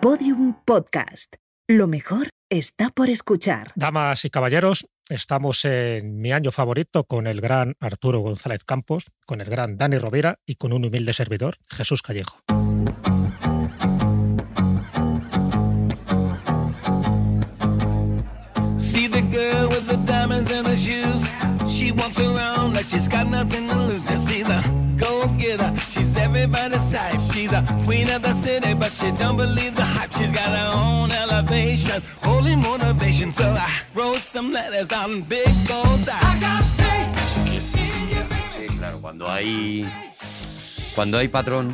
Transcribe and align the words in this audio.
Podium 0.00 0.54
Podcast. 0.64 1.34
Lo 1.68 1.86
mejor 1.86 2.30
está 2.48 2.88
por 2.88 3.10
escuchar. 3.10 3.70
Damas 3.74 4.24
y 4.24 4.30
caballeros, 4.30 4.86
estamos 5.10 5.66
en 5.66 6.22
mi 6.22 6.32
año 6.32 6.52
favorito 6.52 7.04
con 7.04 7.26
el 7.26 7.42
gran 7.42 7.74
Arturo 7.80 8.20
González 8.20 8.64
Campos, 8.64 9.10
con 9.26 9.42
el 9.42 9.50
gran 9.50 9.76
Dani 9.76 9.98
Rovira 9.98 10.38
y 10.46 10.54
con 10.54 10.72
un 10.72 10.86
humilde 10.86 11.12
servidor, 11.12 11.58
Jesús 11.68 12.00
Callejo. 12.00 12.38
See 18.78 19.06
the 19.06 19.20
girl 19.20 19.68
with 19.68 19.86
the 19.86 19.98
diamonds 20.06 20.50
in 20.50 20.64
her 20.64 20.76
shoes. 20.76 21.28
She 21.68 21.92
walks 21.92 22.18
around 22.18 22.72
like 22.72 22.86
she's 22.88 23.06
got 23.06 23.28
nothing 23.28 23.68
to 23.68 23.74
lose. 23.74 24.02
Just 24.08 24.26
see 24.26 24.42
the 24.44 24.62
go 24.96 25.28
getter. 25.38 25.74
She's 26.10 26.16
everybody's 26.16 26.90
type. 26.92 27.20
She's 27.32 27.52
a 27.52 27.62
queen 27.84 28.08
of 28.10 28.22
the 28.22 28.34
city, 28.42 28.74
but 28.74 28.90
she 28.92 29.10
don't 29.12 29.36
believe 29.36 29.74
the 29.76 29.84
hype. 29.84 30.12
She's 30.14 30.32
got 30.32 30.48
her 30.50 30.72
own 30.74 31.12
elevation, 31.12 32.02
holy 32.22 32.56
motivation. 32.56 33.32
So 33.32 33.44
I 33.54 33.68
wrote 33.94 34.18
some 34.20 34.50
letters 34.52 34.90
on 34.92 35.22
big 35.22 35.46
goals. 35.68 36.08
I 36.08 36.38
got 36.40 36.64
faith. 36.64 37.16
Sí, 37.30 37.60
claro, 38.78 38.98
cuando 39.00 39.28
hay. 39.30 39.86
Cuando 40.96 41.18
hay 41.18 41.28
patrón, 41.28 41.72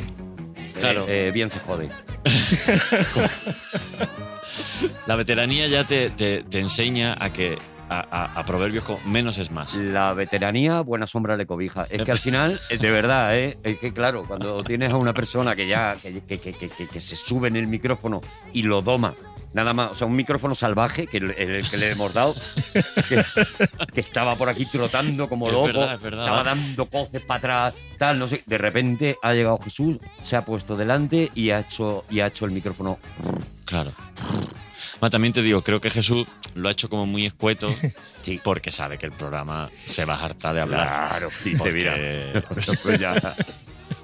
Claro. 0.79 1.05
eh, 1.07 1.29
eh, 1.29 1.31
bien 1.31 1.49
se 1.49 1.57
jode. 1.59 1.89
La 5.07 5.15
veteranía 5.15 5.65
ya 5.67 5.83
te, 5.85 6.09
te- 6.11 6.43
te 6.43 6.59
enseña 6.59 7.15
a 7.19 7.31
que 7.31 7.57
a, 7.89 8.05
a- 8.11 8.39
a 8.39 8.45
proverbios 8.45 8.83
como 8.83 8.99
menos 9.05 9.37
es 9.37 9.51
más. 9.51 9.75
La 9.75 10.13
veteranía, 10.13 10.81
buena 10.81 11.07
sombra 11.07 11.37
le 11.37 11.45
cobija. 11.45 11.85
Es 11.89 12.03
que 12.03 12.11
al 12.11 12.19
final, 12.19 12.59
eh, 12.69 12.77
de 12.77 12.91
verdad, 12.91 13.37
¿eh? 13.37 13.57
es 13.63 13.79
que 13.79 13.93
claro, 13.93 14.25
cuando 14.27 14.63
tienes 14.63 14.91
a 14.91 14.97
una 14.97 15.13
persona 15.13 15.55
que 15.55 15.67
ya 15.67 15.95
que, 16.01 16.21
que- 16.21 16.39
que- 16.39 16.53
que- 16.53 16.99
se 16.99 17.15
sube 17.15 17.47
en 17.47 17.55
el 17.55 17.67
micrófono 17.67 18.21
y 18.53 18.63
lo 18.63 18.81
doma, 18.81 19.13
nada 19.53 19.73
más, 19.73 19.91
o 19.91 19.95
sea, 19.95 20.07
un 20.07 20.15
micrófono 20.15 20.53
salvaje 20.55 21.07
que, 21.07 21.17
el, 21.17 21.31
el 21.31 21.69
que 21.69 21.77
le 21.77 21.91
hemos 21.91 22.13
dado, 22.13 22.35
que, 23.07 23.23
estaba 23.99 24.35
por 24.35 24.49
aquí 24.49 24.65
trotando 24.65 25.27
como 25.29 25.47
Es 25.47 25.53
loco, 25.53 25.65
verdad, 25.67 25.93
es 25.95 26.01
verdad. 26.01 26.23
estaba 26.25 26.43
dando 26.43 26.85
coces 26.87 27.21
para 27.21 27.67
atrás, 27.67 27.73
tal, 27.97 28.19
no 28.19 28.27
sé. 28.27 28.43
De 28.45 28.57
repente 28.57 29.17
ha 29.21 29.33
llegado 29.33 29.57
Jesús, 29.59 29.97
se 30.21 30.35
ha 30.35 30.41
puesto 30.43 30.75
delante 30.75 31.31
y 31.33 31.51
ha 31.51 31.59
hecho, 31.61 32.03
y 32.09 32.19
ha 32.19 32.27
hecho 32.27 32.45
el 32.45 32.51
micrófono. 32.51 32.99
Claro. 33.65 33.91
Bueno, 34.99 35.11
también 35.11 35.33
te 35.33 35.41
digo, 35.41 35.61
creo 35.61 35.79
que 35.79 35.89
Jesús 35.89 36.27
lo 36.55 36.69
ha 36.69 36.71
hecho 36.71 36.89
como 36.89 37.05
muy 37.05 37.25
escueto 37.25 37.69
Sí. 38.23 38.39
porque 38.43 38.71
sabe 38.71 38.97
que 38.97 39.05
el 39.05 39.11
programa 39.11 39.69
se 39.85 40.03
va 40.05 40.15
a 40.15 40.25
hartar 40.25 40.55
de 40.55 40.61
hablar. 40.61 40.87
Claro, 41.09 41.29
sí, 41.31 41.53
Porque- 41.55 41.73
mira. 41.73 43.35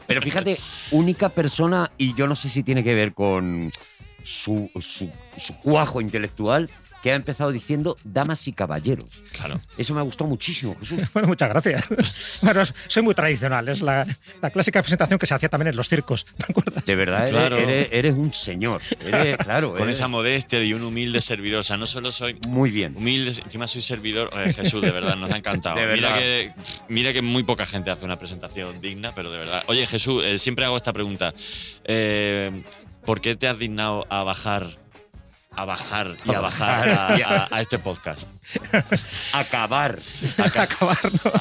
Pero 0.06 0.22
fíjate, 0.22 0.60
única 0.92 1.30
persona, 1.30 1.92
y 1.98 2.14
yo 2.14 2.28
no 2.28 2.36
sé 2.36 2.50
si 2.50 2.62
tiene 2.64 2.84
que 2.84 2.94
ver 2.94 3.14
con 3.14 3.72
su, 4.24 4.70
su, 4.80 5.10
su 5.38 5.56
cuajo 5.60 6.00
intelectual, 6.02 6.70
que 7.04 7.12
ha 7.12 7.16
empezado 7.16 7.52
diciendo 7.52 7.98
damas 8.06 8.48
y 8.48 8.54
caballeros. 8.54 9.06
Claro. 9.34 9.62
Eso 9.78 9.94
me 9.94 10.00
ha 10.00 10.04
gustado 10.04 10.30
muchísimo, 10.30 10.76
Jesús. 10.80 11.02
Bueno, 11.14 11.28
muchas 11.28 11.50
gracias. 11.50 11.84
Bueno, 12.42 12.64
soy 12.88 13.04
muy 13.04 13.14
tradicional. 13.14 13.68
Es 13.70 13.82
la, 13.82 14.08
la 14.42 14.50
clásica 14.50 14.82
presentación 14.82 15.20
que 15.20 15.26
se 15.26 15.34
hacía 15.36 15.50
también 15.50 15.68
en 15.70 15.76
los 15.76 15.90
circos. 15.90 16.26
¿Te 16.38 16.46
acuerdas? 16.52 16.86
De 16.86 16.96
verdad, 16.96 17.28
eres, 17.28 17.32
Claro. 17.34 17.58
eres- 17.58 17.90
eres 17.92 18.14
un 18.16 18.34
señor. 18.34 18.82
Eres, 19.06 19.38
claro, 19.44 19.74
Con 19.74 19.84
eres- 19.84 19.98
esa 19.98 20.08
modestia 20.08 20.64
y 20.64 20.74
un 20.74 20.82
humilde 20.84 21.20
servidor. 21.22 21.60
O 21.60 21.64
sea, 21.64 21.76
no 21.78 21.86
solo 21.88 22.12
soy 22.14 22.38
Muy 22.48 22.72
bien. 22.72 22.96
humilde, 22.96 23.32
encima 23.44 23.68
soy 23.68 23.82
servidor. 23.82 24.30
Oye, 24.34 24.54
Jesús, 24.54 24.82
de 24.82 24.92
verdad, 24.92 25.16
nos 25.18 25.30
ha 25.30 25.38
encantado. 25.38 25.76
De 25.76 25.88
Mira 25.94 26.10
verdad. 26.12 26.20
que, 26.20 26.54
mira 26.88 27.12
que 27.12 27.22
muy 27.22 27.44
poca 27.44 27.66
gente 27.66 27.92
hace 27.92 28.06
una 28.06 28.18
presentación 28.18 28.80
digna, 28.80 29.14
pero 29.14 29.30
de 29.30 29.38
verdad. 29.40 29.64
Oye, 29.68 29.86
Jesús, 29.86 30.24
eh, 30.24 30.38
siempre 30.38 30.64
hago 30.66 30.78
esta 30.78 30.94
pregunta. 30.94 31.34
Eh, 31.84 32.50
¿Por 33.06 33.20
qué 33.20 33.36
te 33.36 33.50
has 33.50 33.60
dignado 33.60 34.08
a 34.10 34.24
bajar, 34.24 34.66
a 35.56 35.66
bajar 35.66 36.16
y 36.26 36.34
a 36.34 36.40
bajar 36.40 36.90
a, 36.90 37.08
a- 37.08 37.48
a 37.52 37.62
este 37.62 37.80
podcast? 37.80 38.28
Acabar. 39.34 40.00
Acabar, 40.38 40.98
¿no? 41.24 41.32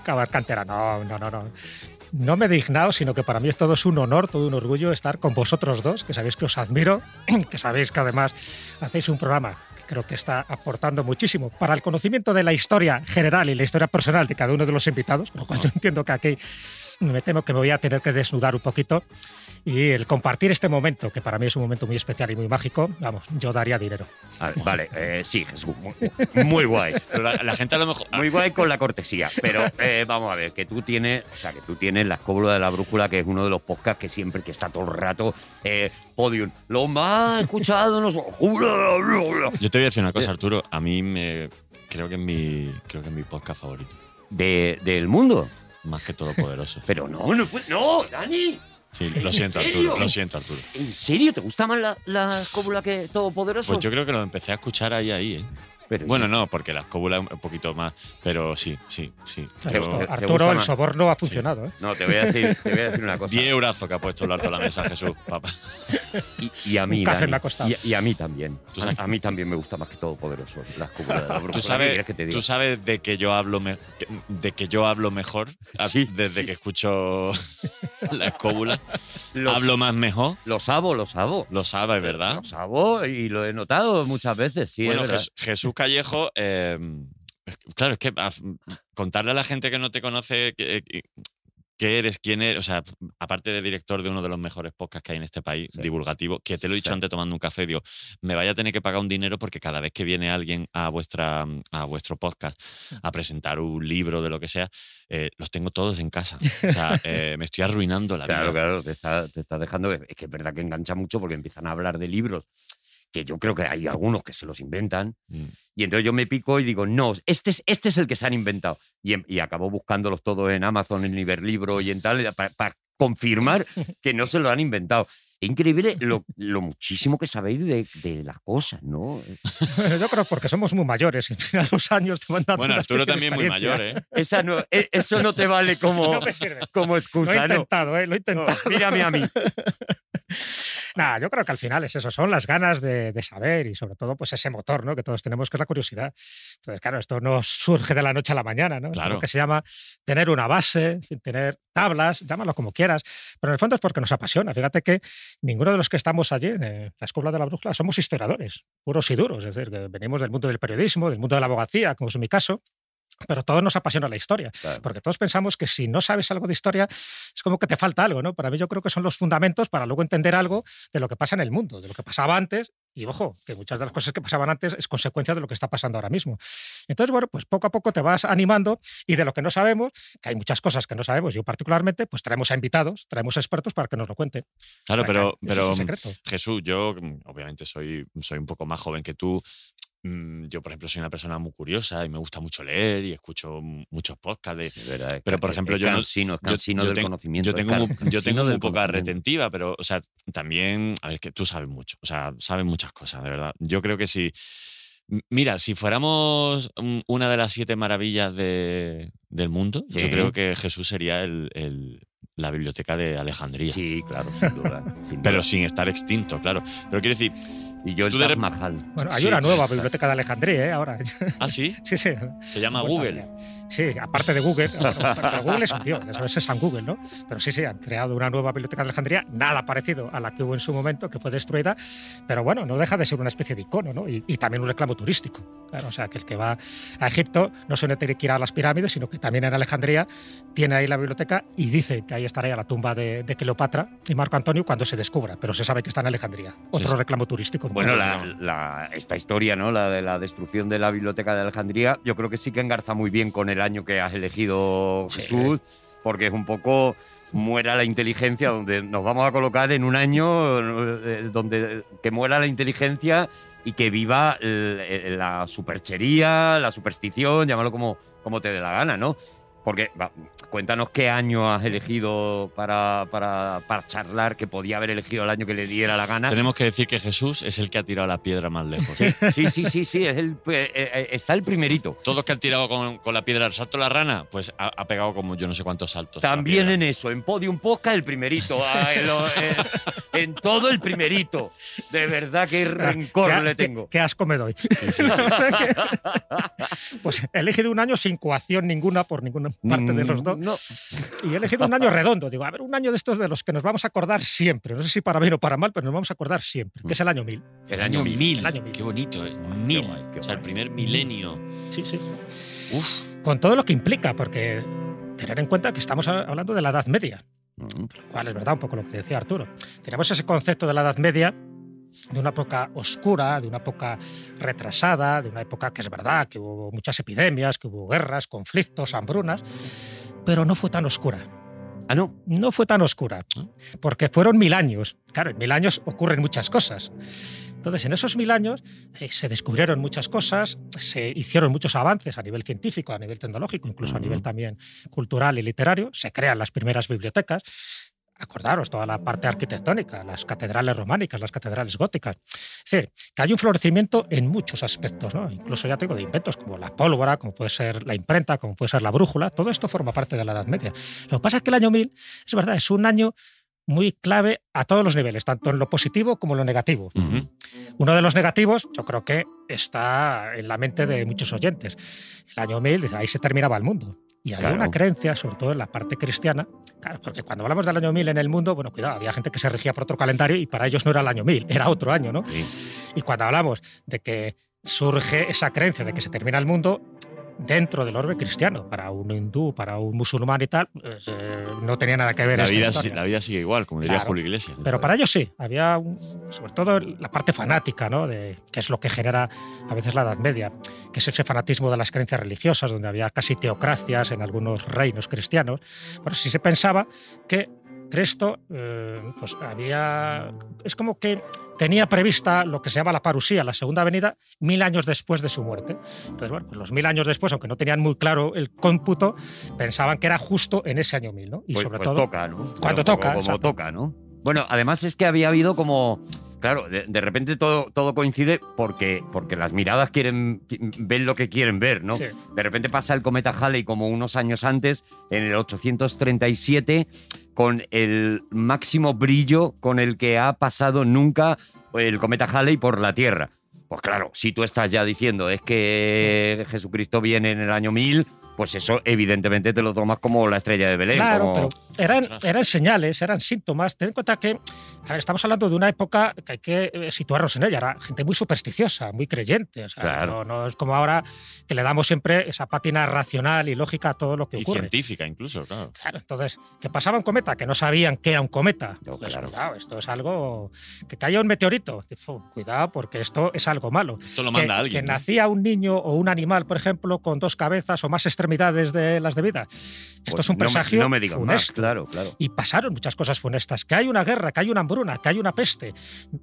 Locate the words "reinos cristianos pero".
404.68-406.14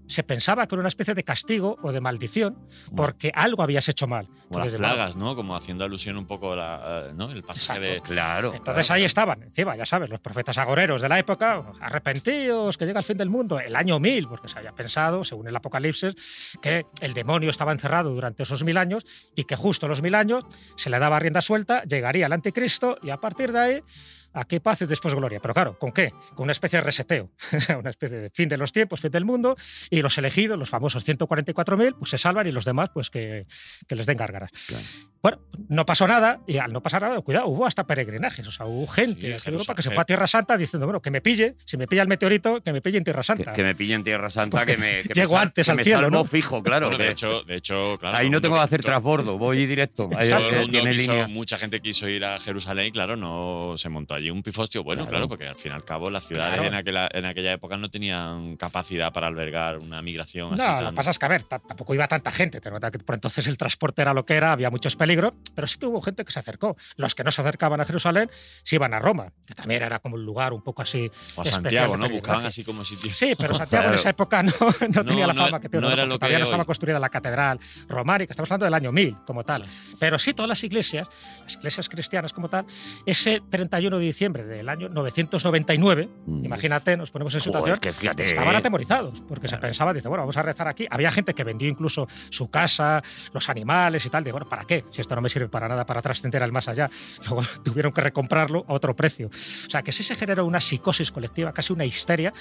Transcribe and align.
Se 0.07 0.23
pensaba 0.23 0.67
que 0.67 0.75
era 0.75 0.81
una 0.81 0.89
especie 0.89 1.13
de 1.13 1.23
castigo 1.23 1.77
o 1.81 1.91
de 1.93 2.01
maldición 2.01 2.57
porque 2.93 3.31
algo 3.33 3.63
habías 3.63 3.87
hecho 3.87 4.05
mal. 4.05 4.27
Como 4.49 4.65
las 4.65 4.73
plagas, 4.73 5.15
¿no? 5.15 5.35
Como 5.35 5.55
haciendo 5.55 5.85
alusión 5.85 6.17
un 6.17 6.25
poco 6.25 6.53
a 6.53 7.05
el 7.09 7.43
pasaje 7.43 7.79
de. 7.79 8.01
Claro. 8.01 8.53
Entonces 8.53 8.63
claro, 8.63 8.77
ahí 8.77 8.83
claro. 8.83 9.05
estaban, 9.05 9.43
encima, 9.43 9.75
ya 9.77 9.85
sabes, 9.85 10.09
los 10.09 10.19
profetas 10.19 10.57
agoreros 10.57 11.01
de 11.01 11.07
la 11.09 11.17
época, 11.19 11.71
arrepentidos, 11.79 12.77
que 12.77 12.85
llega 12.85 12.99
el 12.99 13.05
fin 13.05 13.17
del 13.17 13.29
mundo, 13.29 13.59
el 13.59 13.75
año 13.75 13.99
1000, 13.99 14.27
porque 14.27 14.47
se 14.47 14.59
había 14.59 14.71
pensado, 14.71 15.23
según 15.23 15.47
el 15.47 15.55
Apocalipsis, 15.55 16.57
que 16.61 16.85
el 17.01 17.13
demonio 17.13 17.49
estaba 17.49 17.71
encerrado 17.71 18.13
durante 18.13 18.43
esos 18.43 18.63
mil 18.63 18.77
años 18.77 19.05
y 19.35 19.45
que 19.45 19.55
justo 19.55 19.87
los 19.87 20.01
mil 20.01 20.15
años 20.15 20.43
se 20.75 20.89
le 20.89 20.99
daba 20.99 21.19
rienda 21.19 21.41
suelta, 21.41 21.83
llegaría 21.89 22.27
el 22.27 22.33
anticristo 22.33 22.97
y 23.01 23.09
a 23.09 23.17
partir 23.17 23.51
de 23.51 23.59
ahí, 23.59 23.83
aquí 24.33 24.59
paz 24.59 24.81
y 24.81 24.85
después 24.85 25.13
gloria. 25.15 25.39
Pero 25.41 25.53
claro, 25.53 25.77
¿con 25.79 25.91
qué? 25.91 26.11
Con 26.35 26.43
una 26.43 26.51
especie 26.51 26.77
de 26.79 26.83
reseteo, 26.83 27.29
una 27.79 27.89
especie 27.89 28.17
de 28.17 28.29
fin 28.29 28.49
de 28.49 28.57
los 28.57 28.71
tiempos, 28.71 28.99
fin 29.01 29.11
del 29.11 29.25
mundo, 29.25 29.55
y 29.89 30.01
los 30.01 30.17
elegidos, 30.17 30.57
los 30.57 30.69
famosos 30.69 31.07
144.000, 31.07 31.95
pues 31.97 32.11
se 32.11 32.17
salvan 32.17 32.47
y 32.47 32.51
los 32.51 32.65
demás, 32.65 32.89
pues 32.93 33.09
que, 33.09 33.45
que 33.87 33.95
les 33.95 34.05
den 34.05 34.17
gárgaras. 34.17 34.51
Claro. 34.67 34.83
Bueno, 35.21 35.39
no 35.67 35.85
pasó 35.85 36.07
nada 36.07 36.39
y 36.47 36.59
al 36.59 36.71
no 36.71 36.81
pasar 36.81 37.01
nada, 37.01 37.19
cuidado, 37.19 37.47
hubo 37.47 37.65
hasta 37.65 37.85
peregrinajes, 37.85 38.47
o 38.47 38.51
sea, 38.51 38.65
hubo 38.65 38.87
gente 38.87 39.15
Sí, 39.15 39.21
de 39.27 39.27
Jerusalén. 39.33 39.53
Europa 39.55 39.75
que 39.75 39.81
se 39.81 39.91
fue 39.91 40.01
a 40.01 40.05
Tierra 40.05 40.27
Santa 40.27 40.55
diciendo, 40.55 40.85
bueno, 40.85 41.01
que 41.01 41.11
me 41.11 41.19
pille, 41.19 41.55
si 41.65 41.75
me 41.75 41.87
pilla 41.87 42.03
el 42.03 42.07
meteorito, 42.07 42.61
que 42.63 42.71
me 42.71 42.81
pille 42.81 42.99
en 42.99 43.03
Tierra 43.03 43.19
Que, 43.19 43.25
Santa. 43.25 43.51
que 43.53 43.63
me 43.63 43.75
pille 43.75 43.95
en 43.95 44.03
Tierra 44.05 44.29
Santa, 44.29 44.59
Porque 44.59 44.75
que 44.75 44.81
me. 44.81 45.03
Que 45.03 45.13
llego 45.13 45.33
me 45.35 45.41
antes 45.41 45.65
que 45.65 45.71
al 45.71 45.77
me 45.77 45.83
cielo, 45.83 45.99
salvo 46.03 46.17
¿no? 46.19 46.23
fijo, 46.23 46.63
claro. 46.63 46.87
Bueno, 46.87 46.97
de 46.99 47.05
que 47.07 47.11
hecho, 47.11 47.43
de 47.43 47.55
hecho, 47.55 47.97
claro. 47.99 48.15
ahí 48.17 48.29
no 48.29 48.39
tengo 48.39 48.55
que 48.55 48.61
hacer 48.61 48.81
transbordo, 48.81 49.37
voy 49.37 49.65
directo. 49.67 50.09
Ahí, 50.15 50.29
todo 50.29 50.47
el 50.49 50.55
mundo 50.55 50.71
tiene 50.71 50.91
quiso- 50.91 51.11
línea. 51.11 51.27
mucha 51.27 51.57
gente 51.57 51.81
quiso 51.81 52.07
ir 52.07 52.23
a 52.23 52.39
Jerusalén 52.39 52.85
y 52.85 52.91
claro, 52.91 53.17
no 53.17 53.73
se 53.75 53.89
montó 53.89 54.13
allí 54.19 54.29
un 54.29 54.43
pifostio. 54.43 54.83
Bueno, 54.83 55.01
Claro. 55.03 55.09
claro, 55.11 55.27
porque 55.29 55.47
al 55.47 55.55
fin 55.55 55.71
y 55.71 55.75
al 55.75 55.83
cabo 55.83 56.09
las 56.09 56.25
ciudades 56.27 56.53
Claro. 56.55 56.67
en, 56.67 56.75
aquella, 56.75 57.09
en 57.11 57.25
aquella 57.25 57.53
época 57.53 57.77
no 57.77 57.89
tenían 57.89 58.55
capacidad 58.57 59.11
para 59.11 59.27
albergar 59.27 59.77
una 59.79 60.01
migración 60.01 60.53
así 60.53 60.61
No, 60.63 60.81
lo 60.81 60.89
que 60.91 60.95
pasa 60.95 61.09
es 61.11 61.19
que, 61.19 61.25
a 61.25 61.29
ver, 61.29 61.43
tampoco 61.43 61.93
iba 61.93 62.07
tanta 62.07 62.31
gente. 62.31 62.59
En 62.63 62.91
que 62.91 62.99
por 62.99 63.15
entonces 63.15 63.47
el 63.47 63.57
transporte 63.57 64.01
era 64.01 64.13
lo 64.13 64.25
que 64.25 64.35
era, 64.35 64.51
había 64.51 64.69
muchos 64.69 64.95
peligros, 64.95 65.33
pero 65.55 65.67
sí 65.67 65.77
que 65.79 65.85
hubo 65.85 66.01
gente 66.01 66.23
que 66.25 66.31
se 66.31 66.39
acercó. 66.39 66.77
Los 66.97 67.15
que 67.15 67.23
no 67.23 67.31
se 67.31 67.41
acercaban 67.41 67.81
a 67.81 67.85
Jerusalén 67.85 68.29
se 68.63 68.75
iban 68.75 68.93
a 68.93 68.99
Roma, 68.99 69.31
que 69.45 69.53
también 69.55 69.81
era 69.83 69.99
como 69.99 70.15
un 70.15 70.25
lugar 70.25 70.53
un 70.53 70.61
poco 70.63 70.81
así. 70.81 71.09
o 71.35 71.41
a 71.41 71.45
Santiago, 71.45 71.97
¿no? 71.97 72.07
Buscaban 72.09 72.45
así 72.45 72.63
como 72.63 72.83
sitios. 72.85 73.15
Sí, 73.17 73.33
pero 73.37 73.53
Santiago 73.53 73.85
en 73.85 73.89
Claro. 73.91 73.95
esa 73.99 74.09
época 74.09 74.43
no, 74.43 74.51
no 74.93 75.05
tenía 75.05 75.27
la 75.27 75.33
no- 75.33 75.45
fama 75.45 75.59
que 75.61 75.69
tiene 75.69 75.85
no 75.87 75.93
era 75.93 76.05
lo 76.05 76.13
que 76.15 76.19
todavía 76.19 76.39
no 76.39 76.43
hoy. 76.43 76.47
estaba 76.49 76.65
construida 76.65 76.99
la 76.99 77.09
catedral 77.09 77.59
románica, 77.87 78.31
estamos 78.33 78.49
hablando 78.51 78.65
del 78.65 78.73
año 78.73 78.91
1000 78.91 79.17
como 79.25 79.43
tal. 79.43 79.63
Pero 79.99 80.17
sí, 80.19 80.33
todas 80.33 80.49
las 80.49 80.63
iglesias, 80.63 81.07
las 81.43 81.55
iglesias 81.55 81.89
cristianas 81.89 82.33
como 82.33 82.49
tal, 82.49 82.65
ese 83.05 83.41
31 83.49 83.97
de 83.97 84.05
diciembre 84.09 84.43
del 84.43 84.67
año 84.69 84.89
999, 84.89 86.09
Mm. 86.25 86.45
imagínate, 86.45 86.97
nos 86.97 87.11
ponemos 87.11 87.33
en 87.35 87.41
situación, 87.41 87.77
Joder, 87.77 87.79
que 87.79 87.93
fíjate, 87.93 88.25
estaban 88.25 88.53
eh. 88.55 88.57
atemorizados, 88.57 89.21
porque 89.27 89.47
se 89.47 89.57
pensaba, 89.57 89.93
dice, 89.93 90.07
bueno, 90.07 90.23
vamos 90.23 90.37
a 90.37 90.41
rezar 90.43 90.67
aquí. 90.67 90.85
Había 90.89 91.11
gente 91.11 91.33
que 91.33 91.43
vendió 91.43 91.67
incluso 91.69 92.07
su 92.29 92.49
casa, 92.49 93.01
los 93.33 93.49
animales 93.49 94.05
y 94.05 94.09
tal, 94.09 94.23
de, 94.23 94.31
bueno, 94.31 94.47
¿para 94.47 94.63
qué? 94.65 94.85
Si 94.91 95.01
esto 95.01 95.15
no 95.15 95.21
me 95.21 95.29
sirve 95.29 95.47
para 95.49 95.67
nada 95.67 95.85
para 95.85 96.01
trascender 96.01 96.43
al 96.43 96.51
más 96.51 96.67
allá. 96.67 96.89
Luego 97.29 97.43
tuvieron 97.63 97.91
que 97.91 98.01
recomprarlo 98.01 98.65
a 98.67 98.73
otro 98.73 98.95
precio. 98.95 99.27
O 99.27 99.69
sea, 99.69 99.81
que 99.83 99.91
sí 99.91 100.03
se 100.03 100.15
generó 100.15 100.45
una 100.45 100.59
psicosis 100.59 101.11
colectiva, 101.11 101.51
casi 101.51 101.73
una 101.73 101.85
histeria, 101.85 102.33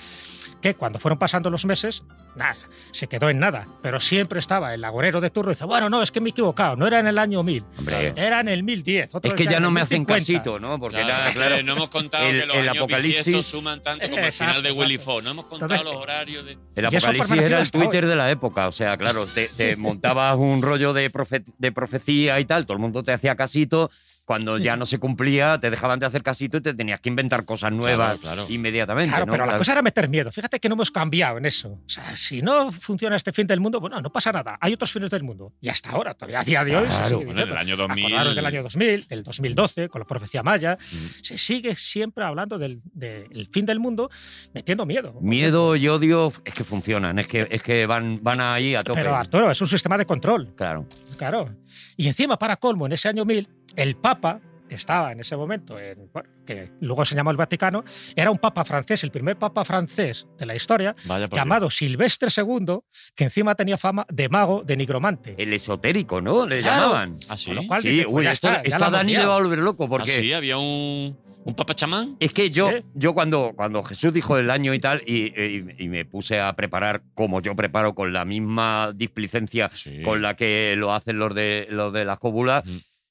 que 0.61 0.75
cuando 0.75 0.99
fueron 0.99 1.19
pasando 1.19 1.51
los 1.51 1.65
meses, 1.65 2.03
nada, 2.38 2.57
se 2.92 3.07
quedó 3.09 3.28
en 3.28 3.38
nada. 3.38 3.66
Pero 3.83 4.00
siempre 4.00 4.38
estaba 4.38 4.73
el 4.73 4.83
agorero 4.85 5.21
de 5.21 5.28
turno 5.30 5.50
y 5.50 5.54
dice, 5.54 5.64
bueno, 5.66 5.90
no, 5.90 6.02
es 6.02 6.11
que 6.11 6.21
me 6.21 6.28
he 6.28 6.30
equivocado, 6.30 6.76
no 6.76 6.87
era 6.87 6.99
en 7.00 7.07
el 7.07 7.18
año 7.18 7.42
1000, 7.42 7.64
Hombre. 7.78 8.12
era 8.16 8.40
en 8.40 8.49
el 8.49 8.62
1010. 8.62 9.14
otro 9.14 9.28
Es 9.28 9.35
que 9.35 9.45
ya 9.45 9.61
no 9.61 9.71
me 9.71 9.80
hacen 9.83 10.02
1050. 10.07 10.14
casito, 10.42 10.59
¿no? 10.59 10.78
Porque 10.80 11.02
Claro, 11.02 11.62
no 11.62 11.73
hemos 11.73 11.90
contado 11.90 12.26
el- 12.26 12.40
que 12.40 12.47
los 12.47 12.57
el 12.57 12.68
años 12.68 12.83
apocalipsis- 12.88 13.42
suman 13.42 13.83
tanto 13.83 14.09
como 14.09 14.25
el 14.25 14.33
final 14.33 14.62
de 14.62 14.73
Willy. 14.73 14.99
Fogg. 14.99 15.23
No 15.23 15.30
hemos 15.33 15.45
contado 15.47 15.73
Entonces, 15.75 15.92
los 15.95 16.02
horarios 16.02 16.45
de... 16.47 16.59
El 16.76 16.87
apocalipsis 16.87 17.33
era 17.33 17.57
el 17.59 17.62
hoy. 17.64 17.71
Twitter 17.71 18.07
de 18.07 18.16
la 18.16 18.30
época, 18.30 18.68
o 18.68 18.73
sea, 18.73 18.97
claro, 18.97 19.26
te, 19.26 19.49
te 19.49 19.76
montabas 19.76 20.37
un 20.37 20.62
rollo 20.62 20.92
de, 20.92 21.11
profe- 21.12 21.45
de 21.59 21.73
profecía 21.73 22.40
y 22.40 22.45
tal, 22.45 22.64
todo 22.64 22.75
el 22.75 22.80
mundo 22.80 23.02
te 23.02 23.12
hacía 23.12 23.35
casito, 23.37 23.90
cuando 24.28 24.58
ya 24.58 24.76
no 24.76 24.85
se 24.85 24.99
cumplía 24.99 25.58
te 25.58 25.70
dejaban 25.70 25.99
de 25.99 26.04
hacer 26.04 26.23
casito 26.23 26.58
y 26.58 26.61
te 26.61 26.75
tenías 26.75 27.00
que 27.00 27.08
inventar 27.08 27.47
cosas 27.47 27.73
nuevas 27.73 28.18
claro. 28.18 28.44
inmediatamente. 28.50 29.08
Claro, 29.08 29.25
¿no? 29.25 29.30
pero 29.32 29.44
la 29.44 29.52
Claro. 29.52 29.58
cosa 29.61 29.73
era 29.73 29.80
meter 29.80 30.06
miedo. 30.11 30.30
Fíjate 30.30 30.61
que 30.61 30.68
no 30.68 30.75
hemos 30.75 30.90
cambiado 30.90 31.38
en 31.38 31.47
eso. 31.47 31.70
O 31.70 31.88
sea, 31.88 32.14
si 32.14 32.42
no 32.42 32.70
funciona 32.70 33.16
este 33.16 33.32
fin 33.32 33.47
del 33.47 33.58
mundo, 33.58 33.80
bueno, 33.80 33.99
no 34.02 34.12
pasa 34.12 34.30
nada. 34.30 34.58
Hay 34.61 34.75
otros 34.75 34.92
fines 34.92 35.11
del 35.11 35.23
mundo. 35.25 35.54
Y 35.62 35.70
hasta 35.70 35.92
ahora, 35.92 36.12
todavía 36.12 36.40
a 36.40 36.44
día 36.44 36.62
de 36.62 36.76
hoy. 36.76 36.82
se 36.82 36.88
Claro. 36.90 37.08
sigue 37.08 37.25
Bueno, 37.25 37.30
en 37.30 37.38
el 37.38 37.44
diciendo. 37.54 37.58
año 37.58 37.76
2000... 37.88 38.04
Acordaros 38.04 38.37
del 38.37 38.47
año 38.47 38.62
2000, 38.64 39.06
del 39.08 39.23
2012, 39.23 39.88
con 39.88 39.99
la 40.00 40.06
profecía 40.06 40.42
maya. 40.42 40.75
Mm. 40.78 40.97
Se 41.23 41.38
sigue 41.38 41.75
siempre 41.75 42.23
hablando 42.23 42.58
del, 42.58 42.82
del 42.92 43.49
fin 43.50 43.64
del 43.64 43.80
mundo, 43.80 44.11
metiendo 44.52 44.85
miedo. 44.85 45.18
Miedo 45.23 45.75
y 45.75 45.88
odio 45.88 46.30
es 46.44 46.52
que 46.52 46.64
funcionan, 46.64 47.18
es 47.18 47.26
que, 47.28 47.49
es 47.50 47.62
que 47.62 47.87
van, 47.87 48.18
van 48.23 48.42
ahí 48.42 48.75
a 48.75 48.82
tope. 48.82 49.00
Pero 49.00 49.16
Arturo, 49.16 49.50
es 49.50 49.58
un 49.62 49.68
sistema 49.68 49.97
de 49.97 50.04
control. 50.04 50.52
claro. 50.54 50.87
Claro. 51.16 51.49
Y 51.97 52.06
encima, 52.06 52.38
para 52.38 52.56
colmo, 52.58 52.87
en 52.87 52.92
ese 52.92 53.08
año 53.08 53.25
1000, 53.25 53.49
el 53.77 53.97
Papa, 53.97 54.41
que 54.69 54.75
estaba 54.75 55.13
en 55.13 55.21
ese 55.21 55.35
momento, 55.37 55.79
en- 55.79 56.11
bueno, 56.13 56.29
que 56.45 56.71
luego 56.81 57.05
se 57.05 57.15
llamó 57.15 57.31
el 57.31 57.37
Vaticano, 57.39 57.85
era 58.15 58.31
un 58.31 58.39
Papa 58.39 58.65
francés, 58.67 59.03
el 59.03 59.11
primer 59.11 59.39
Papa 59.39 59.65
francés 59.65 60.27
de 60.39 60.45
la 60.47 60.55
historia, 60.55 60.95
llamado 61.33 61.71
Silvestre 61.71 62.29
II, 62.37 62.81
que 63.15 63.25
encima 63.25 63.55
tenía 63.55 63.79
fama 63.79 64.05
de 64.11 64.29
mago, 64.29 64.63
de 64.65 64.77
nigromante. 64.77 65.35
El 65.39 65.53
esotérico, 65.55 66.21
¿no? 66.21 66.47
Le 66.47 66.61
Claro. 66.61 66.83
llamaban. 66.83 67.17
Dios. 67.17 67.31
¿Ah, 67.31 67.37
sí? 67.39 67.47
Con 67.51 67.57
lo 67.57 67.67
cual 67.67 67.83
Sí, 67.83 67.89
dice, 67.89 68.05
pues 68.05 68.15
uy, 68.15 68.25
ya 68.25 68.33
esto, 68.33 68.49
está, 68.49 68.61
esto 68.61 68.85
a 68.85 68.91
Dani 68.91 69.13
le 69.17 69.25
va 69.27 69.37
a 69.37 69.41
volver 69.41 69.59
loco 69.61 69.85
¿Ah, 69.85 69.89
porque 69.89 70.11
sí? 70.11 70.33
¿Había 70.35 70.59
un, 70.59 71.19
un 71.45 71.55
papachamán? 71.55 72.17
Es 72.21 72.35
que 72.35 72.51
yo, 72.51 72.71
yo 72.95 73.15
cuando, 73.15 73.53
cuando 73.57 73.83
Jesús 73.83 74.13
dijo 74.13 74.37
el 74.37 74.51
año 74.51 74.75
y 74.75 74.81
tal, 74.81 75.03
y, 75.07 75.33
y- 75.41 75.65
y 75.79 75.89
me 75.89 76.05
puse 76.05 76.41
a 76.41 76.55
preparar 76.57 77.03
como 77.15 77.41
yo 77.41 77.57
preparo, 77.57 77.95
con 77.95 78.13
la 78.13 78.27
misma 78.27 78.93
displicencia 78.95 79.71
Sí. 79.73 80.03
con 80.03 80.21
la 80.21 80.37
que 80.37 80.75
lo 80.77 80.93
hacen 80.93 81.19
los 81.19 81.35
de, 81.35 81.67
los 81.71 81.91
de 81.95 82.05
las 82.05 82.19
cóbulas. 82.19 82.65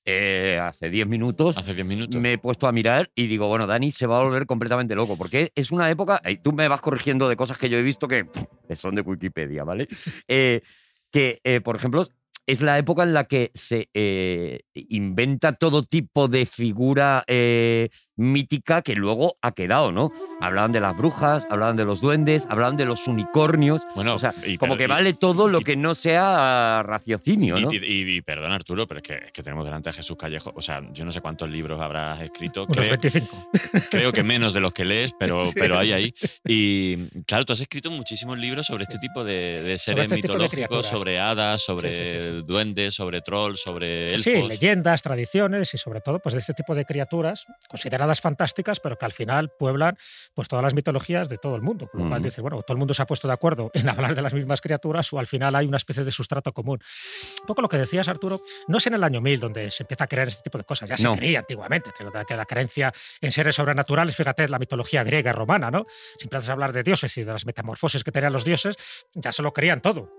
Eh, 0.10 0.58
hace 0.64 0.90
10 0.90 1.06
minutos. 1.06 1.58
Hace 1.58 1.74
10 1.74 1.86
minutos. 1.86 2.22
Me 2.22 2.34
he 2.34 2.38
puesto 2.38 2.66
a 2.66 2.72
mirar 2.72 3.12
y 3.14 3.28
digo, 3.28 3.48
bueno, 3.48 3.68
Dani 3.68 3.92
se 3.92 4.08
va 4.08 4.20
a 4.20 4.24
volver 4.24 4.46
completamente 4.46 4.96
loco, 4.96 5.18
porque 5.18 5.52
es 5.54 5.70
una 5.72 5.92
época, 5.92 6.22
y 6.26 6.38
tú 6.38 6.54
me 6.54 6.68
vas 6.70 6.80
corrigiendo 6.80 7.28
de 7.28 7.36
cosas 7.36 7.58
que 7.58 7.70
yo 7.70 7.78
he 7.78 7.84
visto 7.84 8.08
que 8.08 8.24
pff, 8.24 8.46
son 8.76 8.96
de 8.96 9.02
Wikipedia, 9.02 9.64
¿vale? 9.64 9.88
Eh, 10.30 10.62
que, 11.12 11.40
eh, 11.44 11.62
por 11.62 11.76
ejemplo, 11.76 12.08
es 12.46 12.62
la 12.62 12.78
época 12.78 13.04
en 13.04 13.14
la 13.14 13.26
que 13.26 13.52
se 13.54 13.90
inventa 14.74 15.54
todo 15.54 15.84
tipo 15.84 16.28
de 16.28 16.46
figura 16.46 17.24
mítica 18.18 18.82
que 18.82 18.96
luego 18.96 19.38
ha 19.42 19.52
quedado, 19.54 19.92
¿no? 19.92 20.12
Hablaban 20.42 20.72
de 20.72 20.80
las 20.82 20.98
brujas, 20.98 21.48
hablaban 21.50 21.78
de 21.78 21.86
los 21.86 22.02
duendes, 22.02 22.48
hablaban 22.50 22.76
de 22.78 22.86
los 22.86 23.08
unicornios. 23.08 23.84
Bueno, 23.96 24.16
o 24.16 24.20
sea, 24.20 24.34
y 24.46 24.58
como 24.58 24.74
per- 24.74 24.80
que 24.80 24.84
y- 24.86 24.88
vale 24.88 25.14
todo 25.14 25.48
lo 25.48 25.62
y- 25.62 25.64
que 25.64 25.76
no 25.78 25.96
sea 25.96 26.82
raciocinio, 26.84 27.58
Y, 27.58 27.64
¿no? 27.64 27.72
y- 27.72 27.78
y- 27.78 28.16
y 28.18 28.22
perdón, 28.22 28.52
Arturo, 28.52 28.88
pero 28.88 29.00
es 29.00 29.04
que, 29.08 29.14
es 29.28 29.32
que 29.32 29.44
tenemos 29.44 29.64
delante 29.66 29.90
a 29.90 29.94
Jesús 29.94 30.18
Callejo. 30.18 30.52
O 30.56 30.62
sea, 30.62 30.82
yo 30.94 31.06
no 31.06 31.12
sé 31.12 31.22
cuántos 31.22 31.50
libros 31.50 31.80
habrás 31.80 32.22
escrito. 32.22 32.64
Unos 32.64 32.76
Creo, 32.78 32.90
25. 32.90 33.50
creo 33.90 34.12
que 34.12 34.24
menos 34.24 34.54
de 34.54 34.60
los 34.60 34.74
que 34.74 34.84
lees, 34.86 35.14
pero, 35.18 35.46
Sí. 35.46 35.54
pero 35.56 35.78
hay 35.78 35.94
ahí. 35.94 36.14
Y 36.46 36.98
claro, 37.26 37.46
tú 37.46 37.54
has 37.54 37.60
escrito 37.62 37.92
muchísimos 37.92 38.38
libros 38.38 38.66
sobre 38.66 38.84
este 38.84 38.98
tipo 39.00 39.24
de, 39.24 39.62
de 39.64 39.78
seres 39.78 40.04
este 40.06 40.16
de 40.16 40.22
mitológicos, 40.22 40.52
criaturas. 40.52 40.86
sobre 40.88 41.20
hadas, 41.20 41.62
sobre 41.62 41.94
Sí, 41.94 42.06
sí, 42.06 42.20
sí, 42.20 42.32
sí. 42.32 42.42
duendes, 42.46 42.96
sobre 42.96 43.22
trolls, 43.22 43.60
sobre 43.62 44.08
elfos. 44.08 44.22
Sí, 44.24 44.42
leyendas, 44.42 45.02
tradiciones 45.02 45.74
y 45.74 45.78
sobre 45.78 46.02
todo 46.02 46.20
pues 46.20 46.34
de 46.34 46.40
este 46.40 46.54
tipo 46.54 46.74
de 46.76 46.86
criaturas 46.86 47.46
consideradas 47.70 48.07
fantásticas, 48.22 48.80
pero 48.80 48.98
que 48.98 49.06
al 49.06 49.12
final 49.12 49.52
pueblan 49.58 49.98
pues 50.34 50.48
todas 50.48 50.64
las 50.64 50.74
mitologías 50.74 51.30
de 51.30 51.38
todo 51.38 51.56
el 51.56 51.62
mundo. 51.62 51.88
Con 51.88 52.02
lo 52.04 52.08
cual 52.10 52.20
Ujú. 52.22 52.28
dices, 52.30 52.42
bueno, 52.42 52.62
todo 52.64 52.74
el 52.76 52.80
mundo 52.80 52.94
se 52.94 53.02
ha 53.02 53.06
puesto 53.06 53.28
de 53.28 53.34
acuerdo 53.34 53.70
en 53.74 53.90
hablar 53.90 54.16
de 54.16 54.22
las 54.22 54.34
mismas 54.34 54.62
criaturas 54.62 55.12
o 55.14 55.20
al 55.20 55.28
final 55.28 55.56
hay 55.56 55.68
una 55.68 55.78
especie 55.78 56.04
de 56.04 56.12
sustrato 56.12 56.54
común. 56.54 56.80
Un 57.42 57.46
poco 57.48 57.62
lo 57.62 57.70
que 57.70 57.78
decías, 57.78 58.08
Arturo, 58.08 58.40
no 58.68 58.78
es 58.78 58.88
en 58.88 58.94
el 58.94 59.04
año 59.04 59.22
1000 59.22 59.40
donde 59.40 59.70
se 59.72 59.84
empieza 59.84 60.06
a 60.06 60.08
creer 60.08 60.30
este 60.30 60.44
tipo 60.44 60.58
de 60.58 60.64
cosas, 60.64 60.90
ya 60.90 60.98
se 60.98 61.04
No. 61.04 61.16
creía 61.16 61.40
antiguamente, 61.40 61.92
que 61.98 62.36
la 62.36 62.46
creencia 62.46 62.94
en 63.22 63.32
seres 63.32 63.56
sobrenaturales, 63.56 64.16
fíjate, 64.16 64.48
la 64.48 64.60
mitología 64.60 65.04
griega 65.04 65.32
y 65.32 65.34
romana, 65.34 65.70
¿no? 65.72 65.86
Si 66.18 66.26
empiezas 66.26 66.50
a 66.50 66.54
hablar 66.54 66.74
de 66.74 66.84
dioses 66.84 67.16
y 67.18 67.24
de 67.24 67.32
las 67.32 67.46
metamorfosis 67.46 68.04
que 68.04 68.12
tenían 68.12 68.34
los 68.34 68.44
dioses, 68.46 68.76
ya 69.14 69.32
se 69.32 69.42
lo 69.44 69.52
creían 69.54 69.82
todo. 69.82 70.10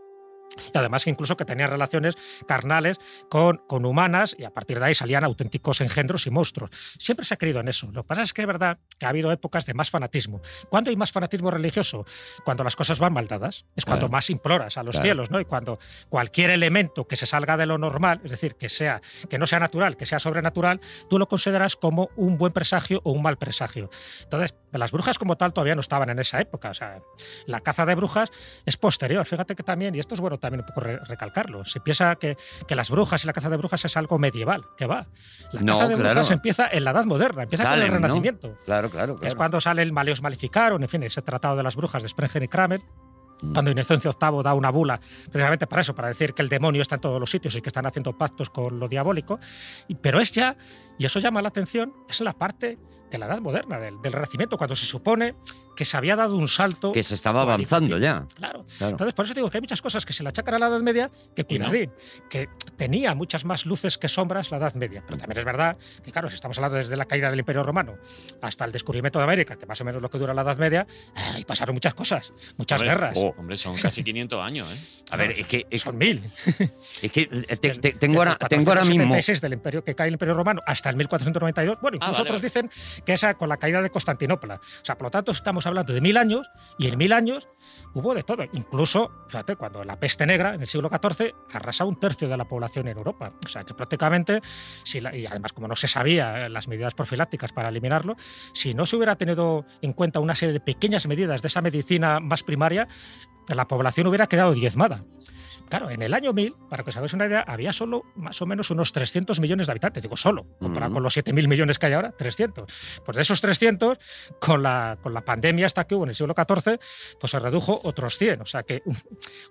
Y 0.74 0.78
además 0.78 1.06
incluso 1.06 1.36
que 1.36 1.44
tenían 1.44 1.70
relaciones 1.70 2.16
carnales 2.46 2.98
con, 3.30 3.58
con 3.68 3.84
humanas 3.84 4.34
y 4.38 4.44
a 4.44 4.50
partir 4.50 4.78
de 4.78 4.86
ahí 4.86 4.94
salían 4.94 5.24
auténticos 5.24 5.80
engendros 5.80 6.26
y 6.26 6.30
monstruos. 6.30 6.70
Siempre 6.98 7.24
se 7.24 7.34
ha 7.34 7.36
creído 7.36 7.60
en 7.60 7.68
eso. 7.68 7.90
Lo 7.92 8.02
que 8.02 8.08
pasa 8.08 8.22
es 8.22 8.32
que 8.32 8.42
es 8.42 8.46
verdad 8.46 8.78
que 8.98 9.06
ha 9.06 9.10
habido 9.10 9.30
épocas 9.32 9.66
de 9.66 9.74
más 9.74 9.90
fanatismo. 9.90 10.40
¿Cuándo 10.68 10.90
hay 10.90 10.96
más 10.96 11.12
fanatismo 11.12 11.50
religioso? 11.50 12.04
Cuando 12.44 12.64
las 12.64 12.76
cosas 12.76 12.98
van 12.98 13.12
mal 13.12 13.26
dadas. 13.28 13.66
Es 13.76 13.84
cuando 13.84 14.08
más 14.08 14.30
imploras 14.30 14.76
a 14.76 14.82
los 14.82 14.92
Claro. 14.92 15.04
cielos, 15.04 15.30
¿no? 15.30 15.40
Y 15.40 15.44
cuando 15.44 15.78
cualquier 16.08 16.50
elemento 16.50 17.06
que 17.06 17.16
se 17.16 17.26
salga 17.26 17.56
de 17.56 17.66
lo 17.66 17.78
normal, 17.78 18.20
es 18.24 18.30
decir, 18.30 18.54
que 18.56 18.68
sea 18.68 19.00
que 19.28 19.38
no 19.38 19.46
sea 19.46 19.60
natural, 19.60 19.96
que 19.96 20.06
sea 20.06 20.18
sobrenatural, 20.18 20.80
tú 21.08 21.18
lo 21.18 21.28
consideras 21.28 21.76
como 21.76 22.10
un 22.16 22.36
buen 22.38 22.52
presagio 22.52 23.00
o 23.04 23.12
un 23.12 23.22
mal 23.22 23.36
presagio. 23.38 23.90
Entonces, 24.22 24.54
las 24.72 24.92
brujas 24.92 25.18
como 25.18 25.36
tal 25.36 25.52
todavía 25.52 25.74
no 25.74 25.80
estaban 25.80 26.10
en 26.10 26.18
esa 26.18 26.40
época. 26.40 26.70
O 26.70 26.74
sea, 26.74 27.00
la 27.46 27.60
caza 27.60 27.86
de 27.86 27.94
brujas 27.94 28.30
es 28.66 28.76
posterior. 28.76 29.24
Fíjate 29.26 29.54
que 29.54 29.62
también, 29.62 29.94
y 29.94 29.98
esto 29.98 30.14
es 30.14 30.20
bueno 30.20 30.38
también 30.38 30.60
un 30.60 30.66
poco 30.66 30.80
re- 30.80 30.98
recalcarlo, 31.04 31.64
se 31.64 31.80
piensa 31.80 32.16
que, 32.16 32.36
que 32.66 32.74
las 32.76 32.90
brujas 32.90 33.24
y 33.24 33.26
la 33.26 33.32
caza 33.32 33.48
de 33.48 33.56
brujas 33.56 33.84
es 33.84 33.96
algo 33.96 34.18
medieval, 34.18 34.64
que 34.76 34.86
va. 34.86 35.06
La 35.52 35.60
No, 35.62 35.74
caza 35.78 35.88
de 35.88 35.94
claro. 35.96 36.10
brujas 36.14 36.30
empieza 36.30 36.68
en 36.70 36.84
la 36.84 36.90
Edad 36.90 37.04
Moderna, 37.04 37.42
empieza 37.44 37.64
con 37.64 37.72
Salem, 37.72 37.86
el 37.86 37.92
¿no? 37.92 37.96
Renacimiento. 37.98 38.58
Claro, 38.66 38.90
claro, 38.90 39.14
que 39.16 39.26
es 39.26 39.32
claro. 39.32 39.36
cuando 39.36 39.60
sale 39.60 39.82
el 39.82 39.92
Maleus 39.92 40.20
Maleficarum, 40.22 40.82
en 40.82 40.88
fin, 40.88 41.02
ese 41.02 41.22
tratado 41.22 41.56
de 41.56 41.62
las 41.62 41.74
brujas 41.76 42.02
de 42.02 42.08
Sprenger 42.08 42.42
y 42.42 42.48
Kramer, 42.48 42.80
Mm. 43.40 43.52
cuando 43.52 43.70
Inocencio 43.70 44.10
VIII 44.20 44.42
da 44.42 44.52
una 44.52 44.70
bula, 44.70 44.98
precisamente 45.30 45.68
para 45.68 45.82
eso, 45.82 45.94
para 45.94 46.08
decir 46.08 46.34
que 46.34 46.42
el 46.42 46.48
demonio 46.48 46.82
está 46.82 46.96
en 46.96 47.00
todos 47.02 47.20
los 47.20 47.30
sitios 47.30 47.54
y 47.54 47.62
que 47.62 47.68
están 47.68 47.86
haciendo 47.86 48.18
pactos 48.18 48.50
con 48.50 48.80
lo 48.80 48.88
diabólico. 48.88 49.38
Pero 50.02 50.18
es 50.18 50.32
ya, 50.32 50.56
y 50.98 51.04
eso 51.06 51.20
llama 51.20 51.40
la 51.40 51.46
atención, 51.50 51.92
es 52.08 52.20
la 52.20 52.32
parte 52.32 52.78
de 53.10 53.18
la 53.18 53.26
Edad 53.26 53.40
Moderna, 53.40 53.78
del, 53.78 54.00
del 54.02 54.12
Renacimiento, 54.12 54.56
cuando 54.56 54.76
se 54.76 54.86
supone 54.86 55.34
que 55.76 55.84
se 55.84 55.96
había 55.96 56.16
dado 56.16 56.36
un 56.36 56.48
salto. 56.48 56.90
Que 56.92 57.02
se 57.04 57.14
estaba 57.14 57.42
avanzando 57.42 57.98
ya. 57.98 58.26
Claro. 58.34 58.64
Claro. 58.78 58.90
Entonces, 58.90 59.14
por 59.14 59.24
eso 59.24 59.34
digo 59.34 59.48
que 59.48 59.58
hay 59.58 59.60
muchas 59.60 59.80
cosas 59.80 60.04
que 60.04 60.12
se 60.12 60.22
le 60.24 60.28
achacan 60.30 60.54
a 60.54 60.58
la 60.58 60.66
Edad 60.68 60.80
Media 60.80 61.10
que 61.36 61.46
Y 61.48 61.58
no. 61.58 61.66
cuidadín, 61.66 61.92
que 62.28 62.48
tenía 62.76 63.14
muchas 63.14 63.44
más 63.44 63.64
luces 63.64 63.96
que 63.96 64.08
sombras 64.08 64.50
la 64.50 64.56
Edad 64.56 64.74
Media. 64.74 65.04
Pero 65.06 65.18
también 65.18 65.38
es 65.38 65.44
verdad 65.44 65.76
que, 66.04 66.10
claro, 66.10 66.28
si 66.28 66.34
estamos 66.34 66.58
hablando 66.58 66.78
desde 66.78 66.96
la 66.96 67.04
caída 67.04 67.30
del 67.30 67.38
Imperio 67.38 67.62
Romano 67.62 67.94
hasta 68.42 68.64
el 68.64 68.72
descubrimiento 68.72 69.18
de 69.20 69.24
América, 69.24 69.56
que 69.56 69.66
más 69.66 69.80
o 69.80 69.84
menos 69.84 70.02
lo 70.02 70.10
que 70.10 70.18
dura 70.18 70.34
la 70.34 70.42
Edad 70.42 70.56
Media, 70.58 70.84
ahí 71.14 71.44
pasaron 71.44 71.74
muchas 71.74 71.94
cosas, 71.94 72.32
muchas 72.56 72.80
Hombre, 72.80 72.94
guerras. 72.94 73.12
oh, 73.16 73.34
hombre, 73.38 73.56
son 73.56 73.76
casi 73.76 74.02
500 74.02 74.40
años, 74.44 74.68
¿eh? 74.72 75.04
A 75.12 75.16
ver, 75.16 75.30
es 75.30 75.46
que, 75.46 75.64
es, 75.70 75.82
Son 75.82 75.96
mil. 75.96 76.22
es 77.02 77.12
que 77.12 77.20
eh, 77.22 77.56
te- 77.56 77.68
Desde- 77.68 77.80
te- 77.80 77.92
tengo, 77.92 78.14
desde 78.20 78.30
ahora, 78.32 78.48
tengo 78.48 78.70
ahora 78.70 78.82
mismo. 78.84 79.04
476 79.14 79.40
del 79.40 79.52
imperio 79.52 79.84
que 79.84 79.94
cae 79.94 80.08
el 80.08 80.14
Imperio 80.14 80.34
Romano 80.34 80.60
hasta 80.66 80.90
el 80.90 80.96
1492. 80.96 81.78
Bueno, 81.80 81.96
incluso 81.96 82.12
vale, 82.14 82.22
otros 82.22 82.42
vale. 82.52 82.68
dicen 82.68 82.97
que 83.04 83.12
esa 83.14 83.34
con 83.34 83.48
la 83.48 83.56
caída 83.56 83.82
de 83.82 83.90
Constantinopla. 83.90 84.56
O 84.56 84.84
sea, 84.84 84.96
por 84.96 85.06
lo 85.06 85.10
tanto, 85.10 85.32
estamos 85.32 85.66
hablando 85.66 85.92
de 85.92 86.00
mil 86.00 86.16
años 86.16 86.48
y 86.78 86.88
en 86.88 86.98
mil 86.98 87.12
años 87.12 87.48
hubo 87.94 88.14
de 88.14 88.22
todo. 88.22 88.44
Incluso, 88.52 89.10
fíjate, 89.28 89.56
cuando 89.56 89.84
la 89.84 89.98
peste 89.98 90.26
negra 90.26 90.54
en 90.54 90.60
el 90.60 90.66
siglo 90.68 90.88
XIV 90.90 91.34
arrasa 91.52 91.84
un 91.84 91.98
tercio 91.98 92.28
de 92.28 92.36
la 92.36 92.44
población 92.46 92.88
en 92.88 92.96
Europa. 92.96 93.32
O 93.44 93.48
sea, 93.48 93.64
que 93.64 93.74
prácticamente, 93.74 94.40
si 94.84 95.00
la- 95.00 95.14
y 95.16 95.26
además 95.26 95.52
como 95.52 95.68
no 95.68 95.76
se 95.76 95.88
sabía 95.88 96.46
eh, 96.46 96.48
las 96.48 96.68
medidas 96.68 96.94
profilácticas 96.94 97.52
para 97.52 97.68
eliminarlo, 97.68 98.16
si 98.52 98.74
no 98.74 98.86
se 98.86 98.96
hubiera 98.96 99.16
tenido 99.16 99.64
en 99.82 99.92
cuenta 99.92 100.20
una 100.20 100.34
serie 100.34 100.52
de 100.52 100.60
pequeñas 100.60 101.06
medidas 101.06 101.42
de 101.42 101.48
esa 101.48 101.60
medicina 101.62 102.20
más 102.20 102.42
primaria, 102.42 102.88
la 103.48 103.66
población 103.66 104.06
hubiera 104.06 104.26
quedado 104.26 104.52
diezmada. 104.52 105.04
Claro, 105.68 105.90
en 105.90 106.02
el 106.02 106.14
año 106.14 106.32
1000, 106.32 106.54
para 106.70 106.82
que 106.84 106.90
os 106.90 106.96
hagáis 106.96 107.12
una 107.12 107.26
idea, 107.26 107.40
había 107.46 107.72
solo 107.72 108.02
más 108.16 108.40
o 108.42 108.46
menos 108.46 108.70
unos 108.70 108.92
300 108.92 109.40
millones 109.40 109.66
de 109.66 109.72
habitantes. 109.72 110.02
Digo 110.02 110.16
solo, 110.16 110.46
comparado 110.58 110.90
Ujú. 110.90 110.94
con 110.96 111.02
los 111.02 111.16
7.000 111.16 111.46
millones 111.48 111.78
que 111.78 111.86
hay 111.86 111.92
ahora, 111.92 112.12
300. 112.12 113.00
Pues 113.04 113.16
de 113.16 113.22
esos 113.22 113.40
300, 113.40 113.98
con 114.40 114.62
la, 114.62 114.98
con 115.02 115.12
la 115.14 115.22
pandemia 115.24 115.66
hasta 115.66 115.86
que 115.86 115.94
hubo 115.94 116.04
en 116.04 116.10
el 116.10 116.14
siglo 116.16 116.34
XIV, 116.36 116.78
pues 117.20 117.30
se 117.30 117.38
redujo 117.38 117.80
otros 117.84 118.16
100. 118.18 118.40
O 118.42 118.46
sea 118.46 118.62
que 118.62 118.82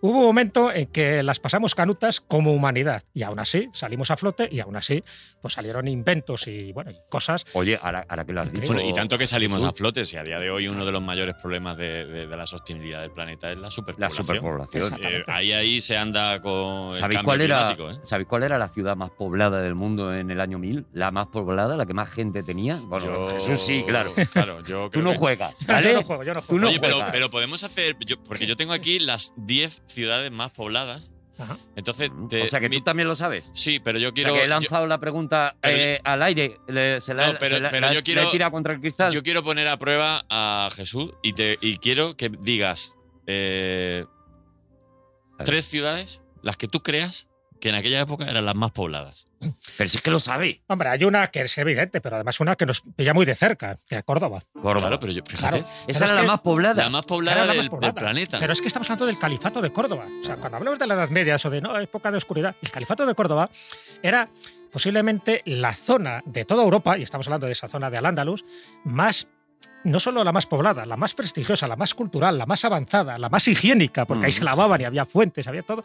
hubo 0.01 0.19
un 0.19 0.25
momento 0.25 0.71
en 0.71 0.87
que 0.87 1.21
las 1.23 1.39
pasamos 1.39 1.75
canutas 1.75 2.21
como 2.21 2.51
humanidad. 2.53 3.03
Y 3.13 3.23
aún 3.23 3.39
así 3.39 3.69
salimos 3.73 4.11
a 4.11 4.17
flote 4.17 4.47
y 4.51 4.59
aún 4.59 4.75
así 4.75 5.03
pues 5.41 5.53
salieron 5.53 5.87
inventos 5.87 6.47
y, 6.47 6.71
bueno, 6.73 6.91
y 6.91 6.95
cosas. 7.09 7.45
Oye, 7.53 7.79
ahora, 7.81 8.05
ahora 8.09 8.25
que 8.25 8.33
lo 8.33 8.41
has 8.41 8.51
dicho. 8.51 8.73
Bueno, 8.73 8.87
y 8.87 8.93
tanto 8.93 9.17
que 9.17 9.27
salimos 9.27 9.57
Jesús, 9.59 9.69
a 9.69 9.73
flote, 9.73 10.05
si 10.05 10.17
a 10.17 10.23
día 10.23 10.39
de 10.39 10.49
hoy 10.49 10.67
uno 10.67 10.85
de 10.85 10.91
los 10.91 11.01
mayores 11.01 11.35
problemas 11.35 11.77
de, 11.77 12.05
de- 12.05 12.27
de 12.27 12.37
la 12.37 12.45
sostenibilidad 12.45 13.01
del 13.01 13.11
planeta 13.11 13.51
es 13.51 13.57
la 13.57 13.63
La 13.67 13.69
superpoblación. 13.71 14.25
superpoblación. 14.25 14.83
Exacto. 14.83 15.07
Eh, 15.07 15.23
ahí 15.27 15.51
ahí 15.53 15.81
se 15.81 15.97
anda 16.07 16.41
con 16.41 16.87
el 16.87 16.93
¿Sabéis 16.93 16.99
cambio 17.17 17.23
cuál, 17.23 17.41
era, 17.41 17.57
climático, 17.75 17.91
¿eh? 17.91 17.99
¿Sabéis 18.03 18.27
cuál 18.27 18.43
era 18.43 18.57
la 18.57 18.67
ciudad 18.67 18.95
más 18.95 19.11
poblada 19.11 19.61
del 19.61 19.75
mundo 19.75 20.13
en 20.13 20.31
el 20.31 20.41
año 20.41 20.57
1000? 20.59 20.85
La 20.93 21.11
más 21.11 21.27
poblada, 21.27 21.77
la 21.77 21.85
que 21.85 21.93
más 21.93 22.09
gente 22.09 22.43
tenía. 22.43 22.77
Bueno, 22.83 23.05
Yo- 23.05 23.29
Jesús 23.31 23.59
sí, 23.65 23.83
claro. 23.87 24.11
Claro, 24.33 24.63
yo 24.65 24.85
Tú 24.85 24.89
creo 24.91 25.03
no 25.03 25.11
que- 25.11 25.17
juegas, 25.17 25.59
Yo 25.67 25.67
¿vale? 25.73 25.93
no 25.93 26.03
juego, 26.03 26.23
yo 26.23 26.33
no 26.33 26.41
Tú 26.41 26.47
juego. 26.47 26.61
no 26.61 26.67
Oye, 26.69 26.79
pero, 26.79 26.99
pero 27.11 27.29
podemos 27.29 27.63
hacer, 27.63 27.95
yo- 28.05 28.21
porque 28.23 28.45
yo 28.47 28.55
tengo 28.57 28.73
aquí 28.73 28.99
las 28.99 29.33
10 29.37 29.83
ciudades 29.87 30.31
más 30.31 30.51
pobladas. 30.51 31.11
Ajá. 31.39 31.55
Entonces, 31.75 32.09
te- 32.29 32.41
o 32.41 32.47
sea 32.47 32.59
que 32.59 32.67
mi- 32.67 32.77
tú 32.79 32.83
también 32.83 33.07
lo 33.07 33.15
sabes. 33.15 33.47
sí, 33.53 33.79
pero 33.79 33.99
yo 33.99 34.09
O 34.09 34.13
quiero, 34.13 34.31
sea 34.31 34.39
que 34.39 34.45
he 34.45 34.49
yo- 34.49 34.55
lanzado 34.55 34.87
la 34.87 34.99
pregunta 34.99 35.55
Pero 35.61 35.77
eh, 35.77 36.01
al 36.03 36.23
aire, 36.23 36.57
le- 36.67 36.99
se 36.99 37.13
la, 37.13 37.27
No, 37.33 37.37
pero- 37.37 37.57
se 37.57 37.61
la- 37.61 37.69
pero 37.69 37.81
la- 37.85 37.93
yo 37.93 37.99
la 37.99 38.03
quiero- 38.03 38.21
he 38.23 38.31
tirado 38.31 38.51
contra 38.51 38.73
el 38.73 38.79
cristal. 38.81 39.11
yo 39.11 39.21
quiero 39.21 39.43
poner 39.43 39.67
a 39.67 39.77
prueba 39.77 40.23
a 40.31 40.67
Jesús 40.75 41.11
y, 41.21 41.33
te, 41.33 41.55
y 41.61 41.77
quiero 41.77 42.17
que 42.17 42.29
digas 42.29 42.95
eh. 43.27 44.05
Tres 45.43 45.67
ciudades, 45.67 46.21
las 46.41 46.57
que 46.57 46.67
tú 46.67 46.81
creas 46.83 47.27
que 47.59 47.69
en 47.69 47.75
aquella 47.75 47.99
época 48.01 48.29
eran 48.29 48.45
las 48.45 48.55
más 48.55 48.71
pobladas. 48.71 49.25
Pero 49.77 49.87
si 49.89 49.97
es 49.97 50.03
que 50.03 50.09
lo 50.11 50.19
sabe. 50.19 50.61
Hombre, 50.67 50.89
hay 50.89 51.03
una 51.03 51.27
que 51.27 51.41
es 51.41 51.57
evidente, 51.59 52.01
pero 52.01 52.15
además 52.15 52.39
una 52.39 52.55
que 52.55 52.65
nos 52.65 52.81
pilla 52.81 53.13
muy 53.13 53.25
de 53.25 53.35
cerca, 53.35 53.77
que 53.87 53.97
es 53.97 54.03
Córdoba. 54.03 54.43
Córdoba. 54.53 54.79
Claro, 54.87 54.99
pero 54.99 55.11
yo, 55.13 55.21
fíjate, 55.27 55.59
Claro. 55.59 55.67
Esa 55.87 55.99
Pero 55.99 56.05
era 56.05 56.05
es 56.05 56.11
la 56.25 56.31
más 56.33 56.41
poblada. 56.41 56.83
la 56.83 56.89
más 56.89 57.05
poblada, 57.05 57.37
Era 57.37 57.45
la 57.45 57.51
del, 57.53 57.57
más 57.57 57.63
del 57.65 57.69
poblada. 57.71 57.93
planeta. 57.93 58.37
Pero 58.39 58.53
es 58.53 58.61
que 58.61 58.67
estamos 58.67 58.87
hablando 58.89 59.05
del 59.05 59.19
califato 59.19 59.61
de 59.61 59.71
Córdoba. 59.71 60.07
O 60.21 60.23
sea, 60.23 60.37
cuando 60.37 60.57
hablamos 60.57 60.79
de 60.79 60.87
la 60.87 60.93
Edad 60.95 61.09
Media, 61.09 61.35
eso 61.35 61.49
de 61.51 61.61
no, 61.61 61.79
época 61.79 62.09
de 62.11 62.17
oscuridad, 62.17 62.55
el 62.61 62.71
califato 62.71 63.05
de 63.05 63.13
Córdoba 63.13 63.49
era 64.01 64.29
posiblemente 64.71 65.43
la 65.45 65.73
zona 65.75 66.23
de 66.25 66.45
toda 66.45 66.63
Europa, 66.63 66.97
y 66.97 67.03
estamos 67.03 67.27
hablando 67.27 67.45
de 67.47 67.53
esa 67.53 67.67
zona 67.67 67.89
de 67.91 67.97
Al-Ándalus, 67.97 68.43
más. 68.85 69.27
No 69.83 69.99
solo 70.01 70.21
la 70.23 70.33
más 70.33 70.45
poblada, 70.45 70.85
la 70.85 70.97
más 70.97 71.13
prestigiosa, 71.13 71.65
la 71.65 71.77
más 71.77 71.93
cultural, 71.93 72.37
la 72.37 72.45
más 72.45 72.65
avanzada, 72.65 73.17
la 73.17 73.29
más 73.29 73.47
higiénica, 73.47 74.05
porque 74.05 74.25
ahí 74.25 74.31
Mm. 74.31 74.35
se 74.35 74.43
lavaban 74.43 74.81
y 74.81 74.83
había 74.83 75.05
fuentes, 75.05 75.47
había 75.47 75.61
todo, 75.63 75.81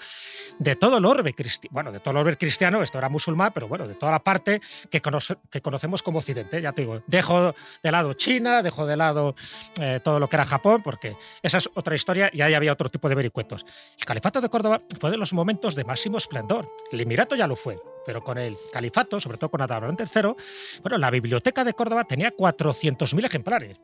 de 0.59 0.75
todo 0.75 0.97
el 0.99 1.05
orbe 1.05 1.33
cristiano. 1.35 1.73
Bueno, 1.73 1.93
de 1.93 2.01
todo 2.01 2.11
el 2.13 2.17
orbe 2.17 2.37
cristiano, 2.37 2.83
esto 2.83 2.99
era 2.99 3.09
musulmán, 3.09 3.53
pero 3.55 3.69
bueno, 3.69 3.87
de 3.87 3.95
toda 3.95 4.11
la 4.11 4.19
parte 4.19 4.61
que, 4.91 5.01
conoce- 5.01 5.37
que 5.51 5.61
conocemos 5.61 6.03
como 6.03 6.19
Occidente. 6.19 6.61
Ya 6.61 6.73
te 6.73 6.83
digo, 6.83 7.01
dejo 7.07 7.55
de 7.83 7.93
lado 7.93 8.13
China, 8.15 8.63
dejo 8.63 8.87
de 8.87 8.97
lado 8.97 9.37
eh, 9.81 10.01
todo 10.03 10.19
lo 10.19 10.29
que 10.29 10.35
era 10.37 10.47
Japón, 10.47 10.83
porque 10.83 11.17
esa 11.43 11.59
es 11.59 11.71
otra 11.75 11.95
historia 11.95 12.29
y 12.33 12.41
ahí 12.41 12.55
había 12.55 12.73
otro 12.73 12.89
tipo 12.89 13.09
de 13.09 13.15
vericuetos. 13.15 13.65
El 13.99 14.05
califato 14.05 14.41
de 14.41 14.49
Córdoba 14.49 14.83
fue 14.99 15.11
de 15.13 15.17
los 15.17 15.33
momentos 15.33 15.77
de 15.77 15.85
máximo 15.85 16.19
esplendor. 16.19 16.69
El 16.91 17.01
Emirato 17.03 17.37
ya 17.37 17.47
lo 17.47 17.55
fue, 17.55 17.79
pero 18.05 18.25
con 18.25 18.37
el 18.39 18.57
califato, 18.73 19.21
sobre 19.21 19.39
todo 19.39 19.51
con 19.51 19.63
Adalón 19.63 19.97
III, 19.97 20.33
bueno, 20.83 20.99
la 20.99 21.11
biblioteca 21.11 21.63
de 21.63 21.73
Córdoba 21.75 22.03
tenía 22.05 22.33
400.000 22.33 23.25
ejemplares. 23.27 23.79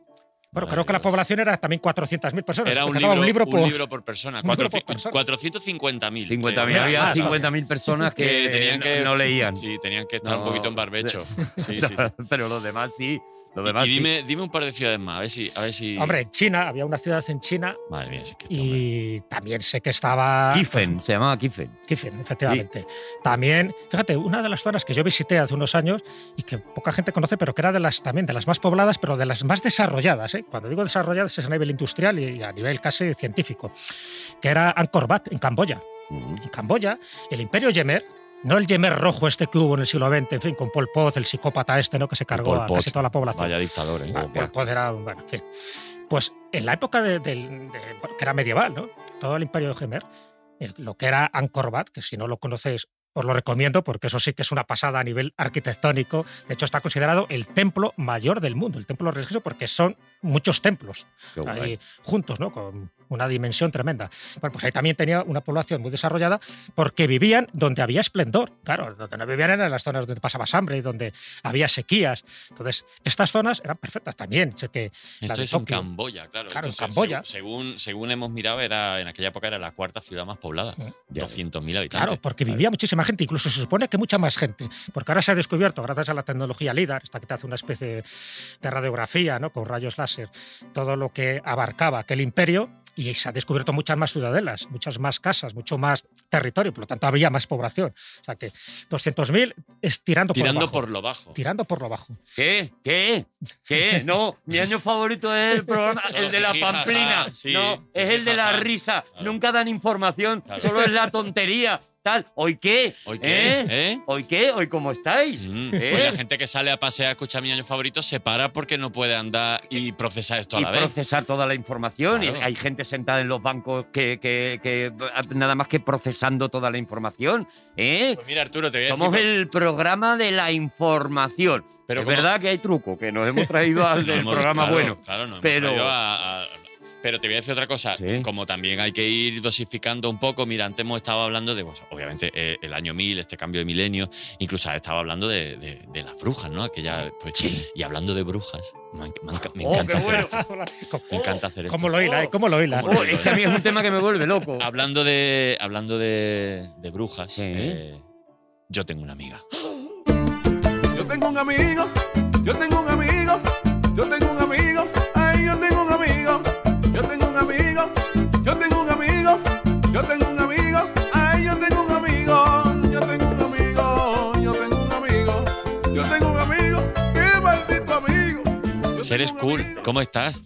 Bueno, 0.51 0.67
creo 0.67 0.83
que 0.83 0.93
la 0.93 1.01
población 1.01 1.39
era 1.41 1.57
también 1.57 1.79
400.000 1.79 2.43
personas. 2.43 2.71
Era 2.71 2.83
un 2.85 2.93
libro, 3.23 3.45
por- 3.45 3.59
un 3.59 3.67
libro 3.67 3.87
por 3.87 4.03
persona. 4.03 4.39
un 4.43 4.49
libro 4.49 4.69
por 4.69 4.79
Cuatroci- 4.81 4.85
persona. 4.85 5.11
450.000. 5.13 6.27
50.000. 6.27 6.73
que- 6.73 6.79
Había 6.79 7.01
más, 7.03 7.15
50.000 7.17 7.67
personas 7.67 8.13
que, 8.15 8.25
que 8.25 8.49
tenían 8.49 8.75
no- 8.79 8.83
que 8.83 9.01
no 9.01 9.15
leían. 9.15 9.55
Sí, 9.55 9.77
tenían 9.81 10.07
que 10.07 10.15
estar 10.15 10.33
No. 10.33 10.39
un 10.39 10.45
poquito 10.45 10.67
en 10.67 10.75
barbecho. 10.75 11.21
Sí, 11.57 11.79
sí, 11.81 11.87
sí. 11.87 11.95
Pero 12.27 12.49
los 12.49 12.63
demás 12.63 12.91
sí. 12.97 13.19
Los 13.55 13.63
Y, 13.63 13.67
demás 13.67 13.85
y 13.85 13.89
sí. 13.89 13.95
dime, 13.95 14.23
dime 14.23 14.41
un 14.43 14.49
par 14.49 14.63
de 14.63 14.71
ciudades 14.71 14.99
más, 14.99 15.17
a 15.17 15.19
ver 15.21 15.29
si. 15.29 15.51
A 15.55 15.61
ver 15.61 15.73
si... 15.73 15.97
Hombre, 15.97 16.21
en 16.21 16.29
China, 16.29 16.67
había 16.67 16.85
una 16.85 16.97
ciudad 16.97 17.23
en 17.29 17.39
China 17.39 17.75
Madre 17.89 18.09
mía, 18.11 18.21
es 18.21 18.35
que 18.35 18.45
este 18.45 18.59
hombre- 18.61 18.77
y 18.77 19.19
también 19.27 19.61
sé 19.61 19.81
que 19.81 19.89
estaba... 19.89 20.53
Kiffen, 20.55 20.99
se 20.99 21.13
llamaba 21.13 21.37
Kiffen. 21.37 21.79
Kiffen, 21.85 22.19
efectivamente. 22.21 22.85
También, 23.23 23.73
fíjate, 23.89 24.15
una 24.15 24.41
de 24.43 24.49
las 24.49 24.61
zonas 24.61 24.85
que 24.85 24.93
yo 24.93 25.03
visité 25.03 25.39
hace 25.39 25.53
unos 25.55 25.73
años 25.75 26.03
y 26.37 26.43
que 26.43 26.59
poca 26.59 26.91
gente 26.91 27.11
conoce, 27.11 27.37
pero 27.37 27.53
que 27.55 27.61
era 27.61 27.71
de 27.71 27.79
las 27.79 28.01
también 28.03 28.25
de 28.25 28.33
las 28.33 28.45
más 28.47 28.59
pobladas, 28.59 28.97
pero 28.99 29.17
de 29.17 29.25
las 29.25 29.43
más 29.43 29.63
desarrolladas. 29.63 30.35
¿eh? 30.35 30.45
Cuando 30.49 30.69
digo 30.69 30.83
desarrolladas 30.83 31.37
es 31.37 31.45
a 31.45 31.49
nivel 31.49 31.71
industrial 31.71 32.19
y 32.19 32.43
a 32.43 32.51
nivel 32.51 32.79
casi 32.79 33.13
científico, 33.13 33.71
que 34.41 34.47
era 34.49 34.71
Angkor 34.71 35.07
Wat, 35.09 35.23
en 35.31 35.39
Camboya. 35.39 35.81
Ujú. 36.11 36.35
En 36.43 36.49
Camboya, 36.49 36.99
el 37.29 37.41
imperio 37.41 37.69
Yemer, 37.71 38.03
no 38.43 38.57
el 38.57 38.65
Yemer 38.67 38.95
rojo 38.97 39.27
este 39.27 39.47
que 39.47 39.57
hubo 39.57 39.73
en 39.75 39.81
el 39.81 39.87
siglo 39.87 40.09
XX, 40.09 40.33
en 40.33 40.41
fin, 40.41 40.55
con 40.55 40.69
Pol 40.71 40.89
Pot, 40.93 41.17
el 41.17 41.25
psicópata 41.25 41.77
este, 41.79 41.99
¿no? 41.99 42.07
que 42.07 42.15
se 42.15 42.25
cargó 42.25 42.55
a 42.55 42.65
casi 42.67 42.91
toda 42.91 43.03
la 43.03 43.11
población. 43.11 43.43
Vaya 43.43 43.57
dictador, 43.57 44.01
¿eh? 44.01 44.13
Ah, 44.15 44.27
Pol 44.33 44.51
Pot 44.51 44.67
era, 44.67 44.91
bueno, 44.91 45.21
en 45.21 45.27
fin. 45.29 45.43
Pues 46.09 46.33
en 46.51 46.65
la 46.65 46.73
época 46.73 47.01
de, 47.01 47.19
de- 47.19 47.35
bueno, 48.01 48.15
que 48.17 48.23
era 48.23 48.33
medieval, 48.33 48.73
¿no? 48.73 48.89
Todo 49.19 49.35
el 49.35 49.43
imperio 49.43 49.69
de 49.69 49.75
Gemer, 49.75 50.03
eh, 50.59 50.73
lo 50.77 50.95
que 50.95 51.05
era 51.07 51.29
Angkor 51.33 51.67
Wat, 51.67 51.87
que 51.89 52.01
si 52.01 52.17
no 52.17 52.27
lo 52.27 52.37
conocéis 52.37 52.87
os 53.13 53.25
lo 53.25 53.33
recomiendo 53.33 53.83
porque 53.83 54.05
eso 54.07 54.19
sí 54.19 54.33
que 54.33 54.43
es 54.43 54.51
una 54.51 54.65
pasada 54.65 54.99
a 54.99 55.03
nivel 55.03 55.33
arquitectónico. 55.35 56.25
De 56.47 56.53
hecho, 56.53 56.65
está 56.65 56.79
considerado 56.79 57.25
el 57.29 57.47
templo 57.47 57.91
mayor 57.97 58.39
del 58.39 58.55
mundo, 58.55 58.77
el 58.77 58.85
templo 58.85 59.11
religioso, 59.11 59.41
porque 59.41 59.67
son 59.67 59.97
muchos 60.21 60.61
templos 60.61 61.07
ahí 61.47 61.79
juntos, 62.03 62.39
¿no? 62.39 62.51
Con 62.51 62.91
una 63.09 63.27
dimensión 63.27 63.71
tremenda. 63.71 64.09
Bueno, 64.39 64.53
pues 64.53 64.63
ahí 64.65 64.71
también 64.71 64.95
tenía 64.95 65.23
una 65.23 65.41
población 65.41 65.81
muy 65.81 65.91
desarrollada 65.91 66.39
porque 66.75 67.07
vivían 67.07 67.47
donde 67.53 67.81
había 67.81 67.99
esplendor. 68.01 68.51
Claro, 68.63 68.95
donde 68.95 69.17
no 69.17 69.25
vivían 69.25 69.49
eran 69.51 69.65
en 69.65 69.71
las 69.71 69.83
zonas 69.83 70.05
donde 70.05 70.21
pasabas 70.21 70.53
hambre 70.53 70.77
y 70.77 70.81
donde 70.81 71.13
había 71.43 71.67
sequías. 71.67 72.23
Entonces, 72.49 72.85
estas 73.03 73.31
zonas 73.31 73.61
eran 73.63 73.77
perfectas 73.77 74.15
también. 74.15 74.53
Que 74.71 74.91
Esto 75.21 75.41
es 75.41 75.53
en 75.53 75.65
Camboya, 75.65 76.27
claro. 76.27 76.49
Claro, 76.49 76.67
en 76.67 76.69
Esto 76.69 76.83
se- 76.85 76.87
Camboya. 76.87 77.21
Según, 77.23 77.79
según 77.79 78.11
hemos 78.11 78.29
mirado, 78.29 78.61
era 78.61 78.99
en 79.01 79.07
aquella 79.07 79.29
época 79.29 79.47
era 79.47 79.57
la 79.59 79.71
cuarta 79.71 80.01
ciudad 80.01 80.25
más 80.25 80.37
poblada. 80.37 80.73
Mm. 80.77 80.87
Ya. 81.09 81.23
200.000 81.25 81.77
habitantes. 81.77 81.89
Claro, 81.89 82.21
porque 82.21 82.45
vivía 82.45 82.69
muchísima 82.69 83.03
gente, 83.03 83.23
incluso 83.23 83.49
se 83.49 83.59
supone 83.61 83.87
que 83.87 83.97
mucha 83.97 84.17
más 84.17 84.37
gente, 84.37 84.69
porque 84.93 85.11
ahora 85.11 85.21
se 85.21 85.31
ha 85.31 85.35
descubierto, 85.35 85.81
gracias 85.83 86.09
a 86.09 86.13
la 86.13 86.23
tecnología 86.23 86.73
LIDAR, 86.73 87.01
esta 87.03 87.19
que 87.19 87.25
te 87.25 87.33
hace 87.33 87.45
una 87.45 87.55
especie 87.55 88.03
de 88.61 88.69
radiografía 88.69 89.39
¿no? 89.39 89.51
con 89.51 89.65
rayos 89.65 89.97
láser, 89.97 90.29
todo 90.73 90.95
lo 90.95 91.11
que 91.11 91.41
abarcaba 91.43 91.99
aquel 91.99 92.21
imperio 92.21 92.69
y 92.99 93.13
se 93.13 93.29
ha 93.29 93.31
descubierto 93.31 93.71
muchas 93.71 93.97
más 93.97 94.11
ciudadelas, 94.11 94.69
muchas 94.69 94.99
más 94.99 95.21
casas, 95.21 95.55
mucho 95.55 95.77
más 95.77 96.03
territorio, 96.27 96.73
por 96.73 96.81
lo 96.81 96.87
tanto 96.87 97.07
había 97.07 97.29
más 97.29 97.47
población. 97.47 97.93
O 98.21 98.23
sea 98.25 98.35
que 98.35 98.47
200.000 98.89 99.53
es 99.81 100.03
tirando, 100.03 100.33
Tirando 100.33 100.69
por, 100.69 100.89
lo 100.89 101.01
bajo, 101.01 101.23
por 101.23 101.29
lo 101.29 101.29
bajo. 101.29 101.33
Tirando 101.33 101.63
por 101.63 101.81
lo 101.81 101.89
bajo. 101.89 102.17
¿Qué? 102.35 102.73
¿Qué? 102.83 103.25
¿Qué? 103.63 104.03
No, 104.03 104.37
mi 104.45 104.59
año 104.59 104.81
favorito 104.81 105.33
es 105.33 105.55
el 105.55 105.65
programa, 105.65 106.01
el 106.13 106.29
de 106.29 106.39
la 106.41 106.53
pamplina. 106.59 107.27
sí, 107.33 107.53
no, 107.53 107.87
es 107.93 108.09
el 108.09 108.25
de 108.25 108.33
la 108.35 108.59
risa. 108.59 109.05
Nunca 109.21 109.53
dan 109.53 109.69
información, 109.69 110.43
solo 110.61 110.81
es 110.81 110.91
la 110.91 111.09
tontería. 111.09 111.79
Tal. 112.01 112.25
¿Hoy 112.35 112.55
qué? 112.55 112.95
¿Hoy 113.03 113.19
qué? 113.19 113.29
¿Eh? 113.61 113.65
¿Eh? 113.69 113.99
¿Hoy 114.05 114.23
qué? 114.23 114.51
¿Hoy 114.51 114.67
cómo 114.67 114.91
estáis? 114.93 115.45
Mm, 115.45 115.69
¿Eh? 115.75 115.89
Pues 115.91 116.03
la 116.05 116.11
gente 116.13 116.37
que 116.37 116.47
sale 116.47 116.71
a 116.71 116.79
pasear 116.79 117.09
a 117.09 117.11
escuchar 117.11 117.41
mi 117.43 117.51
año 117.51 117.63
favorito 117.65 118.01
se 118.01 118.21
para 118.21 118.53
porque 118.53 118.77
no 118.77 118.89
puede 118.89 119.15
andar 119.17 119.59
y 119.69 119.91
procesar 119.91 120.39
esto 120.39 120.55
a 120.55 120.61
y 120.61 120.63
la 120.63 120.71
vez. 120.71 120.79
procesar 120.83 121.25
toda 121.25 121.45
la 121.45 121.55
información. 121.55 122.21
Claro. 122.21 122.37
Y 122.37 122.41
hay 122.41 122.55
gente 122.55 122.85
sentada 122.85 123.19
en 123.19 123.27
los 123.27 123.41
bancos 123.41 123.87
que, 123.91 124.17
que- 124.21 124.61
que 124.63 124.93
nada 125.35 125.55
más 125.55 125.67
que 125.67 125.81
procesando 125.81 126.47
toda 126.47 126.71
la 126.71 126.77
información. 126.77 127.45
Pues 127.75 128.17
mira, 128.25 128.43
Arturo, 128.43 128.71
te 128.71 128.77
voy 128.77 128.87
a 128.87 128.89
Somos 128.91 129.11
decir. 129.11 129.27
el 129.27 129.49
programa 129.49 130.15
de 130.15 130.31
la 130.31 130.53
información. 130.53 131.65
Pero 131.85 131.99
es 132.01 132.05
como- 132.05 132.15
verdad 132.15 132.39
que 132.39 132.47
hay 132.47 132.59
truco, 132.59 132.97
que 132.97 133.11
nos 133.11 133.27
hemos 133.27 133.45
traído 133.45 133.85
al 133.85 134.05
del 134.05 134.19
hemos- 134.19 134.33
programa 134.33 134.63
claro, 134.63 134.73
bueno. 134.73 135.01
Claro, 135.03 135.23
hemos 135.25 135.39
pero- 135.41 135.85
a- 135.85 136.43
a- 136.43 136.47
pero 137.01 137.19
te 137.19 137.27
voy 137.27 137.35
a 137.35 137.37
decir 137.37 137.51
otra 137.53 137.67
cosa. 137.67 137.95
Sí. 137.95 138.21
Como 138.23 138.45
también 138.45 138.79
hay 138.79 138.91
que 138.91 139.07
ir 139.07 139.41
dosificando 139.41 140.09
un 140.09 140.19
poco. 140.19 140.45
Mira, 140.45 140.65
antes 140.65 140.81
hemos 140.83 140.97
estado 140.97 141.21
hablando 141.21 141.55
de, 141.55 141.63
pues, 141.65 141.81
obviamente, 141.91 142.31
eh, 142.33 142.57
el 142.61 142.73
año 142.73 142.93
1000, 142.93 143.19
este 143.19 143.37
cambio 143.37 143.59
de 143.59 143.65
milenio. 143.65 144.09
Incluso 144.39 144.69
has 144.69 144.75
estado 144.77 144.99
hablando 144.99 145.27
de, 145.27 145.57
de- 145.57 145.79
de 145.91 146.03
las 146.03 146.17
brujas, 146.19 146.49
¿no? 146.51 146.63
Aquella, 146.63 147.11
pues, 147.21 147.71
Y 147.75 147.83
hablando 147.83 148.13
de 148.13 148.23
brujas, 148.23 148.61
me, 148.93 149.05
enc- 149.05 149.21
me 149.23 149.31
enc- 149.33 149.51
me 149.55 149.65
Oh, 149.65 149.73
encanta 149.73 149.91
qué 149.93 149.97
hacer 149.97 150.25
bueno. 150.47 150.63
esto. 150.79 151.01
Me 151.11 151.17
encanta 151.17 151.47
hacer 151.47 151.65
esto. 151.65 151.75
¿Cómo 151.77 151.89
lo 151.89 152.01
hila? 152.01 152.23
eh? 152.23 152.29
¿Cómo 152.31 152.49
lo 152.49 152.63
hila? 152.63 152.81
¿Cómo 152.81 152.93
lo 152.93 152.99
Oh, 152.99 153.03
es 153.03 153.19
que 153.19 153.29
a 153.29 153.33
mí 153.33 153.43
es 153.43 153.49
un 153.55 153.61
tema 153.61 153.81
que 153.81 153.91
me 153.91 153.99
vuelve 153.99 154.25
loco. 154.27 154.57
Hablando 154.61 155.03
de, 155.03 155.57
hablando 155.59 155.97
de, 155.97 156.69
de 156.77 156.89
brujas, 156.91 157.31
Sí. 157.31 157.43
eh, 157.45 157.95
yo 158.69 158.85
tengo 158.85 159.01
una 159.03 159.13
amiga. 159.13 159.39
Yo 160.95 161.05
tengo 161.05 161.29
un 161.29 161.37
amigo, 161.37 161.87
yo 162.43 162.55
tengo 162.55 162.81
un 162.81 162.89
amigo, 162.89 163.39
yo 163.95 164.07
tengo 164.09 164.31
un 164.31 164.37
amigo, 164.39 164.48
Seres 179.01 179.31
cool, 179.33 179.63
¿cómo 179.83 180.01
estás? 180.01 180.41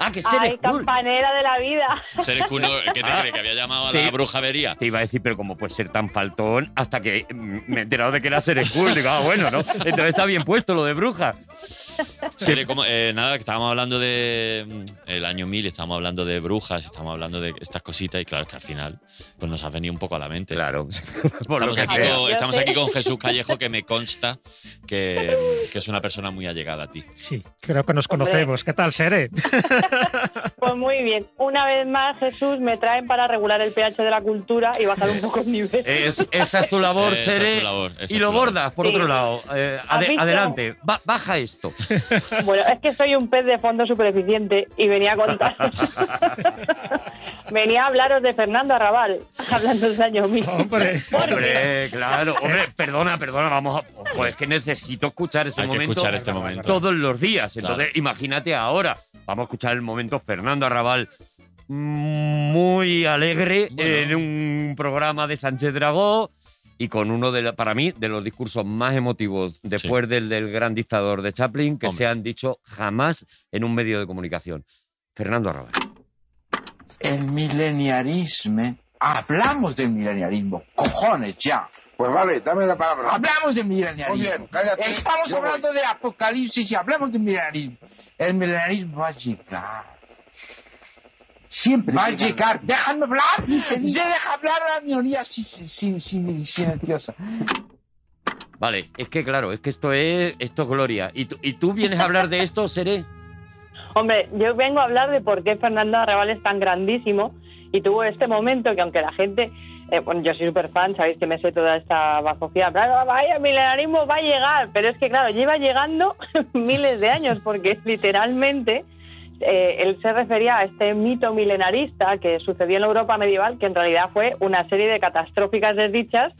Ah, 0.00 0.12
que 0.12 0.22
seres 0.22 0.52
Ay, 0.52 0.58
cool. 0.58 0.76
campanera 0.78 1.34
de 1.34 1.42
la 1.42 1.58
vida. 1.58 2.02
Seres 2.20 2.44
cool. 2.46 2.62
¿qué 2.94 3.02
te 3.02 3.10
crees? 3.10 3.32
¿Que 3.32 3.38
había 3.40 3.54
llamado 3.54 3.88
a 3.88 3.92
la 3.92 4.00
Sí. 4.04 4.10
brujavería? 4.10 4.76
Te 4.76 4.86
iba 4.86 4.98
a 4.98 5.00
decir, 5.00 5.20
pero 5.20 5.36
cómo 5.36 5.56
puede 5.56 5.74
ser 5.74 5.88
tan 5.88 6.08
faltón 6.08 6.70
hasta 6.76 7.00
que 7.00 7.26
me 7.34 7.80
he 7.80 7.82
enterado 7.82 8.12
de 8.12 8.20
que 8.20 8.28
era 8.28 8.38
seres 8.40 8.70
cool. 8.70 8.94
Digo, 8.94 9.10
ah, 9.10 9.20
bueno, 9.20 9.50
¿no? 9.50 9.58
Entonces 9.60 10.08
está 10.08 10.24
bien 10.24 10.44
puesto 10.44 10.72
lo 10.74 10.84
de 10.84 10.94
bruja. 10.94 11.34
Seres 12.36 12.66
como- 12.66 12.84
eh, 12.84 13.12
nada, 13.14 13.32
que 13.34 13.40
estábamos 13.40 13.70
hablando 13.70 13.98
de 13.98 14.66
mm, 14.68 14.84
el 15.10 15.24
año 15.24 15.46
1000, 15.46 15.66
estábamos 15.66 15.96
hablando 15.96 16.24
de 16.24 16.40
brujas, 16.40 16.84
estábamos 16.84 17.12
hablando 17.14 17.40
de 17.40 17.54
estas 17.60 17.82
cositas 17.82 18.20
y 18.20 18.24
claro, 18.24 18.42
es 18.42 18.48
que 18.48 18.56
al 18.56 18.62
final 18.62 19.00
pues 19.38 19.50
nos 19.50 19.62
ha 19.64 19.70
venido 19.70 19.92
un 19.92 19.98
poco 19.98 20.16
a 20.16 20.18
la 20.18 20.28
mente. 20.28 20.54
Claro. 20.54 20.88
Por 21.46 21.60
lo 21.66 21.72
Estamos, 21.72 21.74
que 21.74 21.80
aquí 21.80 22.08
con, 22.14 22.30
estamos 22.30 22.58
aquí 22.58 22.74
con 22.74 22.88
Jesús 22.90 23.18
Callejo, 23.18 23.58
que 23.58 23.68
me 23.68 23.82
consta 23.82 24.38
que, 24.86 25.36
que 25.70 25.78
es 25.78 25.88
una 25.88 26.00
persona 26.00 26.30
muy 26.30 26.46
allegada 26.46 26.84
a 26.84 26.90
ti. 26.90 27.04
Sí, 27.14 27.42
creo 27.60 27.84
que 27.84 27.94
nos 27.94 28.06
Hombre. 28.10 28.26
conocemos. 28.26 28.64
¿Qué 28.64 28.72
tal, 28.72 28.92
Sere? 28.92 29.30
Pues 30.58 30.74
muy 30.74 31.02
bien. 31.02 31.26
Una 31.38 31.64
vez 31.66 31.86
más, 31.86 32.18
Jesús, 32.18 32.58
me 32.60 32.76
traen 32.76 33.06
para 33.06 33.26
regular 33.28 33.60
el 33.60 33.72
pH 33.72 34.02
de 34.02 34.10
la 34.10 34.20
cultura 34.20 34.72
y 34.78 34.86
bajar 34.86 35.08
un 35.10 35.20
poco 35.20 35.40
el 35.40 35.50
nivel. 35.52 35.82
Es- 35.86 36.24
esa 36.30 36.60
es 36.60 36.68
tu 36.68 36.78
labor, 36.80 37.12
Esa 37.12 37.30
es 37.30 37.36
Sere. 37.36 37.58
tu 37.58 37.64
labor, 37.64 37.92
esa 37.98 38.14
y 38.14 38.18
lo 38.18 38.32
bordas 38.32 38.72
por 38.72 38.86
Sí. 38.86 38.92
otro 38.92 39.06
lado. 39.06 39.42
Eh, 39.54 39.78
¿Has 39.88 40.00
ade- 40.00 40.08
visto? 40.08 40.22
adelante, 40.22 40.76
Ba- 40.82 41.00
baja 41.04 41.38
esto. 41.38 41.72
Bueno, 42.44 42.62
es 42.72 42.78
que 42.80 42.94
soy 42.94 43.14
un 43.14 43.28
pez 43.28 43.44
de 43.46 43.58
fondo 43.58 43.86
súper 43.86 44.06
eficiente 44.08 44.68
y 44.76 44.88
venía 44.88 45.12
a 45.12 45.16
contar. 45.16 45.56
venía 47.50 47.84
a 47.84 47.86
hablaros 47.86 48.22
de 48.22 48.34
Fernando 48.34 48.74
Arrabal, 48.74 49.18
hablando 49.50 49.88
del 49.90 50.02
año 50.02 50.28
1000. 50.28 50.44
Hombre. 50.48 51.00
Hombre, 51.12 51.88
claro. 51.90 52.34
Hombre, 52.42 52.68
perdona, 52.76 53.18
perdona, 53.18 53.48
vamos 53.48 53.82
a. 53.82 54.00
Ojo, 54.12 54.26
es 54.26 54.34
que 54.34 54.46
necesito 54.46 55.08
escuchar 55.08 55.46
ese 55.46 55.62
Hay 55.62 55.68
que 55.68 55.74
momento. 55.76 55.92
escuchar 55.92 56.14
este 56.14 56.32
momento. 56.32 56.62
todos 56.62 56.94
los 56.94 57.20
días. 57.20 57.56
Entonces, 57.56 57.86
Claro. 57.86 57.98
imagínate 57.98 58.54
ahora. 58.54 58.96
Vamos 59.26 59.42
a 59.42 59.44
escuchar 59.44 59.72
el 59.74 59.82
momento 59.82 60.18
Fernando 60.20 60.66
Arrabal 60.66 61.08
muy 61.70 63.04
alegre 63.04 63.68
Bueno. 63.70 63.94
en 63.94 64.14
un 64.14 64.74
programa 64.74 65.26
de 65.26 65.36
Sánchez 65.36 65.74
Dragó 65.74 66.30
y 66.78 66.88
con 66.88 67.10
uno 67.10 67.32
de 67.32 67.42
la- 67.42 67.52
para 67.54 67.74
mí 67.74 67.92
de 67.92 68.08
los 68.08 68.22
discursos 68.24 68.64
más 68.64 68.94
emotivos 68.94 69.60
después 69.62 70.08
del 70.08 70.28
del 70.28 70.50
gran 70.50 70.74
dictador 70.74 71.22
de 71.22 71.32
Chaplin 71.32 71.78
que 71.78 71.88
Hombre. 71.88 71.98
se 71.98 72.06
han 72.06 72.22
dicho 72.22 72.58
jamás 72.64 73.26
en 73.52 73.64
un 73.64 73.74
medio 73.74 73.98
de 74.00 74.06
comunicación. 74.06 74.64
Fernando 75.14 75.50
Arrabal. 75.50 75.72
el 77.00 77.30
mileniarismo. 77.30 78.76
Hablamos 79.00 79.76
del 79.76 79.90
mileniarismo, 79.90 80.64
cojones 80.74 81.36
ya. 81.38 81.68
Pues 81.96 82.12
vale, 82.12 82.40
dame 82.40 82.66
la 82.66 82.76
palabra. 82.76 83.10
Hablamos 83.14 83.54
del 83.54 83.66
mileniarismo. 83.66 84.16
Muy 84.16 84.20
bien, 84.26 84.48
cállate. 84.50 84.90
Estamos 84.90 85.28
Yo 85.28 85.36
voy. 85.36 85.46
hablando 85.46 85.72
de 85.72 85.84
apocalipsis 85.84 86.72
y 86.72 86.74
hablamos 86.74 87.12
del 87.12 87.20
mileniarismo. 87.22 87.76
El 88.18 88.34
mileniarismo 88.34 88.98
va 88.98 89.08
a 89.08 89.12
llegar. 89.12 89.97
Siempre. 91.48 91.94
Va 91.94 92.06
a 92.06 92.10
llega. 92.10 92.26
llegar. 92.26 92.60
Déjame 92.62 93.04
hablar. 93.04 93.46
Se 93.46 93.78
deja 93.80 94.34
hablar 94.34 94.62
a 94.62 94.74
la 94.76 94.80
minoría 94.80 95.24
sin, 95.24 95.44
sin, 95.44 96.00
sin- 96.00 96.44
silenciosa. 96.46 97.14
Vale, 98.58 98.90
es 98.96 99.08
que 99.08 99.24
claro, 99.24 99.52
es 99.52 99.60
que 99.60 99.70
esto 99.70 99.92
es 99.92 100.34
esto 100.38 100.62
es 100.64 100.68
gloria. 100.68 101.10
¿Y 101.14 101.26
tú, 101.26 101.36
y 101.42 101.52
tú 101.54 101.72
vienes 101.72 102.00
a 102.00 102.04
hablar 102.04 102.28
de 102.28 102.42
esto, 102.42 102.66
Seré? 102.68 103.04
Hombre, 103.94 104.28
yo 104.34 104.54
vengo 104.54 104.80
a 104.80 104.84
hablar 104.84 105.10
de 105.10 105.20
por 105.20 105.42
qué 105.44 105.56
Fernando 105.56 105.96
Arrabal 105.98 106.30
es 106.30 106.42
tan 106.42 106.58
grandísimo 106.60 107.34
y 107.72 107.80
tuvo 107.82 108.02
este 108.04 108.26
momento 108.26 108.74
que 108.74 108.80
aunque 108.80 109.00
la 109.00 109.12
gente, 109.12 109.52
eh, 109.90 110.00
bueno, 110.00 110.22
yo 110.22 110.34
soy 110.34 110.48
súper 110.48 110.70
fan, 110.70 110.96
sabéis 110.96 111.18
que 111.18 111.26
me 111.26 111.38
sé 111.38 111.52
toda 111.52 111.76
esta 111.76 112.20
bajofía, 112.20 112.72
"Ah, 112.74 113.04
vaya, 113.04 113.36
el 113.36 113.42
milenarismo 113.42 114.06
va 114.06 114.16
a 114.16 114.20
llegar, 114.22 114.68
pero 114.72 114.88
es 114.88 114.98
que 114.98 115.08
claro, 115.08 115.30
lleva 115.30 115.56
llegando 115.56 116.16
miles 116.52 117.00
de 117.00 117.10
años 117.10 117.38
porque 117.44 117.78
literalmente 117.84 118.84
eh, 119.40 119.76
él 119.80 119.98
se 120.02 120.12
refería 120.12 120.58
a 120.58 120.64
este 120.64 120.94
mito 120.94 121.32
milenarista 121.32 122.18
que 122.18 122.40
sucedió 122.40 122.76
en 122.76 122.82
la 122.82 122.88
Europa 122.88 123.18
medieval, 123.18 123.58
que 123.58 123.66
en 123.66 123.74
realidad 123.74 124.10
fue 124.12 124.36
una 124.40 124.68
serie 124.68 124.88
de 124.88 124.98
catastróficas 124.98 125.76
desdichas 125.76 126.32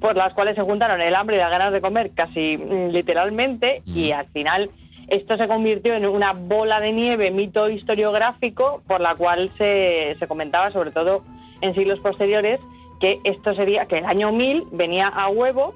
por 0.00 0.16
las 0.16 0.32
cuales 0.34 0.54
se 0.56 0.62
juntaron 0.62 1.00
el 1.00 1.14
hambre 1.14 1.36
y 1.36 1.38
las 1.38 1.50
ganas 1.50 1.72
de 1.72 1.80
comer 1.80 2.10
casi 2.14 2.56
mm, 2.56 2.88
literalmente 2.88 3.82
y 3.86 4.12
al 4.12 4.26
final 4.28 4.70
esto 5.08 5.36
se 5.36 5.46
convirtió 5.46 5.94
en 5.94 6.06
una 6.06 6.32
bola 6.32 6.80
de 6.80 6.92
nieve 6.92 7.30
mito 7.30 7.68
historiográfico 7.68 8.82
por 8.86 9.00
la 9.00 9.14
cual 9.14 9.50
se, 9.56 10.16
se 10.18 10.26
comentaba 10.26 10.70
sobre 10.70 10.90
todo 10.90 11.24
en 11.60 11.74
siglos 11.74 12.00
posteriores 12.00 12.60
que 13.00 13.20
esto 13.24 13.54
sería 13.54 13.86
que 13.86 13.98
el 13.98 14.06
año 14.06 14.32
1000 14.32 14.64
venía 14.72 15.08
a 15.08 15.28
huevo 15.28 15.74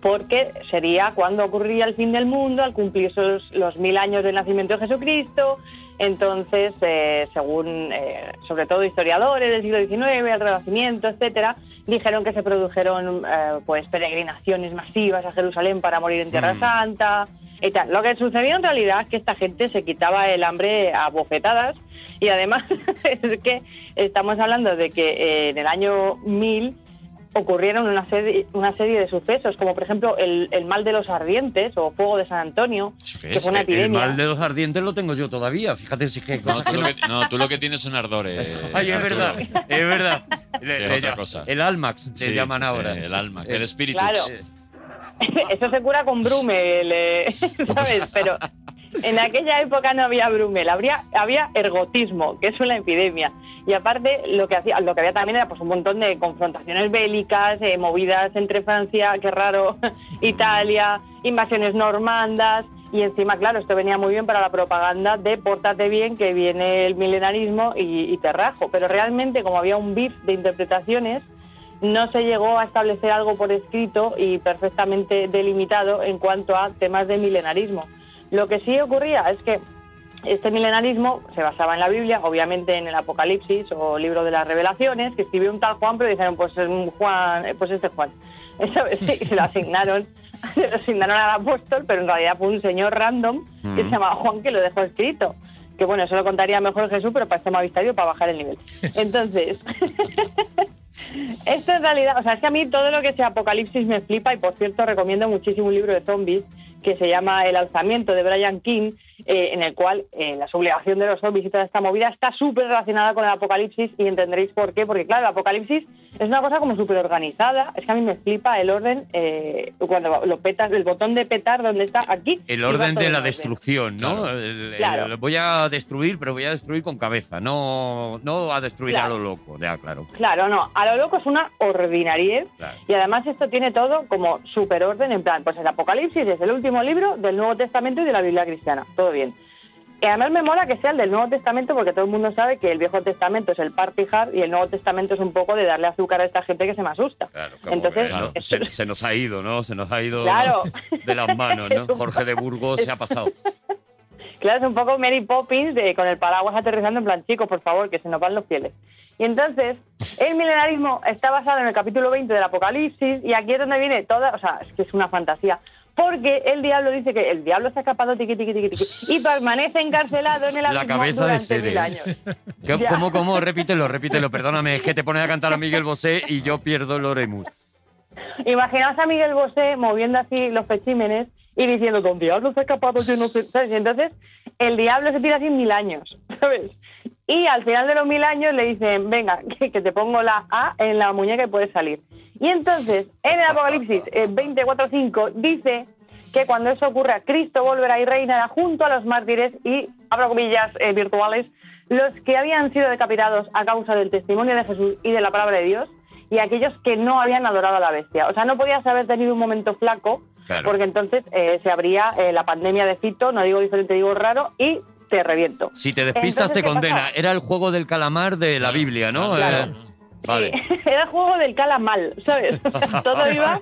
porque 0.00 0.52
sería 0.70 1.12
cuando 1.14 1.44
ocurría 1.44 1.84
el 1.84 1.94
fin 1.94 2.12
del 2.12 2.26
mundo 2.26 2.62
al 2.62 2.72
cumplir 2.72 3.12
los, 3.16 3.50
los 3.52 3.76
mil 3.76 3.96
años 3.96 4.22
del 4.24 4.34
nacimiento 4.34 4.74
de 4.74 4.86
Jesucristo 4.86 5.58
entonces, 5.98 6.74
eh, 6.80 7.28
según 7.32 7.92
eh, 7.92 8.32
sobre 8.46 8.66
todo 8.66 8.84
historiadores 8.84 9.50
del 9.50 9.62
siglo 9.62 9.78
XIX, 9.78 10.32
el 10.32 10.40
Renacimiento, 10.40 11.08
etcétera, 11.08 11.56
dijeron 11.86 12.24
que 12.24 12.32
se 12.32 12.42
produjeron 12.42 13.24
eh, 13.24 13.60
pues 13.64 13.86
peregrinaciones 13.88 14.74
masivas 14.74 15.24
a 15.24 15.32
Jerusalén 15.32 15.80
para 15.80 16.00
morir 16.00 16.20
en 16.20 16.30
Tierra 16.30 16.54
Mm. 16.54 16.60
Santa 16.60 17.24
y 17.60 17.70
tal. 17.70 17.92
Lo 17.92 18.02
que 18.02 18.16
sucedió 18.16 18.56
en 18.56 18.62
realidad 18.62 19.02
es 19.02 19.08
que 19.08 19.16
esta 19.16 19.34
gente 19.34 19.68
se 19.68 19.84
quitaba 19.84 20.28
el 20.28 20.44
hambre 20.44 20.92
a 20.92 21.08
bofetadas 21.08 21.76
y 22.20 22.28
además 22.28 22.64
es 23.04 23.40
que 23.40 23.62
estamos 23.94 24.38
hablando 24.38 24.76
de 24.76 24.90
que 24.90 25.10
eh, 25.10 25.48
en 25.50 25.58
el 25.58 25.66
año 25.66 26.16
1000 26.24 26.74
ocurrieron 27.36 27.86
una 27.86 28.08
serie, 28.08 28.46
una 28.52 28.76
serie 28.76 29.00
de 29.00 29.08
sucesos, 29.08 29.56
como 29.56 29.74
por 29.74 29.82
ejemplo 29.84 30.16
el, 30.16 30.48
el 30.50 30.64
mal 30.64 30.84
de 30.84 30.92
los 30.92 31.08
ardientes 31.10 31.72
o 31.76 31.90
fuego 31.92 32.16
de 32.16 32.26
San 32.26 32.38
Antonio, 32.38 32.92
¿Eso 33.02 33.18
qué 33.20 33.28
que 33.28 33.36
es? 33.36 33.42
fue 33.42 33.50
una 33.50 33.60
El 33.60 33.64
epidemia. 33.68 34.00
mal 34.00 34.16
de 34.16 34.24
los 34.26 34.40
ardientes 34.40 34.82
lo 34.82 34.94
tengo 34.94 35.14
yo 35.14 35.28
todavía. 35.28 35.76
Fíjate 35.76 36.08
si 36.08 36.20
es 36.20 36.24
que 36.26 36.38
No, 36.38 36.54
tú 36.56 36.64
que 36.64 36.72
lo 36.72 36.80
no. 36.82 36.86
que, 36.88 36.94
no, 37.08 37.28
tú 37.28 37.38
lo 37.38 37.48
que 37.48 37.58
tienes 37.58 37.80
son 37.82 37.94
ardores. 37.94 38.60
Ay, 38.74 38.90
es 38.90 38.96
Arturo. 38.96 39.16
verdad, 39.16 39.40
es 39.68 39.86
verdad. 39.86 40.24
Le- 40.62 40.96
otra 40.96 41.14
cosa. 41.14 41.44
El 41.46 41.60
Almax 41.60 42.10
Sí, 42.14 42.32
llaman 42.32 42.62
ahora. 42.62 42.94
eh, 42.94 43.04
El 43.06 43.14
alma, 43.14 43.42
Eh, 43.42 43.56
el 43.56 43.62
espíritu. 43.62 43.98
claro. 43.98 44.18
Eso 45.50 45.70
se 45.70 45.80
cura 45.80 46.04
con 46.04 46.22
Brumel, 46.22 46.92
eh, 46.92 47.32
¿sabes? 47.74 48.08
Pero 48.12 48.36
en 49.02 49.18
aquella 49.18 49.60
época 49.62 49.94
no 49.94 50.02
había 50.02 50.28
Brumel, 50.28 50.68
habría, 50.68 51.04
había 51.14 51.48
ergotismo, 51.54 52.38
que 52.40 52.48
es 52.48 52.60
una 52.60 52.76
epidemia. 52.76 53.32
Y 53.66 53.72
aparte, 53.72 54.22
lo 54.28 54.46
que, 54.46 54.56
hacía, 54.56 54.78
lo 54.80 54.94
que 54.94 55.00
había 55.00 55.12
también 55.12 55.36
era 55.36 55.48
pues, 55.48 55.60
un 55.60 55.68
montón 55.68 55.98
de 55.98 56.18
confrontaciones 56.18 56.90
bélicas, 56.90 57.60
eh, 57.60 57.76
movidas 57.76 58.34
entre 58.36 58.62
Francia, 58.62 59.14
qué 59.20 59.30
raro, 59.30 59.76
Italia, 60.20 61.00
invasiones 61.24 61.74
normandas. 61.74 62.64
Y 62.92 63.02
encima, 63.02 63.36
claro, 63.36 63.58
esto 63.58 63.74
venía 63.74 63.98
muy 63.98 64.12
bien 64.12 64.24
para 64.24 64.40
la 64.40 64.50
propaganda 64.50 65.16
de 65.16 65.36
pórtate 65.36 65.88
bien, 65.88 66.16
que 66.16 66.32
viene 66.32 66.86
el 66.86 66.94
milenarismo 66.94 67.72
y, 67.74 68.12
y 68.12 68.16
te 68.18 68.32
rajo. 68.32 68.68
Pero 68.70 68.86
realmente, 68.86 69.42
como 69.42 69.58
había 69.58 69.76
un 69.76 69.96
bif 69.96 70.16
de 70.22 70.34
interpretaciones, 70.34 71.24
no 71.80 72.10
se 72.12 72.22
llegó 72.22 72.60
a 72.60 72.64
establecer 72.64 73.10
algo 73.10 73.36
por 73.36 73.50
escrito 73.50 74.14
y 74.16 74.38
perfectamente 74.38 75.26
delimitado 75.26 76.04
en 76.04 76.18
cuanto 76.18 76.56
a 76.56 76.70
temas 76.70 77.08
de 77.08 77.18
milenarismo. 77.18 77.86
Lo 78.30 78.46
que 78.46 78.60
sí 78.60 78.78
ocurría 78.80 79.22
es 79.30 79.38
que 79.42 79.60
este 80.24 80.50
milenarismo 80.50 81.20
se 81.34 81.42
basaba 81.42 81.74
en 81.74 81.80
la 81.80 81.88
Biblia, 81.88 82.20
obviamente 82.22 82.74
en 82.76 82.88
el 82.88 82.94
Apocalipsis 82.94 83.66
o 83.72 83.98
libro 83.98 84.24
de 84.24 84.30
las 84.30 84.46
Revelaciones, 84.48 85.14
que 85.14 85.22
escribió 85.22 85.52
un 85.52 85.60
tal 85.60 85.74
Juan, 85.74 85.98
pero 85.98 86.10
dijeron, 86.10 86.36
pues 86.36 86.52
es 86.56 86.68
un 86.68 86.86
Juan, 86.92 87.46
eh, 87.46 87.54
pues 87.54 87.70
este 87.70 87.88
Juan. 87.88 88.10
Eso 88.58 88.80
sí, 88.98 89.06
se 89.26 89.36
lo 89.36 89.42
asignaron, 89.42 90.06
se 90.54 90.68
lo 90.68 90.76
asignaron 90.76 91.16
al 91.16 91.40
apóstol, 91.40 91.84
pero 91.86 92.00
en 92.02 92.08
realidad 92.08 92.36
fue 92.38 92.48
un 92.48 92.60
señor 92.62 92.94
random 92.94 93.44
que 93.62 93.82
se 93.82 93.84
Mm. 93.84 93.90
llamaba 93.90 94.14
Juan 94.16 94.42
que 94.42 94.50
lo 94.50 94.60
dejó 94.60 94.80
escrito. 94.82 95.34
Que 95.78 95.84
bueno, 95.84 96.04
eso 96.04 96.16
lo 96.16 96.24
contaría 96.24 96.58
mejor 96.58 96.88
Jesús, 96.88 97.10
pero 97.12 97.28
para 97.28 97.42
este 97.42 97.84
yo 97.84 97.94
para 97.94 98.06
bajar 98.12 98.30
el 98.30 98.38
nivel. 98.38 98.58
Entonces, 98.96 99.58
esto 101.44 101.72
en 101.72 101.82
realidad, 101.82 102.16
o 102.18 102.22
sea, 102.22 102.32
es 102.34 102.40
que 102.40 102.46
a 102.46 102.50
mí 102.50 102.66
todo 102.66 102.90
lo 102.90 103.02
que 103.02 103.12
sea 103.12 103.26
apocalipsis 103.28 103.86
me 103.86 104.00
flipa 104.00 104.32
y 104.32 104.38
por 104.38 104.54
cierto 104.56 104.86
recomiendo 104.86 105.28
muchísimo 105.28 105.66
un 105.66 105.74
libro 105.74 105.92
de 105.92 106.00
zombies 106.00 106.44
que 106.82 106.96
se 106.96 107.08
llama 107.08 107.46
El 107.46 107.56
alzamiento 107.56 108.12
de 108.14 108.22
Brian 108.22 108.60
King, 108.60 108.92
eh, 109.24 109.50
en 109.52 109.62
el 109.62 109.74
cual 109.74 110.04
eh, 110.12 110.36
la 110.36 110.46
sublevación 110.48 110.98
de 110.98 111.06
los 111.06 111.20
zombies 111.20 111.46
y 111.46 111.50
toda 111.50 111.64
esta 111.64 111.80
movida 111.80 112.08
está 112.08 112.32
súper 112.32 112.66
relacionada 112.66 113.14
con 113.14 113.24
el 113.24 113.30
apocalipsis 113.30 113.90
y 113.96 114.06
entenderéis 114.06 114.50
por 114.52 114.74
qué, 114.74 114.84
porque 114.86 115.06
claro, 115.06 115.22
el 115.26 115.30
apocalipsis 115.30 115.84
es 116.18 116.28
una 116.28 116.40
cosa 116.40 116.58
como 116.58 116.76
súper 116.76 116.96
organizada, 116.98 117.72
es 117.76 117.84
que 117.84 117.92
a 117.92 117.94
mí 117.94 118.00
me 118.00 118.16
flipa 118.16 118.58
el 118.60 118.70
orden, 118.70 119.04
eh, 119.12 119.72
cuando 119.78 120.24
lo 120.24 120.38
petas, 120.40 120.72
el 120.72 120.82
botón 120.84 121.14
de 121.14 121.26
petar 121.26 121.62
donde 121.62 121.84
está 121.84 122.04
aquí. 122.08 122.40
El 122.46 122.64
orden 122.64 122.94
de 122.94 123.10
la 123.10 123.20
destrucción, 123.20 123.96
¿no? 123.98 124.16
Claro. 124.22 124.38
El- 124.38 124.72
el- 124.72 124.76
Claro. 124.76 125.18
voy 125.18 125.36
a 125.36 125.68
destruir, 125.68 126.18
pero 126.18 126.32
voy 126.32 126.44
a 126.44 126.50
destruir 126.50 126.82
con 126.82 126.96
cabeza, 126.98 127.38
no, 127.40 128.18
no 128.22 128.52
a 128.52 128.60
destruir 128.60 128.94
Claro. 128.94 129.14
a 129.14 129.18
lo 129.18 129.24
loco, 129.24 129.58
ya, 129.60 129.76
claro. 129.78 130.06
Claro, 130.16 130.48
no, 130.48 130.70
a 130.74 130.86
lo 130.86 130.96
loco 130.96 131.18
es 131.18 131.26
una 131.26 131.50
ordinariez 131.58 132.46
claro. 132.56 132.78
Y 132.88 132.94
además 132.94 133.26
esto 133.26 133.48
tiene 133.48 133.72
todo 133.72 134.06
como 134.08 134.40
super 134.54 134.82
orden, 134.84 135.12
en 135.12 135.22
plan, 135.22 135.44
pues 135.44 135.56
el 135.56 135.66
Apocalipsis 135.66 136.26
es 136.26 136.40
el 136.40 136.50
último 136.50 136.82
libro 136.82 137.16
del 137.18 137.36
Nuevo 137.36 137.56
Testamento 137.56 138.00
y 138.00 138.04
de 138.04 138.12
la 138.12 138.22
Biblia 138.22 138.44
cristiana, 138.46 138.84
todo 138.96 139.05
bien. 139.12 139.34
Y 140.00 140.04
además 140.04 140.30
me 140.30 140.42
mola 140.42 140.66
que 140.66 140.76
sea 140.76 140.90
el 140.90 140.98
del 140.98 141.10
Nuevo 141.10 141.28
Testamento 141.30 141.74
porque 141.74 141.92
todo 141.94 142.04
el 142.04 142.10
mundo 142.10 142.30
sabe 142.32 142.58
que 142.58 142.70
el 142.70 142.76
Viejo 142.78 143.00
Testamento 143.02 143.52
es 143.52 143.58
el 143.58 143.72
party 143.72 144.06
hard 144.12 144.34
y 144.34 144.42
el 144.42 144.50
Nuevo 144.50 144.68
Testamento 144.68 145.14
es 145.14 145.20
un 145.20 145.32
poco 145.32 145.54
de 145.54 145.64
darle 145.64 145.86
azúcar 145.86 146.20
a 146.20 146.26
esta 146.26 146.42
gente 146.42 146.66
que 146.66 146.74
se 146.74 146.82
me 146.82 146.90
asusta. 146.90 147.28
Claro, 147.28 147.56
Entonces, 147.70 148.10
es- 148.34 148.44
se, 148.46 148.68
se 148.68 148.84
nos 148.84 149.02
ha 149.02 149.14
ido, 149.14 149.42
¿no? 149.42 149.62
Se 149.62 149.74
nos 149.74 149.90
ha 149.90 150.02
ido 150.02 150.22
Claro. 150.24 150.64
de 151.04 151.14
las 151.14 151.34
manos, 151.34 151.70
¿no? 151.74 151.86
Jorge 151.96 152.26
de 152.26 152.34
Burgos 152.34 152.82
se 152.84 152.90
ha 152.90 152.96
pasado. 152.96 153.26
Claro, 154.38 154.58
es 154.60 154.66
un 154.66 154.74
poco 154.74 154.98
Mary 154.98 155.22
Poppins 155.22 155.74
de, 155.74 155.94
con 155.94 156.06
el 156.06 156.18
paraguas 156.18 156.54
aterrizando 156.54 156.98
en 157.00 157.06
plan, 157.06 157.24
chicos, 157.24 157.48
por 157.48 157.62
favor, 157.62 157.88
que 157.88 157.98
se 157.98 158.08
nos 158.10 158.20
van 158.20 158.34
los 158.34 158.44
fieles. 158.44 158.74
Y 159.18 159.24
entonces, 159.24 159.78
el 160.20 160.36
milenarismo 160.36 161.00
está 161.06 161.30
basado 161.30 161.60
en 161.60 161.66
el 161.68 161.72
capítulo 161.72 162.10
20 162.10 162.32
del 162.34 162.42
Apocalipsis 162.42 163.24
y 163.24 163.32
aquí 163.32 163.54
es 163.54 163.58
donde 163.58 163.78
viene 163.80 164.02
toda, 164.04 164.32
o 164.34 164.38
sea, 164.38 164.58
es 164.60 164.70
que 164.74 164.82
es 164.82 164.92
una 164.92 165.08
fantasía. 165.08 165.58
Porque 165.96 166.42
el 166.44 166.60
diablo 166.60 166.90
dice 166.90 167.14
que 167.14 167.30
el 167.30 167.42
diablo 167.42 167.70
se 167.70 167.78
ha 167.78 167.80
escapado 167.82 168.16
tiqui, 168.16 168.36
tiqui, 168.36 168.52
tiqui, 168.52 168.68
tiqui, 168.68 168.84
y 169.16 169.20
permanece 169.20 169.80
encarcelado 169.80 170.46
en 170.46 170.58
el 170.58 170.62
La 170.74 170.84
cabeza 170.84 171.26
de 171.26 171.38
Sere. 171.38 171.68
mil 171.70 171.78
años. 171.78 172.02
¿Qué- 172.66 172.78
Ya. 172.78 172.88
¿Cómo, 172.90 173.10
cómo? 173.10 173.40
Repítelo, 173.40 173.88
repítelo. 173.88 174.30
Perdóname, 174.30 174.76
es 174.76 174.82
que 174.82 174.92
te 174.92 175.02
pones 175.02 175.22
a 175.24 175.28
cantar 175.28 175.52
a 175.54 175.56
Miguel 175.56 175.84
Bosé 175.84 176.22
y 176.28 176.42
yo 176.42 176.58
pierdo 176.58 176.96
el 176.96 177.06
Oremus. 177.06 177.46
Imaginaos 178.44 178.98
a 178.98 179.06
Miguel 179.06 179.32
Bosé 179.34 179.76
moviendo 179.76 180.18
así 180.18 180.50
los 180.50 180.66
pechímenes 180.66 181.28
y 181.56 181.66
diciendo, 181.66 182.02
don 182.02 182.18
diablo 182.18 182.52
se 182.52 182.60
ha 182.60 182.62
escapado, 182.64 183.00
yo 183.02 183.16
no 183.16 183.28
sé, 183.28 183.44
¿sabes? 183.44 183.70
Y 183.70 183.74
entonces 183.76 184.12
el 184.58 184.76
diablo 184.76 185.10
se 185.12 185.20
tira 185.20 185.36
así 185.36 185.48
mil 185.48 185.72
años, 185.72 186.18
¿sabes? 186.40 186.72
Y 187.28 187.46
al 187.46 187.64
final 187.64 187.86
de 187.88 187.94
los 187.96 188.06
mil 188.06 188.22
años 188.22 188.54
le 188.54 188.66
dicen, 188.66 189.10
venga, 189.10 189.40
que, 189.58 189.70
que 189.70 189.80
te 189.80 189.92
pongo 189.92 190.22
la 190.22 190.46
A 190.50 190.74
en 190.78 190.98
la 190.98 191.12
muñeca 191.12 191.44
y 191.44 191.48
puedes 191.48 191.72
salir. 191.72 192.00
Y 192.38 192.48
entonces, 192.48 193.08
en 193.22 193.40
el 193.40 193.46
Apocalipsis 193.46 194.02
eh, 194.12 194.28
24.5 194.28 195.32
dice 195.34 195.86
que 196.32 196.44
cuando 196.46 196.70
eso 196.70 196.86
ocurra, 196.86 197.20
Cristo 197.20 197.64
volverá 197.64 197.98
y 197.98 198.04
reinará 198.04 198.48
junto 198.48 198.84
a 198.84 198.94
los 198.94 199.04
mártires 199.06 199.52
y, 199.64 199.88
abro 200.10 200.28
comillas 200.28 200.70
eh, 200.80 200.92
virtuales, 200.92 201.46
los 201.88 202.12
que 202.24 202.36
habían 202.36 202.72
sido 202.72 202.90
decapitados 202.90 203.48
a 203.54 203.64
causa 203.64 203.94
del 203.94 204.10
testimonio 204.10 204.54
de 204.54 204.64
Jesús 204.64 204.96
y 205.02 205.12
de 205.12 205.20
la 205.20 205.30
palabra 205.30 205.58
de 205.58 205.64
Dios, 205.64 205.88
y 206.28 206.38
aquellos 206.38 206.74
que 206.82 206.96
no 206.96 207.20
habían 207.20 207.46
adorado 207.46 207.76
a 207.76 207.80
la 207.80 207.92
bestia. 207.92 208.28
O 208.28 208.34
sea, 208.34 208.44
no 208.44 208.56
podías 208.56 208.84
haber 208.86 209.06
tenido 209.06 209.32
un 209.32 209.38
momento 209.38 209.74
flaco, 209.76 210.22
Claro. 210.46 210.64
porque 210.64 210.84
entonces 210.84 211.24
eh, 211.32 211.58
se 211.62 211.70
abría 211.70 212.12
eh, 212.18 212.32
la 212.32 212.44
pandemia 212.44 212.86
de 212.86 212.96
Fito, 212.96 213.32
no 213.32 213.42
digo 213.42 213.60
diferente, 213.60 213.94
digo 213.94 214.14
raro, 214.14 214.52
y 214.58 214.80
te 215.08 215.22
reviento. 215.22 215.70
Si 215.74 215.92
te 215.92 216.04
despistas, 216.04 216.50
Entonces, 216.50 216.54
te 216.54 216.62
¿qué 216.62 216.68
condena. 216.68 216.96
pasa? 216.96 217.10
Era 217.14 217.32
el 217.32 217.38
juego 217.38 217.70
del 217.70 217.86
calamar 217.86 218.36
de 218.38 218.58
la 218.60 218.70
Biblia, 218.72 219.12
¿no? 219.12 219.34
Claro. 219.36 219.72
Eh, 219.72 219.74
vale. 220.26 220.62
Era 220.84 221.02
el 221.04 221.08
juego 221.08 221.36
del 221.38 221.54
cala 221.54 221.78
mal, 221.78 222.14
¿sabes? 222.24 222.60
Todo 223.04 223.30
iba 223.32 223.60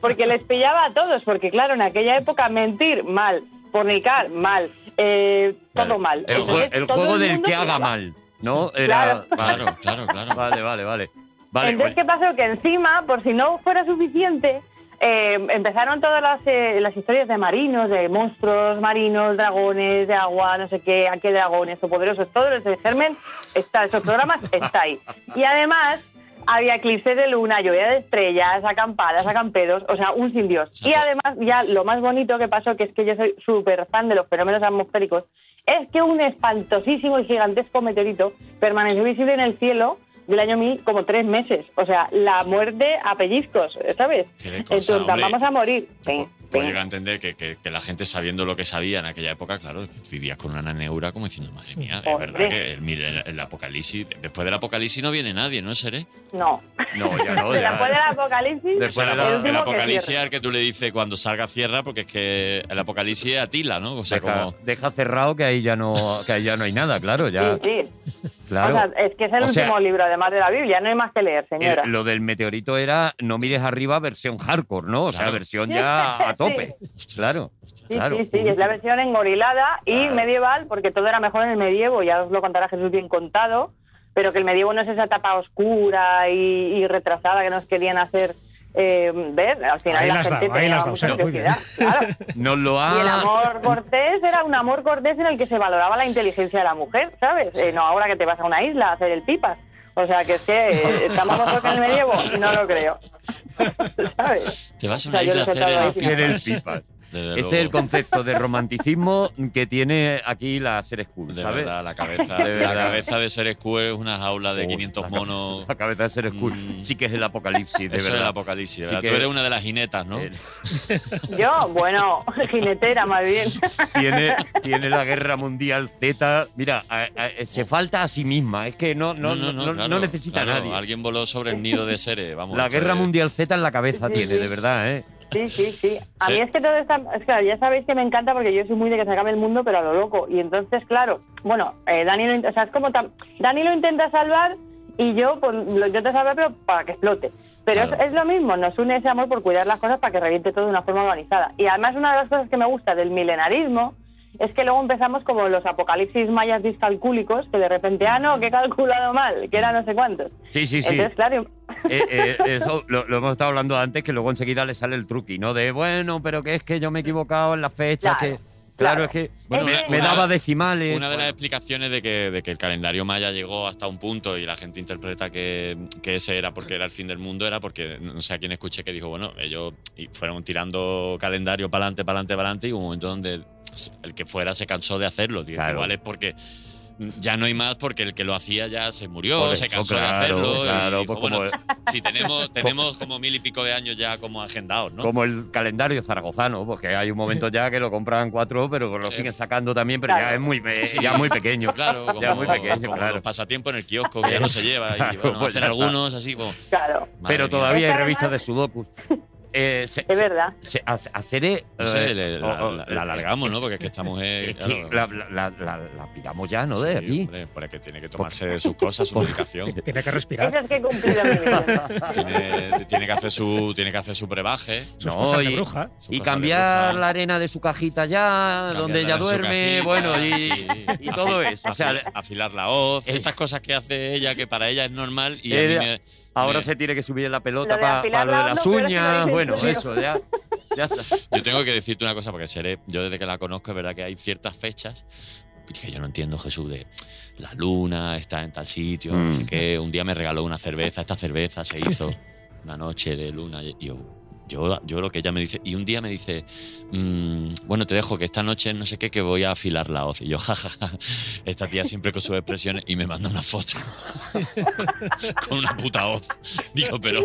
porque 0.00 0.26
les 0.26 0.42
pillaba 0.42 0.86
a 0.86 0.92
todos, 0.94 1.22
porque 1.24 1.50
claro, 1.50 1.74
en 1.74 1.82
aquella 1.82 2.16
época 2.18 2.48
mentir 2.48 3.04
mal, 3.04 3.42
fornicar 3.72 4.28
mal, 4.30 4.70
eh, 4.96 5.54
todo 5.74 5.98
mal. 5.98 6.24
El, 6.28 6.36
jue- 6.36 6.40
Entonces, 6.40 6.68
el 6.72 6.86
todo 6.86 6.96
juego 6.98 7.14
el 7.14 7.20
del 7.20 7.42
que 7.42 7.54
haga 7.54 7.64
iba. 7.64 7.78
mal, 7.78 8.14
¿no? 8.42 8.70
Era, 8.74 9.24
Claro. 9.26 9.26
Claro, 9.36 9.76
claro, 9.80 10.06
claro. 10.06 10.34
Vale, 10.36 10.62
vale, 10.62 10.84
vale. 10.84 11.10
Vale, 11.50 11.70
Entonces, 11.70 11.94
bueno. 11.94 11.94
¿qué 11.94 12.04
pasó? 12.04 12.36
Que 12.36 12.44
encima, 12.44 13.02
por 13.06 13.22
si 13.22 13.32
no 13.32 13.58
fuera 13.58 13.84
suficiente, 13.84 14.60
eh, 15.06 15.34
empezaron 15.50 16.00
todas 16.00 16.22
las, 16.22 16.40
eh, 16.46 16.80
las 16.80 16.96
historias 16.96 17.28
de 17.28 17.36
marinos, 17.36 17.90
de 17.90 18.08
monstruos 18.08 18.80
marinos, 18.80 19.36
dragones, 19.36 20.08
de 20.08 20.14
agua, 20.14 20.56
no 20.56 20.66
sé 20.68 20.80
qué, 20.80 21.08
a 21.08 21.18
qué 21.18 21.30
dragones 21.30 21.78
o 21.84 21.88
poderosos, 21.88 22.26
todo 22.32 22.50
ese 22.50 22.78
germen, 22.78 23.14
está, 23.54 23.84
esos 23.84 24.02
programas 24.02 24.40
está 24.50 24.80
ahí. 24.80 24.98
Y 25.34 25.44
además, 25.44 26.02
había 26.46 26.76
eclipses 26.76 27.18
de 27.18 27.28
luna, 27.28 27.60
lluvia 27.60 27.90
de 27.90 27.98
estrellas, 27.98 28.64
acampadas, 28.64 29.26
acampedos, 29.26 29.84
o 29.90 29.96
sea, 29.96 30.12
un 30.12 30.32
sin 30.32 30.48
Dios. 30.48 30.70
Y 30.82 30.94
además, 30.94 31.36
ya 31.38 31.64
lo 31.64 31.84
más 31.84 32.00
bonito 32.00 32.38
que 32.38 32.48
pasó, 32.48 32.74
que 32.74 32.84
es 32.84 32.94
que 32.94 33.04
yo 33.04 33.14
soy 33.14 33.34
súper 33.44 33.84
fan 33.90 34.08
de 34.08 34.14
los 34.14 34.26
fenómenos 34.28 34.62
atmosféricos, 34.62 35.24
es 35.66 35.86
que 35.90 36.00
un 36.00 36.18
espantosísimo 36.22 37.18
y 37.18 37.26
gigantesco 37.26 37.82
meteorito 37.82 38.32
permaneció 38.58 39.04
visible 39.04 39.34
en 39.34 39.40
el 39.40 39.58
cielo 39.58 39.98
del 40.26 40.38
año 40.40 40.56
1000 40.56 40.84
como 40.84 41.04
tres 41.04 41.24
meses. 41.26 41.66
O 41.76 41.84
sea, 41.86 42.08
la 42.12 42.40
muerte 42.46 42.96
a 43.04 43.14
pellizcos, 43.16 43.76
¿sabes? 43.96 44.26
Cosa, 44.38 44.56
Entonces, 44.56 44.90
hombre. 44.90 45.22
vamos 45.22 45.42
a 45.42 45.50
morir. 45.50 45.88
Ven, 46.06 46.26
Puedo- 46.54 46.66
llegar 46.66 46.80
a 46.80 46.84
entender 46.84 47.18
que, 47.18 47.34
que- 47.34 47.56
que 47.62 47.70
la 47.70 47.80
gente 47.80 48.06
sabiendo 48.06 48.44
lo 48.44 48.56
que 48.56 48.64
sabía 48.64 48.98
en 49.00 49.06
aquella 49.06 49.30
época, 49.32 49.58
claro, 49.58 49.86
que 49.86 49.94
vivías 50.10 50.36
con 50.36 50.56
una 50.56 50.72
neura 50.72 51.12
como 51.12 51.26
diciendo, 51.26 51.52
madre 51.52 51.76
mía, 51.76 52.00
es 52.04 52.06
Hombre. 52.12 52.32
verdad 52.32 52.48
que 52.48 52.72
el, 52.72 52.80
mil- 52.80 53.02
el 53.02 53.40
apocalipsis, 53.40 54.06
después 54.20 54.44
del 54.44 54.54
apocalipsis 54.54 55.02
no 55.02 55.10
viene 55.10 55.32
nadie, 55.34 55.62
¿no 55.62 55.74
seré? 55.74 56.06
No. 56.32 56.62
No, 56.96 57.16
ya 57.24 57.34
no, 57.34 57.54
ya. 57.54 57.70
Después 57.70 57.90
del 57.90 58.00
apocalipsis, 58.10 58.78
Después 58.80 59.06
el, 59.12 59.20
el 59.20 59.34
el 59.36 59.42
que 59.42 59.50
apocalipsis 59.58 60.08
es 60.10 60.18
al 60.18 60.30
que 60.30 60.40
tú 60.40 60.50
le 60.50 60.58
dices 60.60 60.92
cuando 60.92 61.16
salga 61.16 61.46
cierra, 61.46 61.82
porque 61.82 62.02
es 62.02 62.06
que 62.06 62.64
el 62.68 62.78
apocalipsis 62.78 63.34
es 63.34 63.40
Atila, 63.40 63.80
¿no? 63.80 63.94
O 63.96 64.04
sea, 64.04 64.20
Deja, 64.20 64.40
como. 64.40 64.54
deja 64.62 64.90
cerrado 64.90 65.36
que 65.36 65.44
ahí 65.44 65.62
ya 65.62 65.76
no, 65.76 66.20
que 66.26 66.32
ahí 66.32 66.42
ya 66.44 66.56
no 66.56 66.64
hay 66.64 66.72
nada, 66.72 67.00
claro, 67.00 67.28
ya. 67.28 67.58
Sí, 67.62 67.82
sí. 68.22 68.30
Claro. 68.44 68.74
O 68.74 68.78
sea, 68.78 69.06
es 69.06 69.16
que 69.16 69.24
es 69.24 69.32
el 69.32 69.42
O 69.44 69.48
sea, 69.48 69.62
último 69.64 69.80
libro, 69.80 70.04
además 70.04 70.30
de 70.30 70.38
la 70.38 70.50
Biblia, 70.50 70.78
no 70.78 70.90
hay 70.90 70.94
más 70.94 71.10
que 71.12 71.22
leer, 71.22 71.46
el- 71.50 71.58
señora. 71.58 71.86
lo 71.86 72.04
del 72.04 72.20
meteorito 72.20 72.76
era 72.76 73.14
no 73.18 73.38
mires 73.38 73.62
arriba 73.62 73.98
versión 74.00 74.36
hardcore, 74.36 74.86
¿no? 74.86 75.04
O 75.04 75.12
sea, 75.12 75.20
Claro. 75.22 75.32
versión 75.32 75.70
ya 75.70 76.28
a 76.28 76.36
tope. 76.48 76.76
Claro. 77.14 77.50
Sí, 77.88 77.94
claro. 77.94 78.16
sí, 78.16 78.26
sí, 78.32 78.48
es 78.48 78.56
la 78.56 78.68
versión 78.68 78.98
engorilada 79.00 79.80
y 79.84 80.08
medieval, 80.08 80.66
porque 80.66 80.90
todo 80.90 81.06
era 81.06 81.20
mejor 81.20 81.44
en 81.44 81.50
el 81.50 81.56
medievo, 81.58 82.02
ya 82.02 82.22
os 82.22 82.30
lo 82.30 82.40
contará 82.40 82.68
Jesús 82.68 82.90
bien 82.90 83.08
contado, 83.08 83.72
pero 84.14 84.32
que 84.32 84.38
el 84.38 84.44
medievo 84.44 84.72
no 84.72 84.80
es 84.80 84.88
esa 84.88 85.04
etapa 85.04 85.34
oscura 85.34 86.28
y, 86.30 86.34
y 86.76 86.86
retrasada 86.86 87.42
que 87.42 87.50
nos 87.50 87.66
querían 87.66 87.98
hacer 87.98 88.34
eh, 88.74 89.12
ver. 89.32 89.64
Al 89.64 89.80
final 89.80 89.98
Ahí 90.02 90.08
la 90.08 90.14
las 90.14 90.28
gente 90.28 90.48
dado, 90.48 90.58
ahí 90.58 90.68
las 90.68 90.84
dado, 90.84 91.16
claro. 91.76 92.06
Nos 92.34 92.58
lo 92.58 92.72
Y 92.74 93.00
el 93.00 93.08
ha. 93.08 93.20
amor 93.20 93.60
cortés 93.62 94.22
era 94.22 94.42
un 94.44 94.54
amor 94.54 94.82
cortés 94.82 95.18
en 95.18 95.26
el 95.26 95.38
que 95.38 95.46
se 95.46 95.58
valoraba 95.58 95.96
la 95.96 96.06
inteligencia 96.06 96.58
de 96.58 96.64
la 96.64 96.74
mujer, 96.74 97.12
¿sabes? 97.20 97.60
Eh, 97.60 97.72
no 97.72 97.82
ahora 97.82 98.06
que 98.06 98.16
te 98.16 98.24
vas 98.26 98.38
a 98.40 98.44
una 98.44 98.62
isla 98.64 98.88
a 98.88 98.92
hacer 98.94 99.12
el 99.12 99.22
pipas. 99.22 99.58
O 99.96 100.06
sea, 100.06 100.24
que 100.24 100.34
es 100.34 100.42
que 100.42 100.52
eh, 100.52 101.06
estamos 101.06 101.38
nosotros 101.38 101.64
en 101.64 101.70
el 101.72 101.88
medievo 101.88 102.12
y 102.34 102.38
no 102.38 102.52
lo 102.52 102.66
creo. 102.66 102.98
¿Sabes? 104.16 104.74
Te 104.78 104.88
vas 104.88 105.06
a 105.06 105.08
O 105.08 105.12
sea, 105.12 105.20
una 105.20 105.22
isla 105.22 105.42
a 105.84 105.88
hacer 105.88 106.20
el 106.20 106.40
pipas. 106.40 106.82
Desde 107.14 107.40
Este 107.40 107.56
es 107.60 107.64
el 107.64 107.70
concepto 107.70 108.24
de 108.24 108.38
romanticismo 108.38 109.30
que 109.52 109.66
tiene 109.66 110.20
aquí 110.26 110.58
la 110.60 110.82
Ser 110.82 111.04
School, 111.04 111.34
De 111.34 111.42
¿sabes? 111.42 111.64
verdad, 111.64 111.84
la 111.84 111.94
cabeza 111.94 112.36
De 112.44 112.54
verdad. 112.54 112.74
la 112.74 112.84
cabeza 112.84 113.18
de 113.18 113.30
Ser 113.30 113.54
School 113.54 113.80
es 113.82 113.94
una 113.96 114.18
jaula 114.18 114.52
de 114.54 114.64
Oh, 114.64 114.68
500 114.68 115.02
la 115.04 115.08
monos. 115.08 115.64
La 115.68 115.74
cabeza 115.76 116.02
de 116.04 116.08
Ser 116.08 116.30
School. 116.32 116.52
Mm. 116.54 116.78
Sí 116.84 116.96
que 116.96 117.04
es 117.06 117.12
el 117.12 117.22
apocalipsis, 117.22 117.78
de 117.90 117.96
Eso 117.96 117.96
es 117.96 118.04
verdad. 118.06 118.22
el 118.22 118.28
apocalipsis, 118.28 118.88
Sí 118.88 118.96
que- 119.00 119.08
Tú 119.08 119.14
eres 119.14 119.28
una 119.28 119.42
de 119.42 119.50
las 119.50 119.62
jinetas, 119.62 120.04
¿no? 120.06 120.18
Yo, 121.38 121.68
bueno, 121.72 122.24
jinetera 122.50 123.06
más 123.06 123.24
bien. 123.24 123.48
tiene, 123.98 124.36
tiene 124.62 124.90
la 124.90 125.04
guerra 125.04 125.36
mundial 125.36 125.88
Z. 125.88 126.48
Mira, 126.56 126.84
a- 126.88 127.08
a- 127.16 127.46
se 127.46 127.64
falta 127.64 128.02
a 128.02 128.08
sí 128.08 128.24
misma. 128.24 128.66
Es 128.68 128.76
que 128.76 128.94
no, 128.94 129.14
no, 129.14 129.34
no, 129.36 129.52
no- 129.52 129.62
claro, 129.72 129.88
no 129.88 129.98
necesita 130.00 130.42
a 130.42 130.44
nadie. 130.44 130.74
Alguien 130.74 131.02
voló 131.02 131.26
sobre 131.26 131.52
el 131.52 131.62
nido 131.62 131.86
de 131.86 131.98
Sere, 131.98 132.34
vamos. 132.34 132.56
La 132.56 132.68
guerra 132.68 132.94
es- 132.94 132.98
mundial 132.98 133.30
Z 133.30 133.54
en 133.54 133.62
la 133.62 133.70
cabeza 133.70 134.08
Sí, 134.08 134.14
tiene, 134.14 134.34
sí. 134.34 134.40
de 134.40 134.48
verdad, 134.48 134.90
¿eh? 134.90 135.04
Sí, 135.30 135.48
sí, 135.48 135.70
sí. 135.72 135.98
A 136.20 136.26
Sí. 136.26 136.32
mí 136.32 136.40
es 136.40 136.50
que 136.50 136.60
todo 136.60 136.76
está... 136.76 137.00
Es 137.14 137.24
que 137.26 137.44
ya 137.46 137.58
sabéis 137.58 137.84
que 137.86 137.94
me 137.94 138.02
encanta 138.02 138.32
porque 138.34 138.54
yo 138.54 138.64
soy 138.66 138.76
muy 138.76 138.90
de 138.90 138.96
que 138.96 139.04
se 139.04 139.10
acabe 139.12 139.30
el 139.30 139.36
mundo, 139.36 139.64
pero 139.64 139.78
a 139.78 139.82
lo 139.82 139.94
loco. 139.94 140.26
Y 140.28 140.38
entonces, 140.40 140.84
claro, 140.86 141.20
bueno, 141.42 141.74
eh, 141.86 142.04
Dani, 142.04 142.26
lo, 142.26 142.48
o 142.48 142.52
sea, 142.52 142.64
es 142.64 142.70
como... 142.70 142.88
tam- 142.90 143.10
Dani 143.40 143.62
lo 143.62 143.72
intenta 143.72 144.10
salvar 144.10 144.56
y 144.96 145.14
yo 145.14 145.40
pues, 145.40 145.54
lo 145.54 145.86
intento 145.86 146.12
salvar, 146.12 146.36
pero 146.36 146.52
para 146.66 146.84
que 146.84 146.92
explote. 146.92 147.32
Pero 147.64 147.82
Claro. 147.88 147.94
es, 148.02 148.08
es 148.08 148.12
lo 148.12 148.24
mismo, 148.24 148.56
nos 148.56 148.78
une 148.78 148.96
ese 148.96 149.08
amor 149.08 149.28
por 149.28 149.42
cuidar 149.42 149.66
las 149.66 149.80
cosas 149.80 149.98
para 149.98 150.12
que 150.12 150.20
reviente 150.20 150.52
todo 150.52 150.66
de 150.66 150.70
una 150.70 150.82
forma 150.82 151.02
organizada. 151.02 151.52
Y 151.56 151.66
además 151.66 151.96
una 151.96 152.10
de 152.12 152.16
las 152.18 152.28
cosas 152.28 152.48
que 152.48 152.56
me 152.56 152.66
gusta 152.66 152.94
del 152.94 153.10
milenarismo 153.10 153.94
es 154.38 154.52
que 154.54 154.64
luego 154.64 154.80
empezamos 154.80 155.22
como 155.24 155.48
los 155.48 155.64
apocalipsis 155.66 156.28
mayas 156.28 156.62
discalcúlicos, 156.62 157.46
que 157.52 157.58
de 157.58 157.68
repente, 157.68 158.06
ah, 158.06 158.18
no, 158.18 158.38
que 158.40 158.46
he 158.46 158.50
calculado 158.50 159.12
mal, 159.12 159.48
que 159.50 159.56
era 159.58 159.72
no 159.72 159.84
sé 159.84 159.94
cuántos. 159.94 160.30
Sí, 160.50 160.66
sí, 160.66 160.82
sí. 160.82 160.88
Entonces, 160.94 161.14
claro, 161.14 161.46
Eh, 161.88 162.02
eh, 162.10 162.36
eso 162.46 162.84
lo, 162.88 163.06
lo 163.06 163.16
hemos 163.18 163.32
estado 163.32 163.48
hablando 163.50 163.76
antes, 163.78 164.02
que 164.02 164.12
luego 164.12 164.30
enseguida 164.30 164.64
le 164.64 164.74
sale 164.74 164.96
el 164.96 165.06
truqui, 165.06 165.38
¿no? 165.38 165.54
De, 165.54 165.70
bueno, 165.72 166.22
pero 166.22 166.42
que 166.42 166.54
es 166.54 166.62
que 166.62 166.80
yo 166.80 166.90
me 166.90 166.98
he 166.98 167.02
equivocado 167.02 167.54
en 167.54 167.60
las 167.60 167.72
fechas, 167.72 168.16
Claro, 168.18 168.36
que... 168.38 168.54
Claro, 168.76 168.94
claro. 168.96 169.04
es 169.04 169.10
que 169.12 169.30
Bueno, 169.48 169.66
me, 169.66 169.72
una- 169.74 169.82
me 169.88 169.98
una- 169.98 170.06
daba 170.08 170.26
decimales. 170.26 170.96
Una 170.96 171.08
de 171.08 171.16
las 171.16 171.28
explicaciones 171.28 171.92
de 171.92 172.02
que, 172.02 172.32
de 172.32 172.42
que 172.42 172.50
el 172.50 172.58
calendario 172.58 173.04
maya 173.04 173.30
llegó 173.30 173.68
hasta 173.68 173.86
un 173.86 173.98
punto 173.98 174.36
y 174.36 174.44
la 174.46 174.56
gente 174.56 174.80
interpreta 174.80 175.30
que, 175.30 175.76
que 176.02 176.16
ese 176.16 176.36
era 176.36 176.52
porque 176.52 176.74
era 176.74 176.84
el 176.84 176.90
fin 176.90 177.06
del 177.06 177.18
mundo, 177.18 177.46
era 177.46 177.60
porque 177.60 177.98
no 178.00 178.20
sé 178.20 178.34
a 178.34 178.38
quién 178.38 178.50
escuché 178.50 178.82
que 178.82 178.92
dijo, 178.92 179.08
bueno, 179.08 179.32
ellos 179.38 179.74
fueron 180.12 180.42
tirando 180.42 181.16
calendario 181.20 181.70
para 181.70 181.84
adelante, 181.84 182.04
para 182.04 182.18
adelante, 182.18 182.34
para 182.34 182.48
adelante 182.48 182.66
y 182.68 182.72
hubo 182.72 182.80
un 182.80 182.84
momento 182.86 183.06
donde 183.06 183.42
el 184.02 184.14
que 184.14 184.24
fuera 184.26 184.54
se 184.54 184.66
cansó 184.66 184.98
de 184.98 185.06
hacerlo. 185.06 185.44
Digo, 185.44 185.56
Claro. 185.56 185.74
Igual 185.74 185.92
es 185.92 185.98
porque 185.98 186.34
ya 187.18 187.36
no 187.36 187.46
hay 187.46 187.54
más 187.54 187.74
porque 187.74 188.04
el 188.04 188.14
que 188.14 188.22
lo 188.22 188.36
hacía 188.36 188.68
ya 188.68 188.92
se 188.92 189.08
murió, 189.08 189.40
Por 189.40 189.56
se 189.56 189.64
eso, 189.66 189.74
cansó 189.74 189.96
claro, 189.96 190.06
de 190.06 190.14
hacerlo. 190.24 190.62
claro, 190.62 190.96
y 190.98 191.00
dijo, 191.00 191.18
pues 191.18 191.20
bueno, 191.20 191.50
como- 191.50 191.90
si 191.90 192.00
tenemos, 192.00 192.52
tenemos 192.52 192.96
como 192.98 193.18
mil 193.18 193.34
y 193.34 193.40
pico 193.40 193.64
de 193.64 193.72
años 193.72 193.96
ya 193.96 194.16
como 194.18 194.40
agendados, 194.40 194.92
¿no? 194.92 195.02
Como 195.02 195.24
el 195.24 195.50
calendario 195.50 196.00
zaragozano, 196.02 196.64
porque 196.64 196.94
hay 196.94 197.10
un 197.10 197.16
momento 197.16 197.48
ya 197.48 197.68
que 197.68 197.80
lo 197.80 197.90
compran 197.90 198.30
cuatro, 198.30 198.70
pero 198.70 198.96
lo 198.96 199.10
siguen 199.10 199.32
sacando 199.32 199.74
también, 199.74 200.00
pero 200.00 200.12
ya 200.14 200.20
Claro. 200.20 200.34
es 200.36 200.40
muy, 200.40 200.62
ya 201.02 201.14
muy 201.14 201.28
pequeño. 201.28 201.72
Claro, 201.74 202.06
como, 202.06 202.22
Ya 202.22 202.32
muy 202.32 202.46
pequeño, 202.46 202.80
como 202.82 202.94
claro. 202.94 203.14
los 203.14 203.22
pasatiempos 203.22 203.72
en 203.72 203.78
el 203.78 203.84
kiosco 203.86 204.22
que 204.22 204.30
ya 204.30 204.38
no 204.38 204.48
se 204.48 204.62
lleva. 204.62 204.94
Y 205.12 205.16
bueno, 205.16 205.38
pues 205.40 205.48
hacen 205.56 205.62
ya 205.62 205.66
algunos 205.66 206.14
así 206.14 206.36
como. 206.36 206.54
claro, 206.70 207.08
pero 207.26 207.44
mía. 207.46 207.50
todavía 207.50 207.86
hay 207.88 207.90
Es 207.90 207.96
que 207.96 208.02
revistas 208.04 208.30
de 208.30 208.38
sudokus. 208.38 208.86
Eh, 209.56 209.84
se- 209.86 210.04
es 210.08 210.18
verdad. 210.18 210.52
se- 210.60 210.82
a, 210.84 210.94
a 210.94 211.22
Sere, 211.22 211.64
No 211.78 211.86
sé, 211.86 212.10
eh, 212.10 212.14
le- 212.14 212.40
la, 212.40 212.64
o- 212.64 212.72
la- 212.72 212.86
la 212.86 213.02
alargamos, 213.02 213.50
¿no? 213.50 213.60
Porque 213.60 213.74
es 213.74 213.80
que 213.80 213.86
estamos. 213.86 214.18
eh, 214.22 214.50
Es 214.50 214.56
claro, 214.56 215.08
que 215.08 215.16
la, 215.16 215.26
la, 215.30 215.50
la, 215.50 215.76
la 215.78 216.12
piramos 216.12 216.48
ya, 216.50 216.66
¿no? 216.66 216.80
De 216.80 216.92
sí, 216.92 216.98
aquí. 216.98 217.20
hombre, 217.20 217.46
porque 217.46 217.78
tiene 217.78 218.00
que 218.00 218.08
tomarse 218.08 218.46
de 218.46 218.58
sus 218.58 218.74
cosas, 218.76 219.08
su 219.08 219.18
medicación. 219.20 219.72
Tiene 219.84 220.02
que 220.02 220.10
respirar. 220.10 220.48
Eso 220.48 220.58
es 220.58 220.68
que 220.68 220.80
tiene, 222.12 222.84
tiene 222.86 223.06
que 223.06 223.12
hacer 223.12 223.30
su, 223.30 223.72
tiene 223.74 223.90
que 223.92 223.98
hacer 223.98 224.14
su 224.16 224.26
brebaje. 224.26 224.84
Sus 224.98 225.06
No, 225.06 225.14
cosas 225.16 225.38
de 225.40 225.44
y- 225.50 225.54
bruja. 225.54 225.90
Y 226.08 226.18
de 226.18 226.24
cambiar 226.24 226.88
bruja, 226.88 227.00
la 227.00 227.08
arena 227.08 227.38
de 227.38 227.48
su 227.48 227.60
cajita 227.60 228.06
ya, 228.06 228.70
donde 228.74 229.00
ella 229.02 229.16
duerme, 229.16 229.80
cajita, 229.82 229.84
bueno, 229.84 230.24
y, 230.24 230.38
sí. 230.38 230.66
y 231.00 231.10
todo 231.10 231.42
eso. 231.42 231.68
O 231.68 231.74
sea, 231.74 231.92
afil- 231.92 232.10
afilar 232.14 232.52
la 232.54 232.68
hoz, 232.70 233.06
Eh. 233.08 233.16
estas 233.16 233.34
cosas 233.34 233.60
que 233.60 233.74
hace 233.74 234.14
ella 234.14 234.34
que 234.34 234.46
para 234.46 234.68
ella 234.68 234.84
es 234.84 234.90
normal 234.90 235.38
y 235.42 235.54
a 235.54 235.60
Ella- 235.60 235.80
mí 235.80 235.86
me, 235.86 236.00
ahora 236.34 236.60
se 236.62 236.76
tiene 236.76 236.94
que 236.94 237.02
subir 237.02 237.30
la 237.30 237.40
pelota 237.40 237.78
para 237.78 238.02
lo 238.24 238.32
de 238.32 238.38
la 238.38 238.46
las 238.48 238.66
no, 238.66 238.72
uñas. 238.72 239.26
Bueno, 239.28 239.54
eso, 239.54 239.94
ya. 240.00 240.20
Ya 240.76 240.84
está. 240.84 241.16
Yo 241.36 241.42
tengo 241.42 241.62
que 241.64 241.72
decirte 241.72 242.04
una 242.04 242.14
cosa, 242.14 242.30
porque 242.32 242.48
seré, 242.48 242.80
yo 242.88 243.02
desde 243.04 243.18
que 243.18 243.26
la 243.26 243.38
conozco, 243.38 243.70
es 243.70 243.74
verdad 243.76 243.94
que 243.94 244.02
hay 244.02 244.16
ciertas 244.16 244.56
fechas 244.56 245.04
que 245.72 245.90
yo 245.90 245.98
no 245.98 246.04
entiendo, 246.06 246.36
Jesús, 246.36 246.70
de 246.70 246.86
la 247.38 247.54
luna 247.54 248.16
está 248.18 248.42
en 248.42 248.52
tal 248.52 248.66
sitio, 248.66 249.14
no 249.14 249.32
sé 249.32 249.44
Mm. 249.44 249.46
qué. 249.46 249.78
Un 249.78 249.90
día 249.90 250.04
me 250.04 250.12
regaló 250.12 250.42
una 250.44 250.58
cerveza, 250.58 251.00
esta 251.00 251.16
cerveza 251.16 251.64
se 251.64 251.78
hizo 251.78 252.12
una 252.64 252.76
noche 252.76 253.16
de 253.16 253.32
luna. 253.32 253.62
Y 253.62 253.74
yo, 253.80 253.96
yo, 254.48 254.80
yo 254.84 255.00
lo 255.00 255.10
que 255.10 255.20
ella 255.20 255.32
me 255.32 255.40
dice, 255.40 255.60
y 255.64 255.74
un 255.74 255.84
día 255.84 256.00
me 256.00 256.08
dice, 256.10 256.44
mm, 256.92 257.52
bueno, 257.66 257.86
te 257.86 257.94
dejo 257.94 258.18
que 258.18 258.24
esta 258.24 258.42
noche 258.42 258.74
no 258.74 258.86
sé 258.86 258.98
qué, 258.98 259.10
que 259.10 259.20
voy 259.22 259.44
a 259.44 259.52
afilar 259.52 259.90
la 259.90 260.04
hoz. 260.06 260.20
Y 260.20 260.28
yo, 260.28 260.38
jajaja, 260.44 260.90
esta 261.44 261.68
tía 261.68 261.84
siempre 261.84 262.12
con 262.12 262.20
sus 262.22 262.36
expresiones, 262.36 262.84
y 262.86 262.96
me 262.96 263.06
manda 263.06 263.28
una 263.28 263.42
foto 263.42 263.74
con 265.48 265.58
una 265.58 265.76
puta 265.76 266.06
hoz. 266.06 266.26
Digo, 266.74 267.00
pero, 267.00 267.22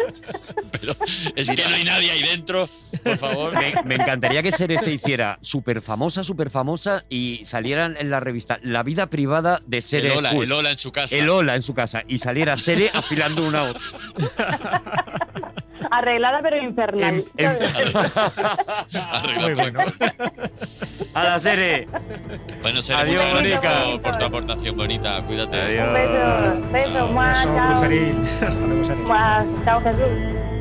pero 0.71 0.95
es 1.35 1.49
que 1.49 1.63
no 1.67 1.75
hay 1.75 1.83
nadie 1.83 2.11
ahí 2.11 2.23
dentro, 2.23 2.69
por 3.03 3.17
favor. 3.17 3.53
Me, 3.57 3.73
me 3.83 3.95
encantaría 3.95 4.41
que 4.43 4.51
Sere 4.51 4.79
se 4.79 4.91
hiciera 4.91 5.37
súper 5.41 5.81
famosa, 5.81 6.23
súper 6.23 6.49
famosa 6.49 7.05
y 7.09 7.41
salieran 7.45 7.97
en 7.99 8.09
la 8.09 8.19
revista 8.19 8.59
La 8.63 8.83
vida 8.83 9.09
privada 9.09 9.61
de 9.65 9.81
Sere 9.81 10.11
El 10.11 10.17
Ola, 10.19 10.29
School. 10.31 10.43
el 10.45 10.51
Ola 10.51 10.71
en 10.71 10.77
su 10.77 10.91
casa. 10.91 11.15
El 11.15 11.29
Ola 11.29 11.55
en 11.55 11.61
su 11.61 11.73
casa 11.73 12.03
y 12.07 12.17
saliera 12.17 12.57
Sere 12.57 12.89
afilando 12.93 13.47
una 13.47 13.63
hoz. 13.63 13.77
Arreglada 15.91 16.39
pero 16.41 16.57
infernal. 16.57 17.23
En- 17.37 17.47
en- 17.47 17.57
Arregla 19.11 19.41
Muy 19.41 19.53
bueno. 19.53 19.79
A 21.13 21.23
la 21.23 21.39
Sere. 21.39 21.87
Bueno, 22.61 22.81
Sere, 22.81 22.99
Adiós, 23.01 23.21
muchas 23.21 23.33
gracias 23.59 23.85
por, 23.93 24.01
por 24.01 24.17
tu 24.17 24.25
aportación 24.25 24.77
bonita. 24.77 25.21
Cuídate. 25.23 25.59
Adiós. 25.61 25.87
Un 26.57 26.71
beso, 26.71 26.71
beso, 26.71 26.93
Chao. 26.93 27.07
mua, 27.07 27.31
Eso, 27.31 27.43
chao. 27.43 27.67
brujerín. 27.71 28.21
Hasta 28.47 28.65
luego, 28.65 28.83
Sere. 28.83 29.03
Chao, 29.65 29.81
Jesús. 29.81 30.58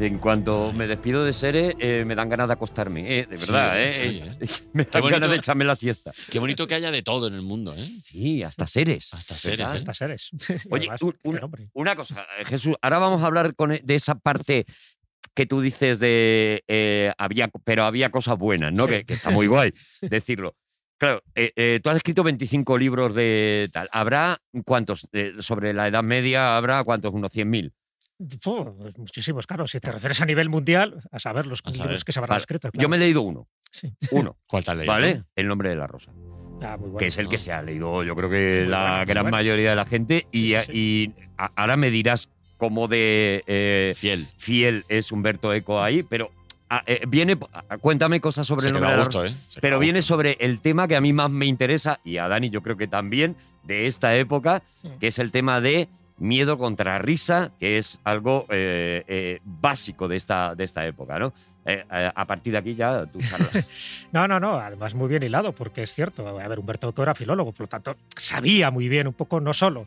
En 0.00 0.18
cuanto 0.18 0.72
me 0.72 0.86
despido 0.88 1.24
de 1.24 1.32
Sere, 1.32 1.76
eh, 1.78 2.04
me 2.04 2.16
dan 2.16 2.28
ganas 2.28 2.48
de 2.48 2.54
acostarme, 2.54 3.20
eh, 3.20 3.26
de 3.30 3.38
Sí, 3.38 3.52
verdad, 3.52 3.80
¿eh? 3.80 3.92
sí, 3.92 4.22
¿eh? 4.40 4.48
Me 4.72 4.84
Qué 4.86 4.90
dan 4.90 5.02
bonito. 5.02 5.08
ganas 5.20 5.30
de 5.30 5.36
echarme 5.36 5.64
la 5.64 5.76
siesta. 5.76 6.12
Qué 6.30 6.38
bonito 6.40 6.66
que 6.66 6.74
haya 6.74 6.90
de 6.90 7.02
todo 7.02 7.28
en 7.28 7.34
el 7.34 7.42
mundo, 7.42 7.74
¿eh? 7.76 7.88
Sí, 8.04 8.42
hasta 8.42 8.66
Seres. 8.66 9.14
Hasta 9.14 9.34
seres, 9.36 9.60
¿eh? 9.60 9.76
Estas 9.76 9.96
Seres. 9.96 10.30
Oye, 10.70 10.88
Además, 10.88 11.02
un- 11.02 11.12
qué 11.22 11.40
una, 11.74 11.94
cosa, 11.94 12.26
eh, 12.38 12.44
Jesús, 12.44 12.74
ahora 12.82 12.98
vamos 12.98 13.22
a 13.22 13.26
hablar 13.26 13.54
con, 13.54 13.70
e- 13.72 13.80
de 13.84 13.94
esa 13.94 14.16
parte 14.16 14.66
que 15.32 15.46
tú 15.46 15.60
dices 15.60 16.00
de 16.00 16.64
eh, 16.66 17.12
había, 17.16 17.48
pero 17.64 17.84
había 17.84 18.10
cosas 18.10 18.36
buenas, 18.36 18.72
¿no? 18.72 18.84
Sí. 18.86 18.90
Que, 18.90 19.04
que 19.04 19.14
está 19.14 19.30
muy 19.30 19.46
guay 19.46 19.72
decirlo. 20.02 20.56
Claro, 20.98 21.22
eh, 21.34 21.52
eh, 21.56 21.80
tú 21.82 21.90
has 21.90 21.96
escrito 21.96 22.22
25 22.24 22.78
libros 22.78 23.14
de 23.14 23.68
tal. 23.72 23.88
¿Habrá 23.92 24.38
cuántos? 24.64 25.06
eh, 25.12 25.34
sobre 25.38 25.72
la 25.72 25.86
Edad 25.88 26.02
Media, 26.02 26.56
¿habrá 26.56 26.82
cuántos? 26.84 27.12
Unos 27.14 27.32
100.000. 27.32 27.72
Puh, 28.42 28.92
muchísimos, 28.96 29.46
claro. 29.46 29.66
Si 29.66 29.80
te 29.80 29.90
refieres 29.90 30.20
a 30.20 30.26
nivel 30.26 30.48
mundial, 30.48 31.02
a 31.10 31.18
saber 31.18 31.46
los 31.46 31.60
A 31.64 31.70
libros 31.70 31.86
saber. 31.86 32.04
que 32.04 32.12
se 32.12 32.18
habrán 32.20 32.30
Vale, 32.30 32.40
escrito. 32.40 32.70
Yo 32.72 32.88
me 32.88 32.96
he 32.96 33.00
leído 33.00 33.22
uno. 33.22 33.48
Sí. 33.70 33.92
Uno, 34.12 34.36
¿Cuál 34.46 34.64
te 34.64 34.70
has 34.70 34.76
leído? 34.76 34.92
¿vale? 34.92 35.22
El 35.34 35.48
nombre 35.48 35.68
de 35.70 35.76
la 35.76 35.86
rosa. 35.86 36.12
Ah, 36.62 36.76
muy 36.78 36.90
bueno. 36.90 36.96
que 36.98 37.06
es 37.08 37.18
el 37.18 37.28
que 37.28 37.36
¿no? 37.36 37.42
se 37.42 37.52
ha 37.52 37.60
leído, 37.62 38.04
yo 38.04 38.14
creo 38.14 38.30
que 38.30 38.60
Muy 38.60 38.68
la 38.68 38.90
bueno, 38.98 39.06
gran 39.06 39.24
bueno. 39.24 39.36
mayoría 39.36 39.70
de 39.70 39.76
la 39.76 39.84
gente. 39.84 40.26
Y, 40.30 40.50
Sí, 40.52 40.56
sí, 40.66 40.72
y 40.72 41.22
a- 41.36 41.50
ahora 41.56 41.76
me 41.76 41.90
dirás 41.90 42.28
cómo 42.56 42.86
de 42.88 43.42
eh, 43.48 43.92
Fiel. 43.96 44.28
fiel 44.38 44.84
es 44.88 45.10
Humberto 45.10 45.52
Eco 45.52 45.82
ahí, 45.82 46.04
pero 46.04 46.30
ah, 46.70 46.82
eh, 46.86 47.02
viene, 47.08 47.36
ah, 47.52 47.76
cuéntame 47.78 48.20
cosas 48.20 48.46
sobre 48.46 48.62
Se 48.62 48.68
el 48.68 48.74
nombre 48.74 48.92
de 48.92 48.96
la 48.96 49.04
gusto, 49.04 49.22
rosa, 49.24 49.34
¿eh? 49.34 49.38
Se 49.48 49.60
Pero 49.60 49.80
viene 49.80 49.98
gusto. 49.98 50.14
sobre 50.14 50.36
el 50.40 50.60
tema 50.60 50.86
que 50.86 50.94
a 50.96 51.00
mí 51.00 51.12
más 51.12 51.30
me 51.30 51.46
interesa, 51.46 51.98
y 52.04 52.16
a 52.18 52.28
Dani 52.28 52.48
yo 52.48 52.62
creo 52.62 52.76
que 52.76 52.86
también, 52.86 53.36
de 53.64 53.88
esta 53.88 54.14
época, 54.16 54.62
Sí. 54.80 54.88
que 55.00 55.08
es 55.08 55.18
el 55.18 55.32
tema 55.32 55.60
de 55.60 55.88
miedo 56.18 56.58
contra 56.58 56.98
risa, 56.98 57.52
que 57.58 57.78
es 57.78 58.00
algo 58.04 58.46
eh, 58.48 59.04
eh, 59.08 59.40
básico 59.44 60.08
de 60.08 60.16
esta, 60.16 60.54
de 60.54 60.64
esta 60.64 60.86
época, 60.86 61.18
¿no? 61.18 61.32
Eh, 61.66 61.82
a 61.90 62.26
partir 62.26 62.52
de 62.52 62.58
aquí 62.58 62.74
ya 62.74 63.06
tú 63.06 63.18
charlas. 63.20 63.66
No, 64.12 64.28
no, 64.28 64.38
no, 64.38 64.56
además 64.56 64.94
muy 64.94 65.08
bien 65.08 65.22
hilado, 65.22 65.52
porque 65.52 65.82
es 65.82 65.94
cierto. 65.94 66.28
A 66.28 66.48
ver, 66.48 66.58
Humberto 66.58 66.90
Eco 66.90 67.02
era 67.02 67.14
filólogo, 67.14 67.52
por 67.52 67.62
lo 67.62 67.68
tanto, 67.68 67.96
sabía 68.14 68.70
muy 68.70 68.88
bien 68.88 69.06
un 69.06 69.14
poco, 69.14 69.40
no 69.40 69.54
solo 69.54 69.86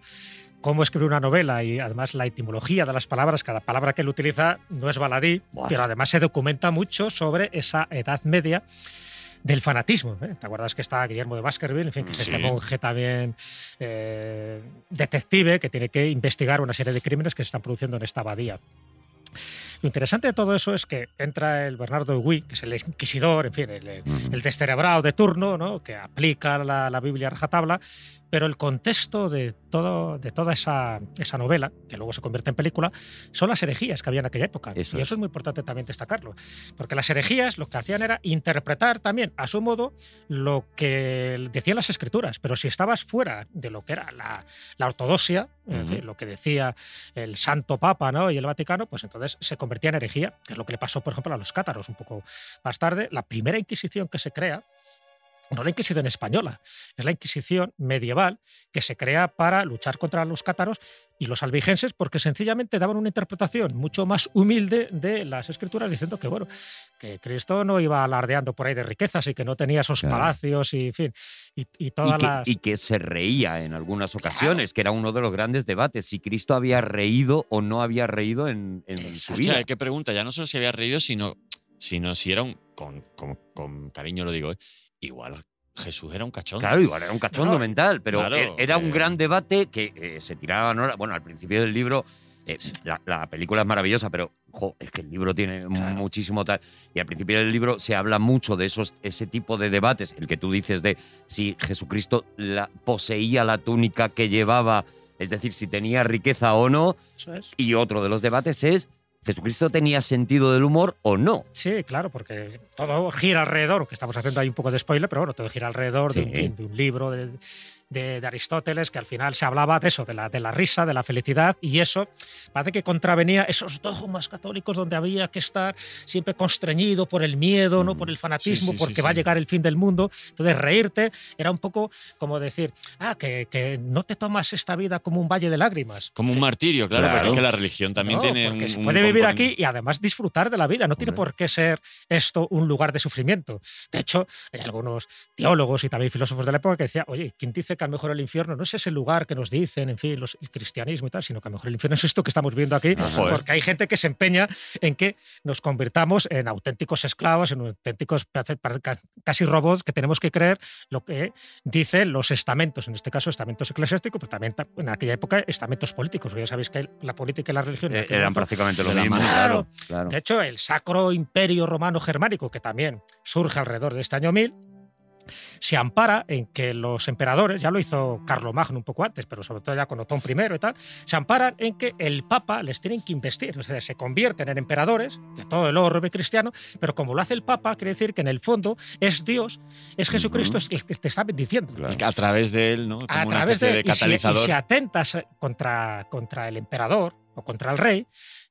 cómo 0.60 0.84
escribir 0.84 1.08
una 1.08 1.20
novela 1.20 1.64
y 1.64 1.80
además 1.80 2.16
la 2.16 2.26
etimología 2.26 2.86
de 2.86 2.94
las 2.94 3.08
palabras, 3.08 3.44
cada 3.44 3.60
palabra 3.60 3.94
que 3.94 4.02
él 4.02 4.10
utiliza 4.10 4.58
no 4.70 4.90
es 4.90 4.98
baladí, 4.98 5.42
Buah. 5.52 5.68
pero 5.68 5.84
además 5.84 6.10
se 6.10 6.20
documenta 6.20 6.72
mucho 6.72 7.10
sobre 7.10 7.50
esa 7.54 7.88
Edad 7.92 8.22
Media 8.24 8.64
del 9.44 9.62
fanatismo. 9.62 10.18
¿eh? 10.22 10.36
¿Te 10.40 10.46
acuerdas 10.46 10.76
que 10.76 10.82
está 10.82 11.06
Guillermo 11.08 11.36
de 11.36 11.42
Baskerville? 11.42 11.88
En 11.88 11.94
fin, 11.94 12.06
que 12.06 12.12
es 12.12 12.20
este 12.20 12.38
monje 12.38 12.78
también 12.78 13.36
eh, 13.80 14.62
detective 14.90 15.60
que 15.60 15.70
tiene 15.70 15.90
que 15.90 16.10
investigar 16.10 16.62
una 16.62 16.74
serie 16.74 16.94
de 16.94 17.02
crímenes 17.02 17.36
que 17.36 17.44
se 17.44 17.48
están 17.48 17.62
produciendo 17.62 17.98
en 17.98 18.04
esta 18.04 18.22
abadía. 18.22 18.60
Lo 19.82 19.88
interesante 19.88 20.28
de 20.28 20.34
todo 20.34 20.56
eso 20.56 20.74
es 20.74 20.86
que 20.86 21.10
entra 21.18 21.68
el 21.68 21.78
Bernardo 21.78 22.14
de 22.14 22.20
Huy, 22.20 22.42
que 22.42 22.56
es 22.56 22.64
el 22.64 22.74
inquisidor, 22.74 23.46
en 23.46 23.54
fin, 23.54 23.70
el, 23.70 23.88
el 23.88 24.42
descerebrado 24.42 25.02
de 25.02 25.14
turno, 25.14 25.58
¿no? 25.58 25.84
que 25.84 25.96
aplica 25.96 26.58
la, 26.58 26.90
la 26.90 27.00
Biblia 27.00 27.28
a 27.28 27.30
rajatabla, 27.32 27.80
pero 28.30 28.46
el 28.46 28.58
contexto 28.58 29.30
de, 29.30 29.52
todo, 29.52 30.18
de 30.18 30.32
toda 30.32 30.54
esa, 30.54 31.00
esa 31.18 31.38
novela, 31.38 31.72
que 31.88 31.98
luego 31.98 32.14
se 32.14 32.22
convierte 32.22 32.50
en 32.50 32.56
película, 32.56 32.92
son 33.32 33.50
las 33.50 33.62
herejías 33.64 34.02
que 34.02 34.10
había 34.10 34.20
en 34.20 34.26
aquella 34.26 34.46
época. 34.46 34.72
Eso 34.76 34.98
y 34.98 35.02
es. 35.02 35.08
eso 35.08 35.16
es 35.16 35.20
muy 35.20 35.28
importante 35.28 35.64
también 35.64 35.86
destacarlo, 35.86 36.36
porque 36.76 36.96
las 36.96 37.10
herejías 37.10 37.58
lo 37.58 37.68
que 37.68 37.78
hacían 37.78 38.02
era 38.02 38.20
interpretar 38.24 39.00
también 39.00 39.34
a 39.38 39.48
su 39.48 39.62
modo 39.62 39.94
lo 40.28 40.66
que 40.76 41.50
decían 41.52 41.76
las 41.76 41.90
escrituras, 41.90 42.40
pero 42.40 42.56
si 42.56 42.68
estabas 42.68 43.04
fuera 43.04 43.48
de 43.52 43.70
lo 43.70 43.84
que 43.86 43.94
era 43.94 44.12
la, 44.12 44.46
la 44.78 44.88
ortodoxia, 44.88 45.48
en 45.68 45.82
Ujú. 45.84 45.96
fin, 45.96 46.06
lo 46.06 46.16
que 46.16 46.26
decía 46.26 46.76
el 47.14 47.36
Santo 47.36 47.78
Papa 47.78 48.12
¿no? 48.12 48.32
y 48.32 48.38
el 48.38 48.46
Vaticano, 48.46 48.86
pues 48.86 49.04
entonces 49.04 49.38
se 49.42 49.58
convertía 49.58 49.90
en 49.90 49.96
herejía, 49.96 50.34
que 50.46 50.54
es 50.54 50.58
lo 50.58 50.66
que 50.66 50.74
le 50.74 50.78
pasó, 50.78 51.02
por 51.02 51.12
ejemplo, 51.14 51.34
a 51.34 51.38
los 51.38 51.52
cátaros 51.52 51.90
un 51.90 51.96
poco 51.96 52.24
más 52.64 52.80
tarde. 52.80 53.10
La 53.12 53.22
primera 53.22 53.58
Inquisición 53.58 54.08
que 54.08 54.18
se 54.20 54.32
crea, 54.32 54.64
no 55.52 55.64
la 55.64 55.70
Inquisición 55.70 56.06
española, 56.06 56.62
es 56.96 57.06
la 57.06 57.12
Inquisición 57.12 57.74
medieval 57.78 58.40
que 58.72 58.82
se 58.82 58.96
crea 58.98 59.28
para 59.28 59.64
luchar 59.66 59.98
contra 59.98 60.26
los 60.26 60.44
cátaros 60.44 60.80
y 61.20 61.26
los 61.26 61.42
albigenses 61.44 61.94
porque 61.94 62.20
sencillamente 62.20 62.78
daban 62.80 62.98
una 62.98 63.10
interpretación 63.10 63.76
mucho 63.76 64.06
más 64.06 64.30
humilde 64.34 64.88
de 64.92 65.26
las 65.26 65.50
escrituras 65.50 65.90
diciendo 65.90 66.20
que, 66.20 66.28
bueno, 66.28 66.48
que 67.00 67.18
Cristo 67.20 67.64
no 67.64 67.80
iba 67.80 68.04
alardeando 68.04 68.54
por 68.54 68.68
ahí 68.68 68.74
de 68.76 68.84
riquezas 68.84 69.26
y 69.28 69.34
que 69.34 69.44
no 69.46 69.56
tenía 69.56 69.82
esos 69.82 70.02
Claro. 70.02 70.18
palacios 70.18 70.74
y, 70.74 70.88
en 70.88 70.94
fin, 70.94 71.14
y, 71.56 71.62
y 71.80 71.88
Y 71.88 71.92
todas 71.92 72.20
que, 72.20 72.26
las... 72.26 72.48
y 72.48 72.56
que 72.58 72.78
se 72.78 72.98
reía 73.00 73.64
en 73.64 73.74
algunas 73.74 74.14
ocasiones, 74.16 74.74
que 74.74 74.82
era 74.82 74.92
uno 74.92 75.12
de 75.12 75.22
los 75.22 75.32
grandes 75.32 75.66
debates, 75.66 76.06
si 76.06 76.20
Cristo 76.20 76.54
había 76.54 76.82
reído 76.82 77.46
o 77.50 77.62
no 77.62 77.82
había 77.82 78.06
reído 78.06 78.48
en, 78.48 78.84
en 78.88 79.16
su 79.16 79.34
vida. 79.34 79.64
qué 79.64 79.76
pregunta. 79.78 80.14
Ya 80.14 80.24
no 80.24 80.32
solo 80.32 80.46
si 80.46 80.58
había 80.58 80.72
reído, 80.72 81.00
sino, 81.00 81.36
sino 81.80 82.14
si 82.16 82.32
era 82.32 82.44
un. 82.44 82.58
Con, 82.76 83.02
con- 83.16 83.40
con 83.56 83.90
cariño 83.90 84.24
lo 84.24 84.32
digo, 84.32 84.52
¿eh? 84.52 84.58
Igual 85.00 85.36
Jesús 85.76 86.14
era 86.14 86.26
un 86.26 86.32
cachón. 86.32 86.60
Claro, 86.60 86.82
igual 86.82 87.04
era 87.04 87.12
un 87.12 87.20
cachondo 87.20 87.54
No, 87.54 87.60
mental, 87.60 88.02
pero 88.02 88.20
claro, 88.20 88.36
e- 88.36 88.54
era 88.58 88.78
un 88.78 88.88
eh. 88.88 88.92
gran 88.92 89.16
debate 89.16 89.68
que 89.68 89.94
eh, 89.96 90.18
se 90.22 90.36
tiraba. 90.36 90.74
¿no? 90.74 90.90
Bueno, 90.98 91.14
al 91.14 91.22
principio 91.22 91.62
del 91.62 91.72
libro, 91.72 92.04
eh, 92.48 92.58
la, 92.84 93.00
la 93.06 93.28
película 93.28 93.62
es 93.62 93.68
maravillosa, 93.68 94.10
pero 94.10 94.32
jo, 94.52 94.76
es 94.80 94.90
que 94.90 95.02
el 95.02 95.12
libro 95.12 95.36
tiene 95.36 95.68
muchísimo 95.68 96.44
tal. 96.44 96.60
Y 96.96 97.00
al 97.00 97.06
principio 97.06 97.38
del 97.38 97.52
libro 97.52 97.78
se 97.78 97.96
habla 97.96 98.18
mucho 98.18 98.56
de 98.56 98.66
esos, 98.66 98.96
ese 99.04 99.28
tipo 99.28 99.56
de 99.58 99.70
debates, 99.70 100.16
el 100.18 100.26
que 100.26 100.38
tú 100.38 100.52
dices 100.52 100.82
de 100.82 100.98
si 101.28 101.56
Jesucristo 101.60 102.26
la, 102.38 102.70
poseía 102.84 103.44
la 103.44 103.60
túnica 103.60 104.10
que 104.10 104.30
llevaba, 104.30 104.84
es 105.20 105.30
decir, 105.30 105.54
si 105.54 105.68
tenía 105.68 106.04
riqueza 106.04 106.56
o 106.56 106.70
no. 106.70 106.96
Eso 107.18 107.36
es. 107.36 107.52
Y 107.56 107.76
otro 107.76 108.02
de 108.02 108.10
los 108.10 108.24
debates 108.24 108.64
es, 108.64 108.90
¿Jesucristo 109.28 109.70
tenía 109.70 110.02
sentido 110.02 110.54
del 110.54 110.64
humor 110.64 110.96
o 111.02 111.18
no? 111.18 111.44
Sí, 111.52 111.84
claro, 111.84 112.10
porque 112.10 112.62
todo 112.76 113.12
gira 113.12 113.42
alrededor, 113.42 113.86
que 113.86 113.94
estamos 113.94 114.16
haciendo 114.16 114.40
ahí 114.40 114.48
un 114.48 114.54
poco 114.54 114.72
de 114.72 114.80
spoiler, 114.80 115.10
pero 115.10 115.20
bueno, 115.20 115.34
todo 115.34 115.50
gira 115.50 115.68
alrededor 115.68 116.14
de, 116.14 116.24
un, 116.24 116.56
de 116.56 116.64
un 116.64 116.78
libro 116.78 117.12
de, 117.12 117.30
de- 117.90 118.20
de 118.22 118.28
Aristóteles 118.28 118.92
que 118.92 119.00
al 119.00 119.06
final 119.06 119.34
se 119.36 119.46
hablaba 119.46 119.80
de 119.80 119.88
eso, 119.88 120.04
de 120.06 120.14
la, 120.14 120.30
de 120.30 120.40
la 120.40 120.52
risa, 120.52 120.86
de 120.86 120.94
la 120.94 121.04
felicidad, 121.04 121.56
y 121.62 121.80
eso 121.80 122.08
parece 122.52 122.72
que 122.72 122.84
contravenía 122.84 123.44
esos 123.44 123.82
dogmas 123.82 124.28
católicos 124.28 124.76
donde 124.76 124.96
había 124.96 125.28
que 125.30 125.40
estar 125.40 125.76
siempre 126.06 126.34
constreñido 126.34 127.06
por 127.08 127.24
el 127.24 127.38
miedo, 127.38 127.84
no 127.84 127.96
por 127.96 128.10
el 128.10 128.18
fanatismo, 128.18 128.72
sí, 128.74 128.78
sí, 128.78 128.78
porque 128.80 128.96
sí. 128.96 129.02
va 129.02 129.10
a 129.10 129.14
llegar 129.14 129.38
el 129.38 129.46
fin 129.46 129.62
del 129.62 129.76
mundo. 129.76 130.12
Entonces, 130.30 130.58
reírte 130.58 131.12
era 131.38 131.50
un 131.52 131.58
poco 131.60 131.90
como 132.18 132.40
decir, 132.40 132.74
ah, 133.00 133.16
que, 133.16 133.48
que 133.50 133.78
no 133.78 134.04
te 134.04 134.16
tomas 134.16 134.52
esta 134.54 134.76
vida 134.76 135.00
como 135.00 135.22
un 135.22 135.28
valle 135.30 135.50
de 135.50 135.58
lágrimas. 135.58 136.12
Como 136.14 136.34
un 136.34 136.40
martirio, 136.40 136.90
claro, 136.90 137.06
Claro. 137.06 137.18
porque 137.20 137.30
es 137.30 137.36
que 137.38 137.42
la 137.42 137.52
religión 137.52 137.94
también 137.94 138.18
No, 138.18 138.24
tiene 138.24 138.50
un. 138.52 138.68
se 138.70 138.78
un 138.80 138.84
puede 138.84 139.02
vivir 139.02 139.24
componente- 139.24 139.44
aquí 139.54 139.62
y 139.62 139.64
además 139.64 140.02
disfrutar 140.02 140.50
de 140.50 140.58
la 140.58 140.68
vida. 140.68 140.88
No 140.88 140.96
tiene 140.96 141.14
por 141.14 141.36
qué 141.36 141.48
ser 141.48 141.80
esto 142.10 142.48
un 142.52 142.68
lugar 142.68 142.92
de 142.92 143.00
sufrimiento. 143.00 143.62
De 143.92 144.00
hecho, 144.00 144.28
hay 144.52 144.60
algunos 144.62 145.08
teólogos 145.36 145.84
y 145.86 145.90
también 145.90 146.12
filósofos 146.12 146.46
de 146.46 146.52
la 146.52 146.58
época 146.58 146.76
que 146.76 146.84
decían, 146.84 147.06
oye, 147.08 147.34
¿quién 147.38 147.54
dice 147.54 147.77
que 147.78 147.84
a 147.86 147.88
lo 147.88 147.94
mejor 147.94 148.12
el 148.12 148.20
infierno 148.20 148.56
no 148.56 148.64
es 148.64 148.74
ese 148.74 148.92
lugar 148.92 149.26
que 149.28 149.36
nos 149.36 149.50
dicen, 149.50 149.90
en 149.90 149.98
fin, 149.98 150.20
los, 150.20 150.38
el 150.42 150.50
cristianismo 150.50 151.08
y 151.08 151.12
tal, 151.12 151.24
sino 151.24 151.40
que 151.40 151.48
a 151.48 151.52
lo 151.52 151.56
mejor 151.56 151.68
el 151.70 151.76
infierno 151.76 151.94
es 151.96 152.04
esto 152.04 152.24
que 152.24 152.30
estamos 152.30 152.54
viendo 152.56 152.76
aquí? 152.76 152.96
Porque 153.16 153.52
hay 153.54 153.62
gente 153.62 153.88
que 153.88 153.96
se 153.98 154.08
empeña 154.08 154.48
en 154.82 154.96
que 154.96 155.16
nos 155.44 155.62
convirtamos 155.62 156.28
en 156.32 156.48
auténticos 156.48 157.06
esclavos, 157.06 157.52
en 157.52 157.62
auténticos 157.62 158.28
casi 159.24 159.46
robots 159.46 159.84
que 159.84 159.94
tenemos 159.94 160.20
que 160.20 160.32
creer 160.32 160.58
lo 160.90 161.04
que 161.04 161.34
dicen 161.64 162.12
los 162.12 162.32
estamentos, 162.32 162.88
en 162.88 162.96
este 162.96 163.12
caso 163.12 163.30
estamentos 163.30 163.70
eclesiásticos, 163.72 164.20
pero 164.20 164.30
también 164.30 164.54
ta- 164.54 164.68
en 164.78 164.90
aquella 164.90 165.14
época 165.14 165.44
estamentos 165.48 165.94
políticos. 165.94 166.34
Ya 166.36 166.46
sabéis 166.46 166.70
que 166.70 166.90
la 167.02 167.16
política 167.16 167.52
y 167.52 167.56
la 167.56 167.62
religión 167.62 167.96
Eh, 167.96 168.06
eran 168.10 168.34
momento 168.34 168.40
prácticamente 168.40 168.84
lo 168.84 168.92
mismo, 168.94 169.16
claro. 169.18 169.68
claro. 169.88 170.10
de 170.10 170.18
hecho, 170.18 170.42
el 170.42 170.58
Sacro 170.58 171.12
Imperio 171.12 171.66
Romano 171.66 172.00
Germánico, 172.00 172.50
que 172.52 172.60
también 172.60 173.02
surge 173.24 173.60
alrededor 173.60 173.94
de 173.94 174.02
este 174.02 174.16
año 174.16 174.32
1000, 174.32 174.54
se 175.60 175.78
ampara 175.78 176.26
en 176.28 176.46
que 176.48 176.74
los 176.74 177.08
emperadores, 177.08 177.62
ya 177.62 177.72
lo 177.72 177.80
hizo 177.80 178.22
Carlomagno 178.26 178.78
un 178.78 178.84
poco 178.84 179.04
antes, 179.04 179.26
pero 179.26 179.44
sobre 179.44 179.62
todo 179.62 179.76
ya 179.76 179.86
con 179.86 180.00
Otón 180.00 180.22
I 180.28 180.56
y 180.56 180.60
tal, 180.60 180.76
se 181.06 181.16
amparan 181.16 181.56
en 181.58 181.78
que 181.78 181.94
el 182.00 182.24
Papa 182.24 182.64
les 182.64 182.80
tienen 182.82 183.02
que 183.02 183.14
investir, 183.14 183.58
o 183.58 183.64
sea, 183.64 183.80
se 183.82 183.96
convierten 183.96 184.50
en 184.50 184.58
emperadores 184.58 185.20
de 185.36 185.46
todo 185.46 185.70
el 185.70 185.78
orbe 185.78 186.10
cristiano, 186.10 186.52
pero 186.80 186.94
como 186.96 187.14
lo 187.14 187.22
hace 187.22 187.34
el 187.34 187.44
Papa, 187.44 187.76
quiere 187.76 187.92
decir 187.92 188.14
que 188.14 188.22
en 188.22 188.28
el 188.28 188.40
fondo 188.40 188.78
es 189.00 189.24
Dios, 189.26 189.60
es 189.98 190.10
Jesucristo 190.10 190.58
el 190.58 190.68
que 190.86 190.96
te 190.96 191.08
está 191.08 191.24
bendiciendo. 191.24 191.74
A 192.04 192.12
través 192.12 192.52
de 192.52 192.74
él, 192.74 192.88
¿no? 192.90 193.00
Como 193.00 193.12
A 193.12 193.26
una 193.26 193.30
través 193.38 193.60
de, 193.60 193.68
de 193.68 193.80
y 193.80 193.84
si- 193.84 193.88
y 193.90 193.92
catalizador. 193.94 194.46
si 194.46 194.52
atentas 194.52 195.18
contra, 195.40 196.08
contra 196.10 196.48
el 196.48 196.58
emperador 196.58 197.16
o 197.36 197.44
contra 197.44 197.72
el 197.72 197.78
rey, 197.78 198.08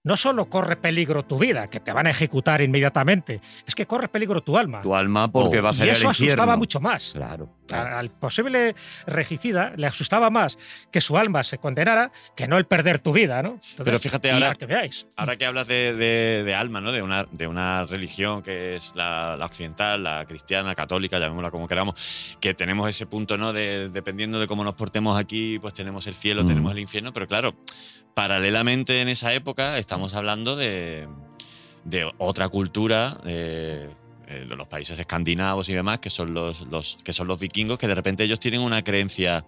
no 0.07 0.17
solo 0.17 0.49
corre 0.49 0.77
peligro 0.77 1.25
tu 1.25 1.37
vida, 1.39 1.69
que 1.69 1.81
te 1.81 1.93
van 1.93 2.07
a 2.07 2.11
ejecutar 2.11 2.63
inmediatamente, 2.63 3.41
es 3.67 3.75
que 3.75 3.87
corre 3.87 4.09
peligro 4.09 4.41
tu 4.41 4.57
alma. 4.57 4.81
Tu 4.81 4.95
alma 4.95 5.31
porque 5.31 5.59
Oh. 5.59 5.63
vas 5.63 5.81
a 5.81 5.85
y 5.85 5.89
ir 5.89 5.93
eso 5.93 6.09
infierno. 6.09 6.33
asustaba 6.33 6.57
mucho 6.57 6.81
más. 6.81 7.11
Claro. 7.13 7.51
Claro. 7.67 7.97
Al 7.97 8.11
posible 8.11 8.77
regicida 9.09 9.73
le 9.77 9.89
asustaba 9.89 10.31
más 10.31 10.57
que 10.93 11.01
su 11.01 11.19
alma 11.19 11.43
se 11.43 11.59
condenara 11.59 12.13
que 12.37 12.47
no 12.47 12.59
el 12.59 12.65
perder 12.67 13.01
tu 13.01 13.13
vida, 13.13 13.43
¿no? 13.43 13.55
Entonces, 13.55 13.81
Pero 13.85 13.99
fíjate 13.99 14.29
y 14.29 14.31
ahora- 14.31 14.55
que 14.55 14.67
veáis. 14.67 15.07
Ahora 15.17 15.35
que 15.35 15.45
hablas 15.45 15.67
de, 15.67 15.93
de- 15.95 16.45
de 16.45 16.55
alma, 16.55 16.81
¿no? 16.81 16.93
De 16.93 17.03
una, 17.03 17.25
de 17.33 17.49
una 17.49 17.83
religión 17.85 18.43
que 18.43 18.77
es 18.77 18.93
la, 18.95 19.37
la 19.37 19.47
occidental, 19.47 20.05
la 20.05 20.25
cristiana, 20.27 20.77
católica, 20.77 21.19
llamémosla 21.19 21.51
como 21.51 21.67
queramos, 21.67 22.37
que 22.41 22.55
tenemos 22.55 22.89
ese 22.89 23.07
punto, 23.07 23.37
¿no? 23.37 23.53
De, 23.53 23.89
dependiendo 23.89 24.39
de 24.39 24.47
cómo 24.47 24.63
nos 24.63 24.75
portemos 24.75 25.19
aquí, 25.19 25.59
pues 25.59 25.75
tenemos 25.75 26.07
el 26.07 26.15
cielo, 26.15 26.45
Mm. 26.45 26.47
tenemos 26.47 26.71
el 26.71 26.79
infierno, 26.79 27.13
pero 27.13 27.27
claro, 27.27 27.57
paralelamente 28.17 29.03
en 29.03 29.09
esa 29.09 29.35
época 29.35 29.77
estamos 29.77 30.15
hablando 30.15 30.57
de, 30.57 31.07
otra 32.17 32.49
cultura. 32.49 33.21
de- 33.23 33.91
eh, 34.29 34.45
de 34.49 34.57
los 34.57 34.67
países 34.67 34.99
escandinavos 34.99 35.69
y 35.69 35.73
demás, 35.75 36.01
que 36.01 36.11
son 36.11 36.35
los, 36.35 36.99
que 37.05 37.13
son 37.13 37.29
los 37.29 37.39
vikingos, 37.39 37.79
que 37.79 37.87
de 37.87 37.95
repente 37.95 38.25
ellos 38.25 38.41
tienen 38.41 38.61
una 38.61 38.83
creencia 38.83 39.45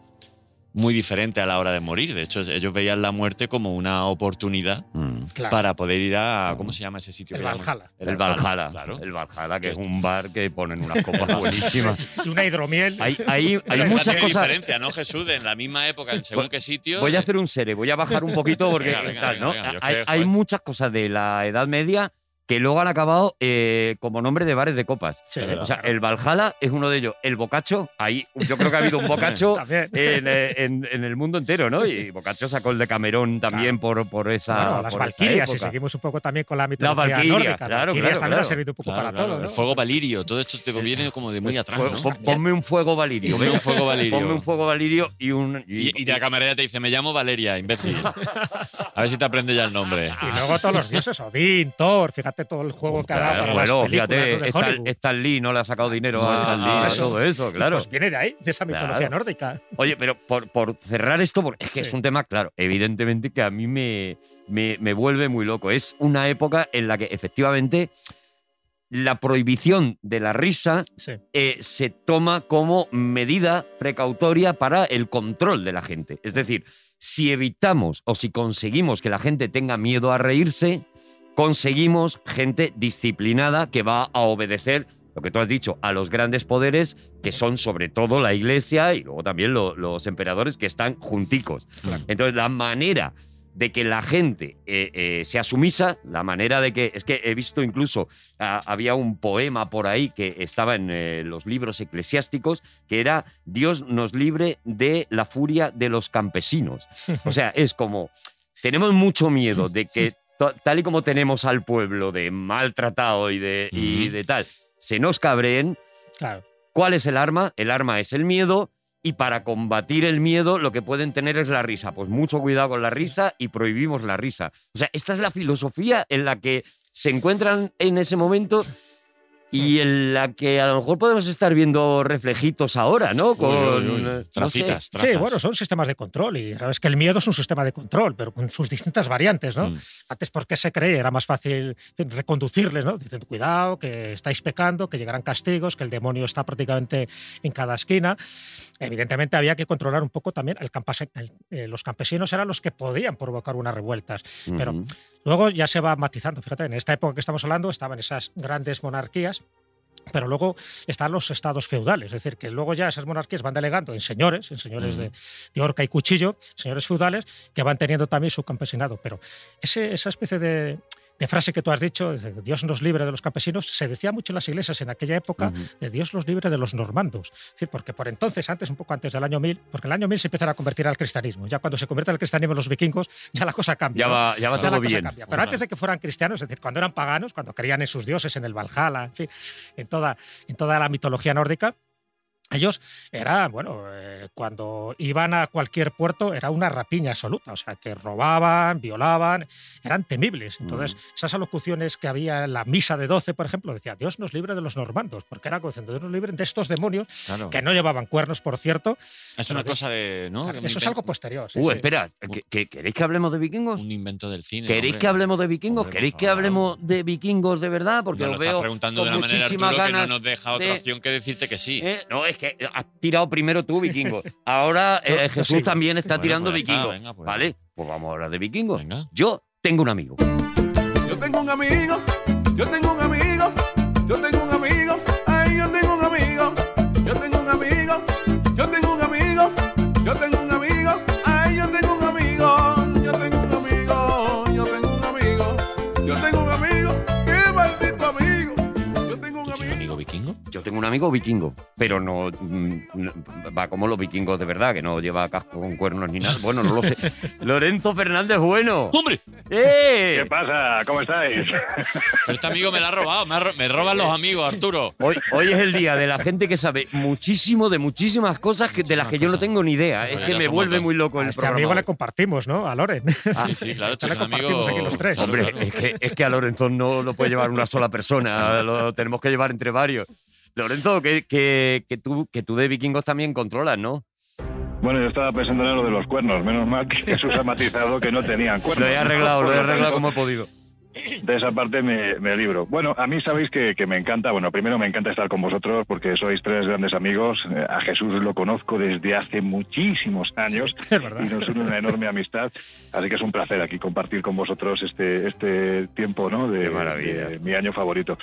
muy 0.78 0.94
diferente 0.94 1.40
a 1.40 1.46
la 1.46 1.58
hora 1.58 1.72
de 1.72 1.80
morir. 1.80 2.14
De 2.14 2.22
hecho, 2.22 2.40
ellos 2.42 2.72
veían 2.72 3.02
la 3.02 3.10
muerte 3.10 3.48
como 3.48 3.74
una 3.74 4.04
oportunidad 4.06 4.84
Mm. 4.94 5.24
Claro. 5.34 5.50
para 5.50 5.74
poder 5.74 6.00
ir 6.00 6.14
a. 6.16 6.54
¿Cómo 6.56 6.72
se 6.72 6.80
llama 6.80 6.98
ese 6.98 7.12
sitio? 7.12 7.36
El? 7.36 7.42
Valhalla. 7.42 7.90
El 7.98 8.16
Valhalla. 8.16 8.70
Claro. 8.70 8.98
El 9.02 9.12
Valhalla, 9.12 9.60
que 9.60 9.70
es 9.70 9.76
un 9.78 10.00
bar 10.00 10.30
que 10.30 10.50
ponen 10.50 10.82
unas 10.84 11.02
copas 11.04 11.28
buenísimas. 11.38 11.98
Y 12.24 12.28
una 12.28 12.44
hidromiel. 12.44 12.96
Hay, 13.00 13.16
hay, 13.26 13.58
hay 13.68 13.84
muchas 13.88 14.14
qué 14.14 14.20
cosas. 14.22 14.42
diferencia, 14.42 14.78
¿no, 14.78 14.90
Jesús? 14.92 15.28
En 15.28 15.44
la 15.44 15.54
misma 15.56 15.88
época, 15.88 16.12
en 16.12 16.22
según 16.24 16.48
qué 16.48 16.60
sitio. 16.60 17.00
Voy 17.00 17.16
a 17.16 17.18
hacer 17.18 17.36
un 17.36 17.48
sere, 17.48 17.74
voy 17.74 17.90
a 17.90 17.96
bajar 17.96 18.22
un 18.24 18.32
poquito 18.32 18.70
porque 18.70 18.90
Venga, 18.90 19.02
venga, 19.02 19.20
tal, 19.20 19.34
venga, 19.34 19.46
¿no? 19.46 19.52
venga, 19.52 19.72
yo 19.72 19.78
hay, 19.82 19.94
creo, 19.94 20.04
hay 20.06 20.18
joder. 20.20 20.26
muchas 20.26 20.60
cosas 20.60 20.92
de 20.92 21.08
la 21.08 21.46
Edad 21.46 21.66
Media 21.66 22.12
que 22.48 22.58
luego 22.58 22.80
han 22.80 22.88
acabado 22.88 23.36
eh, 23.40 23.96
como 24.00 24.22
nombre 24.22 24.44
de 24.44 24.54
bares 24.54 24.74
de 24.74 24.84
copas. 24.86 25.22
Sí, 25.28 25.40
o 25.40 25.66
sea, 25.66 25.76
el 25.84 26.00
Valhalla 26.00 26.56
es 26.60 26.70
uno 26.70 26.88
de 26.90 26.96
ellos. 26.98 27.14
El 27.22 27.36
Bocacho, 27.36 27.90
ahí 27.98 28.26
yo 28.34 28.56
creo 28.56 28.70
que 28.70 28.76
ha 28.76 28.80
habido 28.80 28.98
un 28.98 29.06
Bocacho 29.06 29.56
en, 29.68 29.90
eh, 29.94 30.54
en- 30.56 30.88
en 30.90 31.04
el 31.04 31.14
mundo 31.14 31.38
entero, 31.38 31.68
¿no? 31.70 31.84
Y 31.86 32.10
Bocacho 32.18 32.48
sacó 32.48 32.70
el 32.70 32.78
de 32.78 32.86
Camerón 32.88 33.38
también 33.38 33.78
por, 33.78 34.08
por 34.08 34.30
esa. 34.30 34.54
Bueno, 34.56 34.82
las 34.82 34.94
por 34.96 35.06
esa 35.06 35.22
Valquirias, 35.22 35.50
si 35.50 35.58
seguimos 35.58 35.94
un 35.94 36.00
poco 36.00 36.20
también 36.20 36.44
con 36.44 36.56
la 36.58 36.66
mitología 36.66 36.94
Valquirias, 37.04 37.32
nórdica. 37.32 37.56
claro, 37.66 37.92
Valquirias 37.92 38.18
claro, 38.18 38.20
también 38.20 38.30
claro. 38.30 38.40
ha 38.40 38.44
servido 38.48 38.70
un 38.72 38.74
poco 38.76 38.90
Claro, 38.90 38.98
para 39.02 39.12
claro, 39.12 39.26
todo, 39.28 39.38
¿no? 39.40 39.44
El 39.44 39.50
fuego 39.50 39.74
valirio, 39.74 40.24
todo 40.24 40.40
esto 40.40 40.58
te 40.64 40.72
viene 40.72 41.10
como 41.10 41.30
de 41.30 41.40
muy 41.42 41.56
atrás, 41.58 41.78
Ponme 42.24 42.50
un 42.50 42.62
fuego 42.62 42.96
valirio. 42.96 43.36
Ponme 43.36 43.50
un 43.50 43.60
fuego 43.60 43.84
valirio. 43.86 44.18
Ponme 44.18 44.32
un 44.32 44.42
fuego 44.42 44.66
valirio 44.66 45.10
y 45.18 45.32
un. 45.32 45.62
Y, 45.68 46.00
y 46.02 46.06
la 46.06 46.18
camarera 46.18 46.56
te 46.56 46.62
dice, 46.62 46.80
me 46.80 46.88
llamo 46.88 47.12
Valeria, 47.12 47.58
imbécil. 47.58 47.94
A 48.94 49.00
ver 49.02 49.10
si 49.10 49.16
te 49.18 49.24
aprende 49.26 49.54
ya 49.54 49.64
el 49.64 49.72
nombre. 49.72 50.10
Y 50.22 50.26
luego 50.38 50.58
todos 50.58 50.74
los 50.76 50.88
dioses, 50.88 51.20
Odín, 51.20 51.72
Thor, 51.76 52.10
fíjate 52.12 52.37
todo 52.44 52.62
el 52.62 52.72
juego 52.72 53.04
que 53.04 53.12
ha 53.12 53.18
dado 53.18 53.40
para 53.42 53.52
bueno, 53.54 53.80
las 53.82 53.90
películas 53.90 54.08
fíjate, 54.08 54.82
de 54.82 54.90
Stan, 54.90 55.22
Lee 55.22 55.40
no 55.40 55.52
le 55.52 55.58
ha 55.60 55.64
sacado 55.64 55.90
dinero 55.90 56.22
No, 56.22 56.30
a, 56.30 56.34
Stan 56.36 56.60
Lee, 56.60 56.68
a 56.70 56.86
eso. 56.88 57.08
todo 57.08 57.22
eso, 57.22 57.52
claro. 57.52 57.76
Pues 57.76 57.88
viene 57.88 58.10
de 58.10 58.16
ahí, 58.16 58.36
de 58.40 58.50
esa 58.50 58.64
mitología 58.64 58.96
Claro. 58.96 59.10
nórdica. 59.18 59.60
Oye, 59.76 59.96
pero 59.96 60.16
por, 60.26 60.50
por 60.50 60.76
cerrar 60.76 61.20
esto, 61.20 61.42
porque 61.42 61.66
es 61.66 61.72
que 61.72 61.80
es 61.80 61.92
un 61.92 62.02
tema, 62.02 62.24
claro, 62.24 62.52
evidentemente 62.56 63.30
que 63.30 63.42
a 63.42 63.50
mí 63.50 63.66
me, 63.66 64.18
me, 64.48 64.76
me 64.80 64.92
vuelve 64.94 65.28
muy 65.28 65.44
loco. 65.44 65.70
Es 65.70 65.96
una 65.98 66.28
época 66.28 66.68
en 66.72 66.88
la 66.88 66.98
que 66.98 67.06
efectivamente 67.06 67.90
la 68.90 69.20
prohibición 69.20 69.98
de 70.00 70.18
la 70.20 70.32
risa 70.32 70.84
Sí. 70.96 71.12
eh, 71.34 71.58
se 71.60 71.90
toma 71.90 72.40
como 72.40 72.88
medida 72.90 73.66
precautoria 73.78 74.54
para 74.54 74.86
el 74.86 75.10
control 75.10 75.62
de 75.64 75.72
la 75.72 75.82
gente. 75.82 76.20
Es 76.22 76.32
decir, 76.32 76.64
si 76.96 77.30
evitamos 77.30 78.00
o 78.06 78.14
si 78.14 78.30
conseguimos 78.30 79.02
que 79.02 79.10
la 79.10 79.18
gente 79.18 79.48
tenga 79.50 79.76
miedo 79.76 80.10
a 80.10 80.16
reírse, 80.18 80.86
conseguimos 81.42 82.20
gente 82.26 82.72
disciplinada 82.74 83.70
que 83.70 83.84
va 83.84 84.10
a 84.12 84.20
obedecer 84.22 84.88
lo 85.14 85.22
que 85.22 85.30
tú 85.30 85.38
has 85.38 85.46
dicho, 85.48 85.78
a 85.82 85.92
los 85.92 86.10
grandes 86.10 86.44
poderes, 86.44 86.96
que 87.22 87.30
son 87.30 87.58
sobre 87.58 87.88
todo 87.88 88.18
la 88.20 88.34
iglesia 88.34 88.92
y 88.94 89.04
luego 89.04 89.22
también 89.22 89.54
lo- 89.54 89.76
los 89.76 90.08
emperadores 90.08 90.56
que 90.56 90.66
están 90.66 90.96
junticos. 90.98 91.68
Entonces, 92.08 92.34
la 92.34 92.48
manera 92.48 93.14
de 93.54 93.70
que 93.70 93.84
la 93.84 94.02
gente 94.02 94.56
eh, 94.66 94.90
eh, 94.92 95.24
sea 95.24 95.44
sumisa, 95.44 95.98
la 96.04 96.24
manera 96.24 96.60
de 96.60 96.72
que. 96.72 96.90
Es 96.92 97.04
que 97.04 97.20
he 97.22 97.36
visto 97.36 97.62
incluso. 97.62 98.08
ah, 98.40 98.60
había 98.66 98.96
un 98.96 99.16
poema 99.16 99.70
por 99.70 99.86
ahí 99.86 100.10
que 100.10 100.34
estaba 100.40 100.74
en 100.74 100.90
eh, 100.90 101.22
los 101.24 101.46
libros 101.46 101.80
eclesiásticos 101.80 102.64
que 102.88 102.98
era 102.98 103.24
Dios 103.44 103.84
nos 103.86 104.12
libre 104.12 104.58
de 104.64 105.06
la 105.10 105.24
furia 105.24 105.70
de 105.70 105.88
los 105.88 106.08
campesinos. 106.08 106.88
O 107.24 107.30
sea, 107.30 107.50
es 107.50 107.74
como. 107.74 108.10
Tenemos 108.60 108.92
mucho 108.92 109.30
miedo 109.30 109.68
de 109.68 109.86
que, 109.86 110.14
tal 110.38 110.78
y 110.78 110.82
como 110.82 111.02
tenemos 111.02 111.44
al 111.44 111.64
pueblo 111.64 112.12
de 112.12 112.30
maltratado 112.30 113.30
y 113.30 113.38
de, 113.38 113.68
y 113.72 114.08
de 114.08 114.24
tal, 114.24 114.46
se 114.78 114.98
nos 114.98 115.18
cabreen. 115.18 115.76
Claro. 116.16 116.44
¿Cuál 116.72 116.94
es 116.94 117.06
el 117.06 117.16
arma? 117.16 117.52
El 117.56 117.70
arma 117.70 118.00
es 118.00 118.12
el 118.12 118.24
miedo. 118.24 118.70
Y 119.00 119.12
para 119.12 119.44
combatir 119.44 120.04
el 120.04 120.20
miedo, 120.20 120.58
lo 120.58 120.72
que 120.72 120.82
pueden 120.82 121.12
tener 121.12 121.36
es 121.36 121.48
la 121.48 121.62
risa. 121.62 121.92
Pues 121.92 122.08
mucho 122.08 122.40
cuidado 122.40 122.70
con 122.70 122.82
la 122.82 122.90
risa 122.90 123.34
y 123.38 123.48
prohibimos 123.48 124.02
la 124.02 124.16
risa. 124.16 124.52
O 124.74 124.78
sea, 124.78 124.90
esta 124.92 125.12
es 125.12 125.20
la 125.20 125.30
filosofía 125.30 126.04
en 126.08 126.24
la 126.24 126.40
que 126.40 126.64
se 126.92 127.10
encuentran 127.10 127.72
en 127.78 127.96
ese 127.98 128.16
momento 128.16 128.64
y 129.50 129.80
en 129.80 130.12
la 130.12 130.32
que 130.32 130.60
a 130.60 130.66
lo 130.66 130.76
mejor 130.76 130.98
podemos 130.98 131.26
estar 131.26 131.54
viendo 131.54 132.04
reflejitos 132.04 132.76
ahora, 132.76 133.14
¿no? 133.14 133.34
Con 133.34 133.48
Uy, 133.56 133.88
uy, 133.88 133.90
uy. 133.90 134.04
eh, 134.06 134.24
no 134.36 134.50
sé. 134.50 134.58
Sí, 134.58 134.64
trazas. 134.64 135.18
bueno, 135.18 135.38
son 135.38 135.54
sistemas 135.54 135.88
de 135.88 135.94
control 135.94 136.36
y 136.36 136.58
sabes 136.58 136.78
que 136.80 136.88
el 136.88 136.96
miedo 136.98 137.18
es 137.18 137.26
un 137.26 137.32
sistema 137.32 137.64
de 137.64 137.72
control, 137.72 138.14
pero 138.14 138.32
con 138.32 138.50
sus 138.50 138.68
distintas 138.68 139.08
variantes, 139.08 139.56
¿no? 139.56 139.70
Mm. 139.70 139.78
Antes, 140.10 140.30
¿por 140.30 140.46
qué 140.46 140.56
se 140.56 140.70
cree? 140.70 140.98
Era 140.98 141.10
más 141.10 141.24
fácil 141.24 141.76
reconducirles, 141.96 142.84
¿no? 142.84 142.98
Dicen, 142.98 143.20
cuidado, 143.20 143.78
que 143.78 144.12
estáis 144.12 144.42
pecando, 144.42 144.88
que 144.88 144.98
llegarán 144.98 145.22
castigos, 145.22 145.76
que 145.76 145.84
el 145.84 145.90
demonio 145.90 146.24
está 146.24 146.44
prácticamente 146.44 147.08
en 147.42 147.52
cada 147.52 147.74
esquina. 147.74 148.16
Evidentemente 148.80 149.36
había 149.36 149.56
que 149.56 149.66
controlar 149.66 150.02
un 150.02 150.10
poco 150.10 150.30
también 150.32 150.56
el 150.60 150.70
campase- 150.70 151.10
el- 151.14 151.32
eh, 151.50 151.66
los 151.68 151.82
campesinos 151.82 152.32
eran 152.32 152.46
los 152.46 152.60
que 152.60 152.70
podían 152.70 153.16
provocar 153.16 153.56
unas 153.56 153.74
revueltas, 153.74 154.22
pero 154.56 154.72
Ujú. 154.72 154.84
Luego 155.28 155.50
ya 155.50 155.66
se 155.66 155.80
va 155.80 155.94
matizando. 155.96 156.40
Fíjate, 156.42 156.64
en 156.64 156.72
esta 156.72 156.92
época 156.94 157.14
que 157.14 157.20
estamos 157.20 157.44
hablando 157.44 157.68
estaban 157.70 157.98
esas 157.98 158.32
grandes 158.34 158.82
monarquías. 158.82 159.42
Pero 160.12 160.26
luego 160.26 160.56
están 160.86 161.12
los 161.12 161.30
estados 161.30 161.66
feudales, 161.66 162.06
es 162.06 162.12
decir, 162.12 162.38
que 162.38 162.50
luego 162.50 162.72
ya 162.72 162.88
esas 162.88 163.04
monarquías 163.04 163.42
van 163.42 163.52
delegando 163.52 163.92
en 163.92 164.00
señores, 164.00 164.50
en 164.50 164.56
señores 164.56 164.96
de, 164.96 165.10
de 165.52 165.60
horca 165.60 165.82
y 165.82 165.88
cuchillo, 165.88 166.36
señores 166.54 166.86
feudales, 166.86 167.50
que 167.52 167.62
van 167.62 167.76
teniendo 167.76 168.06
también 168.06 168.30
su 168.30 168.42
campesinado. 168.42 168.96
Pero 169.02 169.20
ese- 169.60 169.92
esa 169.92 170.08
especie 170.08 170.38
de, 170.38 170.78
de 171.18 171.26
frase 171.26 171.52
que 171.52 171.62
tú 171.62 171.70
has 171.70 171.80
dicho, 171.80 172.12
de 172.12 172.32
Dios 172.42 172.62
nos 172.64 172.80
libre 172.82 173.04
de 173.04 173.10
los 173.10 173.20
campesinos, 173.22 173.66
se 173.66 173.88
decía 173.88 174.12
mucho 174.12 174.32
en 174.32 174.36
las 174.36 174.48
iglesias 174.48 174.80
en 174.80 174.90
aquella 174.90 175.16
época, 175.16 175.48
Ujú. 175.48 175.62
de 175.80 175.90
Dios 175.90 176.14
los 176.14 176.26
libre 176.28 176.48
de 176.50 176.58
los 176.58 176.74
normandos. 176.74 177.30
Es 177.34 177.52
decir, 177.54 177.68
porque 177.68 177.92
por 177.92 178.06
entonces, 178.08 178.48
antes, 178.50 178.70
un 178.70 178.76
poco 178.76 178.94
antes 178.94 179.12
del 179.12 179.24
año 179.24 179.40
1000, 179.40 179.58
porque 179.70 179.88
el 179.88 179.92
año 179.92 180.06
1000 180.08 180.20
se 180.20 180.28
empieza 180.28 180.48
a 180.48 180.54
convertir 180.54 180.86
al 180.86 180.96
cristianismo. 180.96 181.46
Ya 181.46 181.58
cuando 181.58 181.76
se 181.76 181.86
convierte 181.86 182.10
al 182.12 182.18
cristianismo 182.18 182.54
los 182.54 182.68
vikingos, 182.68 183.08
ya 183.32 183.44
la 183.44 183.52
cosa 183.52 183.74
cambia. 183.76 184.06
Ya 184.06 184.12
va, 184.12 184.38
ya 184.38 184.50
va 184.50 184.56
Ya 184.60 184.70
todo 184.70 184.80
bien. 184.80 185.02
cambia. 185.02 185.26
Pero 185.26 185.42
antes 185.42 185.60
de 185.60 185.66
que 185.68 185.76
fueran 185.76 185.98
cristianos, 185.98 186.40
es 186.42 186.48
decir, 186.48 186.60
cuando 186.60 186.78
eran 186.78 186.92
paganos, 186.92 187.32
cuando 187.32 187.52
creían 187.52 187.80
en 187.80 187.86
sus 187.88 188.06
dioses, 188.06 188.36
en 188.36 188.44
el 188.44 188.54
Valhalla, 188.54 189.04
en 189.06 189.14
fin, 189.14 189.28
en 189.76 189.86
toda, 189.88 190.16
en 190.46 190.56
toda 190.56 190.78
la 190.78 190.88
mitología 190.88 191.34
nórdica, 191.34 191.74
ellos 192.50 192.80
eran, 193.12 193.52
bueno, 193.52 193.82
eh, 193.88 194.28
cuando 194.34 194.94
iban 194.98 195.34
a 195.34 195.46
cualquier 195.48 195.92
puerto 195.92 196.34
era 196.34 196.50
una 196.50 196.68
rapiña 196.68 197.10
absoluta, 197.10 197.52
o 197.52 197.56
sea, 197.56 197.76
que 197.76 197.92
robaban, 197.92 198.80
violaban, 198.80 199.46
eran 199.84 200.04
temibles. 200.04 200.60
Entonces, 200.60 200.96
esas 201.14 201.34
alocuciones 201.34 201.96
que 201.96 202.08
había 202.08 202.44
en 202.44 202.52
la 202.52 202.64
misa 202.64 202.96
de 202.96 203.06
12, 203.06 203.34
por 203.34 203.46
ejemplo, 203.46 203.72
decía, 203.72 203.96
Dios 203.96 204.18
nos 204.18 204.32
libre 204.32 204.54
de 204.54 204.60
los 204.60 204.76
normandos, 204.76 205.24
porque 205.28 205.48
era 205.48 205.58
diciendo, 205.60 205.92
Dios 205.92 206.02
nos 206.02 206.10
libre 206.12 206.32
de 206.32 206.42
estos 206.42 206.68
demonios 206.68 207.06
Claro. 207.26 207.50
que 207.50 207.60
no 207.62 207.72
llevaban 207.72 208.06
cuernos, 208.06 208.40
por 208.40 208.56
cierto. 208.58 208.96
Es 209.36 209.50
una 209.50 209.64
cosa 209.64 209.88
de. 209.88 210.28
¿no? 210.32 210.44
Claro, 210.50 210.66
eso 210.66 210.78
es 210.78 210.86
algo 210.86 211.02
posterior. 211.04 211.50
sí, 211.50 211.58
Uh, 211.60 211.70
sí. 211.70 211.76
espera, 211.76 212.10
¿que- 212.32 212.42
que- 212.48 212.66
¿queréis 212.68 212.94
que 212.94 213.02
hablemos 213.04 213.30
de 213.32 213.38
vikingos? 213.38 213.80
Un 213.80 213.90
invento 213.92 214.30
del 214.30 214.42
cine. 214.42 214.66
¿Queréis 214.66 214.92
hombre. 214.94 214.98
que 215.00 215.06
hablemos 215.06 215.38
de 215.38 215.46
vikingos? 215.46 215.84
Hombre, 215.84 215.92
¿Queréis 215.96 216.14
que 216.14 216.28
hablemos 216.28 216.78
de 216.80 217.02
vikingos 217.02 217.60
de 217.60 217.68
verdad? 217.68 218.02
Porque 218.04 218.20
Nos 218.22 218.28
lo 218.28 218.34
os 218.36 218.40
estás 218.40 218.52
veo 218.54 218.60
preguntando 218.60 219.00
con 219.02 219.08
de 219.10 219.16
una 219.16 219.20
manera, 219.20 219.38
muchísimas 219.38 219.68
Arturo, 219.70 219.84
que 219.86 219.92
no 219.92 219.98
ganas 219.98 220.08
nos 220.08 220.22
deja 220.22 220.52
otra 220.52 220.66
de- 220.66 220.72
opción 220.72 221.00
que 221.00 221.10
decirte 221.10 221.48
que 221.48 221.58
sí. 221.58 221.80
Eh, 221.84 222.00
no, 222.10 222.24
es 222.26 222.37
que 222.38 222.56
has 222.72 222.84
tirado 223.00 223.28
primero 223.28 223.64
tú, 223.64 223.80
vikingo. 223.80 224.22
Ahora 224.46 225.00
eh, 225.04 225.28
Jesús 225.28 225.62
también 225.62 225.98
está 225.98 226.14
Bueno, 226.14 226.22
tirando 226.22 226.50
pues 226.50 226.62
vikingos. 226.62 226.90
venga, 226.90 227.12
pues. 227.14 227.26
¿Vale? 227.26 227.56
Pues 227.74 227.88
vamos 227.88 228.08
a 228.08 228.12
hablar 228.14 228.30
de 228.30 228.38
vikingos. 228.38 228.78
Venga. 228.80 229.06
Yo 229.12 229.42
tengo 229.60 229.82
un 229.82 229.88
amigo. 229.90 230.16
Yo 231.08 231.16
tengo 231.18 231.40
un 231.40 231.50
amigo, 231.50 231.98
yo 232.54 232.66
tengo 232.68 232.92
un 232.92 233.00
amigo, 233.00 233.52
yo 234.06 234.20
tengo 234.20 234.44
un 234.44 234.50
amigo, 234.52 234.87
Yo 250.58 250.62
tengo 250.64 250.78
un 250.78 250.84
amigo 250.84 251.10
vikingo, 251.10 251.54
pero 251.76 252.00
no, 252.00 252.28
mm, 252.30 252.74
no- 252.94 253.12
va 253.56 253.68
como 253.68 253.86
los 253.86 253.96
vikingos 253.98 254.38
de 254.38 254.44
verdad, 254.44 254.74
que 254.74 254.82
no 254.82 254.98
lleva 255.00 255.28
casco 255.28 255.60
con 255.60 255.76
cuernos 255.76 256.10
ni 256.10 256.18
nada. 256.20 256.36
Bueno, 256.42 256.62
no 256.62 256.74
lo 256.74 256.82
sé. 256.82 256.96
Lorenzo 257.40 257.94
Fernández 257.94 258.38
Bueno. 258.38 258.90
¡Hombre! 258.92 259.20
¡Eh! 259.50 260.16
¿Qué 260.22 260.26
pasa? 260.26 260.84
¿Cómo 260.86 261.00
estáis? 261.02 261.46
Pero 261.46 262.32
este 262.34 262.46
amigo 262.46 262.70
me 262.72 262.80
la 262.80 262.88
ha 262.88 262.90
robado. 262.90 263.26
Me, 263.26 263.34
ha 263.36 263.40
ro- 263.40 263.52
me 263.56 263.68
roban 263.68 263.96
los 263.98 264.10
amigos, 264.12 264.52
Arturo. 264.52 264.94
Hoy, 265.00 265.16
hoy 265.32 265.48
es 265.52 265.58
el 265.58 265.72
día 265.72 265.94
de 265.96 266.06
la 266.06 266.18
gente 266.18 266.48
que 266.48 266.56
sabe 266.56 266.88
muchísimo 266.92 267.68
de 267.68 267.78
muchísimas 267.78 268.38
cosas 268.38 268.70
que, 268.72 268.82
de 268.82 268.96
las 268.96 269.08
que 269.08 269.18
yo 269.18 269.28
no 269.30 269.38
tengo 269.38 269.62
ni 269.62 269.72
idea. 269.72 270.08
Es 270.08 270.16
Pues 270.16 270.26
que 270.26 270.34
me 270.34 270.48
vuelve 270.48 270.76
dos. 270.76 270.84
muy 270.84 270.94
loco 270.94 271.18
A 271.20 271.22
el 271.22 271.28
este 271.30 271.40
programa. 271.40 271.56
amigo 271.56 271.74
le 271.74 271.84
compartimos, 271.84 272.48
¿no? 272.48 272.68
A 272.68 272.74
Loren. 272.74 273.02
Sí, 273.08 273.54
sí, 273.54 273.74
claro. 273.74 273.92
Este 273.92 274.06
le 274.08 274.14
es 274.14 274.20
amigo. 274.20 274.48
compartimos 274.48 274.68
aquí 274.68 274.80
los 274.80 274.96
tres. 274.96 275.18
Hombre, 275.18 275.42
Claro. 275.52 275.58
es 275.66 275.72
que, 275.74 275.96
es 276.00 276.12
que 276.12 276.24
a 276.24 276.28
Lorenzo 276.28 276.68
no 276.68 277.02
lo 277.02 277.14
puede 277.14 277.30
llevar 277.30 277.50
una 277.50 277.66
sola 277.66 277.88
persona, 277.88 278.62
lo 278.62 278.92
tenemos 278.94 279.20
que 279.20 279.30
llevar 279.30 279.50
entre 279.50 279.70
varios. 279.70 280.06
Lorenzo, 280.58 281.00
que, 281.00 281.24
que, 281.26 281.84
que 281.88 281.96
tú, 281.96 282.26
que 282.30 282.42
tú 282.42 282.54
de 282.56 282.68
vikingos 282.68 283.04
también 283.04 283.32
controlas, 283.32 283.78
¿no? 283.78 284.04
Bueno, 284.82 285.00
yo 285.00 285.08
estaba 285.08 285.32
pensando 285.32 285.64
en 285.64 285.74
lo 285.76 285.84
de 285.84 285.90
los 285.90 286.06
cuernos. 286.06 286.44
Menos 286.44 286.68
mal 286.68 286.86
que 286.86 286.96
Jesús 287.12 287.34
ha 287.34 287.42
matizado 287.42 287.98
que 288.00 288.12
no 288.12 288.22
tenían 288.22 288.60
cuernos. 288.60 288.86
Lo 288.86 288.92
he 288.94 288.96
arreglado, 288.96 289.42
lo 289.42 289.52
he 289.52 289.58
arreglado 289.58 289.92
como 289.94 290.10
he 290.10 290.12
podido. 290.12 290.46
De 291.22 291.36
esa 291.36 291.52
parte 291.52 291.80
me, 291.82 292.18
me 292.18 292.36
libro. 292.36 292.66
Bueno, 292.66 292.92
a 292.96 293.06
mí 293.06 293.20
sabéis 293.20 293.50
que, 293.50 293.74
que 293.76 293.86
me 293.86 293.98
encanta, 293.98 294.32
bueno, 294.32 294.50
primero 294.50 294.78
me 294.78 294.86
encanta 294.86 295.10
estar 295.10 295.28
con 295.28 295.40
vosotros 295.40 295.84
porque 295.86 296.16
sois 296.16 296.40
tres 296.42 296.66
grandes 296.66 296.92
amigos. 296.92 297.38
Eh, 297.54 297.64
A 297.68 297.80
Jesús 297.82 298.20
lo 298.20 298.34
conozco 298.34 298.78
desde 298.78 299.14
hace 299.14 299.40
muchísimos 299.40 300.28
años 300.34 300.74
Es 300.90 301.00
verdad. 301.00 301.20
y 301.24 301.28
nos 301.28 301.48
une 301.48 301.60
una 301.60 301.78
enorme 301.78 302.08
amistad. 302.08 302.50
Así 302.92 303.08
que 303.08 303.14
es 303.14 303.20
un 303.22 303.30
placer 303.30 303.60
aquí 303.60 303.78
compartir 303.78 304.22
con 304.22 304.34
vosotros 304.34 304.80
este, 304.82 305.28
este 305.28 305.86
tiempo, 305.88 306.30
¿no? 306.30 306.50
De, 306.50 306.64
Qué 306.64 306.70
maravilla. 306.70 307.28
de 307.28 307.38
mi 307.40 307.54
año 307.54 307.72
favorito. 307.72 308.18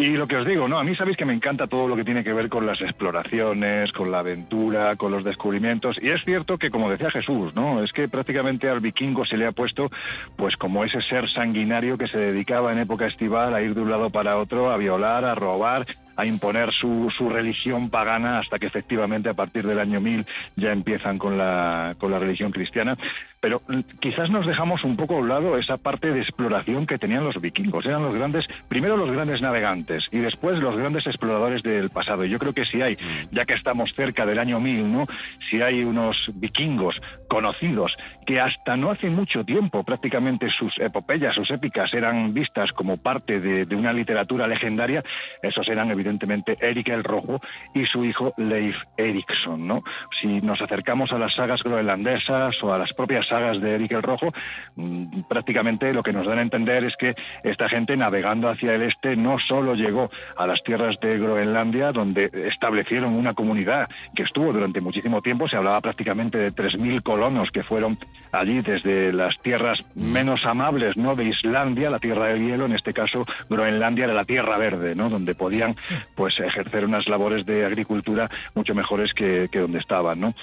Y 0.00 0.16
lo 0.16 0.26
que 0.26 0.36
os 0.36 0.46
digo, 0.46 0.66
¿no? 0.66 0.78
A 0.78 0.82
mí 0.82 0.96
sabéis 0.96 1.18
que 1.18 1.26
me 1.26 1.34
encanta 1.34 1.66
todo 1.66 1.86
lo 1.86 1.94
que 1.94 2.04
tiene 2.04 2.24
que 2.24 2.32
ver 2.32 2.48
con 2.48 2.64
las 2.64 2.80
exploraciones, 2.80 3.92
con 3.92 4.10
la 4.10 4.20
aventura, 4.20 4.96
con 4.96 5.12
los 5.12 5.22
descubrimientos. 5.22 5.98
Y 6.00 6.08
es 6.08 6.24
cierto 6.24 6.56
que, 6.56 6.70
como 6.70 6.88
decía 6.88 7.10
Jesús, 7.10 7.54
¿no? 7.54 7.84
Es 7.84 7.92
que 7.92 8.08
prácticamente 8.08 8.70
al 8.70 8.80
vikingo 8.80 9.26
se 9.26 9.36
le 9.36 9.46
ha 9.46 9.52
puesto, 9.52 9.90
pues, 10.36 10.56
como 10.56 10.86
ese 10.86 11.02
ser 11.02 11.28
sanguinario 11.30 11.98
que 11.98 12.08
se 12.08 12.16
dedicaba 12.16 12.72
en 12.72 12.78
época 12.78 13.08
estival 13.08 13.54
a 13.54 13.60
ir 13.60 13.74
de 13.74 13.82
un 13.82 13.90
lado 13.90 14.08
para 14.08 14.38
otro, 14.38 14.70
a 14.70 14.78
violar, 14.78 15.26
a 15.26 15.34
robar, 15.34 15.84
a 16.16 16.24
imponer 16.24 16.72
su, 16.72 17.12
su 17.14 17.28
religión 17.28 17.90
pagana 17.90 18.38
hasta 18.38 18.58
que 18.58 18.68
efectivamente 18.68 19.28
a 19.28 19.34
partir 19.34 19.66
del 19.66 19.80
año 19.80 20.00
1000 20.00 20.24
ya 20.56 20.72
empiezan 20.72 21.18
con 21.18 21.36
la, 21.36 21.94
con 21.98 22.10
la 22.10 22.18
religión 22.18 22.52
cristiana. 22.52 22.96
Pero 23.40 23.62
mm, 23.66 23.80
quizás 24.00 24.30
nos 24.30 24.46
dejamos 24.46 24.84
un 24.84 24.96
poco 24.96 25.14
a 25.14 25.18
un 25.18 25.28
lado 25.28 25.56
esa 25.56 25.78
parte 25.78 26.12
de 26.12 26.20
exploración 26.20 26.86
que 26.86 26.98
tenían 26.98 27.24
los 27.24 27.40
vikingos. 27.40 27.86
Eran 27.86 28.02
los 28.02 28.14
grandes, 28.14 28.46
primero 28.68 28.96
los 28.96 29.10
grandes 29.10 29.40
navegantes 29.40 30.04
y 30.10 30.18
después 30.18 30.58
los 30.58 30.76
grandes 30.76 31.06
exploradores 31.06 31.62
del 31.62 31.90
pasado. 31.90 32.24
Y 32.24 32.30
yo 32.30 32.38
creo 32.38 32.52
que 32.52 32.66
si 32.66 32.82
hay, 32.82 32.96
ya 33.30 33.44
que 33.46 33.54
estamos 33.54 33.94
cerca 33.94 34.26
del 34.26 34.38
año 34.38 34.60
1000, 34.60 34.92
¿no? 34.92 35.06
Si 35.48 35.62
hay 35.62 35.82
unos 35.82 36.16
vikingos 36.34 37.00
conocidos 37.28 37.94
que 38.26 38.40
hasta 38.40 38.76
no 38.76 38.90
hace 38.90 39.08
mucho 39.08 39.44
tiempo 39.44 39.84
prácticamente 39.84 40.48
sus 40.50 40.72
epopeyas, 40.78 41.34
sus 41.34 41.50
épicas 41.50 41.92
eran 41.94 42.34
vistas 42.34 42.70
como 42.72 42.98
parte 42.98 43.40
de, 43.40 43.64
de 43.64 43.76
una 43.76 43.92
literatura 43.92 44.46
legendaria, 44.46 45.02
esos 45.42 45.66
eran 45.68 45.90
evidentemente 45.90 46.56
Eric 46.60 46.88
el 46.88 47.04
Rojo 47.04 47.40
y 47.74 47.86
su 47.86 48.04
hijo 48.04 48.34
Leif 48.36 48.76
Erikson. 48.96 49.66
¿no? 49.66 49.82
Si 50.20 50.26
nos 50.40 50.60
acercamos 50.60 51.10
a 51.12 51.18
las 51.18 51.34
sagas 51.34 51.62
groenlandesas 51.62 52.62
o 52.62 52.74
a 52.74 52.78
las 52.78 52.92
propias 52.92 53.29
sagas 53.30 53.60
de 53.60 53.76
Eric 53.76 53.92
el 53.92 54.02
Rojo, 54.02 54.32
mm, 54.76 55.22
prácticamente 55.28 55.94
lo 55.94 56.02
que 56.02 56.12
nos 56.12 56.26
dan 56.26 56.38
a 56.38 56.42
entender 56.42 56.84
es 56.84 56.94
que 56.98 57.14
esta 57.42 57.68
gente 57.68 57.96
navegando 57.96 58.50
hacia 58.50 58.74
el 58.74 58.82
este 58.82 59.16
no 59.16 59.38
solo 59.38 59.74
llegó 59.74 60.10
a 60.36 60.46
las 60.46 60.62
tierras 60.62 60.96
de 61.00 61.18
Groenlandia, 61.18 61.92
donde 61.92 62.30
establecieron 62.48 63.14
una 63.14 63.32
comunidad 63.34 63.88
que 64.14 64.24
estuvo 64.24 64.52
durante 64.52 64.80
muchísimo 64.80 65.22
tiempo, 65.22 65.48
se 65.48 65.56
hablaba 65.56 65.80
prácticamente 65.80 66.36
de 66.36 66.52
3.000 66.52 67.02
colonos 67.02 67.50
que 67.50 67.62
fueron 67.62 67.98
allí 68.32 68.60
desde 68.60 69.12
las 69.12 69.34
tierras 69.42 69.78
menos 69.94 70.44
amables 70.44 70.96
¿no? 70.96 71.14
de 71.14 71.24
Islandia, 71.24 71.90
la 71.90 71.98
tierra 71.98 72.26
del 72.26 72.46
hielo, 72.46 72.66
en 72.66 72.72
este 72.72 72.92
caso 72.92 73.24
Groenlandia 73.48 74.04
era 74.04 74.14
la 74.14 74.24
tierra 74.24 74.58
verde, 74.58 74.94
¿no? 74.94 75.08
donde 75.08 75.34
podían 75.34 75.76
pues 76.14 76.38
ejercer 76.40 76.84
unas 76.84 77.08
labores 77.08 77.46
de 77.46 77.64
agricultura 77.64 78.28
mucho 78.54 78.74
mejores 78.74 79.14
que, 79.14 79.48
que 79.50 79.60
donde 79.60 79.78
estaban. 79.78 80.20
¿no? 80.20 80.34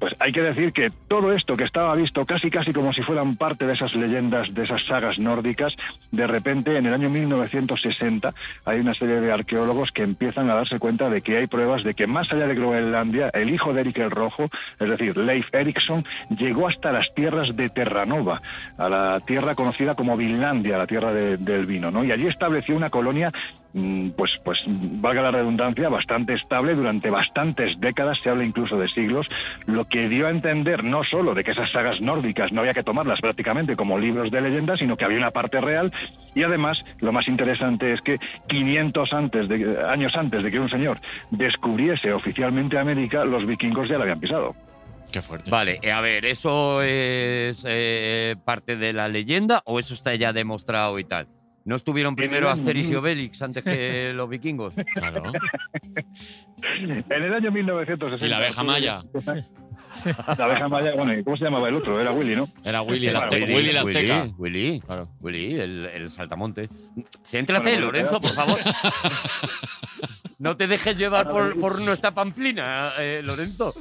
Pues 0.00 0.14
hay 0.18 0.32
que 0.32 0.40
decir 0.40 0.72
que 0.72 0.90
todo 1.08 1.32
esto 1.32 1.56
que 1.58 1.64
estaba 1.64 1.94
visto 1.94 2.24
casi 2.24 2.50
casi 2.50 2.72
como 2.72 2.92
si 2.94 3.02
fueran 3.02 3.36
parte 3.36 3.66
de 3.66 3.74
esas 3.74 3.94
leyendas, 3.94 4.52
de 4.54 4.64
esas 4.64 4.82
sagas 4.86 5.18
nórdicas, 5.18 5.74
de 6.10 6.26
repente 6.26 6.76
en 6.76 6.86
el 6.86 6.94
año 6.94 7.10
1960 7.10 8.32
hay 8.64 8.80
una 8.80 8.94
serie 8.94 9.20
de 9.20 9.30
arqueólogos 9.30 9.90
que 9.92 10.02
empiezan 10.02 10.48
a 10.50 10.54
darse 10.54 10.78
cuenta 10.78 11.10
de 11.10 11.20
que 11.20 11.36
hay 11.36 11.46
pruebas 11.46 11.84
de 11.84 11.92
que 11.94 12.06
más 12.06 12.32
allá 12.32 12.46
de 12.46 12.54
Groenlandia, 12.54 13.28
el 13.34 13.50
hijo 13.50 13.74
de 13.74 13.82
Eric 13.82 13.98
el 13.98 14.10
Rojo, 14.10 14.48
es 14.78 14.88
decir, 14.88 15.16
Leif 15.18 15.46
Erikson, 15.52 16.04
llegó 16.30 16.68
hasta 16.68 16.92
las 16.92 17.06
tierras 17.14 17.54
de 17.54 17.68
Terranova, 17.68 18.40
a 18.78 18.88
la 18.88 19.20
tierra 19.20 19.54
conocida 19.54 19.94
como 19.94 20.16
Vinlandia, 20.16 20.78
la 20.78 20.86
tierra 20.86 21.12
de- 21.12 21.36
del 21.36 21.66
vino, 21.66 21.90
¿no? 21.90 22.04
Y 22.04 22.10
allí 22.12 22.26
estableció 22.26 22.74
una 22.74 22.88
colonia 22.88 23.30
pues, 23.72 24.32
pues 24.44 24.58
valga 24.66 25.22
la 25.22 25.30
redundancia, 25.30 25.88
bastante 25.88 26.34
estable 26.34 26.74
durante 26.74 27.10
bastantes 27.10 27.78
décadas, 27.80 28.18
se 28.22 28.30
habla 28.30 28.44
incluso 28.44 28.76
de 28.76 28.88
siglos, 28.88 29.26
lo 29.66 29.84
que 29.84 30.08
dio 30.08 30.26
a 30.26 30.30
entender 30.30 30.82
no 30.82 31.04
solo 31.04 31.34
de 31.34 31.44
que 31.44 31.52
esas 31.52 31.70
sagas 31.70 32.00
nórdicas 32.00 32.52
no 32.52 32.60
había 32.60 32.74
que 32.74 32.82
tomarlas 32.82 33.20
prácticamente 33.20 33.76
como 33.76 33.98
libros 33.98 34.30
de 34.30 34.40
leyenda, 34.40 34.76
sino 34.76 34.96
que 34.96 35.04
había 35.04 35.18
una 35.18 35.30
parte 35.30 35.60
real 35.60 35.92
y 36.34 36.42
además 36.42 36.78
lo 37.00 37.12
más 37.12 37.28
interesante 37.28 37.92
es 37.92 38.00
que 38.00 38.18
500 38.48 39.12
antes 39.12 39.48
de, 39.48 39.78
años 39.86 40.12
antes 40.16 40.42
de 40.42 40.50
que 40.50 40.58
un 40.58 40.70
señor 40.70 41.00
descubriese 41.30 42.12
oficialmente 42.12 42.78
América, 42.78 43.24
los 43.24 43.46
vikingos 43.46 43.88
ya 43.88 43.96
la 43.96 44.02
habían 44.02 44.20
pisado. 44.20 44.54
Qué 45.12 45.22
fuerte. 45.22 45.50
Vale, 45.50 45.78
eh, 45.82 45.92
a 45.92 46.00
ver, 46.00 46.24
¿eso 46.24 46.82
es 46.82 47.64
eh, 47.68 48.36
parte 48.44 48.76
de 48.76 48.92
la 48.92 49.08
leyenda 49.08 49.60
o 49.64 49.78
eso 49.78 49.92
está 49.92 50.14
ya 50.14 50.32
demostrado 50.32 50.98
y 50.98 51.04
tal? 51.04 51.26
¿No 51.64 51.76
estuvieron 51.76 52.16
primero 52.16 52.48
Asterix 52.50 52.90
y 52.90 52.94
Obelix 52.96 53.42
antes 53.42 53.62
que 53.62 54.12
los 54.14 54.28
vikingos? 54.28 54.74
Claro. 54.94 55.22
En 56.62 57.04
el 57.22 57.34
año 57.34 57.50
1960... 57.52 58.26
Y 58.26 58.28
la 58.28 58.36
abeja 58.38 58.62
maya. 58.64 59.00
La 60.38 60.44
abeja 60.44 60.68
maya, 60.68 60.94
bueno, 60.94 61.12
¿y 61.18 61.22
¿cómo 61.24 61.36
se 61.36 61.44
llamaba 61.44 61.68
el 61.68 61.74
otro? 61.74 62.00
Era 62.00 62.12
Willy, 62.12 62.36
¿no? 62.36 62.48
Era 62.64 62.80
Willy 62.80 63.08
el 63.08 63.16
azteca. 63.16 63.44
Willy, 63.44 63.54
Willy 63.56 63.70
el 63.70 63.76
azteca. 63.78 64.22
Willy, 64.22 64.34
Willy, 64.38 64.80
Claro. 64.80 65.08
Willy, 65.20 65.60
el, 65.60 65.86
el 65.86 66.10
saltamonte. 66.10 66.68
Céntrate, 67.24 67.62
Bueno, 67.72 67.86
Lorenzo, 67.86 68.20
por 68.20 68.30
favor. 68.30 68.58
No 70.38 70.56
te 70.56 70.66
dejes 70.66 70.96
llevar 70.96 71.28
por, 71.28 71.58
por 71.60 71.82
nuestra 71.82 72.12
pamplina, 72.12 72.88
eh, 72.98 73.20
Lorenzo. 73.22 73.74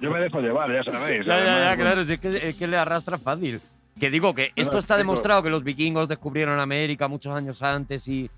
Yo 0.00 0.10
me 0.12 0.20
dejo 0.20 0.40
llevar, 0.40 0.70
ya 0.72 0.84
sabéis. 0.92 1.26
Ya, 1.26 1.38
ya, 1.44 1.58
ya, 1.70 1.76
claro, 1.76 2.04
si 2.04 2.12
es 2.12 2.20
que, 2.20 2.36
es 2.50 2.54
que 2.54 2.68
le 2.68 2.76
arrastra 2.76 3.18
fácil. 3.18 3.60
Que 3.98 4.10
digo 4.10 4.34
que 4.34 4.52
esto 4.56 4.74
no, 4.74 4.78
está 4.78 4.96
demostrado 4.96 5.42
que 5.42 5.50
los 5.50 5.64
vikingos 5.64 6.08
descubrieron 6.08 6.60
América 6.60 7.08
muchos 7.08 7.34
años 7.34 7.62
antes 7.62 8.06
y. 8.08 8.30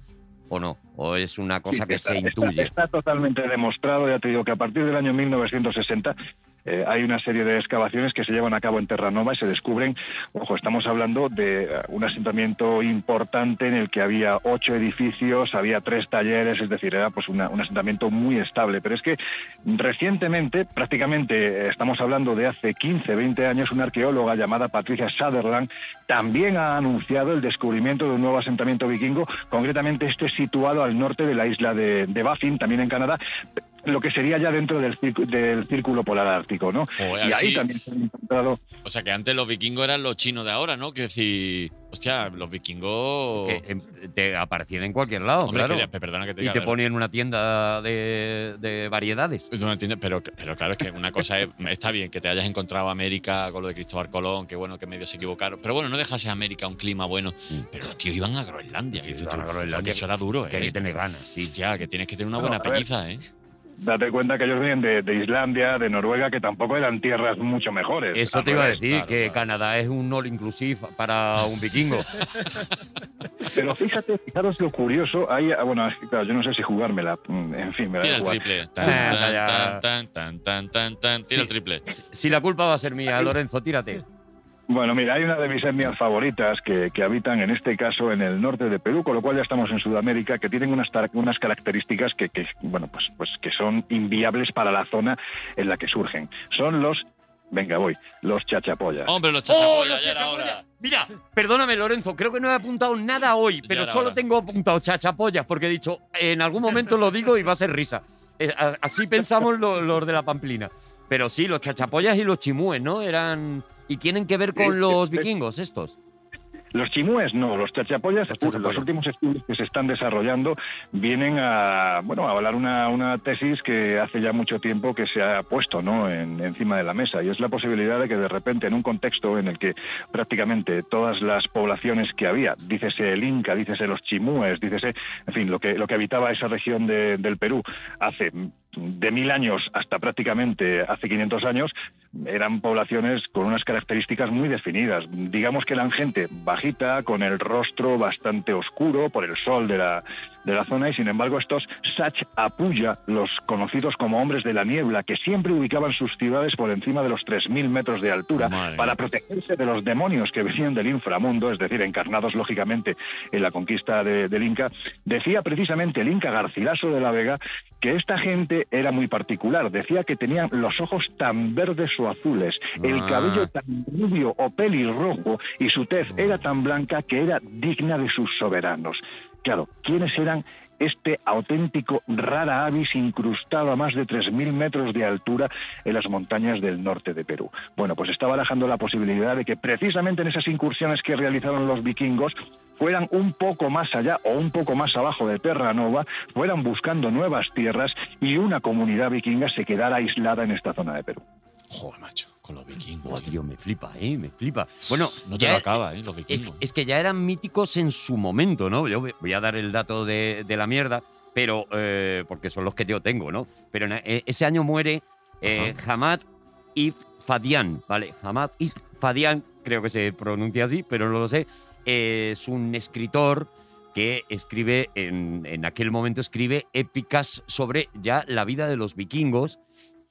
¿O 0.51 0.59
no? 0.59 0.79
¿O 0.97 1.15
es 1.17 1.39
una 1.39 1.61
cosa 1.61 1.87
que 1.87 1.95
está, 1.95 2.13
se 2.13 2.19
está- 2.19 2.29
intuye? 2.29 2.63
Está, 2.63 2.87
totalmente 2.87 3.43
demostrado, 3.47 4.09
ya 4.09 4.19
te 4.19 4.29
digo 4.29 4.45
que 4.45 4.53
a 4.53 4.57
partir 4.57 4.85
del 4.85 4.97
año 4.97 5.13
1960 5.13 6.17
eh, 6.65 6.85
hay 6.87 7.03
una 7.03 7.19
serie 7.21 7.45
de 7.45 7.59
excavaciones 7.59 8.13
que 8.13 8.25
se 8.25 8.33
llevan 8.33 8.55
a 8.55 8.61
cabo 8.61 8.79
en 8.79 8.87
Terranova 8.87 9.33
y 9.33 9.37
se 9.37 9.47
descubren, 9.47 9.97
ojo, 10.33 10.57
estamos 10.57 10.87
hablando 10.87 11.29
de 11.29 11.65
eh, 11.65 11.69
un 11.89 12.05
asentamiento 12.05 12.83
importante 12.83 13.69
en 13.69 13.75
el 13.75 13.91
que 13.91 14.03
había 14.03 14.39
ocho 14.43 14.75
edificios, 14.75 15.55
había 15.55 15.81
tres 15.81 16.09
talleres, 16.09 16.61
es 16.61 16.69
decir, 16.69 16.95
era 16.95 17.11
pues 17.11 17.29
un 17.29 17.41
asentamiento 17.41 18.11
muy 18.11 18.39
estable. 18.39 18.81
Pero 18.81 18.95
es 18.95 19.03
que 19.03 19.17
recientemente, 19.65 20.65
prácticamente 20.65 21.35
eh, 21.35 21.69
estamos 21.69 22.01
hablando 22.01 22.35
de 22.35 22.47
hace 22.47 22.75
15, 22.75 23.15
20 23.15 23.47
años, 23.47 23.73
una 23.73 23.85
arqueóloga 23.85 24.35
llamada 24.35 24.69
Patricia 24.69 25.09
Sutherland 25.09 25.71
también 26.07 26.57
ha 26.57 26.77
anunciado 26.77 27.33
el 27.33 27.41
descubrimiento 27.41 28.07
de 28.07 28.13
un 28.13 28.23
nuevo 28.23 28.39
asentamiento 28.39 28.89
vikingo, 28.89 29.27
concretamente 29.51 30.07
este 30.07 30.29
situado 30.31 30.83
al 30.83 30.99
norte 30.99 31.27
de 31.27 31.35
la 31.35 31.47
isla 31.47 31.75
de 31.75 32.23
Baffin, 32.23 32.59
también 32.59 32.81
en 32.81 32.89
Canadá, 32.89 33.19
lo 33.85 34.01
que 34.01 34.11
sería 34.11 34.39
ya 34.39 34.51
dentro 34.51 34.81
del, 34.81 34.99
circu- 35.01 35.27
del 35.27 35.67
círculo 35.69 36.05
polar 36.05 36.27
ártico, 36.27 36.73
¿no? 36.73 36.87
Joder, 36.87 37.19
y 37.19 37.27
ahí 37.27 37.33
así- 37.33 37.55
también 37.55 37.79
se 37.79 37.91
han 37.93 38.03
encontrado 38.03 38.61
O 38.85 38.91
sea, 38.91 39.03
que 39.03 39.11
antes 39.13 39.35
los 39.35 39.47
vikingos 39.49 39.85
eran 39.85 40.03
los 40.03 40.17
chinos 40.17 40.45
de 40.45 40.51
ahora, 40.51 40.77
¿no? 40.77 40.93
Quiero 40.93 41.09
decir, 41.09 41.71
hostia, 41.91 42.29
los 42.29 42.51
vikingos. 42.51 43.49
Que 43.49 43.63
em, 43.69 43.81
te 44.15 44.37
aparecían 44.37 44.85
en 44.85 44.93
cualquier 44.93 45.23
lado, 45.23 45.47
Hombre, 45.47 45.65
claro. 45.65 45.91
que- 45.91 46.01
perdona 46.01 46.27
que 46.27 46.35
te 46.35 46.41
y 46.41 46.43
diga, 46.43 46.53
te 46.53 46.61
pero- 46.61 46.71
ponían 46.71 46.93
una 46.95 47.09
tienda 47.11 47.81
de, 47.83 48.57
de 48.59 48.89
variedades. 48.89 49.49
No 49.59 49.73
entiendes, 49.73 49.99
pero, 50.01 50.23
pero 50.23 50.57
claro, 50.57 50.73
es 50.73 50.79
que 50.79 50.91
una 50.91 51.11
cosa 51.13 51.41
es, 51.41 51.49
está 51.69 51.91
bien 51.91 52.11
que 52.11 52.21
te 52.21 52.29
hayas 52.29 52.45
encontrado 52.47 52.89
América 52.91 53.51
con 53.53 53.63
lo 53.63 53.69
de 53.69 53.75
Cristóbal 53.75 54.11
Colón, 54.11 54.47
que 54.47 54.57
bueno, 54.57 54.79
que 54.79 54.87
medio 54.87 55.07
se 55.07 55.17
equivocaron. 55.17 55.61
Pero 55.63 55.75
bueno, 55.75 55.89
no 55.89 55.97
dejase 55.97 56.29
América 56.29 56.67
un 56.69 56.77
clima 56.77 57.07
bueno. 57.07 57.33
Pero 57.73 57.87
los 57.87 57.97
tíos 57.97 58.15
iban 58.17 58.37
a 58.37 58.45
Groenlandia. 58.45 59.03
que 59.03 59.15
Mm. 59.15 59.19
iban 59.19 59.37
tú, 59.37 59.41
a 59.41 59.45
Groenlandia, 59.53 59.83
que 59.83 59.91
eso 59.97 60.05
era 60.05 60.17
duro, 60.17 60.47
¿eh? 60.47 60.51
Que 60.51 60.57
hay 60.59 60.63
que 60.65 60.73
tener 60.73 60.93
ganas, 60.93 61.21
sí. 61.21 61.45
Hostia, 61.45 61.79
que 61.79 61.87
tienes 61.89 62.07
que 62.07 62.17
tener 62.17 62.29
una 62.29 62.37
No, 62.39 62.43
buena 62.43 62.61
pelliza, 62.61 63.11
¿eh? 63.11 63.19
Date 63.81 64.11
cuenta 64.11 64.37
que 64.37 64.45
ellos 64.45 64.59
vienen 64.59 64.81
de, 64.81 65.03
de 65.03 65.15
Islandia, 65.23 65.79
de 65.79 65.89
Noruega, 65.89 66.31
que 66.31 66.41
tampoco 66.41 66.77
eran 66.77 67.01
tierras 67.01 67.39
mucho 67.39 67.71
mejores. 67.71 68.13
Eso 68.17 68.43
te 68.43 68.51
iba 68.51 68.65
a 68.65 68.69
decir, 68.69 68.91
claro, 68.93 69.07
que 69.07 69.19
claro. 69.27 69.33
Canadá 69.35 69.79
es 69.79 69.89
un 69.89 70.13
all 70.13 70.27
inclusive 70.27 70.81
para 70.97 71.45
un 71.45 71.61
vikingo. 71.61 71.99
Pero 73.55 73.75
fíjate, 73.75 74.19
fijaros 74.19 74.61
lo 74.61 74.71
curioso. 74.71 75.31
Hay, 75.31 75.53
ah, 75.53 75.63
bueno, 75.63 75.87
es 75.89 75.97
que, 75.99 76.09
claro, 76.09 76.25
yo 76.25 76.35
no 76.35 76.43
sé 76.43 76.53
si 76.55 76.63
jugármela. 76.63 77.19
mm, 77.27 77.55
En 77.55 77.73
fin, 77.75 77.91
me 77.91 77.99
da 77.99 78.03
Tira 78.03 78.17
el 78.17 78.23
triple. 78.25 78.67
Tan, 78.75 78.87
tan, 78.87 79.33
ya. 79.33 79.47
tan, 79.47 79.81
tan, 79.81 80.09
tan, 80.13 80.41
tan, 80.43 80.71
tan, 80.71 80.97
tan. 81.01 81.23
Tira 81.23 81.29
Sí. 81.29 81.41
el 81.41 81.49
triple. 81.49 81.83
si 81.87 82.29
la 82.29 82.41
culpa 82.41 82.67
va 82.67 82.75
a 82.75 82.79
ser 82.79 82.95
mía, 82.95 83.21
Lorenzo, 83.23 83.63
tírate. 83.63 84.03
Bueno, 84.71 84.95
mira, 84.95 85.15
hay 85.15 85.25
una 85.25 85.37
de 85.37 85.49
mis 85.49 85.65
etnias 85.65 85.97
favoritas 85.97 86.59
que, 86.63 86.91
que 86.93 87.03
habitan 87.03 87.41
en 87.41 87.49
este 87.51 87.75
caso 87.75 88.13
en 88.13 88.21
el 88.21 88.39
norte 88.39 88.69
de 88.69 88.79
Perú, 88.79 89.03
con 89.03 89.15
lo 89.15 89.23
cual 89.23 89.37
ya 89.37 89.43
estamos 89.43 89.71
en 89.71 89.79
Sudamérica, 89.79 90.39
que 90.39 90.51
tienen 90.51 90.71
unas, 90.71 90.91
tar- 90.93 91.09
unas 91.15 91.39
características 91.39 92.13
que, 92.15 92.29
que, 92.29 92.47
bueno, 92.61 92.87
pues, 92.89 93.07
pues 93.17 93.31
que 93.41 93.51
son 93.51 93.87
inviables 93.89 94.53
para 94.53 94.71
la 94.71 94.85
zona 94.91 95.17
en 95.57 95.71
la 95.71 95.79
que 95.79 95.89
surgen. 95.89 96.29
Son 96.55 96.83
los, 96.83 96.99
venga, 97.51 97.79
voy, 97.79 97.97
los 98.21 98.45
chachapollas. 98.45 99.07
Hombre, 99.09 99.33
los 99.33 99.41
¡Oh, 99.49 99.55
chachapollas, 99.55 99.89
los 99.89 100.05
ya 100.05 100.11
era 100.11 100.21
chachapollas! 100.21 100.53
hora. 100.55 100.65
Mira, 100.81 101.09
perdóname, 101.33 101.75
Lorenzo, 101.75 102.15
creo 102.15 102.31
que 102.31 102.39
no 102.39 102.51
he 102.51 102.55
apuntado 102.55 102.95
nada 102.95 103.37
hoy, 103.37 103.63
pero 103.67 103.89
solo 103.89 104.09
hora. 104.09 104.15
tengo 104.15 104.37
apuntado 104.37 104.79
chachapollas, 104.81 105.47
porque 105.47 105.65
he 105.65 105.71
dicho, 105.71 105.99
en 106.21 106.43
algún 106.43 106.61
momento 106.61 106.99
lo 106.99 107.11
digo 107.11 107.39
y 107.39 107.43
va 107.43 107.53
a 107.53 107.57
ser 107.57 107.73
risa. 107.73 108.03
Eh, 108.39 108.53
Así 108.83 109.07
pensamos 109.07 109.59
lo- 109.59 109.81
los 109.81 110.07
de 110.07 110.13
la 110.13 110.23
Pamplina. 110.23 110.69
Pero 111.09 111.29
sí, 111.29 111.49
los 111.49 111.61
chachapollas 111.61 112.17
y 112.19 112.25
los 112.25 112.39
chimúes, 112.39 112.83
¿no? 112.83 113.03
Eran. 113.03 113.65
¿Y 113.89 113.97
tienen 113.97 114.27
que 114.27 114.37
ver 114.37 114.55
con 114.55 114.81
los 114.81 115.11
vikingos 115.11 115.59
estos? 115.59 115.99
Los 116.73 116.91
chimúes 116.91 117.33
no, 117.33 117.57
los 117.57 117.73
chachapollas, 117.73 118.29
Los 118.43 118.55
los, 118.57 118.77
últimos 118.77 119.07
estudios 119.07 119.43
que 119.47 119.55
se 119.55 119.63
están 119.63 119.87
desarrollando 119.87 120.55
vienen 120.93 121.39
a, 121.39 122.03
bueno, 122.05 122.29
a 122.29 122.33
avalar 122.33 122.55
una, 122.55 122.89
una 122.91 123.17
tesis 123.17 123.63
que 123.63 123.99
hace 123.99 124.21
ya 124.21 124.33
mucho 124.35 124.59
tiempo 124.61 124.95
que 124.95 125.07
se 125.07 125.23
ha 125.23 125.43
puesto 125.45 125.81
¿no? 125.81 126.11
en, 126.11 126.39
encima 126.41 126.77
de 126.77 126.83
la 126.83 126.93
mesa 126.93 127.23
y 127.23 127.31
es 127.31 127.41
la 127.41 127.49
posibilidad 127.49 127.99
de 127.99 128.07
que 128.07 128.17
de 128.19 128.29
repente 128.29 128.67
en 128.67 128.75
un 128.75 128.83
contexto 128.83 129.39
en 129.39 129.49
el 129.49 129.59
que 129.59 129.73
prácticamente 130.13 130.83
todas 130.83 131.23
las 131.23 131.49
poblaciones 131.49 132.13
que 132.19 132.27
había, 132.27 132.55
dícese 132.59 133.15
el 133.15 133.25
Inca, 133.25 133.55
dícese 133.55 133.87
los 133.87 134.03
chimúes, 134.03 134.61
dícese, 134.61 134.89
en 135.27 135.35
fin, 135.35 135.51
lo 135.51 135.59
que, 135.61 135.73
lo 135.73 135.87
que 135.87 135.95
habitaba 135.95 136.33
esa 136.33 136.49
región 136.49 136.87
de- 136.87 137.17
del 137.17 137.39
Perú 137.39 137.63
hace 137.99 138.31
de 138.77 139.11
mil 139.11 139.31
años 139.31 139.63
hasta 139.73 139.99
prácticamente 139.99 140.83
hace 140.83 141.09
500 141.09 141.45
años, 141.45 141.71
eran 142.27 142.61
poblaciones 142.61 143.23
con 143.33 143.47
unas 143.47 143.65
características 143.65 144.31
muy 144.31 144.49
definidas. 144.49 145.05
Digamos 145.11 145.65
que 145.65 145.75
eran 145.75 145.91
gente 145.91 146.27
bajita, 146.31 147.03
con 147.03 147.23
el 147.23 147.39
rostro 147.39 147.99
bastante 147.99 148.53
oscuro 148.53 149.11
por 149.11 149.25
el 149.25 149.37
sol 149.45 149.69
de 149.69 149.79
la, 149.79 150.05
de 150.45 150.55
la 150.55 150.65
zona, 150.65 150.89
y 150.89 150.95
sin 150.95 151.09
embargo 151.09 151.39
estos 151.39 151.67
Sach 151.97 152.15
Apuya, 152.37 152.99
los 153.07 153.31
conocidos 153.47 153.95
como 153.97 154.21
hombres 154.23 154.45
de 154.45 154.53
la 154.55 154.65
niebla, 154.65 155.03
que 155.03 155.17
siempre 155.17 155.53
ubicaban 155.53 155.93
sus 155.93 156.17
ciudades 156.17 156.55
por 156.57 156.71
encima 156.71 157.03
de 157.03 157.09
los 157.09 157.21
3.000 157.25 157.69
metros 157.69 158.01
de 158.01 158.11
altura 158.11 158.49
Madre 158.49 158.77
para 158.77 158.95
protegerse 158.95 159.57
de 159.57 159.67
los 159.67 159.85
demonios 159.85 160.31
que 160.33 160.43
venían 160.43 160.75
del 160.75 160.87
inframundo, 160.87 161.53
es 161.53 161.59
decir, 161.59 161.83
encarnados 161.83 162.35
lógicamente 162.35 162.97
en 163.33 163.43
la 163.43 163.51
conquista 163.51 164.03
de- 164.05 164.29
del 164.29 164.43
Inca, 164.43 164.71
decía 165.05 165.43
precisamente 165.43 166.01
el 166.01 166.09
Inca 166.09 166.31
Garcilaso 166.31 166.91
de 166.91 167.01
la 167.01 167.11
Vega 167.11 167.39
que 167.81 167.95
esta 167.95 168.19
gente 168.19 168.67
era 168.71 168.91
muy 168.93 169.07
particular. 169.07 169.71
Decía 169.71 170.05
que 170.05 170.17
tenían 170.17 170.49
los 170.53 170.81
ojos 170.81 171.05
tan 171.19 171.55
verdes 171.55 171.91
o 171.99 172.09
azules, 172.09 172.55
el 172.83 172.99
Ah. 173.01 173.07
cabello 173.09 173.47
tan 173.49 173.65
rubio 173.87 174.35
o 174.37 174.51
pelirrojo 174.51 175.39
y 175.59 175.69
su 175.71 175.85
tez 175.87 176.07
era 176.17 176.39
tan 176.39 176.63
blanca 176.65 177.03
que 177.03 177.23
era 177.23 177.39
digna 177.43 177.99
de 177.99 178.09
sus 178.11 178.31
soberanos. 178.39 178.97
Claro, 179.43 179.69
¿quiénes 179.83 180.17
eran 180.19 180.45
este 180.79 181.19
auténtico 181.25 182.03
rara 182.07 182.65
avis 182.65 182.95
incrustado 182.95 183.71
a 183.71 183.77
más 183.77 183.95
de 183.95 184.07
3.000 184.07 184.53
metros 184.53 184.95
de 184.95 185.05
altura 185.05 185.49
en 185.85 185.95
las 185.95 186.09
montañas 186.09 186.61
del 186.61 186.83
norte 186.83 187.15
de 187.15 187.25
Perú. 187.25 187.51
Bueno, 187.77 187.97
pues 187.97 188.11
está 188.11 188.27
barajando 188.27 188.69
la 188.69 188.77
posibilidad 188.77 189.37
de 189.37 189.45
que 189.45 189.57
precisamente 189.57 190.23
en 190.23 190.29
esas 190.29 190.47
incursiones 190.47 191.03
que 191.03 191.17
realizaron 191.17 191.67
los 191.67 191.83
vikingos 191.83 192.33
fueran 192.79 193.09
un 193.11 193.33
poco 193.33 193.71
más 193.71 193.93
allá 193.95 194.21
o 194.25 194.31
un 194.33 194.51
poco 194.51 194.77
más 194.77 194.95
abajo 194.97 195.27
de 195.27 195.39
Terranova, 195.39 196.07
fueran 196.33 196.63
buscando 196.63 197.11
nuevas 197.11 197.47
tierras 197.55 197.93
y 198.21 198.37
una 198.37 198.61
comunidad 198.61 199.11
vikinga 199.11 199.49
se 199.51 199.65
quedara 199.65 199.97
aislada 199.97 200.45
en 200.45 200.53
esta 200.53 200.73
zona 200.73 200.95
de 200.95 201.03
Perú. 201.03 201.23
Joder, 201.69 202.01
macho, 202.01 202.29
con 202.49 202.57
los 202.57 202.67
vikingos. 202.67 203.13
Oh, 203.13 203.21
tío, 203.23 203.43
me 203.43 203.57
flipa, 203.57 203.93
¿eh? 204.01 204.17
Me 204.17 204.31
flipa. 204.31 204.67
Bueno, 204.89 205.11
No 205.29 205.37
te 205.37 205.45
ya- 205.45 205.51
lo 205.53 205.57
acaba, 205.59 205.95
¿eh? 205.95 206.03
Los 206.03 206.17
vikingos. 206.17 206.55
es 206.59 206.73
que 206.73 206.85
ya 206.87 206.99
eran 206.99 207.25
míticos 207.25 207.77
en 207.77 207.93
su 207.93 208.17
momento, 208.17 208.71
¿no? 208.71 208.89
Yo 208.89 209.01
voy 209.21 209.33
a 209.35 209.41
dar 209.41 209.55
el 209.55 209.71
dato 209.71 210.05
de, 210.07 210.45
de 210.49 210.57
la 210.57 210.67
mierda, 210.67 211.03
pero 211.35 211.67
eh, 211.73 212.25
porque 212.27 212.49
son 212.49 212.65
los 212.65 212.75
que 212.75 212.87
yo 212.87 213.01
tengo, 213.03 213.31
¿no? 213.31 213.47
Pero 213.71 213.85
en- 213.85 213.93
eh, 214.05 214.23
ese 214.25 214.47
año 214.47 214.65
muere 214.65 215.03
eh, 215.43 215.75
Hamad 215.87 216.21
Ibn 216.75 216.97
Fadian, 217.27 217.83
¿vale? 217.87 218.15
Hamad 218.23 218.51
Ibn 218.59 218.83
Fadian, 218.99 219.45
creo 219.63 219.83
que 219.83 219.91
se 219.91 220.13
pronuncia 220.15 220.65
así, 220.65 220.83
pero 220.83 221.11
no 221.11 221.19
lo 221.19 221.29
sé. 221.29 221.47
Eh, 221.85 222.31
es 222.33 222.49
un 222.49 222.75
escritor 222.75 223.47
que 223.95 224.23
escribe, 224.31 224.89
en, 224.95 225.45
en 225.45 225.67
aquel 225.67 225.91
momento 225.91 226.21
escribe 226.23 226.67
épicas 226.73 227.45
sobre 227.47 227.89
ya 228.01 228.25
la 228.27 228.45
vida 228.47 228.67
de 228.69 228.77
los 228.77 228.95
vikingos 228.95 229.59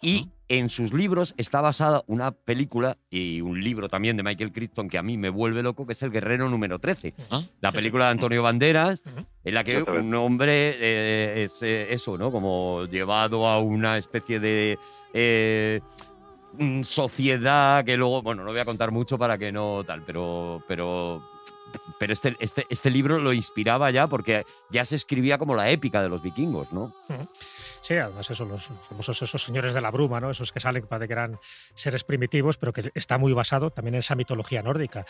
y 0.01 0.29
en 0.49 0.69
sus 0.69 0.93
libros 0.93 1.33
está 1.37 1.61
basada 1.61 2.03
una 2.07 2.31
película 2.31 2.97
y 3.09 3.41
un 3.41 3.61
libro 3.63 3.89
también 3.89 4.15
de 4.15 4.23
Michael 4.23 4.51
Crichton 4.51 4.87
que 4.89 4.97
a 4.97 5.03
mí 5.03 5.17
me 5.17 5.29
vuelve 5.29 5.61
loco, 5.61 5.85
que 5.85 5.93
es 5.93 6.01
El 6.03 6.11
Guerrero 6.11 6.49
número 6.49 6.79
13. 6.79 7.13
¿Ah? 7.29 7.41
La 7.59 7.71
Sí, 7.71 7.77
película 7.77 8.05
de 8.05 8.11
Antonio 8.11 8.41
Banderas, 8.43 9.03
en 9.43 9.53
la 9.53 9.63
que 9.63 9.81
un 9.81 10.13
hombre 10.15 10.75
eh, 10.79 11.43
es 11.43 11.61
eh, 11.63 11.87
eso, 11.93 12.17
¿no? 12.17 12.31
Como 12.31 12.85
llevado 12.85 13.47
a 13.47 13.59
una 13.59 13.97
especie 13.97 14.39
de 14.39 14.79
eh, 15.13 15.81
mm, 16.57 16.81
sociedad 16.83 17.83
que 17.83 17.97
luego, 17.97 18.21
bueno, 18.21 18.43
no 18.43 18.51
voy 18.51 18.59
a 18.59 18.65
contar 18.65 18.91
mucho 18.91 19.17
para 19.17 19.37
que 19.37 19.51
no 19.51 19.83
tal, 19.85 20.03
pero, 20.05 20.63
pero, 20.67 21.21
pero 21.99 22.13
este, 22.13 22.35
este, 22.39 22.65
este 22.69 22.89
libro 22.89 23.19
lo 23.19 23.33
inspiraba 23.33 23.91
ya 23.91 24.07
porque 24.07 24.45
ya 24.69 24.85
se 24.85 24.95
escribía 24.95 25.37
como 25.37 25.55
la 25.55 25.69
épica 25.69 26.01
de 26.01 26.09
los 26.09 26.21
vikingos, 26.21 26.71
¿no? 26.71 26.93
Sí, 27.81 27.95
además 27.95 28.29
eso, 28.29 28.45
los 28.45 28.69
famosos 28.87 29.21
esos 29.21 29.43
señores 29.43 29.73
de 29.73 29.81
la 29.81 29.91
bruma, 29.91 30.19
¿no? 30.19 30.29
Esos 30.29 30.51
que 30.51 30.59
salen 30.59 30.87
parece 30.87 31.07
que 31.07 31.13
eran 31.13 31.39
seres 31.73 32.03
primitivos, 32.03 32.57
pero 32.57 32.73
que 32.73 32.91
está 32.93 33.17
muy 33.17 33.33
basado 33.33 33.69
también 33.69 33.95
en 33.95 33.99
esa 33.99 34.15
mitología 34.15 34.61
nórdica. 34.61 35.05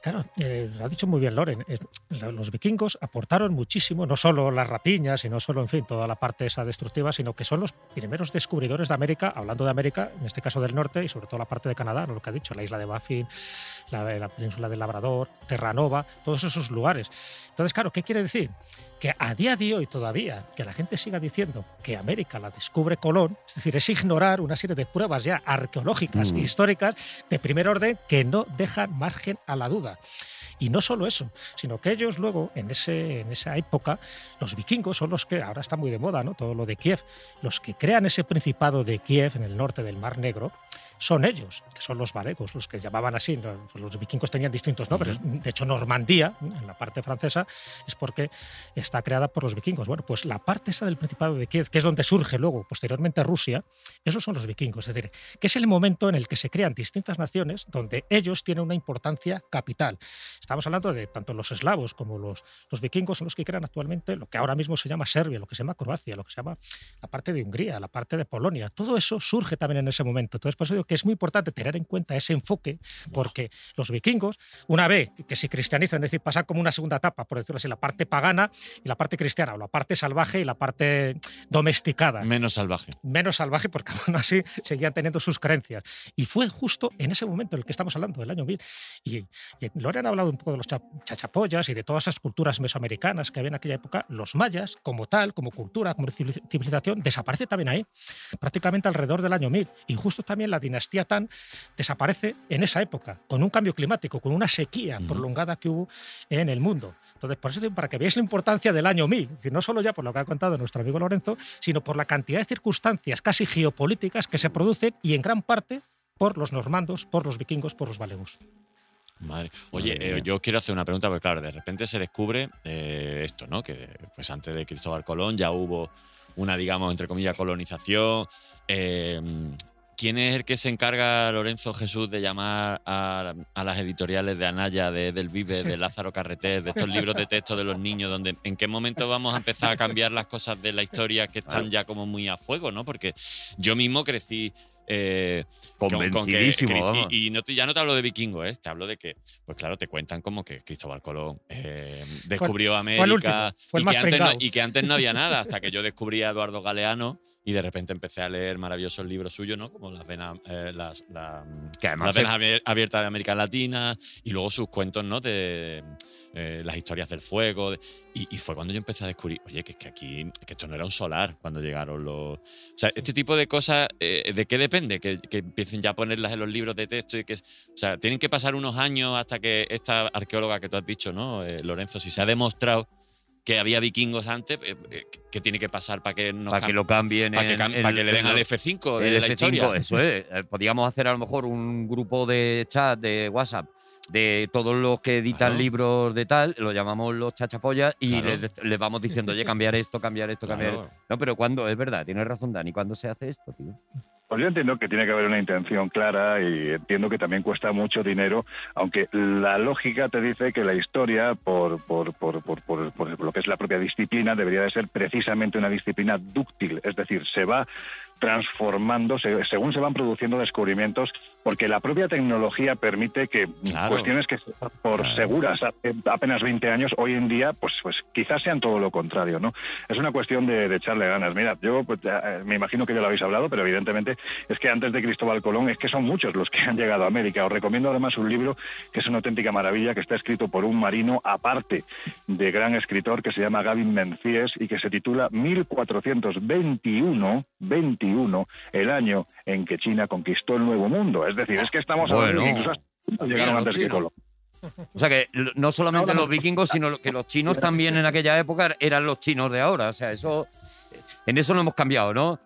Claro, 0.00 0.24
eh, 0.38 0.70
lo 0.78 0.84
ha 0.84 0.88
dicho 0.88 1.08
muy 1.08 1.20
bien 1.20 1.34
Loren. 1.34 1.64
los 2.08 2.50
vikingos 2.52 2.98
aportaron 3.00 3.52
muchísimo, 3.52 4.06
no 4.06 4.16
solo 4.16 4.50
las 4.50 4.68
rapiñas 4.68 5.24
y 5.24 5.28
no 5.28 5.40
solo, 5.40 5.60
en 5.60 5.68
fin, 5.68 5.84
toda 5.86 6.06
la 6.06 6.14
parte 6.14 6.46
esa 6.46 6.64
destructiva, 6.64 7.10
sino 7.10 7.34
que 7.34 7.44
son 7.44 7.60
los 7.60 7.72
primeros 7.72 8.32
descubridores 8.32 8.88
de 8.88 8.94
América, 8.94 9.32
hablando 9.34 9.64
de 9.64 9.70
América, 9.70 10.12
en 10.20 10.26
este 10.26 10.40
caso 10.40 10.60
del 10.60 10.74
norte 10.74 11.02
y 11.02 11.08
sobre 11.08 11.26
todo 11.26 11.38
la 11.38 11.46
parte 11.46 11.68
de 11.68 11.74
Canadá, 11.74 12.06
lo 12.06 12.22
que 12.22 12.30
ha 12.30 12.32
dicho, 12.32 12.54
la 12.54 12.62
isla 12.62 12.78
de 12.78 12.84
Baffin, 12.84 13.26
la, 13.90 14.04
la 14.18 14.28
península 14.28 14.68
del 14.68 14.78
Labrador, 14.78 15.28
Terranova, 15.48 16.06
todos 16.24 16.44
esos 16.44 16.70
lugares. 16.70 17.10
Entonces, 17.50 17.72
claro, 17.72 17.90
¿qué 17.90 18.04
quiere 18.04 18.22
decir? 18.22 18.50
Que 19.00 19.12
a 19.16 19.34
día 19.34 19.54
de 19.54 19.74
hoy 19.74 19.86
todavía, 19.86 20.46
que 20.56 20.64
la 20.64 20.72
gente 20.72 20.96
siga 20.96 21.20
diciendo 21.20 21.64
que 21.82 21.96
América 21.96 22.38
la 22.40 22.50
descubre 22.50 22.96
Colón, 22.96 23.36
es 23.46 23.54
decir, 23.54 23.76
es 23.76 23.88
ignorar 23.88 24.40
una 24.40 24.56
serie 24.56 24.74
de 24.74 24.86
pruebas 24.86 25.22
ya 25.22 25.40
arqueológicas, 25.44 26.32
Mm. 26.32 26.38
históricas, 26.38 26.96
de 27.30 27.38
primer 27.38 27.68
orden, 27.68 27.98
que 28.08 28.24
no 28.24 28.44
dejan 28.56 28.96
margen 28.98 29.38
a 29.46 29.54
la 29.54 29.68
duda. 29.68 29.98
Y 30.58 30.70
no 30.70 30.80
solo 30.80 31.06
eso, 31.06 31.30
sino 31.54 31.80
que 31.80 31.92
ellos 31.92 32.18
luego, 32.18 32.50
en, 32.56 32.68
ese, 32.72 33.20
en 33.20 33.30
esa 33.30 33.56
época, 33.56 34.00
los 34.40 34.56
vikingos 34.56 34.96
son 34.96 35.10
los 35.10 35.24
que, 35.24 35.40
ahora 35.40 35.60
está 35.60 35.76
muy 35.76 35.90
de 35.92 36.00
moda, 36.00 36.24
¿no? 36.24 36.34
Todo 36.34 36.52
lo 36.54 36.66
de 36.66 36.74
Kiev, 36.74 37.00
los 37.42 37.60
que 37.60 37.74
crean 37.74 38.06
ese 38.06 38.24
principado 38.24 38.82
de 38.82 38.98
Kiev 38.98 39.36
en 39.36 39.44
el 39.44 39.56
norte 39.56 39.84
del 39.84 39.96
Mar 39.96 40.18
Negro, 40.18 40.50
son 40.98 41.24
ellos, 41.24 41.62
que 41.74 41.80
son 41.80 41.98
los 41.98 42.12
valegos, 42.12 42.54
los 42.54 42.68
que 42.68 42.78
llamaban 42.78 43.14
así. 43.14 43.36
¿no? 43.36 43.68
Los 43.74 43.98
vikingos 43.98 44.30
tenían 44.30 44.52
distintos 44.52 44.90
nombres. 44.90 45.18
De 45.22 45.50
hecho, 45.50 45.64
Normandía, 45.64 46.34
en 46.40 46.66
la 46.66 46.76
parte 46.76 47.02
francesa, 47.02 47.46
es 47.86 47.94
porque 47.94 48.30
está 48.74 49.02
creada 49.02 49.28
por 49.28 49.44
los 49.44 49.54
vikingos. 49.54 49.88
Bueno, 49.88 50.04
pues 50.04 50.24
la 50.24 50.38
parte 50.38 50.70
esa 50.70 50.86
del 50.86 50.96
Principado 50.96 51.34
de 51.34 51.46
Kiev, 51.46 51.70
que 51.70 51.78
es 51.78 51.84
donde 51.84 52.02
surge 52.02 52.38
luego, 52.38 52.66
posteriormente 52.68 53.22
Rusia, 53.22 53.64
esos 54.04 54.22
son 54.24 54.34
los 54.34 54.46
vikingos. 54.46 54.88
Es 54.88 54.94
decir, 54.94 55.10
que 55.40 55.46
es 55.46 55.56
el 55.56 55.66
momento 55.66 56.08
en 56.08 56.14
el 56.14 56.28
que 56.28 56.36
se 56.36 56.50
crean 56.50 56.74
distintas 56.74 57.18
naciones 57.18 57.66
donde 57.70 58.04
ellos 58.10 58.44
tienen 58.44 58.64
una 58.64 58.74
importancia 58.74 59.42
capital. 59.50 59.98
Estamos 60.40 60.66
hablando 60.66 60.92
de 60.92 61.06
tanto 61.06 61.32
los 61.32 61.52
eslavos 61.52 61.94
como 61.94 62.18
los, 62.18 62.44
los 62.70 62.80
vikingos 62.80 63.18
son 63.18 63.26
los 63.26 63.34
que 63.34 63.44
crean 63.44 63.64
actualmente 63.64 64.16
lo 64.16 64.28
que 64.28 64.38
ahora 64.38 64.54
mismo 64.54 64.76
se 64.76 64.88
llama 64.88 65.06
Serbia, 65.06 65.38
lo 65.38 65.46
que 65.46 65.54
se 65.54 65.62
llama 65.62 65.74
Croacia, 65.74 66.16
lo 66.16 66.24
que 66.24 66.30
se 66.30 66.36
llama 66.36 66.58
la 67.00 67.08
parte 67.08 67.32
de 67.32 67.42
Hungría, 67.42 67.78
la 67.80 67.88
parte 67.88 68.16
de 68.16 68.24
Polonia. 68.24 68.68
Todo 68.70 68.96
eso 68.96 69.20
surge 69.20 69.56
también 69.56 69.78
en 69.78 69.88
ese 69.88 70.04
momento. 70.04 70.36
Entonces, 70.36 70.56
por 70.56 70.66
eso 70.66 70.74
digo 70.74 70.84
que 70.88 70.94
es 70.96 71.04
muy 71.04 71.12
importante 71.12 71.52
tener 71.52 71.76
en 71.76 71.84
cuenta 71.84 72.16
ese 72.16 72.32
enfoque, 72.32 72.80
porque 73.12 73.50
los 73.76 73.90
vikingos, 73.92 74.38
una 74.66 74.88
vez 74.88 75.10
que 75.28 75.36
se 75.36 75.48
cristianizan, 75.48 75.98
es 76.02 76.10
decir, 76.10 76.20
pasar 76.20 76.46
como 76.46 76.60
una 76.60 76.72
segunda 76.72 76.96
etapa, 76.96 77.24
por 77.24 77.38
decirlo 77.38 77.58
así, 77.58 77.68
la 77.68 77.76
parte 77.76 78.06
pagana 78.06 78.50
y 78.82 78.88
la 78.88 78.96
parte 78.96 79.16
cristiana, 79.16 79.54
o 79.54 79.58
la 79.58 79.68
parte 79.68 79.94
salvaje 79.94 80.40
y 80.40 80.44
la 80.44 80.54
parte 80.54 81.20
domesticada 81.50 82.22
Menos 82.24 82.54
salvaje. 82.54 82.90
menos 83.02 83.36
salvaje 83.36 83.68
porque 83.68 83.92
aún 84.06 84.16
así 84.16 84.42
seguían 84.64 84.92
teniendo 84.92 85.20
sus 85.20 85.38
creencias. 85.38 85.82
Y 86.16 86.24
fue 86.24 86.48
justo 86.48 86.90
en 86.98 87.10
ese 87.10 87.26
momento 87.26 87.54
en 87.56 87.60
el 87.60 87.64
que 87.66 87.72
estamos 87.72 87.94
hablando, 87.94 88.20
del 88.20 88.30
año 88.30 88.44
1000. 88.44 88.58
Y, 89.04 89.16
y 89.18 89.26
Loren 89.74 90.06
ha 90.06 90.08
hablado 90.08 90.30
un 90.30 90.38
poco 90.38 90.52
de 90.52 90.56
los 90.56 90.66
cha- 90.66 90.80
chachapollas 91.04 91.68
y 91.68 91.74
de 91.74 91.84
todas 91.84 92.04
esas 92.04 92.18
culturas 92.18 92.60
mesoamericanas 92.60 93.30
que 93.30 93.40
había 93.40 93.48
en 93.48 93.54
aquella 93.56 93.74
época. 93.74 94.06
Los 94.08 94.34
mayas, 94.34 94.76
como 94.82 95.06
tal, 95.06 95.34
como 95.34 95.50
cultura, 95.50 95.92
como 95.94 96.08
civili- 96.08 96.40
civilización, 96.50 97.00
desaparece 97.02 97.46
también 97.46 97.68
ahí, 97.68 97.84
prácticamente 98.40 98.88
alrededor 98.88 99.20
del 99.20 99.34
año 99.34 99.50
1000. 99.50 99.68
Y 99.86 99.94
justo 99.94 100.22
también 100.22 100.50
la 100.50 100.58
dinastía 100.58 100.77
Tan 101.06 101.28
desaparece 101.76 102.36
en 102.48 102.62
esa 102.62 102.80
época, 102.80 103.20
con 103.28 103.42
un 103.42 103.50
cambio 103.50 103.74
climático, 103.74 104.20
con 104.20 104.32
una 104.32 104.48
sequía 104.48 104.98
prolongada 105.06 105.56
que 105.56 105.68
hubo 105.68 105.88
en 106.30 106.48
el 106.48 106.60
mundo. 106.60 106.94
Entonces, 107.14 107.36
por 107.38 107.50
eso 107.50 107.70
para 107.70 107.88
que 107.88 107.98
veáis 107.98 108.16
la 108.16 108.22
importancia 108.22 108.72
del 108.72 108.86
año 108.86 109.08
1000, 109.08 109.22
es 109.22 109.30
decir, 109.30 109.52
no 109.52 109.62
solo 109.62 109.80
ya 109.80 109.92
por 109.92 110.04
lo 110.04 110.12
que 110.12 110.18
ha 110.20 110.24
contado 110.24 110.56
nuestro 110.56 110.82
amigo 110.82 110.98
Lorenzo, 110.98 111.36
sino 111.60 111.82
por 111.82 111.96
la 111.96 112.04
cantidad 112.04 112.38
de 112.38 112.44
circunstancias 112.44 113.22
casi 113.22 113.46
geopolíticas 113.46 114.26
que 114.26 114.38
se 114.38 114.50
producen 114.50 114.94
y 115.02 115.14
en 115.14 115.22
gran 115.22 115.42
parte 115.42 115.82
por 116.16 116.36
los 116.36 116.52
normandos, 116.52 117.06
por 117.06 117.24
los 117.24 117.38
vikingos, 117.38 117.74
por 117.74 117.88
los 117.88 117.98
valegos. 117.98 118.38
Madre. 119.20 119.50
Oye, 119.70 119.94
Madre 119.94 120.18
eh, 120.18 120.22
yo 120.22 120.40
quiero 120.40 120.58
hacer 120.58 120.72
una 120.72 120.84
pregunta, 120.84 121.08
porque 121.08 121.22
claro, 121.22 121.40
de 121.40 121.50
repente 121.50 121.86
se 121.86 121.98
descubre 121.98 122.50
eh, 122.64 123.22
esto, 123.24 123.46
¿no? 123.46 123.62
Que 123.62 123.88
pues 124.14 124.30
antes 124.30 124.54
de 124.54 124.66
Cristóbal 124.66 125.04
Colón 125.04 125.36
ya 125.36 125.50
hubo 125.50 125.90
una, 126.36 126.56
digamos, 126.56 126.90
entre 126.90 127.08
comillas, 127.08 127.36
colonización. 127.36 128.26
Eh, 128.66 129.20
¿Quién 129.98 130.16
es 130.16 130.36
el 130.36 130.44
que 130.44 130.56
se 130.56 130.68
encarga, 130.68 131.32
Lorenzo 131.32 131.74
Jesús, 131.74 132.08
de 132.08 132.20
llamar 132.20 132.80
a, 132.86 133.34
a 133.52 133.64
las 133.64 133.78
editoriales 133.78 134.38
de 134.38 134.46
Anaya, 134.46 134.92
de 134.92 135.10
Del 135.10 135.28
Vive, 135.28 135.64
de 135.64 135.76
Lázaro 135.76 136.12
Carreter, 136.12 136.62
de 136.62 136.70
estos 136.70 136.88
libros 136.88 137.16
de 137.16 137.26
texto 137.26 137.56
de 137.56 137.64
los 137.64 137.76
niños, 137.76 138.08
donde 138.08 138.36
en 138.44 138.56
qué 138.56 138.68
momento 138.68 139.08
vamos 139.08 139.34
a 139.34 139.38
empezar 139.38 139.70
a 139.72 139.76
cambiar 139.76 140.12
las 140.12 140.26
cosas 140.26 140.62
de 140.62 140.72
la 140.72 140.84
historia 140.84 141.26
que 141.26 141.40
están 141.40 141.68
ya 141.68 141.82
como 141.84 142.06
muy 142.06 142.28
a 142.28 142.36
fuego, 142.36 142.70
¿no? 142.70 142.84
Porque 142.84 143.12
yo 143.56 143.74
mismo 143.74 144.04
crecí 144.04 144.52
eh, 144.86 145.44
con- 145.76 145.90
con 145.90 145.98
que- 146.00 146.10
Convencidísimo, 146.12 146.92
que- 146.92 147.06
y, 147.16 147.26
y 147.26 147.30
no 147.30 147.42
te- 147.42 147.54
ya 147.54 147.66
no 147.66 147.74
te 147.74 147.80
hablo 147.80 147.94
de 147.96 148.00
vikingos, 148.02 148.46
¿eh? 148.46 148.54
te 148.54 148.68
hablo 148.70 148.86
de 148.86 148.96
que, 148.96 149.16
pues 149.44 149.58
claro, 149.58 149.76
te 149.76 149.88
cuentan 149.88 150.22
como 150.22 150.44
que 150.44 150.60
Cristóbal 150.60 151.02
Colón 151.02 151.42
eh, 151.48 152.04
descubrió 152.26 152.70
fue 152.70 152.80
el 152.80 153.00
América 153.00 153.12
último, 153.12 153.68
fue 153.68 153.80
el 153.80 153.86
y, 153.86 153.90
que 153.90 153.96
antes 153.98 154.20
no, 154.20 154.26
y 154.46 154.50
que 154.52 154.62
antes 154.62 154.84
no 154.84 154.94
había 154.94 155.12
nada, 155.12 155.40
hasta 155.40 155.60
que 155.60 155.70
yo 155.72 155.82
descubrí 155.82 156.22
a 156.22 156.30
Eduardo 156.30 156.62
Galeano 156.62 157.20
y 157.44 157.52
de 157.52 157.62
repente 157.62 157.92
empecé 157.94 158.20
a 158.20 158.28
leer 158.28 158.58
maravillosos 158.58 159.06
libros 159.06 159.32
suyos, 159.32 159.56
¿no? 159.56 159.72
Como 159.72 159.90
las 159.90 160.06
venas, 160.06 160.38
eh, 160.46 160.72
las, 160.74 161.02
la- 161.10 161.44
Que 161.80 161.88
además 161.88 162.06
las 162.08 162.14
se- 162.14 162.20
venas 162.20 162.34
abier- 162.36 162.62
abiertas 162.64 163.00
de 163.00 163.06
América 163.06 163.34
Latina 163.34 163.96
y 164.22 164.30
luego 164.32 164.50
sus 164.50 164.68
cuentos, 164.68 165.02
¿no? 165.04 165.20
De 165.20 165.82
eh, 166.34 166.62
las 166.64 166.76
historias 166.76 167.08
del 167.08 167.20
fuego. 167.22 167.70
de- 167.70 167.80
y, 168.14 168.26
y 168.30 168.38
fue 168.38 168.54
cuando 168.54 168.72
yo 168.74 168.78
empecé 168.78 169.04
a 169.04 169.06
descubrir, 169.06 169.40
oye, 169.46 169.62
que, 169.62 169.72
es 169.72 169.78
que 169.78 169.88
aquí, 169.88 170.30
que 170.46 170.52
esto 170.52 170.66
no 170.66 170.74
era 170.74 170.84
un 170.84 170.90
solar 170.90 171.36
cuando 171.40 171.60
llegaron 171.62 172.04
los... 172.04 172.38
O 172.38 172.42
sea, 172.76 172.90
este 172.94 173.12
tipo 173.14 173.34
de 173.34 173.46
cosas, 173.48 173.88
eh, 173.98 174.30
¿de 174.34 174.44
qué 174.46 174.58
depende? 174.58 175.00
Que, 175.00 175.18
que 175.18 175.38
empiecen 175.38 175.80
ya 175.80 175.90
a 175.90 175.94
ponerlas 175.94 176.32
en 176.32 176.40
los 176.40 176.48
libros 176.48 176.76
de 176.76 176.86
texto 176.86 177.16
y 177.16 177.24
que... 177.24 177.34
O 177.34 177.76
sea, 177.76 177.96
tienen 177.96 178.18
que 178.18 178.28
pasar 178.28 178.54
unos 178.56 178.76
años 178.76 179.16
hasta 179.18 179.38
que 179.38 179.66
esta 179.70 180.08
arqueóloga 180.08 180.60
que 180.60 180.68
tú 180.68 180.76
has 180.76 180.84
dicho, 180.84 181.12
¿no? 181.14 181.42
Lorenzo, 181.62 181.98
si 181.98 182.10
se 182.10 182.20
ha 182.20 182.26
demostrado 182.26 182.86
que 183.48 183.58
había 183.58 183.80
vikingos 183.80 184.28
antes, 184.28 184.58
eh, 184.62 184.76
eh, 184.90 185.04
¿qué 185.32 185.40
tiene 185.40 185.58
que 185.58 185.70
pasar 185.70 186.02
para 186.02 186.12
que 186.12 186.34
nos 186.34 186.50
para 186.52 186.66
que 186.66 186.72
lo 186.74 186.86
cambien 186.86 187.32
para 187.32 187.46
que, 187.48 187.56
cam- 187.56 187.80
para 187.80 187.94
que 187.94 188.04
le 188.04 188.12
den 188.12 188.20
en 188.20 188.26
al 188.26 188.36
los- 188.38 188.52
F5 188.52 188.98
de 188.98 189.20
la 189.20 189.26
F5, 189.26 189.30
historia? 189.32 189.76
Eso 189.76 189.98
es. 189.98 190.26
Eh, 190.30 190.44
Podríamos 190.50 190.86
hacer 190.86 191.08
a 191.08 191.12
lo 191.12 191.18
mejor 191.18 191.46
un 191.46 191.88
grupo 191.88 192.26
de 192.26 192.66
chat 192.68 192.98
de 193.00 193.30
WhatsApp 193.32 193.64
de 194.10 194.50
todos 194.52 194.76
los 194.76 195.00
que 195.00 195.18
editan 195.18 195.48
Claro. 195.52 195.58
libros 195.58 196.14
de 196.14 196.26
tal, 196.26 196.54
lo 196.58 196.72
llamamos 196.72 197.14
los 197.14 197.34
chachapollas 197.34 197.94
y 198.00 198.20
Claro. 198.20 198.36
les, 198.36 198.52
les 198.64 198.78
vamos 198.78 199.00
diciendo, 199.00 199.32
oye, 199.32 199.46
cambiar 199.46 199.74
esto, 199.76 199.98
cambiar 199.98 200.28
esto, 200.28 200.46
cambiar 200.46 200.72
Claro. 200.74 200.84
esto. 200.88 201.04
No, 201.08 201.16
pero 201.16 201.34
cuando, 201.34 201.66
es 201.68 201.76
verdad, 201.78 202.04
tienes 202.04 202.26
razón, 202.26 202.52
Dani, 202.52 202.70
¿cuándo 202.70 202.94
se 202.94 203.08
hace 203.08 203.30
esto, 203.30 203.54
tío? 203.56 203.74
Pues 204.28 204.42
yo 204.42 204.48
entiendo 204.48 204.76
que 204.76 204.88
tiene 204.88 205.06
que 205.06 205.12
haber 205.12 205.24
una 205.24 205.38
intención 205.38 205.88
clara 205.88 206.42
y 206.42 206.72
entiendo 206.72 207.08
que 207.08 207.16
también 207.16 207.42
cuesta 207.42 207.72
mucho 207.72 208.02
dinero, 208.02 208.44
aunque 208.74 209.08
la 209.12 209.56
lógica 209.56 210.10
te 210.10 210.20
dice 210.20 210.52
que 210.52 210.64
la 210.64 210.74
historia, 210.74 211.34
por, 211.34 211.82
por, 211.86 212.12
por, 212.12 212.42
por, 212.42 213.20
lo 213.20 213.32
que 213.32 213.40
es 213.40 213.46
la 213.46 213.56
propia 213.56 213.78
disciplina, 213.78 214.34
debería 214.34 214.60
de 214.62 214.70
ser 214.70 214.88
precisamente 214.88 215.56
una 215.56 215.70
disciplina 215.70 216.18
dúctil, 216.18 216.78
es 216.84 216.94
decir, 216.94 217.22
se 217.34 217.46
va 217.46 217.66
transformando 218.18 219.18
se- 219.18 219.44
según 219.46 219.72
se 219.72 219.80
van 219.80 219.94
produciendo 219.94 220.38
descubrimientos, 220.38 221.10
porque 221.42 221.68
la 221.68 221.80
propia 221.80 222.08
tecnología 222.08 222.74
permite 222.74 223.28
que 223.28 223.46
Claro. 223.64 223.88
cuestiones 223.90 224.26
que 224.26 224.36
por 224.82 225.06
seguras 225.14 225.62
hace 225.62 225.94
apenas 226.10 226.42
20 226.42 226.70
años, 226.70 226.92
hoy 226.96 227.14
en 227.14 227.28
día, 227.28 227.52
pues, 227.58 227.72
pues 227.82 227.96
quizás 228.12 228.42
sean 228.42 228.60
todo 228.60 228.78
lo 228.78 228.90
contrario, 228.90 229.38
¿no? 229.40 229.52
Es 229.88 229.96
una 229.98 230.12
cuestión 230.12 230.46
de, 230.46 230.68
de 230.68 230.76
echarle 230.76 231.08
ganas. 231.08 231.34
Mira, 231.34 231.56
yo 231.62 231.82
pues, 231.84 232.00
eh, 232.04 232.42
me 232.44 232.56
imagino 232.56 232.84
que 232.86 232.92
ya 232.94 233.00
lo 233.00 233.06
habéis 233.06 233.22
hablado, 233.22 233.48
pero 233.48 233.62
evidentemente 233.62 234.16
es 234.48 234.58
que 234.58 234.68
antes 234.68 234.92
de 234.92 235.02
Cristóbal 235.02 235.40
Colón 235.42 235.70
es 235.70 235.78
que 235.78 235.88
son 235.88 236.04
muchos 236.04 236.34
los 236.34 236.50
que 236.50 236.60
han 236.60 236.76
llegado 236.76 237.04
a 237.04 237.06
América. 237.06 237.44
Os 237.46 237.52
recomiendo 237.52 237.90
además 237.90 238.16
un 238.18 238.28
libro 238.28 238.56
que 238.92 239.00
es 239.00 239.06
una 239.06 239.16
auténtica 239.18 239.52
maravilla, 239.52 239.94
que 239.94 240.00
está 240.00 240.16
escrito 240.16 240.48
por 240.48 240.64
un 240.64 240.78
marino 240.78 241.20
aparte 241.24 241.84
de 242.26 242.50
gran 242.50 242.74
escritor 242.74 243.22
que 243.22 243.32
se 243.32 243.40
llama 243.40 243.62
Gavin 243.62 243.94
Menzies 243.94 244.52
y 244.58 244.66
que 244.68 244.78
se 244.78 244.90
titula 244.90 245.28
1421, 245.30 247.44
21, 248.08 248.48
el 248.72 248.90
año 248.90 249.26
en 249.44 249.64
que 249.64 249.78
China 249.78 250.06
conquistó 250.06 250.56
el 250.56 250.64
Nuevo 250.64 250.88
Mundo. 250.88 251.26
Es 251.26 251.36
decir, 251.36 251.58
es 251.58 251.70
que 251.70 251.78
estamos 251.78 252.10
hablando 252.10 252.42
Bueno. 252.42 252.72
llegaron 253.26 253.56
antes 253.56 253.76
que. 253.76 253.88
Colón. 253.88 254.10
O 254.92 254.98
sea 254.98 255.08
que 255.08 255.28
no 255.54 255.70
solamente 255.70 256.08
No, 256.08 256.14
no, 256.14 256.20
los 256.22 256.30
vikingos, 256.30 256.70
sino 256.70 256.98
que 256.98 257.12
los 257.12 257.26
chinos 257.26 257.60
también 257.60 257.96
en 257.96 258.06
aquella 258.06 258.38
época 258.38 258.74
eran 258.80 259.06
los 259.06 259.20
chinos 259.20 259.52
de 259.52 259.60
ahora. 259.60 259.88
O 259.88 259.92
sea, 259.92 260.10
eso. 260.10 260.48
En 261.26 261.38
eso 261.38 261.54
no 261.54 261.60
hemos 261.60 261.74
cambiado, 261.74 262.12
¿no? 262.14 262.40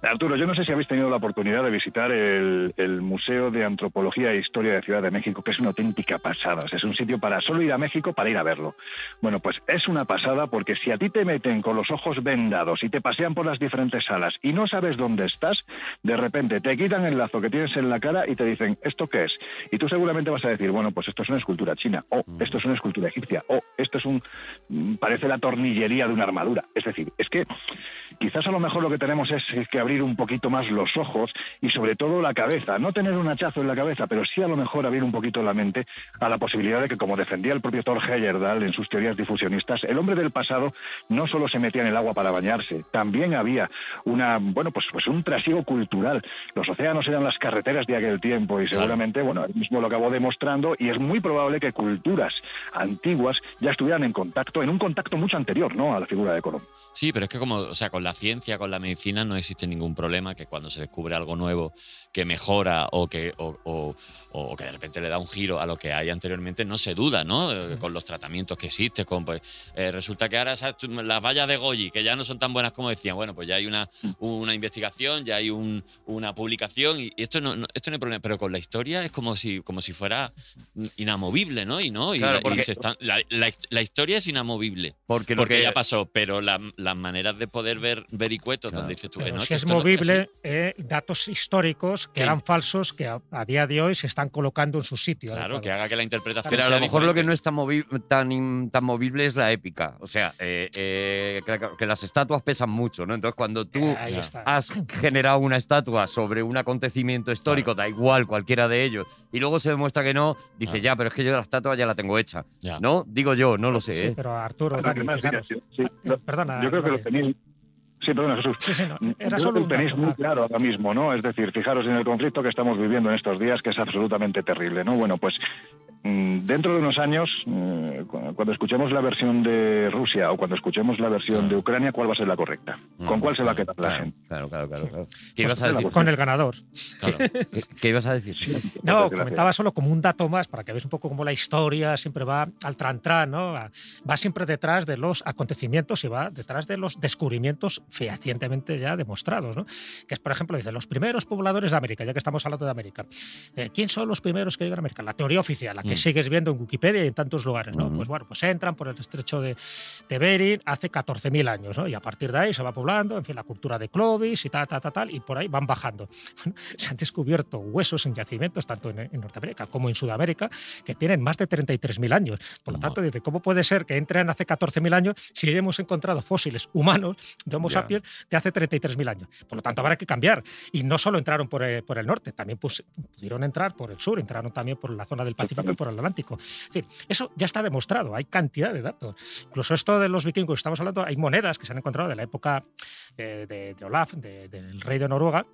Arturo, 0.00 0.36
yo 0.36 0.46
no 0.46 0.54
sé 0.54 0.64
si 0.64 0.72
habéis 0.72 0.86
tenido 0.86 1.10
la 1.10 1.16
oportunidad 1.16 1.64
de 1.64 1.70
visitar 1.70 2.12
el, 2.12 2.72
el 2.76 3.02
Museo 3.02 3.50
de 3.50 3.64
Antropología 3.64 4.30
e 4.30 4.38
Historia 4.38 4.74
de 4.74 4.82
Ciudad 4.82 5.02
de 5.02 5.10
México, 5.10 5.42
que 5.42 5.50
es 5.50 5.58
una 5.58 5.70
auténtica 5.70 6.18
pasada. 6.18 6.60
O 6.64 6.68
sea, 6.68 6.76
es 6.76 6.84
un 6.84 6.94
sitio 6.94 7.18
para 7.18 7.40
solo 7.40 7.62
ir 7.62 7.72
a 7.72 7.78
México 7.78 8.12
para 8.12 8.30
ir 8.30 8.36
a 8.36 8.44
verlo. 8.44 8.76
Bueno, 9.20 9.40
pues 9.40 9.56
es 9.66 9.88
una 9.88 10.04
pasada 10.04 10.46
porque 10.46 10.76
si 10.76 10.92
a 10.92 10.98
ti 10.98 11.10
te 11.10 11.24
meten 11.24 11.62
con 11.62 11.74
los 11.74 11.90
ojos 11.90 12.22
vendados 12.22 12.84
y 12.84 12.90
te 12.90 13.00
pasean 13.00 13.34
por 13.34 13.44
las 13.44 13.58
diferentes 13.58 14.04
salas 14.04 14.34
y 14.40 14.52
no 14.52 14.68
sabes 14.68 14.96
dónde 14.96 15.26
estás, 15.26 15.64
de 16.04 16.16
repente 16.16 16.60
te 16.60 16.76
quitan 16.76 17.04
el 17.04 17.18
lazo 17.18 17.40
que 17.40 17.50
tienes 17.50 17.76
en 17.76 17.90
la 17.90 17.98
cara 17.98 18.24
y 18.28 18.36
te 18.36 18.44
dicen, 18.44 18.78
¿esto 18.82 19.08
qué 19.08 19.24
es? 19.24 19.32
Y 19.72 19.78
tú 19.78 19.88
seguramente 19.88 20.30
vas 20.30 20.44
a 20.44 20.50
decir, 20.50 20.70
bueno, 20.70 20.92
pues 20.92 21.08
esto 21.08 21.24
es 21.24 21.28
una 21.28 21.38
escultura 21.38 21.74
china, 21.74 22.04
o 22.10 22.22
esto 22.38 22.58
es 22.58 22.64
una 22.64 22.74
escultura 22.74 23.08
egipcia, 23.08 23.42
o 23.48 23.58
esto 23.76 23.98
es 23.98 24.04
un... 24.04 24.22
mm, 24.68 24.94
parece 24.94 25.26
la 25.26 25.38
tornillería 25.38 26.06
de 26.06 26.12
una 26.12 26.22
armadura. 26.22 26.64
Es 26.72 26.84
decir, 26.84 27.12
es 27.18 27.28
que 27.28 27.44
quizás 28.20 28.46
a 28.46 28.52
lo 28.52 28.60
mejor 28.60 28.82
lo 28.82 28.90
que 28.90 28.98
tenemos 28.98 29.28
es 29.30 29.42
que 29.70 29.87
abrir 29.88 30.02
un 30.02 30.16
poquito 30.16 30.50
más 30.50 30.70
los 30.70 30.94
ojos 30.98 31.30
y 31.62 31.70
sobre 31.70 31.96
todo 31.96 32.20
la 32.20 32.34
cabeza. 32.34 32.78
No 32.78 32.92
tener 32.92 33.14
un 33.14 33.26
hachazo 33.26 33.62
en 33.62 33.68
la 33.68 33.74
cabeza, 33.74 34.06
pero 34.06 34.22
sí 34.26 34.42
a 34.42 34.46
lo 34.48 34.54
mejor 34.54 34.84
abrir 34.84 35.02
un 35.02 35.10
poquito 35.10 35.42
la 35.42 35.54
mente 35.54 35.86
a 36.20 36.28
la 36.28 36.36
posibilidad 36.36 36.82
de 36.82 36.90
que, 36.90 36.98
como 36.98 37.16
defendía 37.16 37.54
el 37.54 37.62
propio 37.62 37.82
Thor 37.82 37.98
Heyerdahl 38.04 38.62
en 38.64 38.74
sus 38.74 38.86
teorías 38.90 39.16
difusionistas, 39.16 39.82
el 39.84 39.96
hombre 39.96 40.14
del 40.14 40.30
pasado 40.30 40.74
no 41.08 41.26
solo 41.26 41.48
se 41.48 41.58
metía 41.58 41.80
en 41.80 41.88
el 41.88 41.96
agua 41.96 42.12
para 42.12 42.30
bañarse, 42.30 42.84
también 42.92 43.32
había 43.32 43.70
una, 44.04 44.38
bueno, 44.38 44.72
pues, 44.72 44.84
pues 44.92 45.06
un 45.06 45.22
trasiego 45.22 45.64
cultural. 45.64 46.20
Los 46.54 46.68
océanos 46.68 47.08
eran 47.08 47.24
las 47.24 47.38
carreteras 47.38 47.86
de 47.86 47.96
aquel 47.96 48.20
tiempo 48.20 48.60
y 48.60 48.66
seguramente, 48.68 49.22
bueno, 49.22 49.46
él 49.46 49.54
mismo 49.54 49.80
lo 49.80 49.86
acabó 49.86 50.10
demostrando 50.10 50.76
y 50.78 50.90
es 50.90 50.98
muy 50.98 51.20
probable 51.20 51.60
que 51.60 51.72
culturas 51.72 52.34
antiguas 52.74 53.38
ya 53.60 53.70
estuvieran 53.70 54.04
en 54.04 54.12
contacto, 54.12 54.62
en 54.62 54.68
un 54.68 54.78
contacto 54.78 55.16
mucho 55.16 55.38
anterior, 55.38 55.74
¿no? 55.74 55.96
A 55.96 56.00
la 56.00 56.06
figura 56.06 56.34
de 56.34 56.42
Colón. 56.42 56.60
Sí, 56.92 57.10
pero 57.10 57.24
es 57.24 57.30
que 57.30 57.38
como, 57.38 57.56
o 57.56 57.74
sea, 57.74 57.88
con 57.88 58.04
la 58.04 58.12
ciencia, 58.12 58.58
con 58.58 58.70
la 58.70 58.78
medicina 58.78 59.24
no 59.24 59.34
existe 59.34 59.66
ningún 59.66 59.77
problema 59.94 60.34
que 60.34 60.46
cuando 60.46 60.70
se 60.70 60.80
descubre 60.80 61.14
algo 61.14 61.36
nuevo 61.36 61.72
que 62.12 62.24
mejora 62.24 62.88
o 62.92 63.08
que, 63.08 63.32
o, 63.38 63.58
o- 63.64 63.96
o 64.30 64.56
que 64.56 64.64
de 64.64 64.72
repente 64.72 65.00
le 65.00 65.08
da 65.08 65.18
un 65.18 65.26
giro 65.26 65.58
a 65.60 65.66
lo 65.66 65.76
que 65.76 65.92
hay 65.92 66.10
anteriormente, 66.10 66.64
no 66.64 66.76
se 66.78 66.94
duda, 66.94 67.24
¿no? 67.24 67.52
Eh, 67.52 67.76
Con 67.78 67.92
los 67.92 68.04
tratamientos 68.04 68.56
que 68.58 68.66
existen, 68.66 69.04
con 69.04 69.24
pues, 69.24 69.40
eh, 69.74 69.90
resulta 69.90 70.28
que 70.28 70.36
ahora 70.38 70.52
esas- 70.52 70.74
las 70.82 71.22
vallas 71.24 71.48
de 71.48 71.56
Goyi, 71.56 71.90
que 71.90 72.02
ya 72.02 72.14
no 72.16 72.24
son 72.24 72.38
tan 72.38 72.52
buenas 72.52 72.72
como 72.72 72.90
decían, 72.90 73.16
bueno, 73.16 73.34
pues 73.34 73.48
ya 73.48 73.54
hay 73.56 73.66
una, 73.66 73.88
una 74.18 74.54
investigación, 74.54 75.24
ya 75.24 75.36
hay 75.36 75.50
un- 75.50 75.82
una 76.06 76.34
publicación 76.34 77.00
y, 77.00 77.10
esto 77.16 77.40
no, 77.40 77.56
no- 77.56 77.66
esto 77.74 77.90
no 77.90 77.94
hay 77.94 77.98
problema, 78.00 78.20
pero 78.20 78.38
con 78.38 78.52
la 78.52 78.58
historia 78.58 79.04
es 79.04 79.10
como 79.12 79.34
si, 79.36 79.60
como 79.60 79.80
si 79.80 79.92
fuera 79.92 80.32
inamovible, 80.96 81.64
¿no? 81.66 81.80
Y 81.80 81.90
no, 81.90 82.14
y, 82.14 82.18
Claro, 82.18 82.40
se 82.62 82.72
están- 82.72 82.96
la, 83.00 83.20
la- 83.30 83.52
la 83.70 83.82
historia 83.82 84.18
es 84.18 84.26
inamovible. 84.26 84.94
Porque 85.06 85.34
lo 85.34 85.42
Porque 85.42 85.56
que- 85.56 85.62
ya 85.62 85.72
pasó, 85.72 86.06
pero 86.06 86.40
la- 86.40 86.60
las 86.76 86.96
maneras 86.96 87.38
de 87.38 87.48
poder 87.48 87.78
ver 87.78 88.06
vericuetos 88.10 88.72
donde 88.72 88.94
dices 88.94 89.10
tú, 89.10 89.20
eh, 89.20 89.32
no, 89.32 89.44
que 89.44 89.54
es 89.54 89.64
no 89.66 89.67
movible, 89.74 90.30
eh, 90.42 90.74
datos 90.78 91.28
históricos 91.28 92.08
que 92.08 92.22
eran 92.22 92.40
falsos 92.40 92.92
que 92.92 93.06
a, 93.06 93.20
a 93.30 93.44
día 93.44 93.66
de 93.66 93.80
hoy 93.82 93.94
se 93.94 94.06
están 94.06 94.28
colocando 94.28 94.78
en 94.78 94.84
su 94.84 94.96
sitio. 94.96 95.30
Claro, 95.32 95.56
adecuado. 95.56 95.62
que 95.62 95.72
haga 95.72 95.88
que 95.88 95.96
la 95.96 96.02
interpretación 96.02 96.50
Pero 96.50 96.62
a 96.62 96.66
sea 96.66 96.76
lo 96.76 96.80
mejor 96.80 97.02
lo 97.04 97.14
que 97.14 97.24
no 97.24 97.32
es 97.32 97.42
tan, 97.42 97.54
movi- 97.54 97.86
tan, 98.08 98.84
movible 98.84 99.26
es 99.26 99.36
la 99.36 99.50
épica. 99.52 99.96
O 100.00 100.06
sea, 100.06 100.34
eh, 100.38 100.68
eh, 100.76 101.40
que, 101.44 101.60
que 101.78 101.86
las 101.86 102.02
estatuas 102.02 102.42
pesan 102.42 102.70
mucho, 102.70 103.06
¿no? 103.06 103.14
Entonces, 103.14 103.34
cuando 103.36 103.64
tú 103.66 103.80
Eh, 103.84 104.20
has 104.44 104.70
generado 105.00 105.38
una 105.38 105.56
estatua 105.56 106.06
sobre 106.06 106.42
un 106.42 106.56
acontecimiento 106.56 107.32
histórico, 107.32 107.74
da 107.74 107.88
igual 107.88 108.26
cualquiera 108.26 108.68
de 108.68 108.84
ellos, 108.84 109.06
y 109.32 109.40
luego 109.40 109.58
se 109.58 109.70
demuestra 109.70 110.02
que 110.02 110.14
no, 110.14 110.36
dice, 110.58 110.72
Claro. 110.72 110.84
ya, 110.84 110.96
pero 110.96 111.08
es 111.08 111.14
que 111.14 111.24
yo 111.24 111.32
la 111.32 111.40
estatua 111.40 111.74
ya 111.74 111.86
la 111.86 111.94
tengo 111.94 112.18
hecha. 112.18 112.44
Ya. 112.60 112.78
¿No? 112.80 113.04
Digo 113.06 113.34
yo, 113.34 113.58
no 113.58 113.70
lo 113.70 113.80
sé. 113.80 113.92
Sí, 113.94 114.04
¿eh? 114.06 114.12
pero 114.16 114.36
Arturo, 114.36 114.76
Bueno, 114.76 114.88
Dani, 114.88 115.00
además, 115.00 115.16
mira, 115.16 115.42
fijaros. 115.42 115.46
sí, 115.48 115.54
sí, 115.76 115.82
lo- 116.04 116.18
Perdona. 116.18 116.62
Yo 116.62 116.70
creo 116.70 116.82
que 116.82 116.90
lo 116.90 116.98
tenéis. 117.00 117.30
Sí, 118.00 118.14
perdona, 118.14 118.36
Jesús. 118.36 118.56
Sí, 118.60 118.74
sí, 118.74 118.84
no, 118.86 118.96
era 119.18 119.38
solo 119.38 119.58
un 119.60 119.64
lo 119.64 119.68
tenéis 119.68 119.90
dato. 119.92 120.02
muy 120.02 120.14
claro 120.14 120.42
ahora 120.42 120.58
mismo, 120.58 120.94
¿no? 120.94 121.12
Es 121.12 121.22
decir, 121.22 121.52
fijaros 121.52 121.84
en 121.86 121.92
el 121.92 122.04
conflicto 122.04 122.42
que 122.42 122.48
estamos 122.48 122.78
viviendo 122.78 123.08
en 123.10 123.16
estos 123.16 123.38
días, 123.38 123.60
que 123.62 123.70
es 123.70 123.78
absolutamente 123.78 124.42
terrible, 124.42 124.84
¿no? 124.84 124.94
Bueno, 124.96 125.18
pues 125.18 125.38
mm, 125.38 125.87
dentro 126.02 126.72
de 126.74 126.78
unos 126.80 126.98
años, 126.98 127.28
eh, 127.46 128.04
cu- 128.08 128.34
cuando 128.34 128.52
escuchemos 128.52 128.90
la 128.92 129.00
versión 129.00 129.42
de 129.42 129.90
Rusia 129.90 130.30
o 130.32 130.36
cuando 130.36 130.56
escuchemos 130.56 130.98
la 130.98 131.08
versión 131.08 131.48
de 131.48 131.56
Ucrania, 131.56 131.92
¿cuál 131.92 132.08
va 132.08 132.12
a 132.12 132.16
ser 132.16 132.26
la 132.28 132.36
correcta? 132.36 132.78
¿Con 132.98 133.18
Mm, 133.18 133.20
cuál 133.20 133.36
se 133.36 133.42
va 133.42 133.52
a 133.52 133.54
quedar 133.54 133.76
la 133.76 133.82
claro, 133.82 134.04
gente? 134.04 134.18
Claro, 134.28 134.48
claro, 134.48 134.68
claro. 134.68 134.88
claro. 134.88 135.08
¿Qué 135.34 135.42
ibas 135.42 135.60
a 135.62 135.72
decir? 135.72 135.90
Con 135.90 136.08
el 136.08 136.16
ganador. 136.16 136.54
Claro. 137.00 137.16
¿Qué, 137.52 137.60
qué 137.80 137.88
ibas 137.90 138.06
a 138.06 138.14
decir? 138.14 138.36
No, 138.82 139.10
comentaba 139.10 139.52
solo 139.52 139.72
como 139.72 139.90
un 139.90 140.00
dato 140.00 140.28
más 140.28 140.48
para 140.48 140.64
que 140.64 140.72
veáis 140.72 140.84
un 140.84 140.90
poco 140.90 141.08
cómo 141.08 141.24
la 141.24 141.32
historia 141.32 141.96
siempre 141.96 142.24
va 142.24 142.48
al 142.64 142.76
tran-tran, 142.76 143.30
¿no? 143.30 143.56
A- 143.56 143.70
Va 144.08 144.16
siempre 144.16 144.46
detrás 144.46 144.86
de 144.86 144.96
los 144.96 145.22
acontecimientos 145.26 146.04
y 146.04 146.08
va 146.08 146.30
detrás 146.30 146.66
de 146.66 146.76
los 146.78 146.96
descubrimientos 146.96 147.82
fehacientemente 147.90 148.78
ya 148.78 148.96
demostrados, 148.96 149.56
¿no? 149.56 149.64
Que 150.06 150.14
es, 150.14 150.18
por 150.20 150.32
ejemplo, 150.32 150.56
dice, 150.56 150.72
los 150.72 150.86
primeros 150.86 151.24
pobladores 151.26 151.70
de 151.72 151.76
América, 151.76 152.04
ya 152.04 152.12
que 152.12 152.18
estamos 152.18 152.44
hablando 152.46 152.64
de 152.64 152.70
América. 152.70 153.04
Eh, 153.56 153.70
¿Quién 153.74 153.88
son 153.88 154.08
los 154.08 154.20
primeros 154.20 154.56
que 154.56 154.64
llegan 154.64 154.78
a 154.78 154.80
América? 154.80 155.02
La 155.02 155.12
teoría 155.12 155.40
oficial, 155.40 155.76
la 155.76 155.82
que 155.88 155.94
Mm. 155.94 155.96
sigues 155.96 156.28
viendo 156.28 156.50
en 156.52 156.60
Wikipedia 156.60 157.02
y 157.04 157.08
en 157.08 157.14
tantos 157.14 157.44
lugares, 157.44 157.74
¿no? 157.76 157.86
Ujú. 157.86 157.96
Pues 157.96 158.08
bueno, 158.08 158.26
pues 158.28 158.42
entran 158.42 158.74
por 158.76 158.88
el 158.88 158.98
estrecho 158.98 159.40
de, 159.40 159.56
de 160.08 160.18
Bering 160.18 160.60
hace 160.64 160.90
14.000 160.90 161.48
años, 161.48 161.76
¿no? 161.76 161.88
Y 161.88 161.94
a 161.94 162.00
partir 162.00 162.30
de 162.30 162.38
ahí 162.38 162.54
se 162.54 162.62
va 162.62 162.72
poblando, 162.72 163.16
en 163.16 163.24
fin, 163.24 163.34
la 163.34 163.42
cultura 163.42 163.78
de 163.78 163.88
Clovis 163.88 164.44
y 164.44 164.50
tal, 164.50 164.66
tal, 164.66 164.80
tal, 164.80 164.92
tal, 164.92 165.10
y 165.10 165.20
por 165.20 165.38
ahí 165.38 165.48
van 165.48 165.66
bajando. 165.66 166.08
se 166.76 166.90
han 166.90 166.96
descubierto 166.96 167.58
huesos 167.58 168.04
en 168.06 168.14
yacimientos, 168.14 168.66
tanto 168.66 168.90
en, 168.90 168.98
en 169.00 169.20
Norteamérica 169.20 169.66
como 169.66 169.88
en 169.88 169.94
Sudamérica, 169.94 170.50
que 170.84 170.94
tienen 170.94 171.20
más 171.22 171.36
de 171.36 171.48
33.000 171.48 172.12
años. 172.12 172.38
Por 172.62 172.74
lo 172.74 172.80
tanto, 172.80 173.00
dice, 173.02 173.20
¿cómo 173.20 173.40
puede 173.40 173.64
ser 173.64 173.86
que 173.86 173.96
entren 173.96 174.28
hace 174.30 174.46
14.000 174.46 174.94
años 174.94 175.14
si 175.32 175.50
hemos 175.50 175.78
encontrado 175.78 176.20
fósiles 176.22 176.68
humanos 176.72 177.16
de 177.44 177.56
Homo 177.56 177.68
Ya. 177.68 177.80
sapiens 177.80 178.02
de 178.30 178.36
hace 178.36 178.52
33.000 178.52 179.08
años? 179.08 179.28
Por 179.48 179.56
lo 179.56 179.62
tanto, 179.62 179.80
habrá 179.80 179.96
que 179.96 180.06
cambiar. 180.06 180.42
Y 180.72 180.82
no 180.82 180.98
solo 180.98 181.18
entraron 181.18 181.48
por 181.48 181.62
el, 181.62 181.82
por 181.82 181.98
el 181.98 182.06
norte, 182.06 182.32
también 182.32 182.58
pus- 182.58 182.84
pudieron 183.14 183.42
entrar 183.44 183.74
por 183.74 183.90
el 183.90 183.98
sur, 184.00 184.18
entraron 184.20 184.52
también 184.52 184.76
por 184.76 184.90
la 184.90 185.04
zona 185.04 185.24
del 185.24 185.34
Pacífico 185.34 185.74
por 185.78 185.88
el 185.88 185.96
Atlántico. 185.96 186.34
Es 186.38 186.68
decir, 186.72 186.84
eso 187.08 187.30
ya 187.36 187.46
está 187.46 187.62
demostrado, 187.62 188.14
hay 188.14 188.24
cantidad 188.24 188.74
de 188.74 188.82
datos. 188.82 189.14
Incluso 189.46 189.72
esto 189.72 189.98
de 189.98 190.10
los 190.10 190.26
vikingos 190.26 190.56
que 190.56 190.58
estamos 190.58 190.80
hablando, 190.80 191.04
hay 191.06 191.16
monedas 191.16 191.56
que 191.58 191.64
se 191.64 191.72
han 191.72 191.78
encontrado 191.78 192.10
de 192.10 192.16
la 192.16 192.24
época 192.24 192.64
eh, 193.16 193.46
de, 193.48 193.84
Olaf, 193.84 194.12
de- 194.14 194.48
del 194.48 194.80
rey 194.82 194.98
de 194.98 195.08
Noruega, 195.08 195.46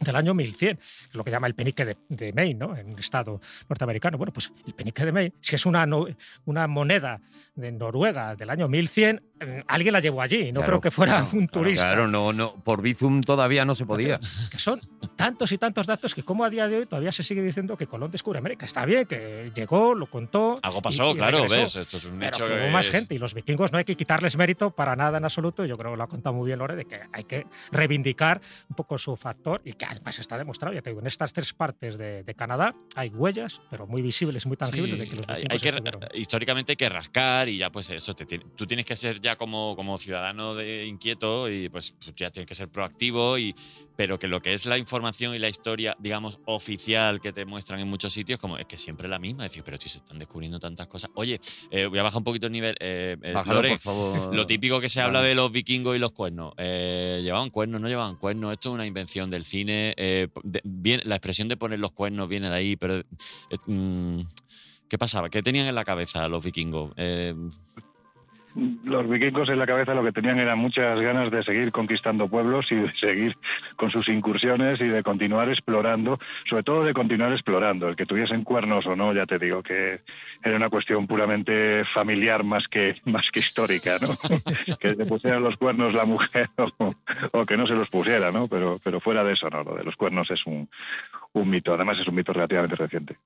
del 0.00 0.16
año 0.16 0.34
1100, 0.34 0.76
que 0.76 0.82
es 1.10 1.14
lo 1.14 1.24
que 1.24 1.30
llama 1.30 1.46
el 1.46 1.54
penique 1.54 1.84
de, 1.84 1.96
de 2.08 2.32
Maine, 2.32 2.58
¿no? 2.66 2.76
en 2.76 2.90
el 2.90 2.98
estado 2.98 3.40
norteamericano. 3.68 4.18
Bueno, 4.18 4.32
pues 4.32 4.52
el 4.66 4.74
penique 4.74 5.04
de 5.04 5.12
Maine, 5.12 5.32
si 5.40 5.54
es 5.56 5.66
una, 5.66 5.86
no- 5.86 6.06
una 6.44 6.66
moneda 6.66 7.20
de 7.54 7.72
Noruega 7.72 8.34
del 8.36 8.50
año 8.50 8.68
1100, 8.68 9.22
eh, 9.40 9.64
alguien 9.66 9.92
la 9.92 10.00
llevó 10.00 10.20
allí, 10.22 10.46
no 10.52 10.60
Claro, 10.60 10.66
creo 10.66 10.80
que 10.82 10.90
fuera 10.90 11.20
claro, 11.22 11.28
un 11.38 11.48
turista. 11.48 11.84
Claro, 11.84 12.08
no, 12.08 12.32
no, 12.32 12.54
por 12.62 12.82
Bizum 12.82 13.20
todavía 13.22 13.64
no 13.64 13.74
se 13.74 13.86
podía. 13.86 14.18
Que 14.50 14.58
son 14.58 14.80
tantos 15.16 15.52
y 15.52 15.58
tantos 15.58 15.86
datos 15.86 16.14
que 16.14 16.22
como 16.22 16.44
a 16.44 16.50
día 16.50 16.68
de 16.68 16.78
hoy 16.78 16.86
todavía 16.86 17.12
se 17.12 17.22
sigue 17.22 17.40
diciendo 17.42 17.76
que 17.76 17.86
Colón 17.86 18.10
descubre 18.10 18.38
América. 18.38 18.66
Está 18.66 18.84
bien, 18.84 19.06
que 19.06 19.50
llegó, 19.54 19.94
lo 19.94 20.06
contó. 20.06 20.56
Algo 20.62 20.78
y- 20.78 20.82
pasó, 20.82 21.10
y 21.12 21.16
claro, 21.16 21.38
regresó. 21.42 21.56
ves. 21.56 21.76
Esto 21.76 21.96
es 21.96 22.04
un 22.04 22.18
Pero 22.18 22.28
hecho 22.28 22.46
que 22.46 22.52
hubo 22.52 22.60
que 22.66 22.70
más 22.70 22.86
es- 22.86 22.92
gente 22.92 23.14
y 23.14 23.18
los 23.18 23.32
vikingos 23.34 23.72
no 23.72 23.78
hay 23.78 23.84
que 23.84 23.96
quitarles 23.96 24.36
mérito 24.36 24.70
para 24.70 24.94
nada 24.96 25.16
en 25.18 25.24
absoluto. 25.24 25.64
Yo 25.64 25.78
creo 25.78 25.92
que 25.92 25.96
lo 25.96 26.02
ha 26.04 26.08
contado 26.08 26.34
muy 26.34 26.46
bien 26.46 26.58
Lore 26.58 26.76
de 26.76 26.84
que 26.84 27.00
hay 27.12 27.24
que 27.24 27.46
reivindicar 27.72 28.40
un 28.68 28.76
poco 28.76 28.98
su 28.98 29.16
factor 29.16 29.62
y 29.64 29.72
que 29.72 29.85
que 29.88 29.94
además 29.94 30.18
está 30.18 30.36
demostrado, 30.38 30.74
ya 30.74 30.82
te 30.82 30.90
digo, 30.90 31.00
en 31.00 31.06
estas 31.06 31.32
tres 31.32 31.52
partes 31.52 31.96
de, 31.98 32.22
de 32.22 32.34
Canadá 32.34 32.74
hay 32.94 33.08
huellas, 33.08 33.60
pero 33.70 33.86
muy 33.86 34.02
visibles, 34.02 34.46
muy 34.46 34.56
tangibles 34.56 34.92
Sí, 34.98 35.00
de 35.04 35.08
que 35.08 35.16
los 35.16 35.28
hay- 35.28 35.44
que, 35.44 36.18
históricamente 36.18 36.72
hay 36.72 36.76
que 36.76 36.88
rascar 36.88 37.48
y 37.48 37.58
ya 37.58 37.70
pues 37.70 37.90
eso, 37.90 38.14
te 38.14 38.26
tiene- 38.26 38.44
tú 38.56 38.66
tienes 38.66 38.84
que 38.86 38.96
ser 38.96 39.20
ya 39.20 39.36
como, 39.36 39.74
como 39.76 39.98
ciudadano 39.98 40.54
de 40.54 40.86
inquieto 40.86 41.50
y 41.50 41.68
pues, 41.68 41.92
pues 41.98 42.14
ya 42.16 42.30
tienes 42.30 42.46
que 42.48 42.54
ser 42.54 42.68
proactivo, 42.68 43.38
y, 43.38 43.54
pero 43.96 44.18
que 44.18 44.28
lo 44.28 44.40
que 44.42 44.52
es 44.52 44.66
la 44.66 44.76
información 44.78 45.34
y 45.34 45.38
la 45.38 45.48
historia, 45.48 45.96
digamos, 45.98 46.38
oficial 46.46 47.20
que 47.20 47.32
te 47.32 47.44
muestran 47.44 47.80
en 47.80 47.88
muchos 47.88 48.12
sitios, 48.12 48.38
como 48.38 48.58
es 48.58 48.66
que 48.66 48.76
siempre 48.76 49.08
la 49.08 49.18
misma, 49.18 49.46
es 49.46 49.52
decir, 49.52 49.62
pero 49.64 49.78
si 49.78 49.88
se 49.88 49.98
están 49.98 50.18
descubriendo 50.18 50.58
tantas 50.58 50.86
cosas. 50.86 51.10
Oye, 51.14 51.40
eh, 51.70 51.86
voy 51.86 51.98
a 51.98 52.02
bajar 52.02 52.18
un 52.18 52.24
poquito 52.24 52.46
el 52.46 52.52
nivel. 52.52 52.74
eh, 52.80 53.16
eh, 53.22 53.32
Bájalo, 53.32 53.56
Loren, 53.56 53.72
por 53.72 53.80
favor. 53.80 54.34
lo 54.34 54.46
típico 54.46 54.80
que 54.80 54.88
se 54.88 55.00
habla 55.00 55.22
de 55.22 55.34
los 55.34 55.50
vikingos 55.52 55.96
y 55.96 55.98
los 55.98 56.12
cuernos. 56.12 56.52
Eh, 56.58 57.20
¿Llevaban 57.22 57.50
cuernos? 57.50 57.80
¿No 57.80 57.88
llevaban 57.88 58.16
cuernos? 58.16 58.52
Esto 58.52 58.68
es 58.70 58.74
una 58.74 58.86
invención 58.86 59.30
del 59.30 59.44
cine. 59.44 59.75
Eh, 59.96 60.28
la 61.04 61.16
expresión 61.16 61.48
de 61.48 61.56
poner 61.56 61.78
los 61.78 61.92
cuernos 61.92 62.28
viene 62.28 62.48
de 62.50 62.56
ahí, 62.56 62.76
pero. 62.76 62.98
eh, 62.98 63.04
mm, 63.66 64.20
¿Qué 64.88 64.98
pasaba? 64.98 65.30
¿Qué 65.30 65.42
tenían 65.42 65.66
en 65.66 65.74
la 65.74 65.84
cabeza 65.84 66.28
los 66.28 66.44
vikingos? 66.44 66.92
Eh, 66.96 67.34
Los 68.84 69.08
vikingos 69.08 69.50
en 69.50 69.58
la 69.58 69.66
cabeza 69.66 69.92
lo 69.92 70.02
que 70.02 70.12
tenían 70.12 70.38
eran 70.38 70.58
muchas 70.58 70.98
ganas 71.00 71.30
de 71.30 71.44
seguir 71.44 71.72
conquistando 71.72 72.26
pueblos 72.26 72.66
y 72.70 72.76
de 72.76 72.92
seguir 72.94 73.36
con 73.76 73.90
sus 73.90 74.08
incursiones 74.08 74.80
y 74.80 74.88
de 74.88 75.02
continuar 75.02 75.50
explorando, 75.50 76.18
sobre 76.48 76.62
todo 76.62 76.84
de 76.84 76.94
continuar 76.94 77.32
explorando. 77.32 77.88
El 77.88 77.96
que 77.96 78.06
tuviesen 78.06 78.44
cuernos 78.44 78.86
o 78.86 78.96
no, 78.96 79.12
ya 79.12 79.26
te 79.26 79.38
digo 79.38 79.62
que 79.62 80.00
era 80.42 80.56
una 80.56 80.70
cuestión 80.70 81.06
puramente 81.06 81.84
familiar 81.94 82.44
más 82.44 82.64
que 82.70 82.96
más 83.04 83.26
que 83.30 83.40
histórica, 83.40 83.98
¿no? 84.00 84.08
que 84.80 84.94
se 84.94 85.04
pusieran 85.04 85.42
los 85.42 85.56
cuernos 85.56 85.92
la 85.92 86.06
mujer 86.06 86.48
o, 86.56 86.94
o 87.32 87.44
que 87.44 87.56
no 87.58 87.66
se 87.66 87.74
los 87.74 87.90
pusiera, 87.90 88.32
¿no? 88.32 88.48
Pero 88.48 88.78
pero 88.82 89.00
fuera 89.00 89.22
de 89.22 89.34
eso, 89.34 89.50
no. 89.50 89.64
Lo 89.64 89.74
de 89.74 89.84
los 89.84 89.96
cuernos 89.96 90.30
es 90.30 90.46
un, 90.46 90.68
un 91.34 91.50
mito. 91.50 91.74
Además 91.74 91.98
es 92.00 92.08
un 92.08 92.14
mito 92.14 92.32
relativamente 92.32 92.76
reciente. 92.76 93.16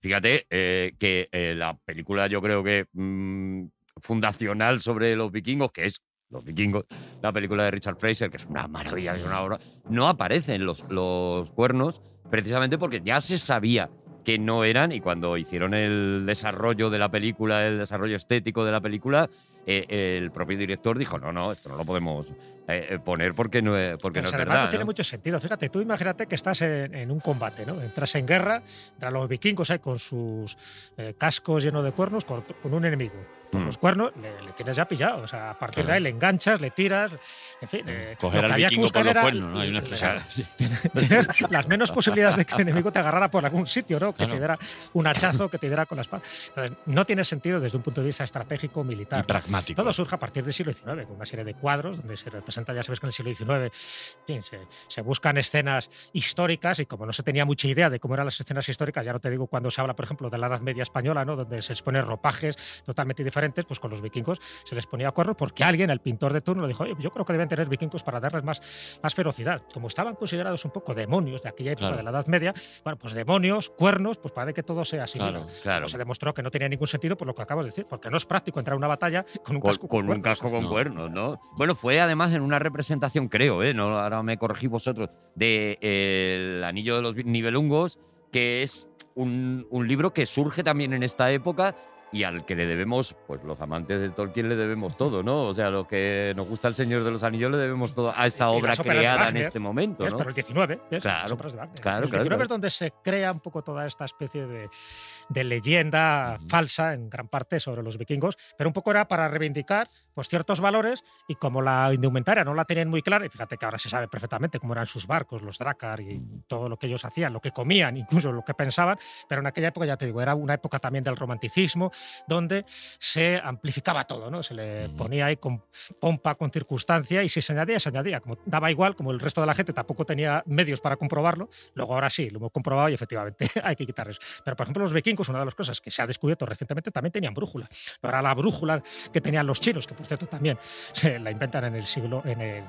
Fíjate 0.00 0.46
eh, 0.50 0.92
que 0.98 1.28
eh, 1.32 1.54
la 1.56 1.74
película 1.82 2.26
yo 2.26 2.42
creo 2.42 2.62
que 2.62 2.86
mm, 2.92 3.64
fundacional 4.04 4.80
sobre 4.80 5.16
los 5.16 5.32
vikingos, 5.32 5.72
que 5.72 5.86
es 5.86 6.00
Los 6.30 6.44
vikingos, 6.44 6.84
la 7.22 7.32
película 7.32 7.64
de 7.64 7.70
Richard 7.70 7.96
Fraser, 7.96 8.30
que 8.30 8.36
es 8.36 8.46
una 8.46 8.66
maravilla, 8.66 9.14
es 9.16 9.24
una 9.24 9.40
obra, 9.40 9.58
no 9.88 10.08
aparecen 10.08 10.64
los, 10.64 10.84
los 10.88 11.50
cuernos 11.52 12.00
precisamente 12.30 12.76
porque 12.76 13.00
ya 13.04 13.20
se 13.20 13.38
sabía 13.38 13.88
que 14.24 14.38
no 14.38 14.64
eran 14.64 14.90
y 14.90 15.00
cuando 15.00 15.36
hicieron 15.36 15.74
el 15.74 16.24
desarrollo 16.26 16.90
de 16.90 16.98
la 16.98 17.10
película, 17.10 17.66
el 17.66 17.78
desarrollo 17.78 18.16
estético 18.16 18.64
de 18.64 18.72
la 18.72 18.80
película, 18.80 19.28
eh, 19.66 20.18
el 20.18 20.30
propio 20.30 20.58
director 20.58 20.98
dijo, 20.98 21.18
no, 21.18 21.32
no, 21.32 21.52
esto 21.52 21.68
no 21.68 21.76
lo 21.76 21.84
podemos 21.84 22.26
eh, 22.66 22.86
eh, 22.90 22.98
poner 22.98 23.34
porque 23.34 23.60
no 23.62 23.76
es, 23.76 23.96
porque 23.98 24.22
no 24.22 24.28
es 24.28 24.36
verdad. 24.36 24.64
no 24.64 24.70
tiene 24.70 24.84
mucho 24.86 25.04
sentido. 25.04 25.38
Fíjate, 25.40 25.68
tú 25.68 25.80
imagínate 25.80 26.26
que 26.26 26.34
estás 26.34 26.62
en, 26.62 26.94
en 26.94 27.10
un 27.10 27.20
combate, 27.20 27.64
¿no? 27.66 27.80
Entras 27.80 28.14
en 28.14 28.26
guerra, 28.26 28.62
entran 28.94 29.12
los 29.12 29.28
vikingos 29.28 29.70
ahí 29.70 29.78
con 29.78 29.98
sus 29.98 30.56
eh, 30.96 31.14
cascos 31.18 31.62
llenos 31.62 31.84
de 31.84 31.92
cuernos 31.92 32.24
con, 32.24 32.42
con 32.62 32.72
un 32.74 32.84
enemigo. 32.86 33.14
Pues 33.54 33.62
Mm. 33.62 33.66
los 33.66 33.78
cuernos 33.78 34.12
le, 34.20 34.42
le 34.42 34.52
tienes 34.52 34.76
ya 34.76 34.84
pillado. 34.86 35.22
O 35.22 35.28
sea, 35.28 35.50
a 35.50 35.58
partir 35.58 35.86
de 35.86 35.92
ahí 35.92 36.00
le 36.00 36.10
enganchas, 36.10 36.60
le 36.60 36.70
tiras, 36.72 37.12
en 37.60 37.68
fin. 37.68 37.84
eh, 37.88 38.16
Coger 38.18 38.36
lo 38.36 38.40
que 38.42 38.46
al 38.46 38.52
había 38.52 38.68
vikingo 38.68 38.88
por 38.88 39.04
los 39.04 39.14
cuernos, 39.16 39.50
¿no? 39.52 39.60
Hay 39.60 39.68
una 39.68 39.78
expresión. 39.78 40.18
Tienes 40.92 41.28
las 41.50 41.68
menos 41.68 41.92
posibilidades 41.92 42.36
de 42.36 42.44
que 42.44 42.54
el 42.56 42.60
enemigo 42.62 42.90
te 42.92 42.98
agarrara 42.98 43.30
por 43.30 43.44
algún 43.44 43.66
sitio, 43.66 43.98
¿no? 44.00 44.12
Que 44.12 44.18
Claro. 44.24 44.32
te 44.32 44.38
diera 44.38 44.58
un 44.94 45.06
hachazo, 45.06 45.48
que 45.48 45.58
te 45.58 45.66
diera 45.68 45.86
con 45.86 45.96
la 45.96 46.02
espada. 46.02 46.22
Entonces, 46.48 46.76
no 46.86 47.04
tiene 47.06 47.22
sentido 47.24 47.60
desde 47.60 47.76
un 47.76 47.82
punto 47.82 48.00
de 48.00 48.06
vista 48.08 48.24
estratégico 48.24 48.82
militar. 48.84 49.20
Y 49.20 49.22
pragmático. 49.24 49.80
Todo 49.82 49.92
surge 49.92 50.14
a 50.14 50.18
partir 50.18 50.42
del 50.44 50.52
siglo 50.52 50.72
XIX, 50.72 51.06
con 51.06 51.16
una 51.16 51.24
serie 51.26 51.44
de 51.44 51.54
cuadros 51.54 51.98
donde 51.98 52.16
se 52.16 52.30
representa, 52.30 52.72
ya 52.72 52.82
sabes 52.82 53.00
que 53.00 53.06
en 53.06 53.08
el 53.08 53.14
siglo 53.14 53.34
XIX 53.34 53.70
se 54.88 55.00
buscan 55.02 55.36
escenas 55.36 55.90
históricas 56.12 56.78
y 56.80 56.86
como 56.86 57.06
no 57.06 57.12
se 57.12 57.22
tenía 57.22 57.44
mucha 57.44 57.68
idea 57.68 57.90
de 57.90 58.00
cómo 58.00 58.14
eran 58.14 58.26
las 58.26 58.40
escenas 58.40 58.68
históricas, 58.68 59.04
ya 59.04 59.12
no 59.12 59.20
te 59.20 59.30
digo 59.30 59.46
cuando 59.46 59.70
se 59.70 59.80
habla, 59.80 59.94
por 59.94 60.04
ejemplo, 60.04 60.30
de 60.30 60.38
la 60.38 60.46
Edad 60.46 60.60
Media 60.60 60.82
española, 60.82 61.24
¿no? 61.24 61.36
donde 61.36 61.60
se 61.62 61.72
exponen 61.72 62.04
ropajes 62.04 62.56
totalmente 62.84 63.22
diferentes, 63.24 63.43
pues 63.52 63.78
con 63.80 63.90
los 63.90 64.00
vikingos 64.00 64.40
se 64.64 64.74
les 64.74 64.86
ponía 64.86 65.10
cuernos 65.12 65.36
porque 65.36 65.64
alguien, 65.64 65.90
el 65.90 66.00
pintor 66.00 66.32
de 66.32 66.40
turno, 66.40 66.62
le 66.62 66.68
dijo, 66.68 66.84
oye, 66.84 66.94
yo 66.98 67.10
creo 67.10 67.24
que 67.24 67.32
deben 67.32 67.48
tener 67.48 67.68
vikingos 67.68 68.02
para 68.02 68.20
darles 68.20 68.44
más, 68.44 68.98
más 69.02 69.14
ferocidad. 69.14 69.62
Como 69.72 69.88
estaban 69.88 70.14
considerados 70.14 70.64
un 70.64 70.70
poco 70.70 70.94
demonios 70.94 71.42
de 71.42 71.48
aquella 71.48 71.72
época 71.72 71.84
Claro. 71.88 71.96
de 71.98 72.02
la 72.04 72.10
Edad 72.10 72.26
Media, 72.28 72.54
bueno, 72.82 72.98
pues 72.98 73.14
demonios, 73.14 73.70
cuernos, 73.70 74.16
pues 74.16 74.32
parece 74.32 74.54
que 74.54 74.62
todo 74.62 74.84
sea 74.84 75.04
así. 75.04 75.18
Claro, 75.18 75.46
claro. 75.62 75.88
se 75.88 75.98
demostró 75.98 76.32
que 76.32 76.42
no 76.42 76.50
tenía 76.50 76.68
ningún 76.68 76.86
sentido 76.86 77.16
por 77.16 77.26
lo 77.26 77.34
que 77.34 77.42
acabo 77.42 77.62
de 77.62 77.68
decir, 77.70 77.86
porque 77.88 78.08
no 78.10 78.16
es 78.16 78.24
práctico 78.24 78.58
entrar 78.58 78.74
a 78.74 78.78
una 78.78 78.86
batalla 78.86 79.24
con 79.44 79.56
un 79.56 79.62
con, 79.62 79.70
casco 79.70 79.88
con 79.88 80.00
un 80.00 80.06
cuernos. 80.06 80.24
casco 80.24 80.50
con 80.50 80.62
No. 80.62 80.68
cuernos, 80.68 81.10
¿no? 81.10 81.40
Bueno, 81.56 81.74
fue 81.74 82.00
además 82.00 82.32
en 82.34 82.42
una 82.42 82.58
representación, 82.58 83.28
creo, 83.28 83.62
¿eh? 83.62 83.74
No, 83.74 83.98
ahora 83.98 84.22
me 84.22 84.36
corregís 84.38 84.70
vosotros, 84.70 85.10
de 85.34 85.78
eh, 85.80 86.56
El 86.58 86.64
Anillo 86.64 86.96
de 86.96 87.02
los 87.02 87.14
Nibelungos, 87.16 87.98
que 88.32 88.62
es 88.62 88.88
un, 89.14 89.66
un 89.70 89.86
libro 89.86 90.12
que 90.12 90.26
surge 90.26 90.62
también 90.62 90.92
en 90.92 91.02
esta 91.02 91.30
época 91.30 91.76
y 92.14 92.22
al 92.22 92.44
que 92.44 92.54
le 92.54 92.64
debemos, 92.64 93.16
pues 93.26 93.42
los 93.42 93.60
amantes 93.60 94.00
de 94.00 94.08
Tolkien 94.08 94.48
le 94.48 94.54
debemos 94.54 94.96
todo, 94.96 95.24
¿no? 95.24 95.46
O 95.46 95.54
sea, 95.54 95.68
los 95.68 95.88
que 95.88 96.32
nos 96.36 96.46
gusta 96.46 96.68
El 96.68 96.74
Señor 96.74 97.02
de 97.02 97.10
los 97.10 97.24
Anillos 97.24 97.50
le 97.50 97.56
debemos 97.56 97.92
todo 97.92 98.14
a 98.14 98.26
esta 98.26 98.44
Y 98.44 98.56
obra 98.56 98.76
creada 98.76 99.30
en 99.30 99.38
este 99.38 99.58
momento. 99.58 100.08
¿no? 100.08 100.16
Pero 100.16 100.28
el 100.28 100.34
19, 100.34 100.80
¿ves? 100.92 101.02
Claro, 101.02 101.36
claro, 101.36 101.58
el 101.74 101.80
claro, 101.80 102.06
19 102.06 102.28
claro. 102.28 102.42
es 102.44 102.48
donde 102.48 102.70
se 102.70 102.92
crea 103.02 103.32
un 103.32 103.40
poco 103.40 103.62
toda 103.62 103.84
esta 103.84 104.04
especie 104.04 104.46
de, 104.46 104.70
de 105.28 105.44
leyenda 105.44 106.38
falsa, 106.48 106.94
en 106.94 107.10
gran 107.10 107.28
parte, 107.28 107.60
sobre 107.60 107.82
los 107.82 107.98
vikingos, 107.98 108.36
pero 108.56 108.68
un 108.68 108.74
poco 108.74 108.90
era 108.90 109.08
para 109.08 109.28
reivindicar 109.28 109.88
pues, 110.14 110.28
ciertos 110.28 110.60
valores 110.60 111.04
y 111.28 111.34
como 111.34 111.62
la 111.62 111.92
indumentaria 111.92 112.44
no 112.44 112.54
la 112.54 112.64
tenían 112.64 112.88
muy 112.88 113.02
clara, 113.02 113.26
y 113.26 113.28
fíjate 113.28 113.56
que 113.56 113.64
ahora 113.64 113.78
se 113.78 113.88
sabe 113.88 114.08
perfectamente 114.08 114.58
cómo 114.58 114.72
eran 114.72 114.86
sus 114.86 115.06
barcos, 115.06 115.42
los 115.42 115.58
dracar 115.58 116.00
y 116.00 116.22
todo 116.46 116.68
lo 116.68 116.78
que 116.78 116.86
ellos 116.86 117.04
hacían, 117.04 117.32
lo 117.32 117.40
que 117.40 117.50
comían, 117.50 117.96
incluso 117.96 118.32
lo 118.32 118.42
que 118.42 118.54
pensaban, 118.54 118.98
pero 119.28 119.40
en 119.40 119.46
aquella 119.46 119.68
época, 119.68 119.86
ya 119.86 119.96
te 119.96 120.06
digo, 120.06 120.20
era 120.20 120.34
una 120.34 120.54
época 120.54 120.78
también 120.78 121.04
del 121.04 121.16
romanticismo, 121.16 121.90
donde 122.26 122.64
se 122.68 123.40
amplificaba 123.42 124.04
todo, 124.04 124.30
¿no? 124.30 124.42
Se 124.42 124.54
le 124.54 124.88
ponía 124.90 125.26
ahí 125.26 125.36
con 125.36 125.62
pompa, 126.00 126.34
con 126.34 126.50
circunstancia, 126.50 127.22
y 127.22 127.28
si 127.28 127.42
se 127.42 127.52
añadía, 127.52 127.78
se 127.80 127.88
añadía. 127.88 128.20
Como 128.20 128.38
daba 128.44 128.70
igual, 128.70 128.94
como 128.94 129.10
el 129.10 129.20
resto 129.20 129.40
de 129.40 129.46
la 129.46 129.54
gente 129.54 129.72
tampoco 129.72 130.04
tenía 130.04 130.42
medios 130.46 130.80
para 130.80 130.96
comprobarlo, 130.96 131.48
luego 131.74 131.94
ahora 131.94 132.10
sí, 132.10 132.30
lo 132.30 132.38
hemos 132.38 132.52
comprobado 132.52 132.88
y 132.88 132.94
efectivamente 132.94 133.48
hay 133.62 133.76
que 133.76 133.86
quitar 133.86 134.08
eso. 134.08 134.20
Pero, 134.44 134.56
por 134.56 134.64
ejemplo, 134.64 134.82
los 134.82 134.92
vikingos, 134.92 135.13
una 135.28 135.38
de 135.38 135.44
las 135.44 135.54
cosas 135.54 135.80
que 135.80 135.90
se 135.90 136.02
ha 136.02 136.06
descubierto 136.06 136.44
recientemente, 136.46 136.90
también 136.90 137.12
tenían 137.12 137.34
brújula. 137.34 137.68
No 138.02 138.08
era 138.08 138.20
la 138.22 138.34
brújula 138.34 138.82
que 139.12 139.20
tenían 139.20 139.46
los 139.46 139.60
chinos, 139.60 139.86
que 139.86 139.94
por 139.94 140.06
cierto 140.06 140.26
también 140.26 140.58
se 140.92 141.18
la 141.18 141.30
inventan 141.30 141.64
en 141.64 141.76
el 141.76 141.86
siglo, 141.86 142.22
en 142.24 142.40
el, 142.40 142.64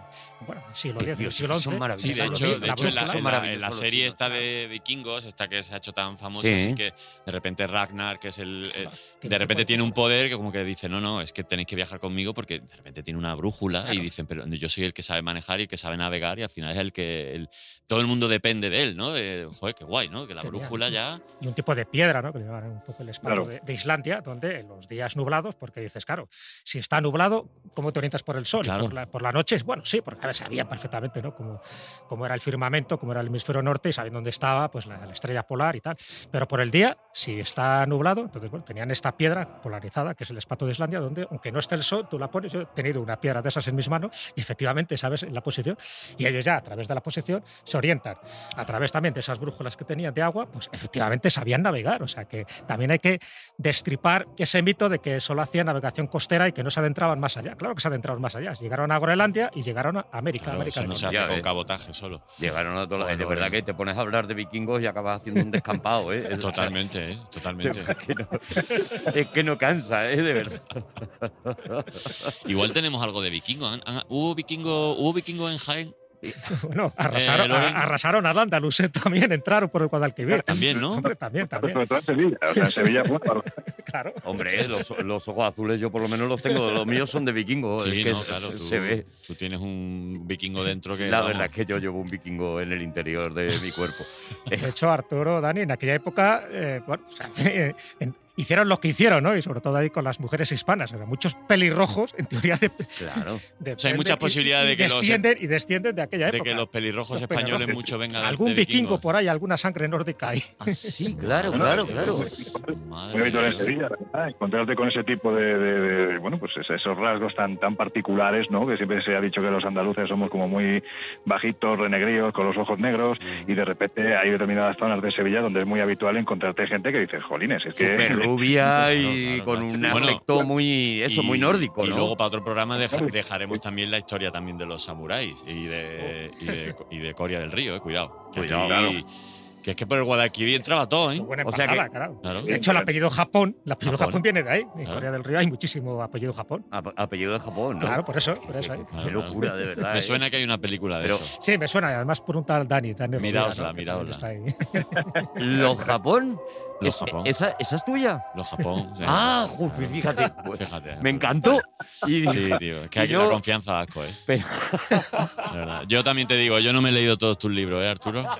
bueno, 0.45 0.61
en 0.63 0.69
el 0.69 0.75
siglo 0.75 0.99
X, 1.01 1.19
en 1.19 1.25
el 1.25 1.31
siglo 1.31 1.59
son 1.59 1.73
XI. 1.73 1.79
maravillosos. 1.79 2.15
Sí, 2.15 2.19
de 2.21 2.27
hecho, 2.27 2.59
de 2.59 2.67
hecho 2.69 2.87
en, 2.87 2.95
la, 2.95 3.01
brújula- 3.01 3.11
en 3.11 3.15
la- 3.15 3.21
maravillosos 3.21 3.55
en 3.55 3.61
la 3.61 3.67
los 3.67 3.79
serie 3.79 3.99
chinos, 3.99 4.07
esta 4.13 4.29
de 4.29 4.67
vikingos, 4.69 5.25
esta 5.25 5.47
que 5.47 5.63
se 5.63 5.73
ha 5.73 5.77
hecho 5.77 5.91
tan 5.91 6.17
famosa, 6.17 6.47
Sí. 6.47 6.53
así 6.53 6.75
que 6.75 6.93
de 7.25 7.31
repente 7.31 7.65
Ragnar, 7.67 8.19
que 8.19 8.27
es 8.29 8.37
el... 8.39 8.71
que 9.19 9.27
de 9.29 9.37
repente 9.37 9.65
tiene 9.65 9.83
un 9.83 9.91
poder 9.91 10.29
que 10.29 10.35
como 10.35 10.51
que 10.51 10.63
dice, 10.63 10.87
no, 10.89 10.99
no, 11.01 11.21
es 11.21 11.33
que 11.33 11.43
tenéis 11.43 11.67
que 11.67 11.75
viajar 11.75 11.99
conmigo 11.99 12.33
porque 12.33 12.59
de 12.59 12.75
repente 12.75 13.03
tiene 13.03 13.17
una 13.19 13.33
brújula 13.35 13.93
y 13.93 13.99
dicen, 13.99 14.27
pero 14.27 14.45
yo 14.47 14.69
soy 14.69 14.83
el 14.83 14.93
que 14.93 15.03
sabe 15.03 15.21
manejar 15.21 15.59
y 15.59 15.63
el 15.63 15.67
que 15.69 15.77
sabe 15.77 15.97
navegar 15.97 16.37
y 16.39 16.43
al 16.43 16.49
final 16.49 16.71
es 16.71 16.77
el 16.77 16.91
que... 16.93 17.33
el- 17.35 17.49
todo 17.87 17.99
el 18.01 18.07
mundo 18.07 18.27
depende 18.27 18.69
de 18.71 18.81
él, 18.81 18.97
¿no? 18.97 19.11
De, 19.11 19.47
joder, 19.59 19.75
qué 19.75 19.83
guay, 19.85 20.09
¿no? 20.09 20.25
Que 20.25 20.33
la 20.33 20.41
Genial. 20.41 20.59
brújula 20.59 20.89
ya... 20.89 21.21
y 21.39 21.47
un 21.47 21.53
tipo 21.53 21.75
de 21.75 21.85
piedra, 21.85 22.19
¿no? 22.21 22.31
Le 22.39 22.45
llaman 22.45 22.65
un 22.71 22.81
poco 22.81 23.03
el 23.03 23.09
espanto 23.09 23.43
Claro. 23.43 23.59
de, 23.59 23.59
de 23.65 23.73
Islandia, 23.73 24.21
donde 24.21 24.59
en 24.59 24.67
los 24.67 24.87
días 24.87 25.15
nublados, 25.15 25.55
porque 25.55 25.81
dices, 25.81 26.05
claro, 26.05 26.27
si 26.31 26.79
está 26.79 27.01
nublado, 27.01 27.49
¿cómo 27.73 27.91
te 27.91 27.99
orientas 27.99 28.23
por 28.23 28.37
el 28.37 28.45
sol? 28.45 28.63
Claro. 28.63 28.83
Por, 28.85 28.93
la, 28.93 29.05
por 29.07 29.21
la 29.21 29.31
noche, 29.31 29.57
bueno, 29.65 29.83
sí, 29.85 30.01
porque 30.01 30.25
a 30.25 30.27
ver, 30.27 30.35
sabían 30.35 30.67
perfectamente 30.67 31.21
¿no? 31.21 31.35
cómo, 31.35 31.59
cómo 32.07 32.25
era 32.25 32.35
el 32.35 32.41
firmamento, 32.41 32.97
cómo 32.99 33.11
era 33.11 33.21
el 33.21 33.27
hemisferio 33.27 33.61
norte 33.61 33.89
y 33.89 33.93
sabían 33.93 34.13
dónde 34.15 34.29
estaba 34.29 34.69
pues, 34.69 34.85
la, 34.85 35.05
la 35.05 35.13
estrella 35.13 35.43
polar 35.43 35.75
y 35.75 35.81
tal. 35.81 35.97
Pero 36.31 36.47
por 36.47 36.61
el 36.61 36.71
día, 36.71 36.97
si 37.13 37.39
está 37.39 37.85
nublado, 37.85 38.21
entonces 38.21 38.49
bueno, 38.51 38.65
tenían 38.65 38.91
esta 38.91 39.15
piedra 39.15 39.61
polarizada, 39.61 40.13
que 40.15 40.23
es 40.23 40.29
el 40.29 40.37
espanto 40.37 40.65
de 40.65 40.71
Islandia, 40.71 40.99
donde 40.99 41.27
aunque 41.29 41.51
no 41.51 41.59
esté 41.59 41.75
el 41.75 41.83
sol, 41.83 42.07
tú 42.09 42.19
la 42.19 42.29
pones. 42.29 42.51
Yo 42.51 42.61
he 42.61 42.65
tenido 42.67 43.01
una 43.01 43.19
piedra 43.19 43.41
de 43.41 43.49
esas 43.49 43.67
en 43.67 43.75
mis 43.75 43.89
manos 43.89 44.33
y 44.35 44.41
efectivamente 44.41 44.97
sabes 44.97 45.23
la 45.31 45.41
posición 45.41 45.77
y 46.17 46.25
ellos 46.25 46.43
ya 46.45 46.57
a 46.57 46.61
través 46.61 46.87
de 46.87 46.95
la 46.95 47.01
posición 47.01 47.43
se 47.63 47.77
orientan. 47.77 48.17
A 48.55 48.65
través 48.65 48.91
también 48.91 49.13
de 49.13 49.19
esas 49.19 49.39
brújulas 49.39 49.75
que 49.77 49.85
tenían 49.85 50.13
de 50.13 50.21
agua, 50.21 50.45
pues 50.47 50.69
efectivamente 50.71 51.29
sabían 51.29 51.61
navegar. 51.61 52.03
O 52.03 52.07
sea 52.07 52.24
que 52.25 52.45
también 52.67 52.91
hay 52.91 52.99
que 52.99 53.19
destripar 53.57 54.27
ese 54.37 54.61
mito 54.61 54.89
de 54.89 54.99
que 54.99 55.19
solo 55.19 55.41
hacían 55.41 55.65
navegación 55.67 56.07
costera 56.07 56.47
y 56.47 56.51
que 56.51 56.63
no 56.63 56.71
se 56.71 56.79
adentraban 56.79 57.19
más 57.19 57.37
allá. 57.37 57.55
Claro 57.55 57.75
que 57.75 57.81
se 57.81 57.87
adentraron 57.87 58.21
más 58.21 58.35
allá. 58.35 58.53
Llegaron 58.53 58.91
a 58.91 58.99
Groenlandia 58.99 59.51
y 59.55 59.61
llegaron 59.61 59.97
a 59.97 60.05
América. 60.11 60.45
Claro, 60.45 60.57
América 60.57 60.79
eso 60.79 60.79
del 60.81 60.89
no 60.89 60.95
se 60.95 61.05
hace 61.07 61.15
Ya 61.15 61.27
con 61.27 61.35
ves. 61.37 61.43
cabotaje 61.43 61.93
solo. 61.93 62.21
Llegaron 62.39 62.77
a 62.77 62.87
todos 62.87 63.03
Bueno, 63.03 63.17
De 63.17 63.25
verdad 63.25 63.51
que 63.51 63.61
te 63.61 63.73
pones 63.73 63.97
a 63.97 64.01
hablar 64.01 64.27
de 64.27 64.33
vikingos 64.33 64.81
y 64.81 64.87
acabas 64.87 65.21
haciendo 65.21 65.41
un 65.41 65.51
descampado, 65.51 66.11
¿eh? 66.13 66.21
Totalmente, 66.39 67.11
¿eh? 67.11 67.17
Totalmente. 67.31 67.79
Es 67.95 67.97
que 67.97 68.13
no, 68.15 68.27
es 69.13 69.27
que 69.27 69.43
no 69.43 69.57
cansa, 69.57 70.11
¿eh? 70.11 70.21
De 70.21 70.33
verdad. 70.33 70.61
Igual 72.45 72.71
tenemos 72.73 73.03
algo 73.03 73.21
de 73.21 73.29
vikingo. 73.29 73.67
¿Han- 73.67 73.81
han- 73.85 74.03
¿Hubo 74.09 74.35
vikingo, 74.35 74.93
¿Hubo 74.97 75.13
vikingo 75.13 75.49
en 75.49 75.57
Jaén? 75.57 75.95
Bueno, 76.63 76.93
arrasaron, 76.97 77.45
Eh, 77.45 77.49
Loren. 77.49 77.75
a- 77.75 77.81
arrasaron 77.83 78.25
al 78.25 78.37
Andalus, 78.37 78.79
¿eh? 78.79 78.89
también 78.89 79.31
entraron 79.31 79.69
por 79.69 79.81
el 79.81 79.87
Guadalquivir. 79.87 80.43
También, 80.43 80.79
¿no? 80.81 80.93
Hombre, 80.93 81.15
también, 81.15 81.47
también. 81.47 81.73
Sobre 81.73 81.87
todo 81.87 81.99
en 81.99 82.05
Sevilla. 82.05 82.37
O 82.49 82.53
sea, 82.53 82.69
Sevilla, 82.71 83.03
bueno, 83.03 83.43
Claro. 83.85 84.13
Hombre, 84.23 84.67
los, 84.67 84.89
los 85.03 85.27
ojos 85.27 85.45
azules 85.53 85.79
yo 85.79 85.91
por 85.91 86.01
lo 86.01 86.07
menos 86.07 86.27
los 86.27 86.41
tengo. 86.41 86.71
Los 86.71 86.85
míos 86.87 87.09
son 87.09 87.23
de 87.23 87.31
vikingo. 87.31 87.79
Sí, 87.79 87.89
es 87.99 88.03
que 88.03 88.11
no, 88.11 88.17
se- 88.19 88.25
claro, 88.25 88.49
tú, 88.49 88.57
se 88.57 88.79
ve. 88.79 89.05
tú 89.27 89.35
tienes 89.35 89.59
un 89.59 90.23
vikingo 90.25 90.63
dentro 90.63 90.97
que. 90.97 91.07
La 91.07 91.17
vamos, 91.19 91.33
verdad 91.33 91.45
es 91.45 91.51
que 91.51 91.65
yo 91.65 91.77
llevo 91.77 91.99
un 91.99 92.07
vikingo 92.09 92.59
en 92.59 92.71
el 92.73 92.81
interior 92.81 93.33
de 93.33 93.53
mi 93.61 93.71
cuerpo. 93.71 94.03
De 94.49 94.55
hecho, 94.69 94.89
Arturo, 94.89 95.39
Dani, 95.39 95.61
en 95.61 95.71
aquella 95.71 95.93
época, 95.93 96.45
eh, 96.51 96.81
bueno, 96.85 97.03
o 97.07 97.11
sea, 97.11 97.29
en- 97.99 98.15
hicieron 98.37 98.67
lo 98.69 98.79
que 98.79 98.89
hicieron, 98.89 99.23
¿no? 99.23 99.35
Y 99.35 99.41
sobre 99.41 99.61
todo 99.61 99.75
ahí 99.77 99.89
con 99.89 100.03
las 100.03 100.19
mujeres 100.19 100.51
hispanas. 100.51 100.91
O 100.93 100.97
sea, 100.97 101.05
muchos 101.05 101.35
pelirrojos, 101.47 102.13
en 102.17 102.25
teoría, 102.25 102.55
de, 102.57 102.69
Claro. 102.69 103.39
de- 103.59 103.73
O 103.73 103.79
sea, 103.79 103.89
hay 103.89 103.93
de- 103.93 103.97
muchas 103.97 104.17
y- 104.17 104.19
posibilidades 104.19 104.69
de 104.69 104.77
que 104.77 104.87
los- 104.89 104.99
descienden, 104.99 105.37
y 105.39 105.47
descienden 105.47 105.95
de 105.95 106.01
aquella 106.01 106.25
de 106.31 106.37
época. 106.37 106.49
que 106.51 106.55
los 106.55 106.67
pelirrojos 106.69 107.11
Los 107.11 107.21
españoles 107.21 107.53
pelirrojos. 107.53 107.75
mucho 107.75 107.97
vengan 107.97 108.21
de 108.23 108.27
Algún 108.27 108.47
vikingo 108.55 108.65
vikingos. 108.67 109.01
por 109.01 109.15
ahí, 109.15 109.27
alguna 109.27 109.57
sangre 109.57 109.87
nórdica 109.87 110.29
ahí. 110.29 110.43
Ah, 110.59 110.65
sí, 110.69 111.15
claro, 111.15 111.51
claro, 111.53 111.83
eh, 111.83 111.91
claro. 111.91 112.17
Muy 112.87 113.21
habitual 113.21 113.45
en 113.45 113.57
Sevilla, 113.57 113.81
la 113.83 113.89
verdad, 113.89 114.29
encontrarte 114.29 114.75
con 114.75 114.89
ese 114.89 115.03
tipo 115.03 115.33
de, 115.33 115.57
de- 115.57 115.79
de- 115.79 116.17
bueno, 116.19 116.37
pues 116.37 116.51
es- 116.57 116.69
esos 116.69 116.97
rasgos 116.97 117.33
tan 117.35 117.57
tan 117.57 117.75
particulares, 117.75 118.47
¿no? 118.49 118.65
Que 118.67 118.75
siempre 118.77 119.01
se 119.03 119.15
ha 119.15 119.21
dicho 119.21 119.41
que 119.41 119.47
los 119.49 119.63
andaluces 119.63 120.07
somos 120.09 120.29
como 120.29 120.47
muy 120.47 120.83
bajitos, 121.25 121.77
renegríos, 121.79 122.33
con 122.33 122.47
los 122.47 122.57
ojos 122.57 122.79
negros, 122.79 123.17
y 123.47 123.53
de 123.53 123.65
repente 123.65 124.15
hay 124.15 124.29
determinadas 124.31 124.77
zonas 124.77 125.01
de 125.01 125.11
Sevilla 125.11 125.41
donde 125.41 125.61
es 125.61 125.65
muy 125.67 125.79
habitual 125.79 126.17
encontrarte 126.17 126.67
gente 126.67 126.91
que 126.91 126.99
dice, 126.99 127.19
jolines, 127.21 127.65
es 127.65 127.77
que... 127.77 127.85
rubia 128.25 128.93
y 128.93 129.01
Claro, 129.01 129.43
claro, 129.43 129.45
con 129.45 129.55
claro. 129.59 129.65
un 129.73 129.81
Bueno, 129.91 130.07
aspecto 130.07 130.43
muy, 130.43 131.01
eso, 131.01 131.23
muy 131.23 131.37
nórdico, 131.39 131.85
y 131.85 131.89
¿no? 131.89 131.95
luego 131.97 132.17
para 132.17 132.27
otro 132.27 132.43
programa 132.43 132.77
deja- 132.79 132.97
dejaremos 133.05 133.59
también 133.61 133.91
la 133.91 133.97
historia 133.97 134.31
también 134.31 134.57
de 134.57 134.65
los 134.65 134.83
samuráis 134.83 135.35
y 135.47 135.65
de, 135.65 136.31
y 136.41 136.45
de, 136.45 136.75
y 136.91 136.97
de 136.99 137.13
Coria 137.13 137.39
del 137.39 137.51
Río, 137.51 137.75
eh, 137.75 137.79
cuidado. 137.79 138.29
Que, 138.33 138.41
Cuidado, 138.41 138.73
aquí- 138.89 139.05
que 139.65 139.71
es 139.71 139.75
que 139.77 139.87
por 139.87 139.97
el 139.97 140.03
Guadalquivir 140.03 140.55
entraba 140.57 140.87
todo, 140.87 141.11
¿eh? 141.11 141.19
Buena 141.19 141.41
O 141.43 141.51
sea 141.51 141.65
que- 141.65 141.71
embajada, 141.73 141.89
claro. 141.91 142.21
Claro. 142.21 142.41
De 142.43 142.55
hecho, 142.55 142.69
el 142.69 142.77
apellido 142.77 143.09
Japón, 143.09 143.57
el 143.65 143.71
apellido 143.71 143.97
Japón. 143.97 144.11
Japón, 144.11 144.21
viene 144.21 144.43
de 144.43 144.49
ahí. 144.51 144.61
En 144.61 144.69
Claro. 144.83 144.93
Corea 144.93 145.11
del 145.11 145.23
Río 145.23 145.39
hay 145.39 145.47
muchísimo 145.47 146.03
apellido 146.03 146.31
Japón. 146.33 146.65
Ap- 146.69 146.93
apellido 146.95 147.33
de 147.33 147.39
Japón, 147.39 147.79
¿no? 147.79 147.79
Claro, 147.79 148.05
por 148.05 148.15
eso, 148.15 148.35
por 148.35 148.55
eso. 148.55 148.75
¿eh? 148.75 148.85
Qué 148.85 148.91
Claro, 148.91 149.09
locura, 149.09 149.49
claro. 149.49 149.57
de 149.57 149.65
verdad. 149.65 149.91
Me 149.93 149.97
¿eh? 149.99 150.01
suena 150.03 150.29
que 150.29 150.37
hay 150.37 150.43
una 150.43 150.59
película 150.59 150.97
de 150.99 151.03
Pero- 151.05 151.15
eso. 151.15 151.37
Sí, 151.41 151.57
me 151.57 151.67
suena, 151.67 151.89
y 151.89 151.93
además 151.95 152.21
por 152.21 152.37
un 152.37 152.45
tal 152.45 152.67
Dani. 152.67 152.93
Dani 152.93 153.17
Miraosla, 153.17 153.73
miraosla. 153.73 154.11
está 154.11 154.27
ahí. 154.27 154.45
¿Los 155.35 155.77
Japón? 155.79 156.39
Los 156.81 156.93
Es- 156.93 156.99
Japón. 156.99 157.23
¿Esa, 157.25 157.55
¿Esa 157.57 157.75
es 157.77 157.83
tuya? 157.85 158.23
Los 158.35 158.47
Japón. 158.47 158.91
sí. 158.95 159.03
Ah, 159.07 159.47
joder, 159.49 159.87
fíjate. 159.89 160.25
pues, 160.45 160.59
Fíjate. 160.59 160.97
Me 161.01 161.09
encantó. 161.09 161.59
Y 162.05 162.27
Sí, 162.27 162.51
tío. 162.59 162.83
Es 162.83 162.89
que 162.91 162.99
aquí 162.99 163.13
yo- 163.13 163.23
la 163.25 163.31
confianza 163.31 163.79
asco, 163.79 164.03
¿eh? 164.03 164.09
Pero-. 164.27 164.45
Yo 165.87 166.03
también 166.03 166.27
te 166.27 166.35
digo, 166.35 166.59
yo 166.59 166.71
no 166.71 166.81
me 166.83 166.89
he 166.89 166.91
leído 166.91 167.17
todos 167.17 167.39
tus 167.39 167.49
libros, 167.51 167.81
¿eh, 167.83 167.87
Arturo? 167.89 168.25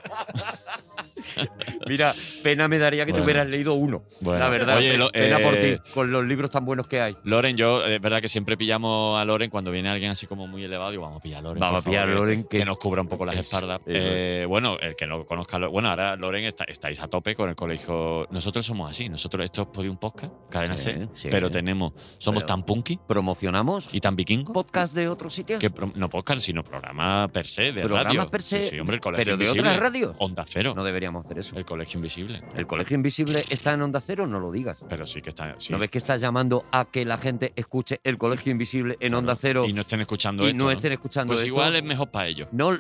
Mira, 1.88 2.13
pena 2.43 2.67
me 2.67 2.78
daría 2.80 3.05
que 3.05 3.11
Bueno. 3.11 3.23
te 3.26 3.32
hubieras 3.32 3.47
leído 3.47 3.73
uno. 3.73 4.03
Bueno. 4.21 4.39
La 4.39 4.49
verdad, 4.49 4.78
Oye, 4.78 4.97
lo- 4.97 5.09
pena 5.09 5.39
por 5.39 5.55
eh, 5.55 5.80
ti, 5.84 5.91
con 5.91 6.11
los 6.11 6.26
libros 6.26 6.49
tan 6.51 6.65
buenos 6.65 6.88
que 6.88 7.01
hay. 7.01 7.15
Loren, 7.23 7.57
yo, 7.57 7.86
es 7.86 7.99
verdad 8.01 8.21
que 8.21 8.30
siempre 8.30 8.57
pillamos 8.57 9.19
a 9.19 9.26
Loren 9.26 9.49
cuando 9.49 9.71
viene 9.71 9.89
alguien 9.89 10.11
así 10.11 10.28
como 10.28 10.47
muy 10.47 10.63
elevado. 10.63 10.91
Digo, 10.91 11.03
vamos 11.03 11.19
a 11.19 11.21
pillar 11.21 11.39
a 11.39 11.43
Loren. 11.43 11.59
Vamos 11.59 11.82
a 11.82 11.86
pillar 11.86 12.09
a 12.09 12.11
Loren, 12.13 12.43
que, 12.43 12.59
que- 12.59 12.65
nos 12.65 12.78
cubra 12.78 13.01
un 13.01 13.07
poco 13.07 13.26
las 13.26 13.36
es- 13.36 13.45
espaldas. 13.45 13.82
Eh, 13.86 14.45
bueno, 14.47 14.78
el 14.82 14.95
que 14.95 15.07
no 15.07 15.26
conozca. 15.26 15.57
Bueno, 15.67 15.89
ahora 15.89 16.15
Loren 16.15 16.43
está- 16.45 16.65
estáis 16.65 16.99
a 17.01 17.07
tope 17.07 17.36
con 17.36 17.49
el 17.49 17.55
colegio. 17.55 18.28
Nosotros 18.32 18.65
somos 18.65 18.89
así. 18.89 19.09
Nosotros, 19.09 19.43
esto 19.43 19.61
es 19.63 19.67
Podium 19.69 19.97
Podcast, 19.97 20.34
cadena 20.49 20.78
Sí, 20.78 20.91
C, 20.91 21.07
sí. 21.13 21.28
pero 21.32 21.49
tenemos. 21.49 21.93
Somos 22.17 22.43
Pero- 22.43 22.47
tan 22.47 22.63
punky 22.63 22.99
¿Promocionamos 23.07 23.93
y 23.93 23.99
tan 24.01 24.15
vikingos. 24.15 24.51
podcast 24.53 24.93
de 24.95 25.07
otros 25.07 25.34
sitios? 25.34 25.59
Que 25.59 25.71
no 25.95 26.09
podcast, 26.09 26.41
sino 26.41 26.63
programa 26.63 27.28
per 27.32 27.47
se, 27.47 27.71
de 27.71 27.82
¿Programas 27.82 28.13
radio. 28.15 28.30
per 28.30 28.41
se? 28.43 28.61
Sí, 28.63 28.80
hombre, 28.80 28.95
el 28.95 29.01
colegio 29.01 29.23
¿Pero 29.23 29.38
de 29.38 29.49
otras 29.59 29.78
radios? 29.78 30.15
Onda 30.19 30.43
Cero. 30.47 30.73
No 30.76 30.84
deberíamos 30.84 31.14
hacer 31.22 31.39
eso. 31.39 31.55
El 31.57 31.66
colegio 31.66 31.97
invisible. 31.97 32.41
¿El 32.55 32.68
colegio 32.68 32.95
invisible 32.95 33.43
está 33.49 33.74
en 33.74 33.82
Onda 33.82 34.01
Cero? 34.01 34.28
No 34.28 34.39
lo 34.39 34.51
digas. 34.51 34.84
Pero 34.89 35.05
sí 35.05 35.22
que 35.22 35.30
está. 35.30 35.55
sí. 35.59 35.72
¿No 35.74 35.80
ves 35.80 35.89
que 35.89 35.97
estás 35.97 36.20
llamando 36.22 36.66
a 36.72 36.86
que 36.86 37.05
la 37.05 37.18
gente 37.18 37.53
escuche 37.55 37.99
el 38.03 38.18
colegio 38.18 38.51
invisible 38.51 38.93
en 38.99 39.09
Claro. 39.09 39.20
Onda 39.20 39.36
Cero 39.36 39.66
Y 39.68 39.74
no 39.74 39.82
estén 39.82 40.01
escuchando 40.01 40.45
y 40.45 40.49
esto. 40.49 40.66
no 40.66 40.72
estén 40.72 40.91
escuchando 40.91 41.32
Pues 41.34 41.41
esto? 41.41 41.47
igual 41.53 41.76
es 41.76 41.84
mejor 41.84 42.09
para 42.09 42.28
ellos. 42.28 42.47
No, 42.51 42.72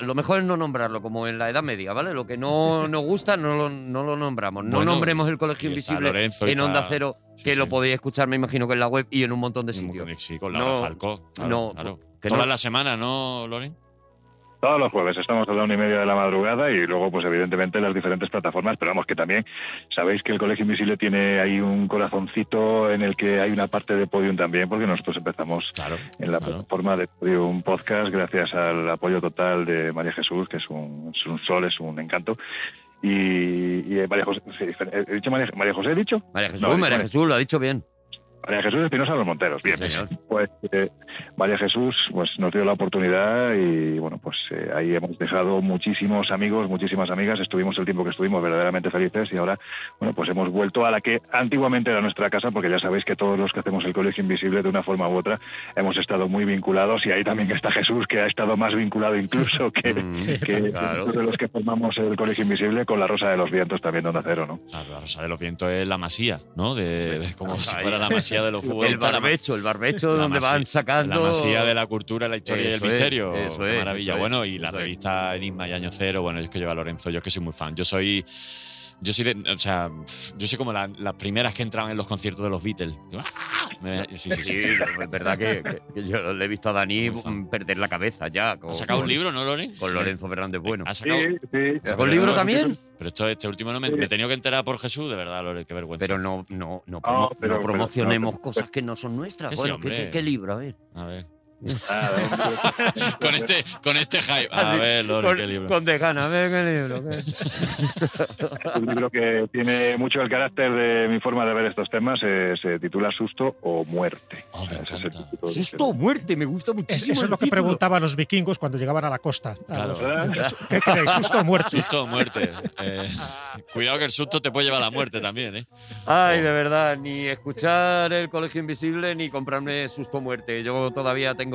lo 0.00 0.14
mejor 0.14 0.38
es 0.38 0.44
no 0.44 0.56
nombrarlo, 0.56 1.02
como 1.02 1.26
en 1.26 1.38
la 1.38 1.50
Edad 1.50 1.62
Media, 1.62 1.92
¿vale? 1.92 2.12
Lo 2.14 2.26
que 2.26 2.36
no 2.36 2.88
nos 2.88 3.02
gusta 3.02 3.36
no 3.36 3.56
lo, 3.56 3.68
no 3.70 4.02
lo 4.04 4.16
nombramos. 4.16 4.64
No 4.64 4.76
Bueno, 4.76 4.92
nombremos 4.92 5.28
el 5.28 5.38
colegio 5.38 5.68
invisible 5.68 6.08
Lorenzo 6.08 6.46
en 6.46 6.60
Onda 6.60 6.84
Cero, 6.88 7.16
sí, 7.36 7.44
que 7.44 7.56
lo 7.56 7.68
podéis 7.68 7.94
escuchar, 7.94 8.28
me 8.28 8.36
imagino 8.36 8.66
que 8.66 8.74
en 8.74 8.80
la 8.80 8.88
web 8.88 9.06
y 9.10 9.22
en 9.22 9.32
un 9.32 9.40
montón 9.40 9.66
de 9.66 9.72
sitios. 9.72 10.08
Sí, 10.22 10.38
con 10.38 10.52
Laura 10.52 10.70
No, 10.72 10.76
Falcó. 10.80 11.30
Claro, 11.34 11.48
no, 11.50 11.72
claro. 11.74 12.00
que 12.20 12.28
Todas 12.28 12.44
no- 12.44 12.48
las 12.50 12.60
semanas, 12.60 12.98
¿no, 12.98 13.46
Loren? 13.48 13.76
Todos 14.60 14.78
los 14.78 14.92
jueves 14.92 15.16
estamos 15.16 15.48
a 15.48 15.52
la 15.54 15.64
una 15.64 15.74
y 15.74 15.76
media 15.78 16.00
de 16.00 16.06
la 16.06 16.14
madrugada 16.14 16.70
y 16.70 16.86
luego, 16.86 17.10
pues 17.10 17.24
evidentemente, 17.24 17.80
las 17.80 17.94
diferentes 17.94 18.28
plataformas. 18.28 18.76
Pero 18.78 18.90
vamos, 18.90 19.06
que 19.06 19.14
también 19.14 19.44
sabéis 19.94 20.22
que 20.22 20.32
el 20.32 20.38
Colegio 20.38 20.64
Invisible 20.64 20.96
tiene 20.98 21.40
ahí 21.40 21.60
un 21.60 21.88
corazoncito 21.88 22.90
en 22.92 23.00
el 23.02 23.16
que 23.16 23.40
hay 23.40 23.50
una 23.52 23.68
parte 23.68 23.94
de 23.96 24.06
Podium 24.06 24.36
también, 24.36 24.68
porque 24.68 24.86
nosotros 24.86 25.16
empezamos 25.16 25.70
Claro. 25.74 25.96
en 26.18 26.30
la 26.30 26.38
claro. 26.38 26.52
plataforma 26.54 26.96
de 26.96 27.08
Podium 27.08 27.62
Podcast 27.62 28.10
gracias 28.12 28.52
al 28.54 28.88
apoyo 28.90 29.20
total 29.20 29.64
de 29.64 29.92
María 29.92 30.12
Jesús, 30.12 30.46
que 30.48 30.58
es 30.58 30.68
un, 30.68 31.12
es 31.14 31.26
un 31.26 31.38
sol, 31.40 31.64
es 31.64 31.80
un 31.80 31.98
encanto. 31.98 32.36
Y, 33.02 33.08
y 33.08 34.06
María 34.10 34.26
José, 34.26 34.42
sí, 34.58 34.64
¿he 35.08 35.14
dicho 35.14 35.30
María, 35.30 35.48
María 35.56 35.72
José? 35.72 35.92
¿He 35.92 35.94
dicho? 35.94 36.22
María 36.34 36.50
Jesús, 36.50 36.68
No, 36.68 36.76
María- 36.76 36.98
Jesús, 36.98 37.26
lo 37.26 37.34
ha 37.34 37.38
dicho 37.38 37.58
bien. 37.58 37.82
María 38.42 38.62
Jesús 38.62 38.80
Espinosa 38.84 39.12
de 39.12 39.18
los 39.18 39.26
Monteros. 39.26 39.62
Bien, 39.62 39.76
Sí, 39.76 40.00
pues 40.28 40.48
eh, 40.72 40.88
María 41.36 41.58
Jesús 41.58 41.94
pues 42.12 42.30
nos 42.38 42.52
dio 42.52 42.64
la 42.64 42.72
oportunidad 42.72 43.54
y 43.54 43.98
bueno, 43.98 44.18
pues 44.22 44.36
eh, 44.50 44.70
ahí 44.74 44.94
hemos 44.94 45.18
dejado 45.18 45.60
muchísimos 45.60 46.30
amigos, 46.30 46.68
muchísimas 46.68 47.10
amigas, 47.10 47.38
estuvimos 47.40 47.76
el 47.78 47.84
tiempo 47.84 48.04
que 48.04 48.10
estuvimos 48.10 48.42
verdaderamente 48.42 48.90
felices 48.90 49.28
y 49.32 49.36
ahora, 49.36 49.58
bueno, 49.98 50.14
pues 50.14 50.28
hemos 50.30 50.50
vuelto 50.50 50.86
a 50.86 50.90
la 50.90 51.00
que 51.00 51.18
antiguamente 51.32 51.90
era 51.90 52.00
nuestra 52.00 52.30
casa, 52.30 52.50
porque 52.50 52.70
ya 52.70 52.78
sabéis 52.78 53.04
que 53.04 53.16
todos 53.16 53.38
los 53.38 53.52
que 53.52 53.60
hacemos 53.60 53.84
el 53.84 53.92
Colegio 53.92 54.22
Invisible 54.22 54.62
de 54.62 54.68
una 54.68 54.82
forma 54.82 55.08
u 55.08 55.16
otra 55.16 55.38
hemos 55.76 55.96
estado 55.96 56.28
muy 56.28 56.44
vinculados 56.44 57.04
y 57.06 57.10
ahí 57.12 57.24
también 57.24 57.50
está 57.50 57.70
Jesús, 57.72 58.06
que 58.08 58.20
ha 58.20 58.26
estado 58.26 58.56
más 58.56 58.74
vinculado 58.74 59.16
incluso 59.16 59.70
que, 59.72 59.90
Mm, 59.94 60.18
Sí, 60.18 60.38
que 60.38 60.70
claro. 60.70 61.06
de 61.06 61.22
los 61.22 61.36
que 61.36 61.48
formamos 61.48 61.96
el 61.98 62.16
Colegio 62.16 62.44
Invisible 62.44 62.86
con 62.86 63.00
la 63.00 63.06
Rosa 63.06 63.28
de 63.30 63.36
los 63.36 63.50
Vientos 63.50 63.80
también 63.80 64.06
Onda 64.06 64.22
Cero, 64.24 64.46
¿no? 64.46 64.60
Claro, 64.70 64.90
la 64.90 65.00
Rosa 65.00 65.22
de 65.22 65.28
los 65.28 65.38
Vientos 65.38 65.68
es 65.70 65.86
la 65.86 65.98
masía, 65.98 66.38
¿no? 66.56 66.74
De, 66.74 67.18
de- 67.18 67.34
como 67.36 67.56
si 67.56 67.76
Ahí. 67.76 67.82
fuera 67.82 67.98
la 67.98 68.08
masía 68.08 68.29
de 68.44 68.50
los 68.50 68.62
El 68.64 68.70
futbolistas. 68.70 69.00
ma- 69.12 69.18
barbecho, 69.20 69.54
el 69.54 69.62
barbecho 69.62 70.16
donde 70.16 70.38
masía- 70.40 70.50
van 70.52 70.64
sacando... 70.64 71.14
La 71.14 71.20
masía 71.28 71.64
de 71.64 71.74
la 71.74 71.86
cultura, 71.86 72.28
la 72.28 72.36
historia 72.36 72.64
y 72.64 72.66
el 72.68 72.74
es, 72.74 72.82
misterio. 72.82 73.34
eso 73.36 73.66
es, 73.66 73.78
maravilla. 73.78 74.04
eso 74.04 74.12
es, 74.14 74.18
bueno, 74.20 74.44
y 74.44 74.58
la 74.58 74.70
revista 74.70 75.34
Enigma 75.36 75.68
y 75.68 75.72
Año 75.72 75.90
Cero, 75.92 76.22
bueno, 76.22 76.38
yo 76.38 76.44
es 76.44 76.50
que 76.50 76.58
lleva 76.58 76.72
a 76.72 76.74
Lorenzo, 76.76 77.10
yo 77.10 77.18
es 77.18 77.24
que 77.24 77.30
soy 77.30 77.42
muy 77.42 77.52
fan. 77.52 77.74
Yo 77.74 77.84
soy. 77.84 78.24
Yo 79.02 79.12
soy 79.14 79.24
de, 79.24 79.50
o 79.52 79.56
sea, 79.58 79.90
yo 80.36 80.46
soy 80.46 80.58
como 80.58 80.72
la- 80.72 80.90
las 80.98 81.14
primeras 81.14 81.54
que 81.54 81.62
entraban 81.62 81.90
en 81.90 81.96
los 81.96 82.06
conciertos 82.06 82.44
de 82.44 82.50
los 82.50 82.62
Beatles. 82.62 82.94
Yo, 83.10 83.20
¡ah! 83.20 83.24
Me- 83.80 84.04
sí, 84.18 84.30
sí, 84.30 84.30
sí. 84.30 84.44
Sí, 84.44 84.58
es 85.02 85.10
verdad 85.10 85.38
que, 85.38 85.62
yo 86.04 86.34
le 86.34 86.44
he 86.44 86.48
visto 86.48 86.68
a 86.68 86.72
Dani 86.72 87.10
perder 87.50 87.78
la 87.78 87.88
cabeza 87.88 88.28
ya. 88.28 88.58
Con, 88.58 88.70
¿Ha 88.70 88.74
sacado 88.74 89.00
un 89.00 89.08
libro, 89.08 89.32
no, 89.32 89.42
Loren? 89.44 89.74
Con 89.76 89.94
Lorenzo 89.94 90.28
Fernández 90.28 90.60
Bueno. 90.60 90.84
¿Ha 90.86 90.94
sacado, 90.94 91.18
sí. 91.50 91.80
¿Sacó 91.82 92.04
el 92.04 92.10
libro 92.10 92.34
también? 92.34 92.76
Pero 92.98 93.08
esto, 93.08 93.26
este 93.28 93.48
último 93.48 93.72
no 93.72 93.80
me, 93.80 93.90
me 93.90 94.04
he 94.04 94.08
tenido 94.08 94.28
que 94.28 94.34
enterar 94.34 94.62
por 94.64 94.78
Jesús, 94.78 95.08
de 95.08 95.16
verdad, 95.16 95.42
Loren, 95.42 95.64
qué 95.64 95.72
vergüenza. 95.72 96.04
Pero 96.06 96.18
no, 96.18 96.44
no, 96.50 96.82
no, 96.86 97.00
No, 97.02 97.30
pero- 97.40 97.60
promocionemos 97.62 98.34
pero- 98.34 98.42
cosas 98.42 98.70
que 98.70 98.82
no 98.82 98.96
son 98.96 99.16
nuestras. 99.16 99.54
Bueno, 99.56 99.76
¿qué, 99.80 99.88
hombre. 99.88 100.04
qué- 100.04 100.10
qué 100.10 100.22
libro? 100.22 100.52
A 100.52 100.56
ver. 100.56 100.76
A 100.94 101.06
ver. 101.06 101.26
Ah, 101.88 102.10
Con 103.20 103.34
este, 103.34 103.64
con 103.82 103.96
este 103.96 104.22
hype. 104.22 104.48
A 104.50 104.70
Así, 104.70 104.78
ver, 104.80 105.04
Loren, 105.04 105.28
con, 105.30 105.36
qué 105.38 105.46
libro. 105.46 105.68
con 105.68 105.84
Tejana, 105.84 106.24
a 106.24 106.28
ver 106.28 106.50
qué 106.50 106.62
libro. 106.72 107.10
qué- 107.10 108.78
un 108.80 108.86
libro 108.86 109.10
que 109.10 109.48
tiene 109.52 109.96
mucho 109.98 110.20
el 110.22 110.30
carácter 110.30 110.72
de 110.72 111.08
mi 111.08 111.20
forma 111.20 111.44
de 111.44 111.54
ver 111.54 111.66
estos 111.66 111.88
temas. 111.90 112.20
eh, 112.22 112.54
se 112.60 112.78
titula 112.78 113.10
Susto 113.12 113.56
o 113.62 113.84
Muerte. 113.84 114.44
Oh, 114.52 114.64
me 114.66 114.72
Ese 114.74 114.94
es 114.94 115.04
el 115.04 115.12
Susto 115.52 115.84
o 115.86 115.92
muerte, 115.92 116.36
me 116.36 116.44
gusta 116.44 116.70
Es- 116.72 116.76
muchísimo. 116.76 117.12
eso 117.14 117.24
es 117.24 117.30
lo 117.30 117.38
que 117.38 117.46
preguntaban 117.48 118.02
los 118.02 118.16
vikingos 118.16 118.58
cuando 118.58 118.78
llegaban 118.78 119.04
a 119.04 119.10
la 119.10 119.18
costa. 119.18 119.50
A 119.68 119.72
Claro. 119.74 119.96
los- 120.34 120.54
¿Qué 120.68 120.80
queréis, 120.80 121.10
susto 121.10 121.38
o 121.40 121.44
muerte? 121.44 121.76
Susto 121.78 122.02
o 122.04 122.06
muerte. 122.06 122.50
Eh, 122.80 123.08
cuidado 123.72 123.98
que 123.98 124.04
el 124.06 124.10
susto 124.10 124.40
te 124.40 124.50
puede 124.50 124.66
llevar 124.66 124.80
a 124.82 124.86
la 124.86 124.90
muerte 124.90 125.20
también, 125.20 125.56
¿eh? 125.56 125.66
Ay, 126.06 126.40
de 126.40 126.52
verdad, 126.52 126.96
ni 126.96 127.26
escuchar 127.26 128.12
el 128.12 128.28
Colegio 128.30 128.60
Invisible 128.60 129.14
ni 129.14 129.28
comprarme 129.30 129.88
susto 129.88 130.18
o 130.18 130.20
muerte. 130.20 130.62
Yo 130.62 130.90
todavía 130.90 131.34
tengo, 131.34 131.49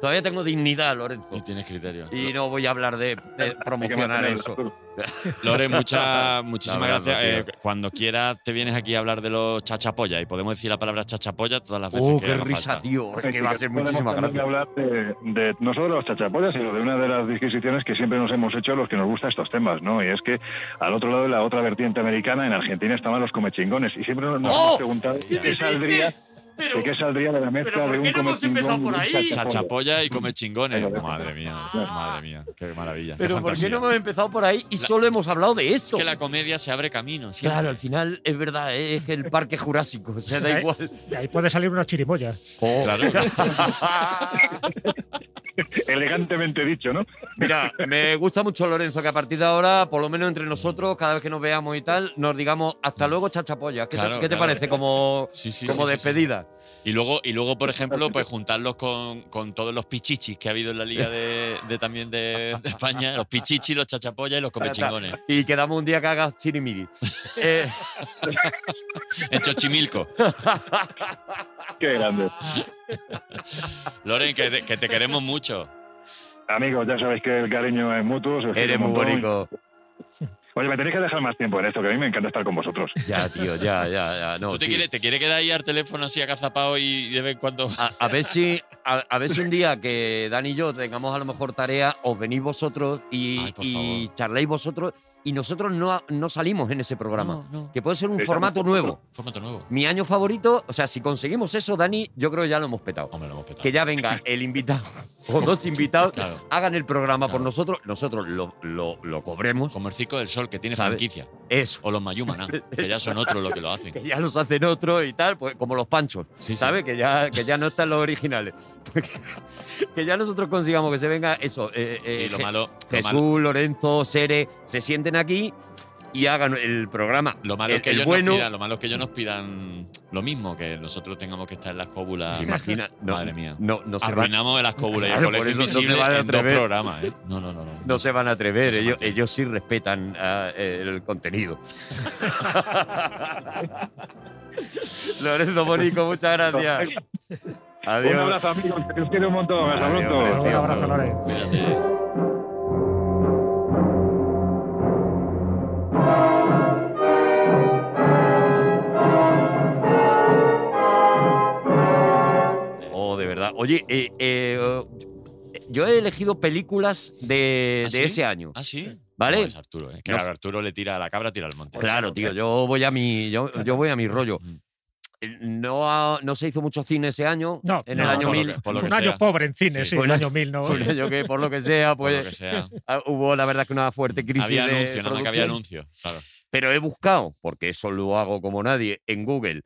todavía 0.00 0.22
tengo 0.22 0.44
dignidad, 0.44 0.96
Lorenzo. 0.96 1.28
Y 1.36 1.40
tienes 1.42 1.66
criterio. 1.66 2.06
Y 2.12 2.32
no 2.32 2.48
voy 2.48 2.66
a 2.66 2.70
hablar 2.70 2.96
de, 2.96 3.16
de 3.38 3.56
promocionar 3.64 4.24
eso. 4.26 4.54
tú. 4.54 4.72
Loren, 5.44 5.70
mucha, 5.70 6.42
muchísimas 6.42 6.88
verdad, 7.04 7.20
gracias. 7.22 7.48
Eh, 7.48 7.52
cuando 7.62 7.90
quieras 7.90 8.42
te 8.44 8.52
vienes 8.52 8.74
aquí 8.74 8.94
a 8.94 8.98
hablar 8.98 9.22
de 9.22 9.30
los 9.30 9.62
chachapoyas 9.64 10.20
y 10.20 10.26
podemos 10.26 10.54
decir 10.56 10.68
la 10.68 10.78
palabra 10.78 11.04
chachapoya 11.04 11.60
todas 11.60 11.80
las 11.80 11.92
veces 11.92 12.08
Oh, 12.10 12.20
que 12.20 12.26
qué 12.26 12.32
haga 12.32 12.44
risa, 12.44 12.70
falta. 12.72 12.82
tío. 12.82 13.18
Es 13.18 13.26
que 13.32 13.40
va 13.40 13.50
a 13.50 13.54
ser 13.54 13.70
muchísimas 13.70 14.16
gracias. 14.16 14.42
hablar 14.42 14.68
de, 14.76 15.14
de 15.22 15.54
no 15.60 15.72
solo 15.72 15.86
de 15.86 15.94
los 15.94 16.04
chachapollas, 16.04 16.52
sino 16.54 16.72
de 16.72 16.80
una 16.82 16.96
de 16.96 17.08
las 17.08 17.26
disquisiciones 17.28 17.82
que 17.84 17.94
siempre 17.94 18.18
nos 18.18 18.30
hemos 18.32 18.54
hecho 18.54 18.74
los 18.74 18.88
que 18.88 18.96
nos 18.96 19.06
gustan 19.06 19.30
estos 19.30 19.48
temas, 19.50 19.80
¿no? 19.80 20.02
Y 20.04 20.08
es 20.08 20.20
que 20.24 20.38
al 20.80 20.92
otro 20.92 21.08
lado 21.10 21.22
de 21.22 21.28
la 21.30 21.42
otra 21.44 21.62
vertiente 21.62 22.00
americana, 22.00 22.46
en 22.46 22.52
Argentina 22.52 22.94
estaban 22.94 23.20
los 23.20 23.30
comechingones. 23.30 23.92
Y 23.96 24.04
siempre 24.04 24.26
nos 24.26 24.52
¡Oh! 24.52 24.64
hemos 24.64 24.76
preguntado 24.76 25.18
qué 25.26 25.54
saldría 25.54 26.12
¿De 26.60 26.82
qué 26.82 26.94
saldría 26.94 27.32
de 27.32 27.40
la 27.40 27.50
mezcla 27.50 27.72
pero 27.72 27.84
¿por 27.86 27.92
de 27.92 27.98
un 27.98 28.04
qué 28.04 28.12
no 28.12 28.20
hemos 28.20 28.42
empezado 28.42 28.78
comechingón 28.78 28.92
por 28.92 29.00
ahí? 29.00 29.12
chachapoya? 29.30 29.42
Chachapolla 29.42 30.04
y 30.04 30.08
come 30.08 30.32
chingones. 30.32 30.92
Madre 31.02 31.34
mía, 31.34 31.54
madre 31.74 32.22
mía, 32.22 32.44
qué 32.56 32.66
maravilla. 32.74 33.16
qué 33.16 33.24
Pero 33.24 33.40
¿por 33.40 33.58
qué 33.58 33.70
no 33.70 33.76
hemos 33.78 33.94
empezado 33.94 34.30
por 34.30 34.44
ahí 34.44 34.64
y 34.70 34.76
solo 34.76 35.06
hemos 35.06 35.26
hablado 35.28 35.54
de 35.54 35.68
Es 35.68 35.84
esto? 35.84 35.96
que 35.96 36.04
la 36.04 36.16
comedia 36.16 36.58
se 36.58 36.70
abre 36.70 36.90
camino. 36.90 37.32
siempre. 37.32 37.54
Claro, 37.54 37.70
al 37.70 37.76
final 37.76 38.20
es 38.24 38.38
verdad, 38.38 38.74
¿eh? 38.74 38.96
es 38.96 39.08
el 39.08 39.24
parque 39.30 39.56
jurásico, 39.58 40.12
o 40.16 40.20
sea, 40.20 40.40
da 40.40 40.48
Ahí- 40.54 40.60
igual. 40.60 40.76
De 41.08 41.16
ahí 41.16 41.28
puede 41.28 41.50
salir 41.50 41.70
una 41.70 41.84
chirimoya. 41.84 42.34
Claro. 42.58 43.04
Elegantemente 45.86 46.64
dicho, 46.64 46.92
¿no? 46.92 47.04
Mira, 47.36 47.72
me 47.86 48.16
gusta 48.16 48.42
mucho 48.42 48.66
Lorenzo 48.66 49.00
que 49.02 49.08
a 49.08 49.12
partir 49.12 49.38
de 49.38 49.44
ahora, 49.44 49.88
por 49.90 50.00
lo 50.00 50.08
menos 50.08 50.28
entre 50.28 50.44
nosotros, 50.44 50.96
cada 50.96 51.14
vez 51.14 51.22
que 51.22 51.30
nos 51.30 51.40
veamos 51.40 51.76
y 51.76 51.82
tal, 51.82 52.12
nos 52.16 52.36
digamos 52.36 52.76
hasta 52.82 53.06
luego, 53.08 53.28
chachapolla. 53.28 53.86
¿Qué, 53.88 53.96
te- 53.96 54.00
Claro, 54.02 54.14
qué 54.16 54.28
te 54.28 54.36
claro. 54.36 54.40
parece 54.40 54.68
como, 54.68 55.28
Sí, 55.32 55.52
sí, 55.52 55.66
como 55.66 55.86
sí, 55.86 55.92
sí, 55.92 55.98
sí. 55.98 56.08
despedida? 56.08 56.46
Y 56.82 56.92
luego, 56.92 57.20
y 57.22 57.34
luego, 57.34 57.58
por 57.58 57.68
ejemplo, 57.68 58.08
pues 58.10 58.26
juntarlos 58.26 58.76
con, 58.76 59.22
con 59.24 59.52
todos 59.52 59.74
los 59.74 59.84
pichichis 59.84 60.38
que 60.38 60.48
ha 60.48 60.52
habido 60.52 60.70
en 60.70 60.78
la 60.78 60.86
liga 60.86 61.10
de, 61.10 61.56
de 61.68 61.78
también 61.78 62.10
de, 62.10 62.56
de 62.62 62.68
España, 62.70 63.14
los 63.16 63.26
pichichis, 63.26 63.76
los 63.76 63.86
chachapollas 63.86 64.38
y 64.38 64.40
los 64.40 64.50
comechingones. 64.50 65.14
Y 65.28 65.44
quedamos 65.44 65.76
un 65.78 65.84
día 65.84 66.00
que 66.00 66.06
hagas 66.06 66.38
chirimiri. 66.38 66.86
Eh, 67.36 67.68
En 69.30 69.40
Chochimilco. 69.40 70.06
Qué 71.78 71.92
grande. 71.94 72.30
Loren, 74.04 74.34
que 74.34 74.50
te, 74.50 74.62
que 74.62 74.76
te 74.76 74.88
queremos 74.88 75.22
mucho. 75.22 75.49
Amigos, 76.48 76.86
ya 76.86 76.98
sabéis 76.98 77.22
que 77.22 77.40
el 77.40 77.50
cariño 77.50 77.96
es 77.96 78.04
mutuo. 78.04 78.40
eres 78.54 78.78
muy 78.78 78.90
bonito. 78.90 79.48
Oye, 80.54 80.68
me 80.68 80.76
tenéis 80.76 80.96
que 80.96 81.00
dejar 81.00 81.20
más 81.20 81.36
tiempo 81.36 81.60
en 81.60 81.66
esto, 81.66 81.80
que 81.80 81.88
a 81.88 81.92
mí 81.92 81.98
me 81.98 82.08
encanta 82.08 82.28
estar 82.28 82.42
con 82.42 82.56
vosotros. 82.56 82.90
Ya, 83.06 83.28
tío, 83.28 83.54
ya, 83.54 83.86
ya, 83.86 84.18
ya. 84.18 84.38
No, 84.40 84.50
¿Tú 84.50 84.58
te 84.58 84.66
quieres, 84.66 84.90
te 84.90 84.98
quieres 84.98 85.20
quedar 85.20 85.38
ahí 85.38 85.50
al 85.52 85.62
teléfono 85.62 86.06
así 86.06 86.20
acazapado 86.20 86.76
y 86.76 87.10
de 87.10 87.22
vez 87.22 87.34
en 87.34 87.38
cuando. 87.38 87.70
A, 87.78 87.92
a 88.00 88.08
ver 88.08 88.24
si 88.24 88.60
a, 88.84 89.04
a 89.08 89.18
ver 89.18 89.30
si 89.30 89.40
un 89.40 89.48
día 89.48 89.80
que 89.80 90.28
Dani 90.28 90.50
y 90.50 90.54
yo 90.54 90.74
tengamos 90.74 91.14
a 91.14 91.18
lo 91.20 91.24
mejor 91.24 91.52
tarea, 91.52 91.94
os 92.02 92.18
venís 92.18 92.42
vosotros 92.42 93.00
y, 93.12 93.38
Ay, 93.38 93.54
y 93.60 94.10
charléis 94.14 94.48
vosotros 94.48 94.92
y 95.24 95.32
nosotros 95.32 95.72
no, 95.72 96.00
no 96.08 96.28
salimos 96.30 96.70
en 96.70 96.80
ese 96.80 96.96
programa. 96.96 97.44
No, 97.50 97.60
no. 97.64 97.72
Que 97.72 97.82
puede 97.82 97.96
ser 97.96 98.08
un 98.10 98.20
Estamos 98.20 98.26
formato 98.34 98.62
nuevo. 98.62 99.00
Formato 99.12 99.40
nuevo. 99.40 99.62
Mi 99.70 99.86
año 99.86 100.04
favorito, 100.04 100.64
o 100.66 100.72
sea, 100.72 100.86
si 100.86 101.00
conseguimos 101.00 101.54
eso, 101.54 101.76
Dani, 101.76 102.10
yo 102.16 102.30
creo 102.30 102.44
que 102.44 102.50
ya 102.50 102.58
lo 102.58 102.66
hemos 102.66 102.80
petado. 102.80 103.08
Hombre, 103.12 103.28
lo 103.28 103.34
hemos 103.34 103.44
petado. 103.46 103.62
Que 103.62 103.72
ya 103.72 103.84
venga 103.84 104.20
el 104.24 104.42
invitado 104.42 104.80
o 105.28 105.40
dos 105.40 105.64
invitados, 105.66 106.12
Claro. 106.12 106.36
hagan 106.50 106.74
el 106.74 106.84
programa 106.84 107.28
por 107.28 107.40
nosotros, 107.40 107.78
nosotros 107.84 108.26
lo, 108.28 108.54
lo, 108.62 108.98
lo 109.02 109.22
cobremos. 109.22 109.72
Como 109.72 109.88
el 109.88 109.94
Circo 109.94 110.18
del 110.18 110.28
Sol, 110.28 110.48
que 110.48 110.58
tiene 110.58 110.76
¿Sabe? 110.76 110.90
franquicia. 110.90 111.28
Eso. 111.48 111.80
O 111.82 111.90
los 111.90 112.00
Mayumaná, 112.00 112.46
que 112.76 112.88
ya 112.88 112.98
son 112.98 113.18
otros 113.18 113.42
los 113.42 113.52
que 113.52 113.60
lo 113.60 113.70
hacen. 113.70 113.92
Que 113.92 114.02
ya 114.02 114.18
los 114.20 114.36
hacen 114.36 114.64
otros 114.64 115.04
y 115.04 115.12
tal, 115.12 115.36
pues 115.36 115.54
como 115.56 115.74
los 115.74 115.86
panchos, 115.86 116.26
Sí, 116.38 116.54
sí. 116.54 116.56
¿sabes? 116.56 116.84
Que 116.84 116.96
ya, 116.96 117.30
que 117.30 117.44
ya 117.44 117.56
no 117.58 117.66
están 117.66 117.90
los 117.90 117.98
originales. 118.00 118.54
que 119.94 120.04
ya 120.04 120.16
nosotros 120.16 120.48
consigamos 120.48 120.90
que 120.92 120.98
se 120.98 121.08
venga 121.08 121.34
eso. 121.34 121.70
eh, 121.74 122.00
eh, 122.04 122.22
Sí, 122.24 122.28
lo 122.30 122.38
Je- 122.38 122.42
malo, 122.42 122.70
lo 122.82 122.88
Jesús, 122.90 123.12
malo, 123.12 123.38
Lorenzo, 123.38 124.04
Sere, 124.04 124.48
se 124.66 124.80
sienten 124.80 125.16
aquí 125.16 125.52
y 126.12 126.26
hagan 126.26 126.56
el 126.56 126.88
programa. 126.88 127.36
lo 127.44 127.56
malo 127.56 127.74
el, 127.74 127.76
es 127.76 127.82
que 127.82 127.90
el 127.90 127.96
ellos 127.98 128.06
bueno, 128.06 128.32
nos 128.32 128.38
pidan, 128.38 128.50
lo 128.52 128.58
malo 128.58 128.74
es 128.74 128.80
que 128.80 128.86
ellos 128.88 128.98
nos 128.98 129.08
pidan 129.10 129.86
lo 130.10 130.22
mismo, 130.22 130.56
que 130.56 130.76
nosotros 130.76 131.16
tengamos 131.16 131.46
que 131.46 131.54
estar 131.54 131.70
en 131.70 131.78
las 131.78 131.86
cóbulas. 131.86 132.38
¿te 132.38 132.44
imaginas? 132.44 132.90
No, 133.02 133.12
Madre 133.12 133.32
mía. 133.32 133.54
No, 133.60 133.80
no, 133.86 133.98
Arruinamos 134.02 134.60
las 134.60 134.74
cóbulas 134.74 135.10
y 135.10 135.12
el 135.12 135.18
Claro, 135.18 135.30
por 135.30 135.38
colegio 135.38 135.62
eso 135.64 135.80
no 135.80 135.86
se 135.86 135.94
van 135.94 136.12
a 136.14 136.18
atrever. 136.20 136.52
programas, 136.52 137.04
¿eh? 137.04 137.12
No, 137.28 137.40
no, 137.40 137.52
no. 137.52 137.64
no. 137.64 137.72
no 137.84 137.98
se 137.98 138.10
van 138.10 138.26
a 138.26 138.32
atrever, 138.32 138.74
ellos, 138.74 138.96
ellos 139.00 139.30
sí 139.30 139.44
respetan 139.44 140.16
ah, 140.18 140.48
el 140.56 141.00
contenido. 141.04 141.60
Lorenzo 145.22 145.64
Bonico, 145.64 146.06
muchas 146.06 146.32
gracias. 146.32 146.90
Adiós. 147.86 148.14
Un 148.14 148.20
abrazo, 148.20 148.48
amigos, 148.48 148.82
que 148.94 149.00
os 149.00 149.08
quiero 149.08 149.28
un 149.28 149.34
montón. 149.34 149.70
Hasta 149.70 149.86
Adiós, 149.86 150.04
pronto. 150.06 150.42
Un 150.48 150.54
abrazo, 150.54 150.86
Lore. 150.86 151.12
Cuídate. 151.24 151.76
Oh, 162.92 163.16
de 163.16 163.26
verdad. 163.26 163.52
Oye, 163.56 163.84
eh, 163.88 164.10
eh, 164.18 164.60
yo 165.68 165.86
he 165.86 165.98
elegido 165.98 166.40
películas 166.40 167.12
de, 167.20 167.84
¿Ah, 167.86 167.90
de 167.90 167.98
sí? 167.98 168.02
ese 168.04 168.24
año. 168.24 168.52
¿Ah, 168.54 168.64
sí? 168.64 168.98
¿Vale? 169.16 169.40
No, 169.40 169.46
es 169.46 169.56
Arturo, 169.56 169.90
¿eh? 169.90 170.00
Claro. 170.02 170.30
Arturo 170.30 170.62
le 170.62 170.72
tira 170.72 170.96
a 170.96 170.98
la 170.98 171.10
cabra, 171.10 171.30
tira 171.30 171.46
al 171.46 171.56
monte. 171.56 171.78
Claro, 171.78 172.12
tío, 172.12 172.32
yo 172.32 172.66
voy 172.66 172.84
a 172.84 172.90
mi, 172.90 173.30
yo, 173.30 173.50
yo 173.64 173.76
voy 173.76 173.90
a 173.90 173.96
mi 173.96 174.08
rollo. 174.08 174.38
No, 175.40 175.90
ha- 175.90 176.18
no 176.22 176.34
se 176.34 176.48
hizo 176.48 176.62
mucho 176.62 176.82
cine 176.82 177.08
ese 177.08 177.26
año. 177.26 177.60
No, 177.62 177.78
en 177.84 177.98
no, 177.98 178.04
el 178.04 178.10
año 178.10 178.20
por 178.20 178.26
lo 178.26 178.32
1000. 178.44 178.46
que- 178.54 178.60
por 178.62 178.74
lo 178.74 178.80
Fue 178.80 178.88
un 178.88 178.94
año 178.94 179.18
pobre 179.18 179.44
en 179.44 179.54
cine, 179.54 179.84
Sí. 179.84 179.90
sí, 179.90 179.96
el 179.96 180.02
un 180.02 180.10
año 180.10 180.30
1000, 180.30 180.50
¿no? 180.52 180.64
Fue 180.64 180.76
un 180.76 180.82
año 180.90 181.10
que, 181.10 181.24
por 181.26 181.40
lo 181.40 181.50
que 181.50 181.60
sea, 181.60 181.94
Por 181.96 182.10
lo 182.10 182.16
pues 182.18 182.28
que 182.30 182.34
sea. 182.36 182.66
ah, 182.86 183.02
hubo 183.06 183.36
la 183.36 183.44
verdad 183.44 183.66
que 183.66 183.72
una 183.74 183.92
fuerte 183.92 184.24
crisis 184.24 184.44
Había 184.46 184.66
de 184.66 184.76
anuncio, 184.76 185.02
nada 185.02 185.14
más 185.14 185.22
que 185.22 185.28
había 185.28 185.44
anuncio. 185.44 185.86
Claro. 186.02 186.18
Pero 186.50 186.72
he 186.72 186.78
buscado, 186.78 187.36
porque 187.42 187.68
eso 187.68 187.90
lo 187.90 188.18
hago 188.18 188.40
como 188.40 188.62
nadie, 188.62 189.02
en 189.06 189.24
Google, 189.24 189.62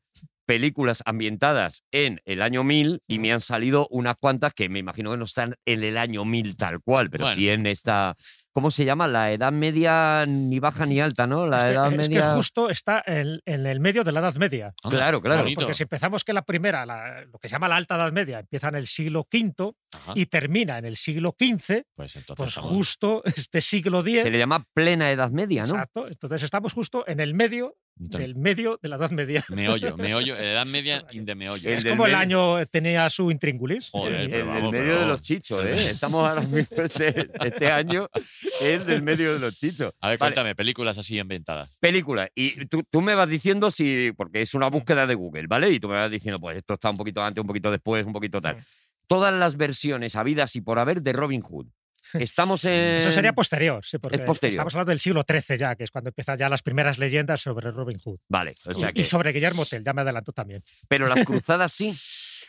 películas 0.47 1.03
ambientadas 1.07 1.85
en 1.91 2.21
el 2.27 2.43
año 2.43 2.65
1000 2.65 3.01
y 3.07 3.19
me 3.19 3.33
han 3.33 3.41
salido 3.41 3.87
unas 3.91 4.17
cuantas 4.21 4.53
que 4.53 4.69
me 4.69 4.81
imagino 4.81 5.11
que 5.13 5.17
no 5.17 5.25
están 5.25 5.55
en 5.65 5.83
el 5.85 5.97
año 5.97 6.25
1000 6.27 6.57
tal 6.57 6.81
cual, 6.83 7.09
pero 7.11 7.25
Bueno. 7.25 7.37
sí 7.37 7.49
en 7.49 7.67
esta... 7.67 8.15
¿Cómo 8.55 8.71
se 8.71 8.85
llama? 8.85 9.09
La 9.09 9.33
edad 9.33 9.51
media 9.53 10.25
ni 10.29 10.61
baja 10.61 10.87
ni 10.87 11.01
alta, 11.01 11.27
¿no? 11.27 11.47
La 11.47 11.59
Es 11.59 11.65
que, 11.65 11.71
edad 11.73 11.87
es 11.87 12.09
que 12.09 12.15
media... 12.15 12.35
justo 12.35 12.71
está 12.71 13.03
en, 13.05 13.41
en 13.45 13.67
el 13.67 13.81
medio 13.81 14.05
de 14.05 14.13
la 14.13 14.21
Edad 14.21 14.37
Media. 14.37 14.73
Anda, 14.85 14.97
Claro, 14.97 15.21
claro. 15.21 15.43
bonito. 15.43 15.61
Porque 15.63 15.75
si 15.75 15.83
empezamos 15.83 16.23
que 16.23 16.33
la 16.33 16.43
primera, 16.43 16.87
la- 16.87 17.25
lo 17.25 17.39
que 17.41 17.49
se 17.49 17.53
llama 17.57 17.67
la 17.67 17.75
Alta 17.77 17.97
Edad 17.97 18.13
Media, 18.13 18.39
empieza 18.39 18.69
en 18.69 18.77
el 18.77 18.87
siglo 18.87 19.27
V 19.33 19.73
Ajá. 19.93 20.13
y 20.15 20.27
termina 20.27 20.79
en 20.79 20.85
el 20.85 20.97
siglo 20.97 21.35
XV, 21.37 21.83
Pues 21.97 22.15
entonces. 22.15 22.37
pues 22.37 22.55
justo 22.57 23.23
este 23.25 23.61
siglo 23.61 24.01
X. 24.07 24.23
Se 24.23 24.31
le 24.31 24.39
llama 24.39 24.65
plena 24.73 25.11
edad 25.11 25.31
media, 25.33 25.65
¿no? 25.67 25.75
Exacto. 25.75 26.07
Entonces 26.09 26.45
estamos 26.45 26.73
justo 26.73 27.05
en 27.09 27.19
el 27.19 27.35
medio 27.35 27.77
del 27.97 28.35
medio 28.35 28.79
de 28.83 28.89
la 28.89 28.97
Edad 28.97 29.11
Media. 29.11 29.45
Meollo, 29.51 29.97
meollo, 29.97 30.37
edad 30.37 30.67
media 30.67 31.05
in 31.13 31.25
de 31.25 31.35
meollo. 31.35 31.69
El 31.71 31.79
Es 31.79 31.85
como 31.85 32.07
el 32.07 32.15
año 32.15 32.65
tenía 32.67 33.09
su 33.11 33.31
intríngulis. 33.31 33.91
Joder, 33.91 34.15
Eh, 34.15 34.23
El 34.25 34.31
pero 34.31 34.45
del 34.47 34.55
vamos, 34.55 34.73
medio 34.73 34.85
pero 34.87 35.01
de 35.01 35.07
los 35.07 35.23
chichos, 35.23 35.65
¿eh? 35.65 35.91
Estamos 35.91 36.29
ahora 36.29 36.41
mismo 36.43 36.77
este, 36.83 37.31
este 37.45 37.67
año 37.71 38.09
el 38.61 38.85
del 38.85 39.03
medio 39.03 39.35
de 39.35 39.39
los 39.39 39.57
chichos. 39.59 39.93
A 40.01 40.09
ver, 40.09 40.19
Vale, 40.19 40.19
cuéntame, 40.19 40.55
películas 40.55 40.99
así 40.99 41.19
inventadas. 41.19 41.77
película. 41.81 42.29
Y 42.35 42.67
tú, 42.67 42.83
tú 42.91 43.01
me 43.01 43.15
vas 43.15 43.29
diciendo 43.29 43.71
si, 43.71 44.13
porque 44.17 44.43
es 44.43 44.55
una 44.55 44.69
búsqueda 44.69 45.07
de 45.07 45.15
Google, 45.15 45.47
¿vale? 45.47 45.71
Y 45.71 45.79
tú 45.81 45.89
me 45.89 45.95
vas 45.95 46.11
diciendo, 46.11 46.41
pues 46.41 46.57
esto 46.59 46.75
está 46.75 46.91
un 46.91 46.97
poquito 46.97 47.23
antes, 47.23 47.41
un 47.41 47.47
poquito 47.47 47.71
después, 47.71 48.05
un 48.05 48.13
poquito 48.13 48.41
tal. 48.41 48.57
Mm. 48.57 48.61
Todas 49.07 49.35
las 49.35 49.57
versiones 49.57 50.17
habidas 50.17 50.57
y 50.57 50.61
por 50.63 50.79
haber 50.79 51.03
de 51.03 51.13
Robin 51.13 51.43
Hood. 51.43 51.67
Estamos 52.23 52.65
en. 52.65 52.97
Eso 52.97 53.11
sería 53.11 53.33
posterior, 53.33 53.85
sí, 53.85 53.99
porque 53.99 54.19
posterior. 54.19 54.55
estamos 54.55 54.75
hablando 54.75 54.91
del 54.91 55.01
siglo 55.01 55.25
XIII 55.29 55.59
ya, 55.59 55.75
que 55.77 55.85
es 55.85 55.91
cuando 55.91 56.11
empiezan 56.11 56.39
ya 56.39 56.49
las 56.49 56.63
primeras 56.63 56.99
leyendas 56.99 57.41
sobre 57.41 57.71
Robin 57.71 57.99
Hood. 57.99 58.19
Vale, 58.29 58.55
o 58.67 58.75
sea 58.75 58.91
y, 58.91 58.93
que. 58.93 59.01
y 59.01 59.05
sobre 59.05 59.33
Guillermo 59.33 59.67
Tell, 59.67 59.85
ya 59.85 59.93
me 59.93 60.03
adelantó 60.03 60.33
también. 60.33 60.63
Pero 60.89 61.07
las 61.07 61.23
cruzadas 61.25 61.73
sí. 61.73 61.95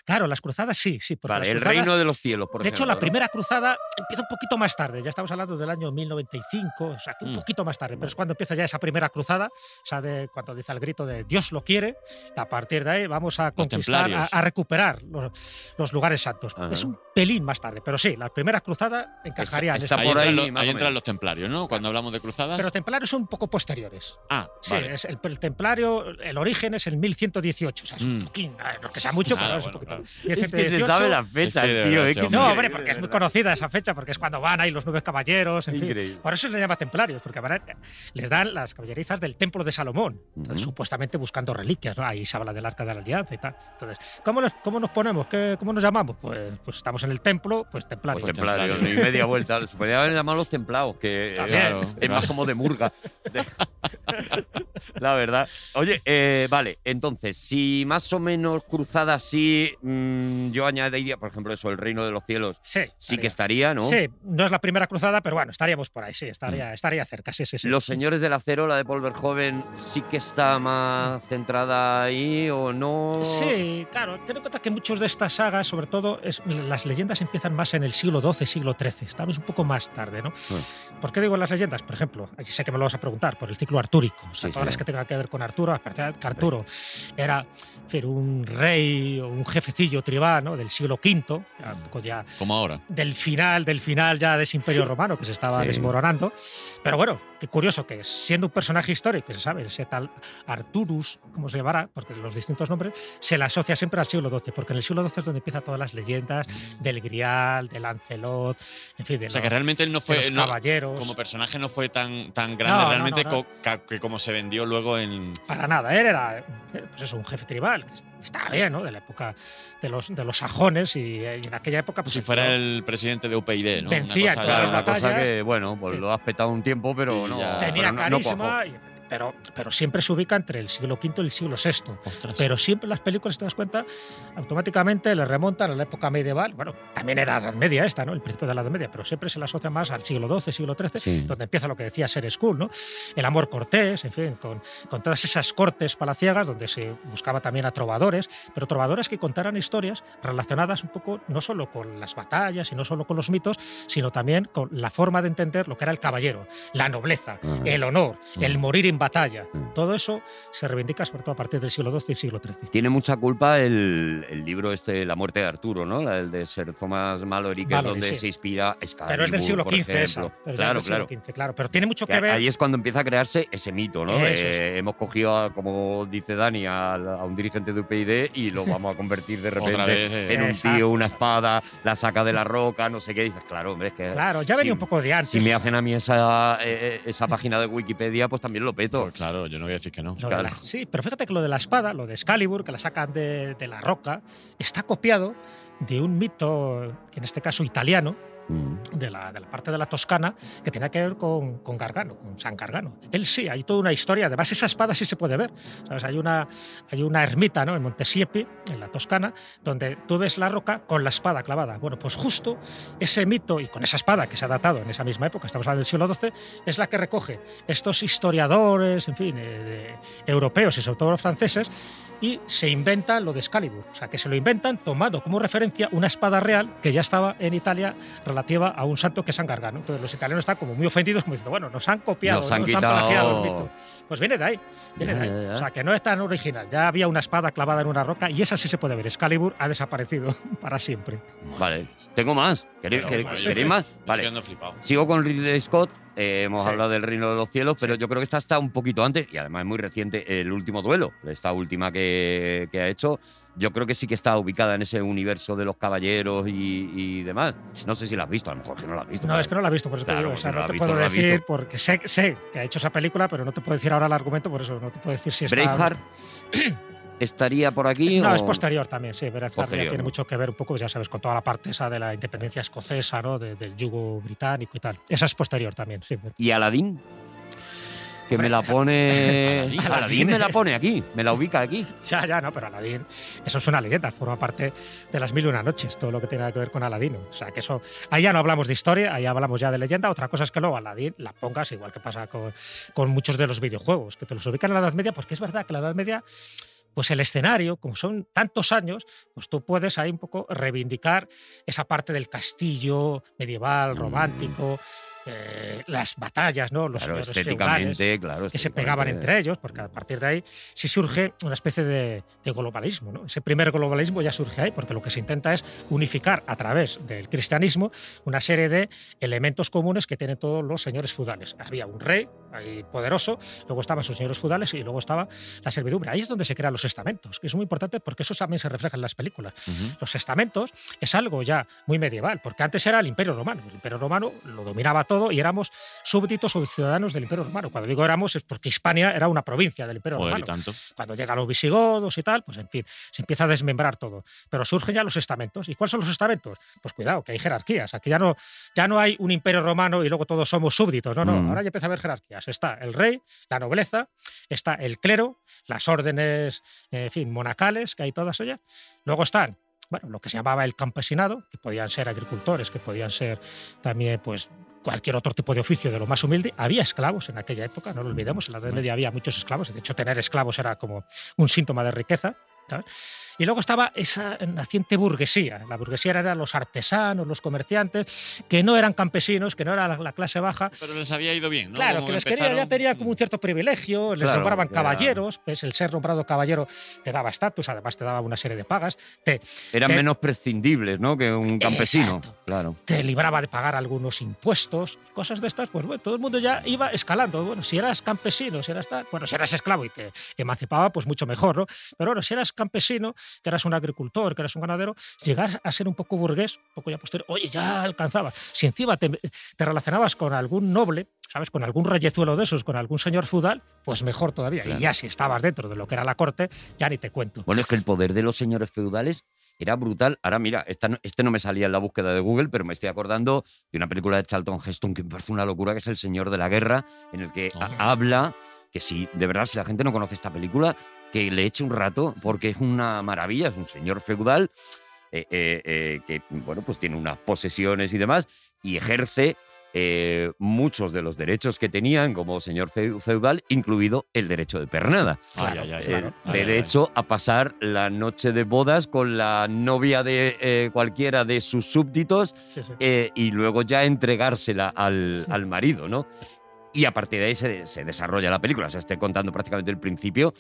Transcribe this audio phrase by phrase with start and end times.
[0.06, 1.16] Claro, las cruzadas sí, sí.
[1.16, 3.00] Porque Vale, las el cruzadas- reino de los cielos, por De hecho, la ¿no?
[3.00, 7.16] primera cruzada empieza un poquito más tarde, ya estamos hablando del año 1095, o sea,
[7.16, 7.36] que un Mm.
[7.36, 10.54] poquito más tarde, pero es cuando empieza ya esa primera cruzada, o sea, de, cuando
[10.54, 11.98] dice el grito de Dios lo quiere,
[12.36, 16.54] a partir de ahí vamos a conquistar, a, recuperar los, los lugares santos.
[16.56, 16.70] Ajá.
[16.72, 20.08] Es un pelín más tarde, pero sí, la primera cruzada encajaría en está esta Ahí,
[20.10, 21.68] entran, ahí, entran los templarios, ¿no?
[21.68, 22.58] Cuando hablamos de cruzadas.
[22.58, 24.20] Pero templarios son un poco posteriores.
[24.30, 24.94] ah, Sí, vale.
[24.94, 28.22] es el, el templario, el origen es el 1118, o sea, es un Mm.
[28.26, 29.95] poquín, no es que sea mucho, Ah, pero es un poquito.
[30.26, 31.90] Es que se 1118, sabe las fechas, Es que tío.
[31.92, 32.70] verdad, es que No, hombre.
[32.70, 35.78] porque es muy conocida esa fecha, porque es cuando van ahí los nueve caballeros, en
[35.80, 36.20] fin.
[36.22, 37.62] Por eso se les llama templarios, porque van a-
[38.14, 40.58] les dan las caballerizas del templo de Salomón, Ujú.
[40.58, 42.06] supuestamente buscando reliquias, ¿no?
[42.06, 43.56] Ahí se habla del arca de la alianza y tal.
[43.74, 45.28] Entonces, ¿cómo nos, cómo nos ponemos?
[45.28, 46.18] ¿Qué, ¿Cómo nos llamamos?
[46.22, 48.22] Pues, pues estamos en el templo, pues templarios.
[48.22, 49.66] Pues templarios, ni media vuelta.
[49.68, 51.60] Se podría haber llamado los templados, que eh, También.
[51.62, 52.14] Claro, es claro.
[52.14, 52.94] más como de murga.
[53.32, 53.44] De-
[55.00, 55.48] La verdad.
[55.74, 61.54] Oye, eh, vale, entonces, si más o menos cruzada así, mm, yo añadiría, por ejemplo,
[61.54, 62.82] eso, el reino de los cielos, Sí.
[62.98, 63.82] sí que estaría, ¿no?
[63.88, 67.32] Sí, no es la primera cruzada, pero bueno, estaríamos por ahí, sí, estaría, estaría cerca,
[67.32, 67.68] sí, sí, sí.
[67.70, 72.74] Los señores del acero, la de Paul Verhoeven, sí que está más centrada ahí o
[72.74, 73.20] no.
[73.24, 77.22] Sí, claro, ten en cuenta que muchos de estas sagas, sobre todo, es- las leyendas
[77.22, 79.08] empiezan más en el siglo XII, siglo XIII.
[79.08, 80.34] Estamos un poco más tarde, ¿no?
[81.00, 81.84] ¿Por qué digo las leyendas?
[81.84, 84.16] Por ejemplo, sé que me lo vas a preguntar, por el ciclo artúrico.
[84.32, 84.66] O sea, Sí, todas sí.
[84.66, 86.66] las que tengan que ver con Arturo, a partir de que Arturo
[87.18, 89.44] era en fin, un rey o un
[89.76, 90.56] jefecillo tribal ¿no?
[90.56, 92.80] del siglo V, ya un poco ya Como ahora.
[92.88, 95.68] del final, del final ya de ese imperio romano que se estaba Sí.
[95.68, 96.32] desmoronando.
[96.84, 100.10] Pero bueno, qué curioso que es, siendo un personaje histórico, que se sabe, ese tal
[100.48, 104.54] Arturus, como se llamará, porque los distintos nombres, se le asocia siempre al siglo XII,
[104.56, 106.48] porque en el siglo XII es donde empiezan todas las leyendas
[106.80, 108.58] del Grial, del Lancelot,
[108.98, 110.18] en fin, de O sea, que los- realmente él no fue.
[110.18, 111.00] los no- caballeros.
[111.00, 113.46] como personaje no fue tan, tan grande No, realmente no, co-
[113.88, 115.34] que como se vendió luego en.
[115.48, 116.44] Para nada, él era
[116.92, 117.94] pues eso, un jefe tribal, que
[118.26, 118.84] estaba bien, ¿no?
[118.84, 119.34] De la época
[119.82, 122.04] de los, de los sajones y, eh, y en aquella época...
[122.04, 123.90] Pues si fuera el presidente de UPyD, ¿no?
[123.90, 126.50] Vencía cosa en todas Claro, las una cosa batallas, que, bueno, pues lo has petado
[126.50, 127.38] un tiempo, pero no.
[127.38, 128.76] tenía pero no- no carisma, y-
[129.10, 131.92] pero, pero siempre se ubica entre el siglo V y el siglo VI.
[132.06, 132.36] Ostras.
[132.38, 133.86] Pero siempre las películas, te das cuenta,
[134.36, 136.54] automáticamente le remontan a la época medieval.
[136.54, 138.14] Bueno, también era Edad Media esta, ¿no?
[138.14, 140.52] El principio de la Edad Media, pero siempre se la asocia más al siglo XII,
[140.52, 141.22] siglo XIII, Sí.
[141.22, 142.70] donde empieza lo que decía ser school, ¿no?
[143.16, 147.66] El amor cortés, en fin, con, con todas esas cortes palaciegas donde se buscaba también
[147.66, 152.72] a trovadores, pero trovadores que contaran historias relacionadas un poco no solo con las batallas
[152.72, 153.58] y no solo con los mitos,
[153.88, 157.60] sino también con la forma de entender lo que era el caballero, la nobleza, Ah.
[157.66, 158.62] el honor, el Mm.
[158.62, 159.46] morir en batalla.
[159.54, 159.74] Mm.
[159.74, 162.70] Todo eso se reivindica sobre todo a partir del siglo XII y siglo XIII.
[162.72, 166.02] Tiene mucha culpa el, el libro este, La muerte de Arturo, ¿no?
[166.02, 168.16] La- El de Sir Thomas Malory, que es Mallory, donde sí.
[168.16, 170.22] se inspira Excalibur, Pero es del siglo XV esa.
[170.22, 171.22] pero es Claro, del siglo claro.
[171.26, 171.56] XV, claro.
[171.56, 172.32] Pero tiene mucho Que que ver.
[172.32, 174.14] Ahí es cuando empieza a crearse ese mito, ¿no?
[174.14, 174.78] Eso es.
[174.80, 178.94] hemos cogido, a, como dice Dani, a, a un dirigente de UPyD y lo vamos
[178.94, 180.34] a convertir de repente vez, eh.
[180.34, 180.78] en un Exacto.
[180.78, 183.24] tío, una espada, la saca de la roca, no sé qué.
[183.24, 184.10] Dices, claro, hombre, es que.
[184.12, 185.30] Claro, ya venía si- un poco de antes.
[185.32, 189.14] Si me hacen a mí esa, eh, esa página de Wikipedia, pues también lo Pues
[189.14, 190.16] claro, yo no voy a decir que no.
[190.16, 190.44] Claro.
[190.44, 193.12] la- sí, pero fíjate que lo de la espada, lo de Excalibur, que la sacan
[193.14, 194.22] de, de la roca,
[194.60, 195.36] está copiado
[195.80, 198.16] de un mito, en este caso italiano,
[198.48, 202.16] De la, de la parte de la Toscana, que tenía que ver con, con Gargano,
[202.18, 202.96] con San Gargano.
[203.12, 204.28] Él sí, hay toda una historia.
[204.28, 205.52] Además, esa espada sí se puede ver.
[205.88, 206.04] ¿sabes?
[206.04, 206.48] Hay, una,
[206.92, 207.76] hay una ermita ¿no?
[207.76, 211.78] en Montesiepi, en la Toscana, donde tú ves la roca con la espada clavada.
[211.78, 212.58] Bueno, pues justo
[213.00, 215.66] ese mito, y con esa espada que se ha datado en esa misma época, estamos
[215.68, 216.32] hablando del siglo XII,
[216.66, 219.42] es la que recoge estos historiadores, en fin, eh,
[220.26, 221.70] de- europeos y sobre todo los franceses,
[222.22, 223.84] y se inventan lo de Excalibur.
[223.92, 227.36] O sea, que se lo inventan tomando como referencia una espada real que ya estaba
[227.40, 229.80] en Italia relativa a un santo que es San Gargano.
[229.80, 232.56] Entonces los italianos están como muy ofendidos, como diciendo, bueno, nos han copiado, Nos ¿no?
[232.56, 233.70] han nos quitado- han plagiado el mito.
[234.08, 234.60] Pues viene de ahí,
[234.96, 235.30] viene Ya, de ahí.
[235.42, 235.54] ya, ya.
[235.54, 236.68] O sea, que no es tan original.
[236.70, 239.08] Ya había una espada clavada en una roca y esa sí se puede ver.
[239.08, 241.20] Excalibur ha desaparecido para siempre.
[241.60, 242.68] Vale, tengo más.
[242.90, 243.86] ¿Queréis, Pero, queréis- joder, queréis más?
[244.06, 244.32] Vale.
[244.80, 245.90] Sigo con Ridley Scott.
[246.18, 246.70] eh, hemos Sí.
[246.70, 249.28] hablado del Reino de los Cielos, pero yo creo que esta está un poquito antes
[249.32, 250.40] y además es muy reciente.
[250.40, 253.20] El último duelo, esta última que, que ha hecho,
[253.58, 257.22] yo creo que sí que está ubicada en ese universo de los caballeros y, y
[257.24, 257.56] demás.
[257.86, 259.28] No sé si la has visto, a lo mejor que no la has visto.
[259.28, 259.42] No, claro.
[259.42, 260.30] es que no la he visto, por eso Claro, te digo.
[260.30, 262.02] O pues sea, si no no has te visto, puedo no has decir, porque sé,
[262.06, 264.62] sé que ha hecho esa película, pero no te puedo decir ahora el argumento, por
[264.62, 265.56] eso no te puedo decir si está.
[265.56, 266.00] Braveheart
[267.20, 268.20] estaría por aquí.
[268.20, 269.30] no, o- es posterior también, sí.
[269.32, 270.04] Posterior, tiene ¿no?
[270.04, 272.60] mucho que ver un poco, ya sabes, con toda la parte esa de la independencia
[272.62, 273.38] escocesa, ¿no?
[273.40, 275.00] De- del yugo británico y tal.
[275.10, 276.18] Esa es posterior también, sí.
[276.38, 277.00] ¿Y Aladdin?
[278.28, 279.60] Que me la pone.
[279.62, 279.80] Aladdin.
[279.82, 281.86] Aladdin me la pone aquí, me la ubica aquí.
[282.10, 283.06] Ya, ya, no, pero Aladdin,
[283.46, 284.74] eso es una leyenda, forma parte
[285.12, 287.20] de las mil y una noches, todo lo que tiene que ver con Aladino.
[287.30, 290.10] O sea, que eso, ahí ya no hablamos de historia, ahí hablamos ya de leyenda.
[290.10, 292.52] Otra cosa es que luego Aladdin la pongas, igual que pasa con,
[292.96, 295.40] con muchos de los videojuegos, que te los ubican en la Edad Media, porque es
[295.40, 296.24] verdad que la Edad Media,
[296.96, 301.28] pues el escenario, como son tantos años, pues tú puedes ahí un poco reivindicar
[301.68, 304.80] esa parte del castillo medieval, romántico.
[305.26, 306.88] Eh, las batallas, ¿no?
[306.88, 308.48] Los Claro, estéticamente, claro.
[308.50, 309.32] que se pegaban estéticamente.
[309.32, 310.44] entre ellos, porque a partir de ahí
[310.74, 313.12] sí surge una especie de, de globalismo.
[313.12, 313.26] ¿no?
[313.26, 317.00] Ese primer globalismo ya surge ahí, porque lo que se intenta es unificar a través
[317.08, 317.92] del cristianismo
[318.26, 318.90] una serie de
[319.20, 321.56] elementos comunes que tienen todos los señores feudales.
[321.60, 325.28] Había un rey ahí poderoso, luego estaban sus señores feudales y luego estaba
[325.64, 326.10] la servidumbre.
[326.12, 328.70] Ahí es donde se crean los estamentos, que es muy importante porque eso también se
[328.70, 329.54] refleja en las películas.
[329.68, 329.98] Ujú.
[330.00, 330.72] Los estamentos
[331.02, 333.64] es algo ya muy medieval, porque antes era el Imperio Romano.
[333.68, 335.72] El Imperio Romano lo dominaba todo todo y éramos
[336.04, 337.70] súbditos o ciudadanos del Imperio Romano.
[337.70, 340.46] Cuando digo éramos es porque Hispania era una provincia del Imperio Joder, Romano.
[340.46, 340.72] tanto.
[340.96, 344.24] Cuando llegan los visigodos y tal, pues en fin, se empieza a desmembrar todo.
[344.50, 345.70] Pero surgen ya los estamentos.
[345.70, 346.58] ¿Y cuáles son los estamentos?
[346.82, 347.94] Pues cuidado, que hay jerarquías.
[347.94, 348.36] Aquí ya no,
[348.76, 351.16] ya no hay un imperio romano y luego todos somos súbditos.
[351.16, 351.50] No, no, Mm.
[351.50, 352.48] ahora ya empieza a haber jerarquías.
[352.48, 354.10] Está el rey, la nobleza,
[354.50, 356.62] está el clero, las órdenes,
[356.92, 358.60] en fin, monacales, que hay todas ellas.
[359.04, 359.58] Luego están,
[359.90, 363.40] bueno, lo que se llamaba el campesinado, que podían ser agricultores, que podían ser
[363.82, 364.50] también, pues,
[364.86, 366.54] cualquier otro tipo de oficio de lo más humilde.
[366.58, 369.74] Había esclavos en aquella época, no lo olvidemos, en la Edad Media había muchos esclavos,
[369.74, 371.06] de hecho tener esclavos era como
[371.38, 372.36] un síntoma de riqueza.
[372.70, 372.86] ¿Sabes?
[373.38, 375.62] Y luego estaba esa naciente burguesía.
[375.68, 379.98] La burguesía eran los artesanos, los comerciantes, que no eran campesinos, que no era la,
[379.98, 380.72] la clase baja.
[380.80, 381.76] Pero les había ido bien, ¿no?
[381.76, 385.40] Claro, Como que les quería, ya tenía como un cierto privilegio, les Claro, nombraban caballeros,
[385.44, 386.66] pues el ser nombrado caballero
[387.04, 389.42] te daba estatus, además te daba una serie de pagas, te,
[389.74, 391.18] Eran te- menos prescindibles, ¿no?
[391.18, 392.18] Que un campesino.
[392.18, 392.36] Exacto.
[392.46, 392.76] Claro.
[392.86, 396.62] te libraba de pagar algunos impuestos, cosas de estas, pues bueno, todo el mundo ya
[396.66, 397.44] iba escalando.
[397.44, 401.06] Bueno, si eras campesino, si eras tal, bueno, si eras esclavo y te emancipaba, pues
[401.08, 401.66] mucho mejor, ¿no?
[401.98, 403.14] Pero bueno, si eras campesino,
[403.44, 406.74] que eras un agricultor, que eras un ganadero, llegar a ser un poco burgués, un
[406.76, 408.34] poco ya posterior, oye, ya alcanzabas.
[408.54, 411.52] Si encima te, te relacionabas con algún noble, ¿sabes?
[411.52, 414.64] Con algún reyezuelo de esos, con algún señor feudal, pues mejor todavía.
[414.64, 414.80] Claro.
[414.80, 417.44] Y ya si estabas dentro de lo que era la corte, ya ni te cuento.
[417.46, 419.26] Bueno, es que el poder de los señores feudales
[419.60, 420.20] era brutal.
[420.22, 422.74] Ahora, mira, esta no- este no me salía en la búsqueda de Google, pero me
[422.74, 425.88] estoy acordando de una película de Charlton Heston que me parece una locura, que es
[425.88, 428.34] El Señor de la Guerra, en el que habla
[428.72, 430.76] que si, de verdad, si la gente no conoce esta película,
[431.16, 434.52] que le eche un rato, porque es una maravilla, es un señor feudal
[435.14, 438.28] eh, eh, eh, que, bueno, pues tiene unas posesiones y demás,
[438.62, 439.38] y ejerce
[439.74, 444.68] eh, muchos de los derechos que tenían como señor feu- feudal, incluido el derecho de
[444.68, 445.18] pernada.
[445.38, 446.08] Ay, ay, ay, El claro.
[446.08, 446.46] Ay, ay, ay.
[446.48, 451.66] derecho a pasar la noche de bodas con la novia de eh, cualquiera de sus
[451.66, 452.74] súbditos Sí, sí.
[452.82, 456.08] eh, y luego ya entregársela al, al marido, ¿no?
[456.74, 458.68] Y a partir de ahí se, se desarrolla la película.
[458.68, 460.34] O sea, estoy contando prácticamente el principio.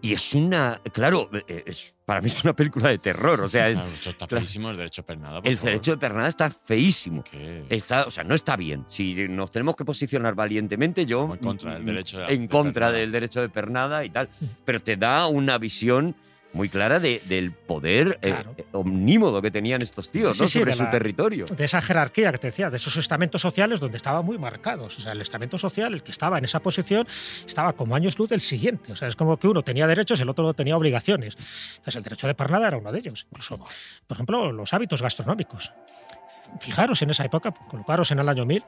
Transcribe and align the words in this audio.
Y 0.00 0.12
es 0.12 0.32
una, 0.34 0.80
claro, 0.92 1.28
eh, 1.48 1.64
es, 1.66 1.94
para 2.04 2.20
mí 2.20 2.28
es 2.28 2.44
una 2.44 2.54
película 2.54 2.88
de 2.88 2.98
terror. 2.98 3.40
O 3.40 3.48
sea, 3.48 3.68
es- 3.68 4.06
está 4.06 4.28
feísimo 4.28 4.70
el 4.70 4.76
derecho 4.76 5.02
a 5.02 5.04
pernada. 5.06 5.40
por 5.42 5.50
el 5.50 5.56
favor. 5.56 5.70
derecho 5.72 5.90
de 5.90 5.96
pernada 5.96 6.28
está 6.28 6.50
feísimo. 6.50 7.24
¿Qué? 7.24 7.64
Está, 7.68 8.04
o 8.06 8.10
sea, 8.10 8.22
no 8.22 8.34
está 8.36 8.54
bien. 8.56 8.84
Si 8.86 9.26
nos 9.28 9.50
tenemos 9.50 9.74
que 9.74 9.84
posicionar 9.84 10.34
valientemente, 10.36 11.04
yo 11.04 11.22
Como 11.22 11.34
en 11.34 11.40
contra 11.40 11.74
del 11.74 11.84
derecho 11.84 12.18
de- 12.20 12.32
en 12.32 12.42
de 12.42 12.48
contra 12.48 12.72
pernada. 12.72 12.92
del 12.98 13.10
derecho 13.12 13.40
de 13.40 13.48
pernada 13.48 14.04
y 14.04 14.10
tal, 14.10 14.28
pero 14.64 14.80
te 14.80 14.96
da 14.96 15.26
una 15.26 15.58
visión 15.58 16.14
muy 16.52 16.68
clara 16.68 16.98
de- 16.98 17.20
del 17.26 17.52
poder 17.52 18.18
eh, 18.22 18.30
Claro. 18.30 18.54
eh, 18.56 18.64
omnímodo 18.72 19.42
que 19.42 19.50
tenían 19.50 19.82
estos 19.82 20.10
tíos 20.10 20.36
Sí, 20.36 20.42
¿no? 20.44 20.48
sí, 20.48 20.58
sobre 20.60 20.72
su 20.72 20.84
la- 20.84 20.90
territorio. 20.90 21.44
de 21.44 21.64
esa 21.64 21.80
jerarquía 21.80 22.32
que 22.32 22.38
te 22.38 22.46
decía, 22.48 22.70
de 22.70 22.76
esos 22.78 22.96
estamentos 22.96 23.42
sociales 23.42 23.80
donde 23.80 23.96
estaban 23.98 24.24
muy 24.24 24.38
marcados. 24.38 24.98
O 24.98 25.00
sea, 25.02 25.12
el 25.12 25.20
estamento 25.20 25.58
social, 25.58 25.92
el 25.92 26.02
que 26.02 26.10
estaba 26.10 26.38
en 26.38 26.44
esa 26.44 26.60
posición, 26.60 27.06
estaba 27.46 27.74
como 27.74 27.94
años 27.94 28.18
luz 28.18 28.30
del 28.30 28.40
siguiente. 28.40 28.92
O 28.92 28.96
sea, 28.96 29.08
es 29.08 29.16
como 29.16 29.36
que 29.38 29.46
uno 29.46 29.62
tenía 29.62 29.86
derechos, 29.86 30.20
el 30.20 30.28
otro 30.30 30.54
tenía 30.54 30.76
obligaciones. 30.76 31.34
Entonces, 31.36 31.96
el 31.96 32.02
derecho 32.02 32.26
de 32.26 32.34
pernada 32.34 32.68
era 32.68 32.76
uno 32.78 32.90
de 32.92 32.98
ellos. 32.98 33.26
Incluso, 33.30 33.58
por 33.58 34.16
ejemplo, 34.16 34.50
los 34.50 34.72
hábitos 34.72 35.02
gastronómicos. 35.02 35.72
Fijaros 36.60 37.02
en 37.02 37.10
esa 37.10 37.24
época, 37.26 37.52
colocaros 37.52 38.10
en 38.10 38.20
el 38.20 38.28
año 38.28 38.46
1000, 38.46 38.64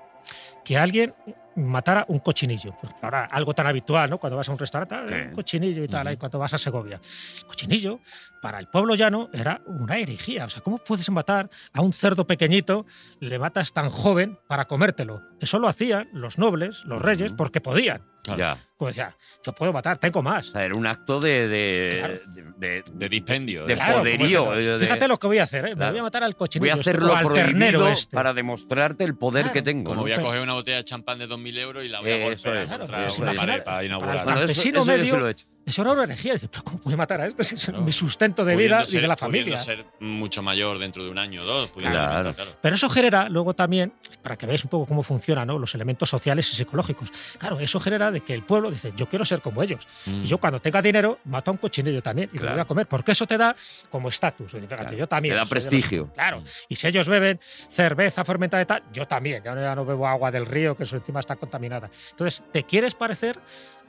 que 0.70 0.78
alguien 0.78 1.12
matara 1.56 2.04
un 2.06 2.20
cochinillo. 2.20 2.76
Ahora, 3.02 3.24
algo 3.24 3.52
tan 3.54 3.66
habitual, 3.66 4.08
¿no? 4.08 4.18
Cuando 4.18 4.36
vas 4.36 4.48
a 4.48 4.52
un 4.52 4.58
restaurante, 4.58 4.94
ah, 4.94 5.04
un 5.26 5.34
cochinillo 5.34 5.82
y 5.82 5.88
tal, 5.88 6.02
Ujú. 6.02 6.08
ahí 6.10 6.16
cuando 6.16 6.38
vas 6.38 6.54
a 6.54 6.58
Segovia. 6.58 7.00
El 7.40 7.44
cochinillo, 7.48 7.98
para 8.40 8.60
el 8.60 8.68
pueblo 8.68 8.94
llano, 8.94 9.28
era 9.32 9.60
una 9.66 9.98
herejía. 9.98 10.44
O 10.44 10.48
sea, 10.48 10.62
¿cómo 10.62 10.78
puedes 10.78 11.10
matar 11.10 11.50
a 11.72 11.80
un 11.80 11.92
cerdo 11.92 12.24
pequeñito, 12.24 12.86
le 13.18 13.40
matas 13.40 13.72
tan 13.72 13.90
joven 13.90 14.38
para 14.46 14.66
comértelo? 14.66 15.22
Eso 15.40 15.58
lo 15.58 15.66
hacían 15.66 16.08
los 16.12 16.38
nobles, 16.38 16.84
los 16.84 17.02
reyes, 17.02 17.32
porque 17.32 17.60
podían. 17.60 18.02
Claro. 18.22 18.38
Ya. 18.38 18.58
Como 18.76 18.88
decía, 18.88 19.14
yo 19.44 19.52
puedo 19.54 19.72
matar, 19.72 19.98
tengo 19.98 20.22
más. 20.22 20.48
O 20.48 20.52
sea, 20.52 20.64
era 20.64 20.74
un 20.74 20.86
acto 20.86 21.20
de, 21.20 21.48
de, 21.48 21.96
Claro. 21.98 22.14
de- 22.58 22.66
de- 22.68 22.82
De 22.92 23.08
dispendio. 23.08 23.66
De 23.66 23.74
Claro, 23.74 23.98
poderío, 23.98 24.78
Fíjate 24.78 25.06
lo 25.08 25.18
que 25.18 25.26
voy 25.26 25.38
a 25.38 25.42
hacer, 25.42 25.64
¿eh? 25.66 25.68
Me 25.70 25.76
Claro. 25.76 25.92
voy 25.92 26.00
a 26.00 26.02
matar 26.04 26.22
al 26.24 26.32
voy 26.32 26.38
cochinillo. 26.38 26.72
a 26.72 26.76
este, 26.76 26.90
hacer 26.90 27.02
lo 27.02 27.12
o 27.12 27.16
al 27.16 27.28
ternero 27.32 27.78
prohibido 27.80 27.88
este. 27.88 28.14
para 28.14 28.32
demostrarte 28.32 29.04
el 29.04 29.16
poder 29.16 29.42
Claro. 29.44 29.52
que 29.54 29.62
tengo. 29.62 29.84
Como 29.84 29.96
¿no? 29.96 30.02
voy 30.02 30.12
a 30.12 30.20
coger 30.20 30.40
una 30.40 30.52
botella 30.54 30.78
de 30.78 30.84
champán 30.84 31.18
de 31.18 31.26
2.000 31.28 31.58
euros 31.58 31.84
y 31.84 31.88
la 31.88 32.00
voy 32.00 32.10
a 32.10 32.24
golpear 32.24 32.56
es, 32.56 32.66
contra 32.68 33.08
una 33.18 33.32
pared 33.34 33.62
para 33.64 33.84
inaugurar. 33.84 34.24
Bueno, 34.24 34.42
eso, 34.42 34.52
eso 34.52 34.70
yo 34.70 34.84
medio- 34.84 35.06
sí 35.06 35.16
lo 35.16 35.28
he 35.28 35.30
hecho. 35.32 35.46
Eso 35.66 35.82
era 35.82 35.92
una 35.92 36.04
herejía. 36.04 36.32
Dice, 36.32 36.48
pero 36.48 36.64
¿cómo 36.64 36.78
puede 36.80 36.96
matar 36.96 37.20
a 37.20 37.26
esto? 37.26 37.42
Ese 37.42 37.54
es 37.54 37.64
Claro. 37.66 37.82
mi 37.82 37.92
sustento 37.92 38.44
de 38.44 38.54
Pudiendo 38.54 38.78
vida 38.78 38.88
y 38.98 39.00
de 39.00 39.06
la 39.06 39.16
familia. 39.16 39.58
ser 39.58 39.84
mucho 40.00 40.42
mayor 40.42 40.78
dentro 40.78 41.04
de 41.04 41.10
un 41.10 41.18
año 41.18 41.42
o 41.42 41.44
dos. 41.44 41.70
Claro. 41.72 42.34
claro. 42.34 42.50
Pero 42.60 42.74
eso 42.74 42.88
genera 42.88 43.28
luego 43.28 43.54
también, 43.54 43.92
para 44.22 44.36
que 44.36 44.46
veáis 44.46 44.64
un 44.64 44.70
poco 44.70 44.86
cómo 44.86 45.02
funcionan 45.02 45.46
¿no? 45.46 45.58
los 45.58 45.74
elementos 45.74 46.08
sociales 46.08 46.50
y 46.52 46.56
psicológicos. 46.56 47.10
Claro, 47.38 47.60
eso 47.60 47.78
genera 47.78 48.10
de 48.10 48.20
que 48.22 48.34
el 48.34 48.42
pueblo 48.42 48.70
dice, 48.70 48.92
yo 48.96 49.06
quiero 49.08 49.24
ser 49.24 49.40
como 49.42 49.62
ellos. 49.62 49.86
Mm. 50.06 50.24
Y 50.24 50.26
yo 50.26 50.38
cuando 50.38 50.58
tenga 50.58 50.82
dinero, 50.82 51.18
mato 51.24 51.50
a 51.50 51.52
un 51.52 51.58
cochinillo 51.58 52.02
también 52.02 52.30
y 52.32 52.38
Claro. 52.38 52.46
lo 52.48 52.52
voy 52.56 52.62
a 52.62 52.64
comer. 52.66 52.86
Porque 52.88 53.12
eso 53.12 53.26
te 53.26 53.36
da 53.36 53.54
como 53.90 54.08
estatus. 54.08 54.52
Yo 54.96 55.06
también. 55.06 55.32
Te 55.32 55.36
da 55.36 55.40
los- 55.42 55.48
prestigio. 55.50 56.10
Claro. 56.14 56.42
Y 56.68 56.76
si 56.76 56.86
ellos 56.86 57.06
beben 57.06 57.38
cerveza 57.68 58.24
fermentada 58.24 58.62
y 58.62 58.66
tal, 58.66 58.82
yo 58.92 59.06
también. 59.06 59.42
Ya 59.44 59.54
no, 59.54 59.60
ya 59.60 59.74
no 59.74 59.84
bebo 59.84 60.08
agua 60.08 60.30
del 60.30 60.46
río, 60.46 60.76
que 60.76 60.84
eso 60.84 60.96
encima 60.96 61.20
está 61.20 61.36
contaminada. 61.36 61.90
Entonces, 62.10 62.42
te 62.50 62.64
quieres 62.64 62.94
parecer 62.94 63.38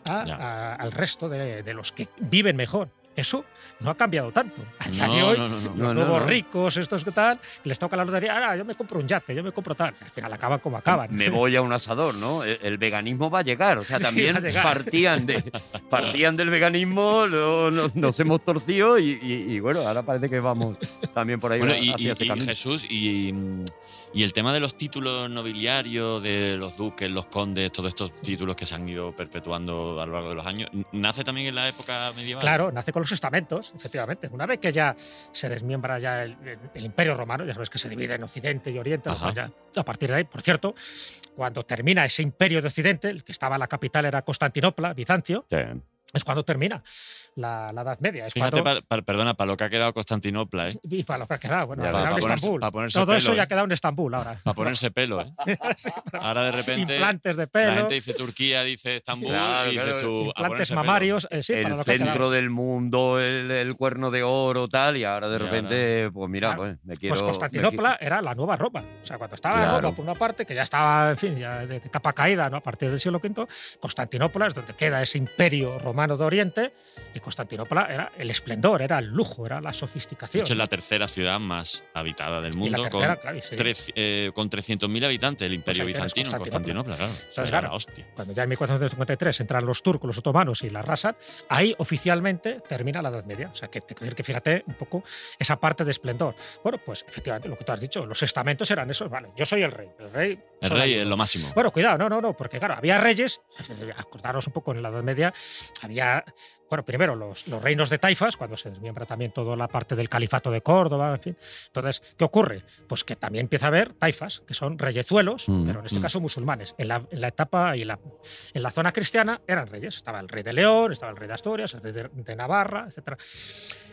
a- 0.09 0.21
a- 0.23 0.75
al 0.75 0.91
resto 0.91 1.29
de, 1.29 1.63
de 1.63 1.73
los 1.73 1.91
que 1.91 2.07
viven 2.19 2.55
mejor. 2.55 2.89
Eso 3.13 3.43
no 3.81 3.89
ha 3.91 3.97
cambiado 3.97 4.31
tanto. 4.31 4.61
A 4.79 4.87
día 4.87 5.03
de 5.03 5.19
No, 5.19 5.27
hoy, 5.27 5.37
no, 5.37 5.49
no, 5.49 5.59
no. 5.59 5.75
los 5.83 5.93
nuevos 5.93 6.21
no. 6.21 6.25
ricos, 6.27 6.77
estos 6.77 7.03
que 7.03 7.11
tal, 7.11 7.37
les 7.65 7.77
toca 7.77 7.97
la 7.97 8.05
lotería, 8.05 8.33
ahora 8.33 8.55
yo 8.55 8.63
me 8.63 8.73
compro 8.73 8.99
un 9.01 9.07
yate, 9.07 9.35
yo 9.35 9.43
me 9.43 9.51
compro 9.51 9.75
tal. 9.75 9.93
Al 9.99 10.09
final 10.11 10.31
acaban 10.31 10.59
como 10.59 10.77
acaban. 10.77 11.13
Me 11.13 11.29
voy 11.29 11.57
a 11.57 11.61
un 11.61 11.73
asador, 11.73 12.15
¿no? 12.15 12.41
El, 12.45 12.57
el 12.61 12.77
veganismo 12.77 13.29
va 13.29 13.39
a 13.39 13.41
llegar. 13.41 13.77
O 13.79 13.83
sea, 13.83 13.97
Sí, 13.97 14.03
sí, 14.05 14.09
también 14.09 14.39
llegar. 14.39 14.63
partían, 14.63 15.25
de, 15.25 15.43
partían 15.89 16.37
del 16.37 16.49
veganismo, 16.51 17.27
luego 17.27 17.69
nos, 17.69 17.93
nos 17.97 18.17
hemos 18.21 18.45
torcido 18.45 18.97
y, 18.97 19.09
y- 19.21 19.55
y 19.55 19.59
bueno, 19.59 19.81
ahora 19.85 20.03
parece 20.03 20.29
que 20.29 20.39
vamos 20.39 20.77
también 21.13 21.37
por 21.41 21.51
ahí 21.51 21.59
Bueno, 21.59 21.75
y, 21.75 21.89
hacia 21.91 22.07
y- 22.07 22.11
ese 22.11 22.27
camino. 22.27 22.45
Jesús, 22.45 22.85
y, 22.89 23.33
mm, 23.33 23.65
y 24.13 24.23
el 24.23 24.33
tema 24.33 24.53
de 24.53 24.59
los 24.59 24.75
títulos 24.75 25.29
nobiliarios, 25.29 26.21
de 26.21 26.57
los 26.57 26.77
duques, 26.77 27.09
los 27.09 27.27
condes, 27.27 27.71
todos 27.71 27.89
estos 27.89 28.13
títulos 28.21 28.55
que 28.55 28.65
se 28.65 28.75
han 28.75 28.87
ido 28.87 29.15
perpetuando 29.15 30.01
a 30.01 30.05
lo 30.05 30.13
largo 30.13 30.29
de 30.29 30.35
los 30.35 30.45
años, 30.45 30.69
¿nace 30.91 31.23
también 31.23 31.47
en 31.47 31.55
la 31.55 31.67
época 31.69 32.11
medieval? 32.15 32.41
Claro, 32.41 32.71
nace 32.71 32.91
con 32.91 33.01
los 33.01 33.11
estamentos, 33.11 33.71
efectivamente. 33.75 34.29
Una 34.31 34.45
vez 34.45 34.59
que 34.59 34.71
ya 34.71 34.95
se 35.31 35.47
desmiembra 35.49 35.99
ya 35.99 36.23
el, 36.23 36.31
el- 36.45 36.59
el 36.73 36.85
Imperio 36.85 37.13
Romano, 37.13 37.45
ya 37.45 37.53
sabes 37.53 37.69
que 37.69 37.77
se 37.79 37.89
divide 37.89 38.15
en 38.15 38.23
Occidente 38.23 38.71
y 38.71 38.77
Oriente, 38.77 39.09
pues 39.19 39.33
ya, 39.35 39.49
a 39.75 39.83
partir 39.83 40.09
de 40.09 40.15
ahí, 40.17 40.23
por 40.25 40.41
cierto, 40.41 40.75
cuando 41.35 41.63
termina 41.63 42.03
ese 42.05 42.21
Imperio 42.21 42.61
de 42.61 42.67
Occidente, 42.67 43.09
el 43.09 43.23
que 43.23 43.31
estaba 43.31 43.57
la 43.57 43.67
capital 43.67 44.05
era 44.05 44.21
Constantinopla, 44.23 44.93
Bizancio, 44.93 45.45
Sí. 45.49 45.57
Es 46.13 46.23
cuando 46.23 46.43
termina 46.43 46.83
la, 47.35 47.71
la 47.73 47.81
Edad 47.83 47.99
Media. 47.99 48.27
Es 48.27 48.33
Fíjate, 48.33 48.61
cuando- 48.61 48.81
pa- 48.81 48.97
pa- 48.97 49.01
perdona, 49.01 49.33
para 49.33 49.49
lo 49.51 49.57
que 49.57 49.63
ha 49.63 49.69
quedado 49.69 49.93
Constantinopla, 49.93 50.69
¿eh? 50.69 50.79
y 50.83 51.03
para 51.03 51.19
lo 51.19 51.27
que 51.27 51.33
ha 51.35 51.39
quedado, 51.39 51.67
bueno, 51.67 51.83
Ya, 51.83 51.91
para 51.91 52.03
en 52.03 52.09
ponerse- 52.17 52.33
Estambul. 52.35 52.59
para 52.59 52.71
ponerse 52.71 52.99
Todo 52.99 53.15
eso 53.15 53.25
pelo, 53.27 53.35
ya 53.37 53.41
¿eh? 53.41 53.43
ha 53.43 53.47
quedado 53.47 53.65
en 53.65 53.71
Estambul 53.71 54.13
ahora. 54.13 54.39
Para 54.43 54.53
ponerse 54.53 54.91
pelo, 54.91 55.21
¿eh? 55.21 55.33
Ahora 56.13 56.43
de 56.43 56.51
repente 56.51 56.93
Implantes 56.93 57.37
de 57.37 57.43
la 57.43 57.47
pelo, 57.47 57.73
gente 57.73 57.93
dice 57.95 58.13
Turquía, 58.13 58.63
dice 58.63 58.95
Estambul 58.95 59.29
Claro, 59.29 59.71
y 59.71 59.75
claro, 59.75 59.97
tú. 60.01 60.31
a 60.35 60.41
implantes 60.41 60.71
mamarios, 60.71 61.27
eh, 61.31 61.41
sí, 61.43 61.53
para 61.53 61.69
el 61.69 61.77
lo 61.77 61.83
que 61.85 61.97
centro 61.97 62.29
del 62.31 62.49
mundo, 62.49 63.19
el, 63.19 63.49
el 63.51 63.75
cuerno 63.77 64.11
de 64.11 64.23
oro, 64.23 64.67
tal, 64.67 64.97
y 64.97 65.03
ahora 65.03 65.29
de 65.29 65.37
Y 65.37 65.39
ahora- 65.39 65.51
repente, 65.51 66.11
pues 66.11 66.29
mira, 66.29 66.47
Claro. 66.49 66.61
pues 66.63 66.77
me 66.85 66.97
quiero. 66.97 67.13
Pues 67.13 67.21
me 67.21 67.27
Constantinopla 67.27 67.97
era 68.01 68.21
la 68.21 68.35
nueva 68.35 68.55
Roma. 68.57 68.83
O 69.01 69.05
sea, 69.05 69.17
cuando 69.17 69.35
estaba 69.35 69.55
Claro. 69.55 69.81
Roma 69.81 69.95
por 69.95 70.05
una 70.05 70.15
parte, 70.15 70.45
que 70.45 70.53
ya 70.55 70.63
estaba, 70.63 71.11
en 71.11 71.17
fin, 71.17 71.37
ya 71.37 71.65
de, 71.65 71.79
de 71.79 71.89
capa 71.89 72.13
caída, 72.13 72.49
¿no? 72.49 72.57
A 72.57 72.61
partir 72.61 72.89
del 72.89 72.99
siglo 72.99 73.19
V, 73.23 73.47
Constantinopla 73.79 74.47
es 74.47 74.53
donde 74.53 74.73
queda 74.75 75.01
ese 75.01 75.17
imperio 75.17 75.79
romano 75.79 76.00
de 76.17 76.23
Oriente, 76.25 76.73
y 77.13 77.19
Constantinopla 77.19 77.87
era 77.89 78.11
el 78.17 78.29
esplendor, 78.29 78.81
era 78.81 78.99
el 78.99 79.05
lujo, 79.07 79.45
era 79.45 79.59
la 79.61 79.69
De 79.71 79.75
sofisticación. 79.75 80.41
hecho, 80.43 80.53
es 80.53 80.57
la 80.57 80.67
tercera 80.67 81.07
ciudad 81.07 81.39
más 81.39 81.83
habitada 81.93 82.41
del 82.41 82.55
mundo, 82.55 82.81
tercera, 82.83 83.15
con, 83.15 83.21
claro, 83.21 83.73
sí. 83.73 83.91
eh, 83.95 84.31
con 84.33 84.49
300.000 84.49 85.05
habitantes, 85.05 85.45
el 85.45 85.53
Imperio 85.53 85.85
tienes 85.85 86.01
Bizantino, 86.01 86.37
Constantinopla. 86.37 86.95
Constantinopla, 86.95 86.95
claro. 86.95 87.11
Entonces, 87.11 87.37
Era 87.37 87.49
claro, 87.49 87.67
la 87.67 87.73
hostia. 87.75 88.07
Cuando 88.15 88.33
ya 88.33 88.43
en 88.43 88.49
1453 88.49 89.39
entran 89.41 89.65
los 89.65 89.83
turcos, 89.83 90.07
los 90.07 90.17
otomanos 90.17 90.63
y 90.63 90.69
la 90.69 90.79
arrasan, 90.79 91.15
ahí 91.49 91.75
oficialmente 91.77 92.61
termina 92.67 93.01
la 93.01 93.09
Edad 93.09 93.25
Media. 93.25 93.49
O 93.51 93.55
sea, 93.55 93.69
que, 93.69 93.81
que 93.81 94.23
fíjate 94.23 94.63
un 94.67 94.73
poco 94.75 95.03
esa 95.37 95.59
parte 95.59 95.83
de 95.83 95.91
esplendor. 95.91 96.35
Bueno, 96.63 96.79
pues 96.85 97.05
efectivamente, 97.07 97.49
lo 97.49 97.57
que 97.57 97.63
tú 97.65 97.71
has 97.71 97.79
dicho, 97.81 98.05
los 98.05 98.21
estamentos 98.23 98.69
eran 98.71 98.89
esos. 98.89 99.09
Vale, 99.09 99.29
yo 99.35 99.45
soy 99.45 99.63
el 99.63 99.71
rey. 99.71 99.89
El 99.99 100.11
rey, 100.11 100.39
El 100.61 100.69
rey 100.69 100.93
es 100.95 101.05
lo 101.05 101.17
máximo. 101.17 101.49
Bueno, 101.53 101.71
cuidado, 101.71 101.97
no, 101.97 102.09
no, 102.09 102.21
no, 102.21 102.33
porque 102.35 102.57
claro, 102.59 102.75
había 102.75 102.97
reyes, 102.97 103.41
acordaros 103.97 104.47
un 104.47 104.53
poco 104.53 104.71
en 104.73 104.81
la 104.81 104.89
Edad 104.89 105.03
Media, 105.03 105.33
había, 105.81 106.23
bueno, 106.69 106.83
primero 106.83 107.15
los, 107.15 107.47
los 107.47 107.61
reinos 107.61 107.89
de 107.89 107.97
taifas, 107.97 108.37
cuando 108.37 108.57
se 108.57 108.69
desmiembra 108.69 109.05
también 109.05 109.31
toda 109.31 109.55
la 109.55 109.67
parte 109.67 109.95
del 109.95 110.09
califato 110.09 110.51
de 110.51 110.61
Córdoba, 110.61 111.13
en 111.13 111.21
fin. 111.21 111.37
Entonces, 111.67 112.01
¿qué 112.17 112.23
ocurre? 112.23 112.63
Pues 112.87 113.03
que 113.03 113.15
también 113.15 113.45
empieza 113.45 113.65
a 113.65 113.69
haber 113.69 113.93
taifas, 113.93 114.41
que 114.47 114.53
son 114.53 114.77
reyezuelos, 114.77 115.47
Mm, 115.47 115.65
pero 115.65 115.79
en 115.79 115.85
este 115.85 115.99
mm. 115.99 116.01
caso 116.01 116.19
musulmanes. 116.19 116.75
En 116.77 116.87
la, 116.87 117.05
en 117.09 117.21
la 117.21 117.27
etapa 117.27 117.75
y 117.75 117.83
la, 117.83 117.99
en 118.53 118.63
la 118.63 118.71
zona 118.71 118.91
cristiana 118.91 119.41
eran 119.47 119.67
reyes. 119.67 119.97
Estaba 119.97 120.19
el 120.19 120.27
rey 120.27 120.43
de 120.43 120.53
León, 120.53 120.91
estaba 120.91 121.11
el 121.11 121.17
rey 121.17 121.27
de 121.27 121.33
Asturias, 121.33 121.73
el 121.73 121.81
rey 121.81 121.91
de, 121.91 122.09
de 122.13 122.35
Navarra, 122.35 122.87
etc. 122.87 123.19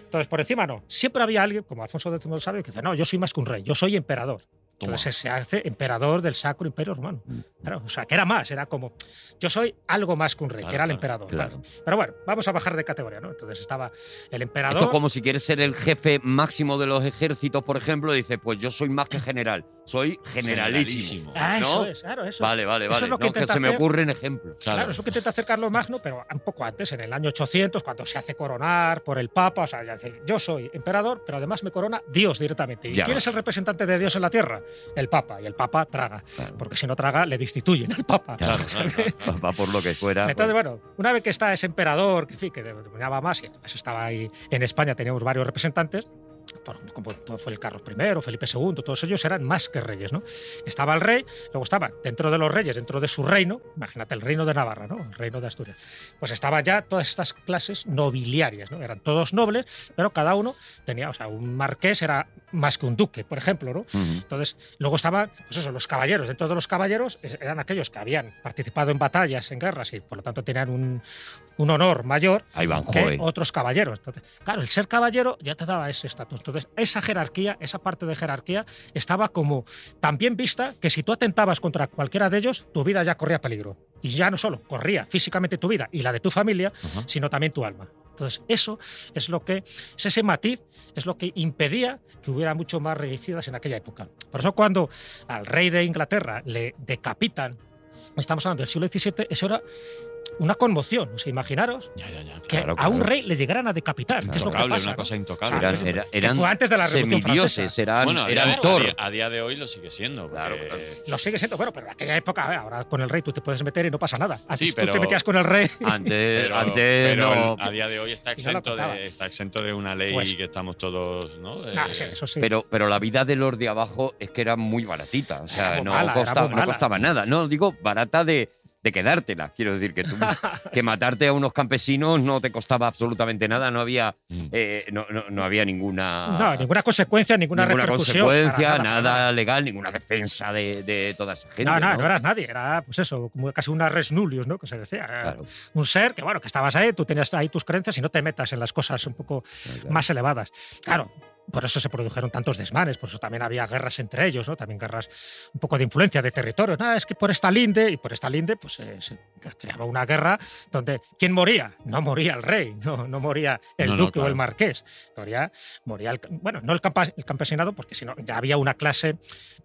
Entonces, 0.04 0.26
por 0.26 0.40
encima 0.40 0.66
no. 0.66 0.84
Siempre 0.86 1.22
había 1.22 1.42
alguien, 1.42 1.64
como 1.64 1.82
Alfonso 1.82 2.14
X 2.14 2.30
el 2.30 2.40
Sabio, 2.40 2.62
que 2.62 2.70
dice, 2.70 2.82
no, 2.82 2.94
yo 2.94 3.04
soy 3.04 3.18
más 3.18 3.32
que 3.32 3.40
un 3.40 3.46
rey, 3.46 3.62
yo 3.62 3.74
soy 3.74 3.96
emperador. 3.96 4.42
Entonces 4.80 5.16
se 5.16 5.28
hace 5.28 5.66
emperador 5.66 6.22
del 6.22 6.34
Sacro 6.34 6.66
Imperio 6.66 6.94
Romano. 6.94 7.20
Mm. 7.24 7.38
Claro, 7.62 7.82
o 7.84 7.88
sea, 7.88 8.04
que 8.04 8.14
era 8.14 8.24
más, 8.24 8.50
era 8.50 8.66
como, 8.66 8.92
yo 9.40 9.50
soy 9.50 9.74
algo 9.88 10.14
más 10.14 10.36
que 10.36 10.44
un 10.44 10.50
rey, 10.50 10.60
Claro, 10.60 10.70
que 10.70 10.74
era 10.76 10.84
el 10.84 10.90
emperador. 10.92 11.26
claro. 11.28 11.56
Vale. 11.56 11.68
Pero 11.84 11.96
bueno, 11.96 12.14
vamos 12.26 12.46
a 12.46 12.52
bajar 12.52 12.76
de 12.76 12.84
categoría, 12.84 13.20
¿no? 13.20 13.30
Entonces 13.30 13.60
estaba 13.60 13.90
el 14.30 14.42
emperador. 14.42 14.76
Esto 14.76 14.86
es 14.86 14.90
como 14.92 15.08
si 15.08 15.20
quieres 15.20 15.44
ser 15.44 15.60
el 15.60 15.74
jefe 15.74 16.20
máximo 16.22 16.78
de 16.78 16.86
los 16.86 17.04
ejércitos, 17.04 17.64
por 17.64 17.76
ejemplo, 17.76 18.12
dice, 18.12 18.38
pues 18.38 18.58
yo 18.58 18.70
soy 18.70 18.88
más 18.88 19.08
que 19.08 19.18
general, 19.20 19.64
soy 19.88 20.20
generalísimo. 20.32 21.32
Generalísimo. 21.32 21.32
Ah, 21.34 21.58
eso 21.58 21.84
¿no? 21.84 21.86
es, 21.86 22.00
claro, 22.00 22.24
eso. 22.24 22.44
Vale, 22.44 22.64
vale, 22.64 22.84
Eso 22.86 22.92
vale. 22.94 23.04
es 23.06 23.10
lo 23.10 23.18
que 23.18 23.26
No, 23.26 23.32
que 23.32 23.46
se 23.46 23.60
me 23.60 23.68
hacer- 23.68 23.76
ocurren 23.76 24.10
ejemplos. 24.10 24.56
Claro, 24.62 24.76
Claro. 24.78 24.90
eso 24.92 25.02
que 25.02 25.10
intenta 25.10 25.30
hacer 25.30 25.44
Carlos 25.44 25.70
Magno, 25.70 25.98
pero 26.00 26.24
un 26.32 26.40
poco 26.40 26.64
antes, 26.64 26.92
en 26.92 27.00
el 27.00 27.12
año 27.12 27.28
800, 27.28 27.82
cuando 27.82 28.04
se 28.06 28.18
hace 28.18 28.34
coronar 28.34 29.02
por 29.02 29.18
el 29.18 29.28
Papa. 29.30 29.62
O 29.62 29.66
sea, 29.66 29.82
ya 29.84 29.94
dice, 29.94 30.22
yo 30.26 30.38
soy 30.38 30.70
emperador, 30.72 31.22
pero 31.24 31.38
además 31.38 31.62
me 31.62 31.70
corona 31.70 32.02
Dios 32.08 32.38
directamente. 32.38 32.88
¿Y 32.88 32.94
Ya 32.94 33.04
quién 33.04 33.16
ves. 33.16 33.24
es 33.24 33.28
el 33.28 33.34
representante 33.34 33.86
de 33.86 33.98
Dios 33.98 34.14
en 34.16 34.22
la 34.22 34.30
tierra? 34.30 34.60
El 34.94 35.08
Papa. 35.08 35.40
Y 35.40 35.46
el 35.46 35.54
Papa 35.54 35.84
traga. 35.86 36.22
Claro. 36.36 36.56
Porque 36.58 36.76
si 36.76 36.86
no 36.86 36.94
traga, 36.94 37.24
le 37.26 37.38
destituyen 37.38 37.92
al 37.92 38.04
Papa. 38.04 38.36
Claro, 38.36 38.64
claro, 38.64 38.90
claro, 38.90 39.12
claro. 39.16 39.40
Va 39.44 39.52
por 39.52 39.72
lo 39.72 39.80
que 39.82 39.94
fuera. 39.94 40.22
Entonces, 40.22 40.52
pues, 40.52 40.64
bueno, 40.64 40.80
una 40.98 41.12
vez 41.12 41.22
que 41.22 41.30
está 41.30 41.52
ese 41.52 41.66
emperador, 41.66 42.26
que, 42.26 42.34
en 42.34 42.40
fin, 42.40 42.50
que 42.52 42.62
dominaba 42.62 43.20
más, 43.20 43.42
y 43.42 43.46
además 43.46 43.74
estaba 43.74 44.04
ahí 44.04 44.30
en 44.50 44.62
España, 44.62 44.94
teníamos 44.94 45.22
varios 45.22 45.46
representantes, 45.46 46.08
como 46.92 47.14
todo 47.14 47.38
fue 47.38 47.52
el 47.52 47.58
Carlos 47.58 47.82
I, 47.86 48.22
Felipe 48.22 48.46
II, 48.52 48.74
todos 48.84 49.02
ellos 49.04 49.24
eran 49.24 49.42
más 49.44 49.68
que 49.68 49.80
reyes, 49.80 50.12
¿no? 50.12 50.22
Estaba 50.66 50.94
el 50.94 51.00
rey, 51.00 51.24
luego 51.52 51.64
estaba 51.64 51.90
dentro 52.02 52.30
de 52.30 52.38
los 52.38 52.50
reyes, 52.50 52.76
dentro 52.76 53.00
de 53.00 53.08
su 53.08 53.22
reino, 53.22 53.60
imagínate 53.76 54.14
el 54.14 54.20
reino 54.20 54.44
de 54.44 54.54
Navarra, 54.54 54.86
¿no? 54.86 54.98
El 54.98 55.14
reino 55.14 55.40
de 55.40 55.46
Asturias. 55.46 55.78
Pues 56.18 56.32
estaban 56.32 56.64
ya 56.64 56.82
todas 56.82 57.08
estas 57.08 57.32
clases 57.32 57.86
nobiliarias, 57.86 58.70
¿no? 58.70 58.82
Eran 58.82 59.00
todos 59.00 59.32
nobles, 59.32 59.92
pero 59.94 60.10
cada 60.10 60.34
uno 60.34 60.54
tenía, 60.84 61.10
o 61.10 61.14
sea, 61.14 61.28
un 61.28 61.56
marqués 61.56 62.02
era 62.02 62.26
más 62.52 62.78
que 62.78 62.86
un 62.86 62.96
duque, 62.96 63.24
por 63.24 63.38
ejemplo, 63.38 63.72
¿no? 63.72 63.80
ujú. 63.80 64.12
Entonces, 64.18 64.56
luego 64.78 64.96
estaban, 64.96 65.30
pues 65.46 65.58
eso, 65.58 65.70
los 65.70 65.86
caballeros. 65.86 66.26
Dentro 66.26 66.48
de 66.48 66.54
los 66.54 66.66
caballeros 66.66 67.18
eh, 67.22 67.38
eran 67.40 67.58
aquellos 67.58 67.90
que 67.90 67.98
habían 67.98 68.34
participado 68.42 68.90
en 68.90 68.98
batallas, 68.98 69.50
en 69.52 69.58
guerras 69.58 69.92
y 69.92 70.00
por 70.00 70.18
lo 70.18 70.24
tanto 70.24 70.42
tenían 70.42 70.70
un, 70.70 71.02
un 71.58 71.70
honor 71.70 72.04
mayor 72.04 72.44
Ahí 72.54 72.66
van, 72.66 72.84
que 72.84 73.18
otros 73.20 73.52
caballeros. 73.52 73.98
Entonces, 73.98 74.22
claro, 74.42 74.62
el 74.62 74.68
ser 74.68 74.88
caballero 74.88 75.36
ya 75.40 75.54
te 75.54 75.64
daba 75.66 75.90
ese 75.90 76.06
estatus. 76.06 76.37
Entonces, 76.38 76.68
esa 76.76 77.00
jerarquía, 77.00 77.56
esa 77.60 77.78
parte 77.78 78.06
de 78.06 78.16
jerarquía, 78.16 78.66
estaba 78.94 79.28
como 79.28 79.64
tan 80.00 80.18
bien 80.18 80.36
vista 80.36 80.74
que 80.80 80.90
si 80.90 81.02
tú 81.02 81.12
atentabas 81.12 81.60
contra 81.60 81.86
cualquiera 81.86 82.30
de 82.30 82.38
ellos, 82.38 82.66
tu 82.72 82.84
vida 82.84 83.02
ya 83.02 83.16
corría 83.16 83.40
peligro. 83.40 83.76
Y 84.02 84.10
ya 84.10 84.30
no 84.30 84.36
solo 84.36 84.62
corría 84.62 85.06
físicamente 85.06 85.58
tu 85.58 85.68
vida 85.68 85.88
y 85.92 86.02
la 86.02 86.12
de 86.12 86.20
tu 86.20 86.30
familia, 86.30 86.72
sino 87.06 87.28
también 87.28 87.52
tu 87.52 87.64
alma. 87.64 87.88
Entonces, 88.10 88.42
eso 88.48 88.80
es 89.14 89.28
lo 89.28 89.44
que, 89.44 89.58
es 89.58 90.06
ese 90.06 90.24
matiz, 90.24 90.60
es 90.96 91.06
lo 91.06 91.16
que 91.16 91.30
impedía 91.36 92.00
que 92.20 92.32
hubiera 92.32 92.52
mucho 92.54 92.80
más 92.80 92.98
regicidas 92.98 93.46
en 93.46 93.54
aquella 93.54 93.76
época. 93.76 94.08
Por 94.30 94.40
eso, 94.40 94.52
cuando 94.52 94.90
al 95.28 95.46
rey 95.46 95.70
de 95.70 95.84
Inglaterra 95.84 96.42
le 96.44 96.74
decapitan, 96.78 97.56
estamos 98.16 98.44
hablando 98.44 98.62
del 98.62 98.68
siglo 98.68 98.88
XVII, 98.88 99.28
eso 99.30 99.46
era 99.46 99.62
una 100.38 100.54
conmoción. 100.54 101.10
O 101.14 101.18
sea, 101.18 101.30
imaginaros 101.30 101.90
Ya, 101.96 102.08
ya, 102.10 102.22
ya. 102.22 102.40
que 102.42 102.48
Claro, 102.58 102.74
a 102.78 102.88
un 102.88 102.96
claro. 102.98 103.10
rey 103.10 103.22
le 103.22 103.36
llegaran 103.36 103.68
a 103.68 103.72
decapitar, 103.72 104.28
que 104.28 104.36
es 104.36 104.44
lo 104.44 104.50
que 104.50 104.56
Intocable, 104.58 104.70
pasa. 104.74 104.84
una 104.84 104.92
¿no? 104.92 104.96
cosa 104.96 105.16
intocable. 105.16 105.58
Claro, 105.58 105.76
Eran, 105.76 105.86
era- 105.88 106.06
eran 106.12 106.36
fue 106.36 106.48
antes 106.48 106.70
de 106.70 106.76
la 106.76 106.86
Revolución 106.86 107.22
semidioses, 107.22 107.54
Francesa. 107.74 107.82
eran, 107.82 108.04
bueno, 108.04 108.20
a 108.22 108.26
día, 108.28 108.32
eran 108.42 108.50
de, 108.50 108.56
Thor. 108.60 108.80
a 108.80 108.84
día- 108.84 108.94
a 108.98 109.10
día 109.10 109.30
de 109.30 109.42
hoy 109.42 109.56
lo 109.56 109.66
sigue 109.66 109.90
siendo. 109.90 110.22
porque- 110.28 110.36
Claro, 110.38 110.56
claro. 110.68 110.82
Lo 111.08 111.18
sigue 111.18 111.38
siendo, 111.38 111.56
bueno, 111.56 111.72
pero 111.72 111.86
en 111.86 111.92
aquella 111.92 112.16
época, 112.16 112.44
a 112.44 112.48
ver, 112.48 112.58
ahora 112.58 112.84
con 112.84 113.00
el 113.00 113.08
rey 113.08 113.22
tú 113.22 113.32
te 113.32 113.40
puedes 113.40 113.62
meter 113.62 113.86
y 113.86 113.90
no 113.90 113.98
pasa 113.98 114.16
nada. 114.18 114.38
Antes 114.48 114.58
Sí, 114.70 114.74
tú 114.74 114.86
te 114.86 115.00
metías 115.00 115.24
con 115.24 115.36
el 115.36 115.44
rey. 115.44 115.68
Antes, 115.84 116.42
Pero, 116.48 116.56
antes 116.56 116.74
pero 117.16 117.34
no. 117.34 117.54
el- 117.54 117.60
a 117.60 117.70
día 117.70 117.88
de 117.88 118.00
hoy 118.00 118.12
está 118.12 118.30
no 118.30 118.32
exento, 118.34 118.76
de, 118.76 119.06
está 119.06 119.26
exento 119.26 119.62
de 119.62 119.72
una 119.72 119.94
ley 119.94 120.12
Pues- 120.12 120.34
que 120.34 120.44
estamos 120.44 120.76
todos, 120.78 121.38
¿no? 121.38 121.60
Ah, 121.76 121.86
Eh, 121.90 121.94
sí, 121.94 122.04
eso 122.04 122.26
sí. 122.26 122.40
Pero, 122.40 122.64
pero 122.68 122.88
la 122.88 122.98
vida 122.98 123.24
de 123.24 123.36
los 123.36 123.58
de 123.58 123.68
abajo 123.68 124.14
es 124.18 124.30
que 124.30 124.40
era 124.40 124.56
muy 124.56 124.84
baratita. 124.84 125.42
O 125.42 125.48
sea, 125.48 125.80
no, 125.82 125.92
costaba 126.64 126.98
nada. 126.98 127.26
No, 127.26 127.48
digo, 127.48 127.74
barata 127.82 128.24
de, 128.24 128.50
de 128.82 128.92
quedártela. 128.92 129.48
Quiero 129.50 129.74
decir 129.74 129.92
que 129.92 130.04
tú, 130.04 130.14
que 130.72 130.82
matarte 130.82 131.26
a 131.26 131.32
unos 131.32 131.52
campesinos 131.52 132.20
no 132.20 132.40
te 132.40 132.52
costaba 132.52 132.86
absolutamente 132.86 133.48
nada. 133.48 133.70
No 133.70 133.80
había, 133.80 134.14
Mm. 134.28 134.46
eh, 134.52 134.86
no, 134.92 135.06
no- 135.10 135.24
no 135.30 135.44
había 135.44 135.64
ninguna. 135.64 136.36
no, 136.38 136.54
ninguna 136.56 136.82
consecuencia, 136.82 137.36
ninguna, 137.36 137.64
ninguna 137.66 137.84
repercusión. 137.86 138.26
consecuencia, 138.26 138.70
para 138.72 138.82
nada, 138.84 139.02
para 139.12 139.32
legal, 139.32 139.64
ninguna 139.64 139.90
defensa 139.90 140.52
de, 140.52 140.82
de 140.84 141.14
toda 141.18 141.32
esa 141.32 141.48
gente. 141.48 141.64
No, 141.64 141.80
no, 141.80 141.90
¿no? 141.92 141.96
no 141.98 142.04
eras 142.04 142.22
nadie, 142.22 142.44
era 142.48 142.82
pues 142.84 142.98
eso, 143.00 143.28
como 143.30 143.52
casi 143.52 143.70
una 143.70 143.88
res 143.88 144.12
nullius, 144.12 144.46
¿no? 144.46 144.58
Que 144.58 144.66
se 144.66 144.78
decía. 144.78 145.06
Claro. 145.06 145.44
Un 145.74 145.84
ser 145.86 146.14
que, 146.14 146.22
bueno, 146.22 146.40
que 146.40 146.46
estabas 146.46 146.76
ahí, 146.76 146.92
tú 146.92 147.04
tenías 147.04 147.32
ahí 147.34 147.48
tus 147.48 147.64
creencias 147.64 147.98
y 147.98 148.00
no 148.00 148.08
te 148.10 148.22
metas 148.22 148.52
en 148.52 148.60
las 148.60 148.72
cosas 148.72 149.04
un 149.06 149.14
poco 149.14 149.42
Claro. 149.74 149.90
más 149.90 150.08
elevadas. 150.10 150.52
Claro. 150.84 151.10
Por 151.50 151.64
eso 151.64 151.80
se 151.80 151.88
produjeron 151.88 152.30
tantos 152.30 152.58
desmanes, 152.58 152.98
por 152.98 153.08
eso 153.08 153.18
también 153.18 153.42
había 153.42 153.66
guerras 153.66 153.98
entre 153.98 154.26
ellos, 154.26 154.46
¿no? 154.48 154.56
También 154.56 154.78
guerras 154.78 155.08
un 155.52 155.60
poco 155.60 155.78
de 155.78 155.84
influencia 155.84 156.20
de 156.20 156.30
territorios. 156.30 156.78
Nada, 156.78 156.96
es 156.96 157.06
que 157.06 157.14
por 157.14 157.30
esta 157.30 157.50
linde, 157.50 157.90
y 157.90 157.96
por 157.96 158.12
esta 158.12 158.28
linde, 158.28 158.56
pues 158.56 158.80
eh, 158.80 158.98
se 159.00 159.18
creaba 159.58 159.84
una 159.84 160.04
guerra 160.04 160.38
donde 160.70 161.00
¿quién 161.18 161.32
moría? 161.32 161.74
No 161.84 162.02
moría 162.02 162.34
el 162.34 162.42
rey, 162.42 162.74
no, 162.84 163.06
no 163.08 163.20
moría 163.20 163.60
el 163.76 163.88
No, 163.90 163.96
no, 163.96 164.04
duque 164.04 164.20
o 164.20 164.26
el 164.26 164.34
marqués. 164.34 164.84
Moría, 165.16 165.50
moría 165.84 166.10
el, 166.10 166.20
bueno, 166.30 166.60
no 166.62 166.72
el, 166.72 166.80
el 167.16 167.24
campesinado, 167.24 167.72
porque 167.72 167.94
si 167.94 168.04
no, 168.04 168.14
ya 168.18 168.36
había 168.36 168.56
una 168.56 168.74
clase, 168.74 169.16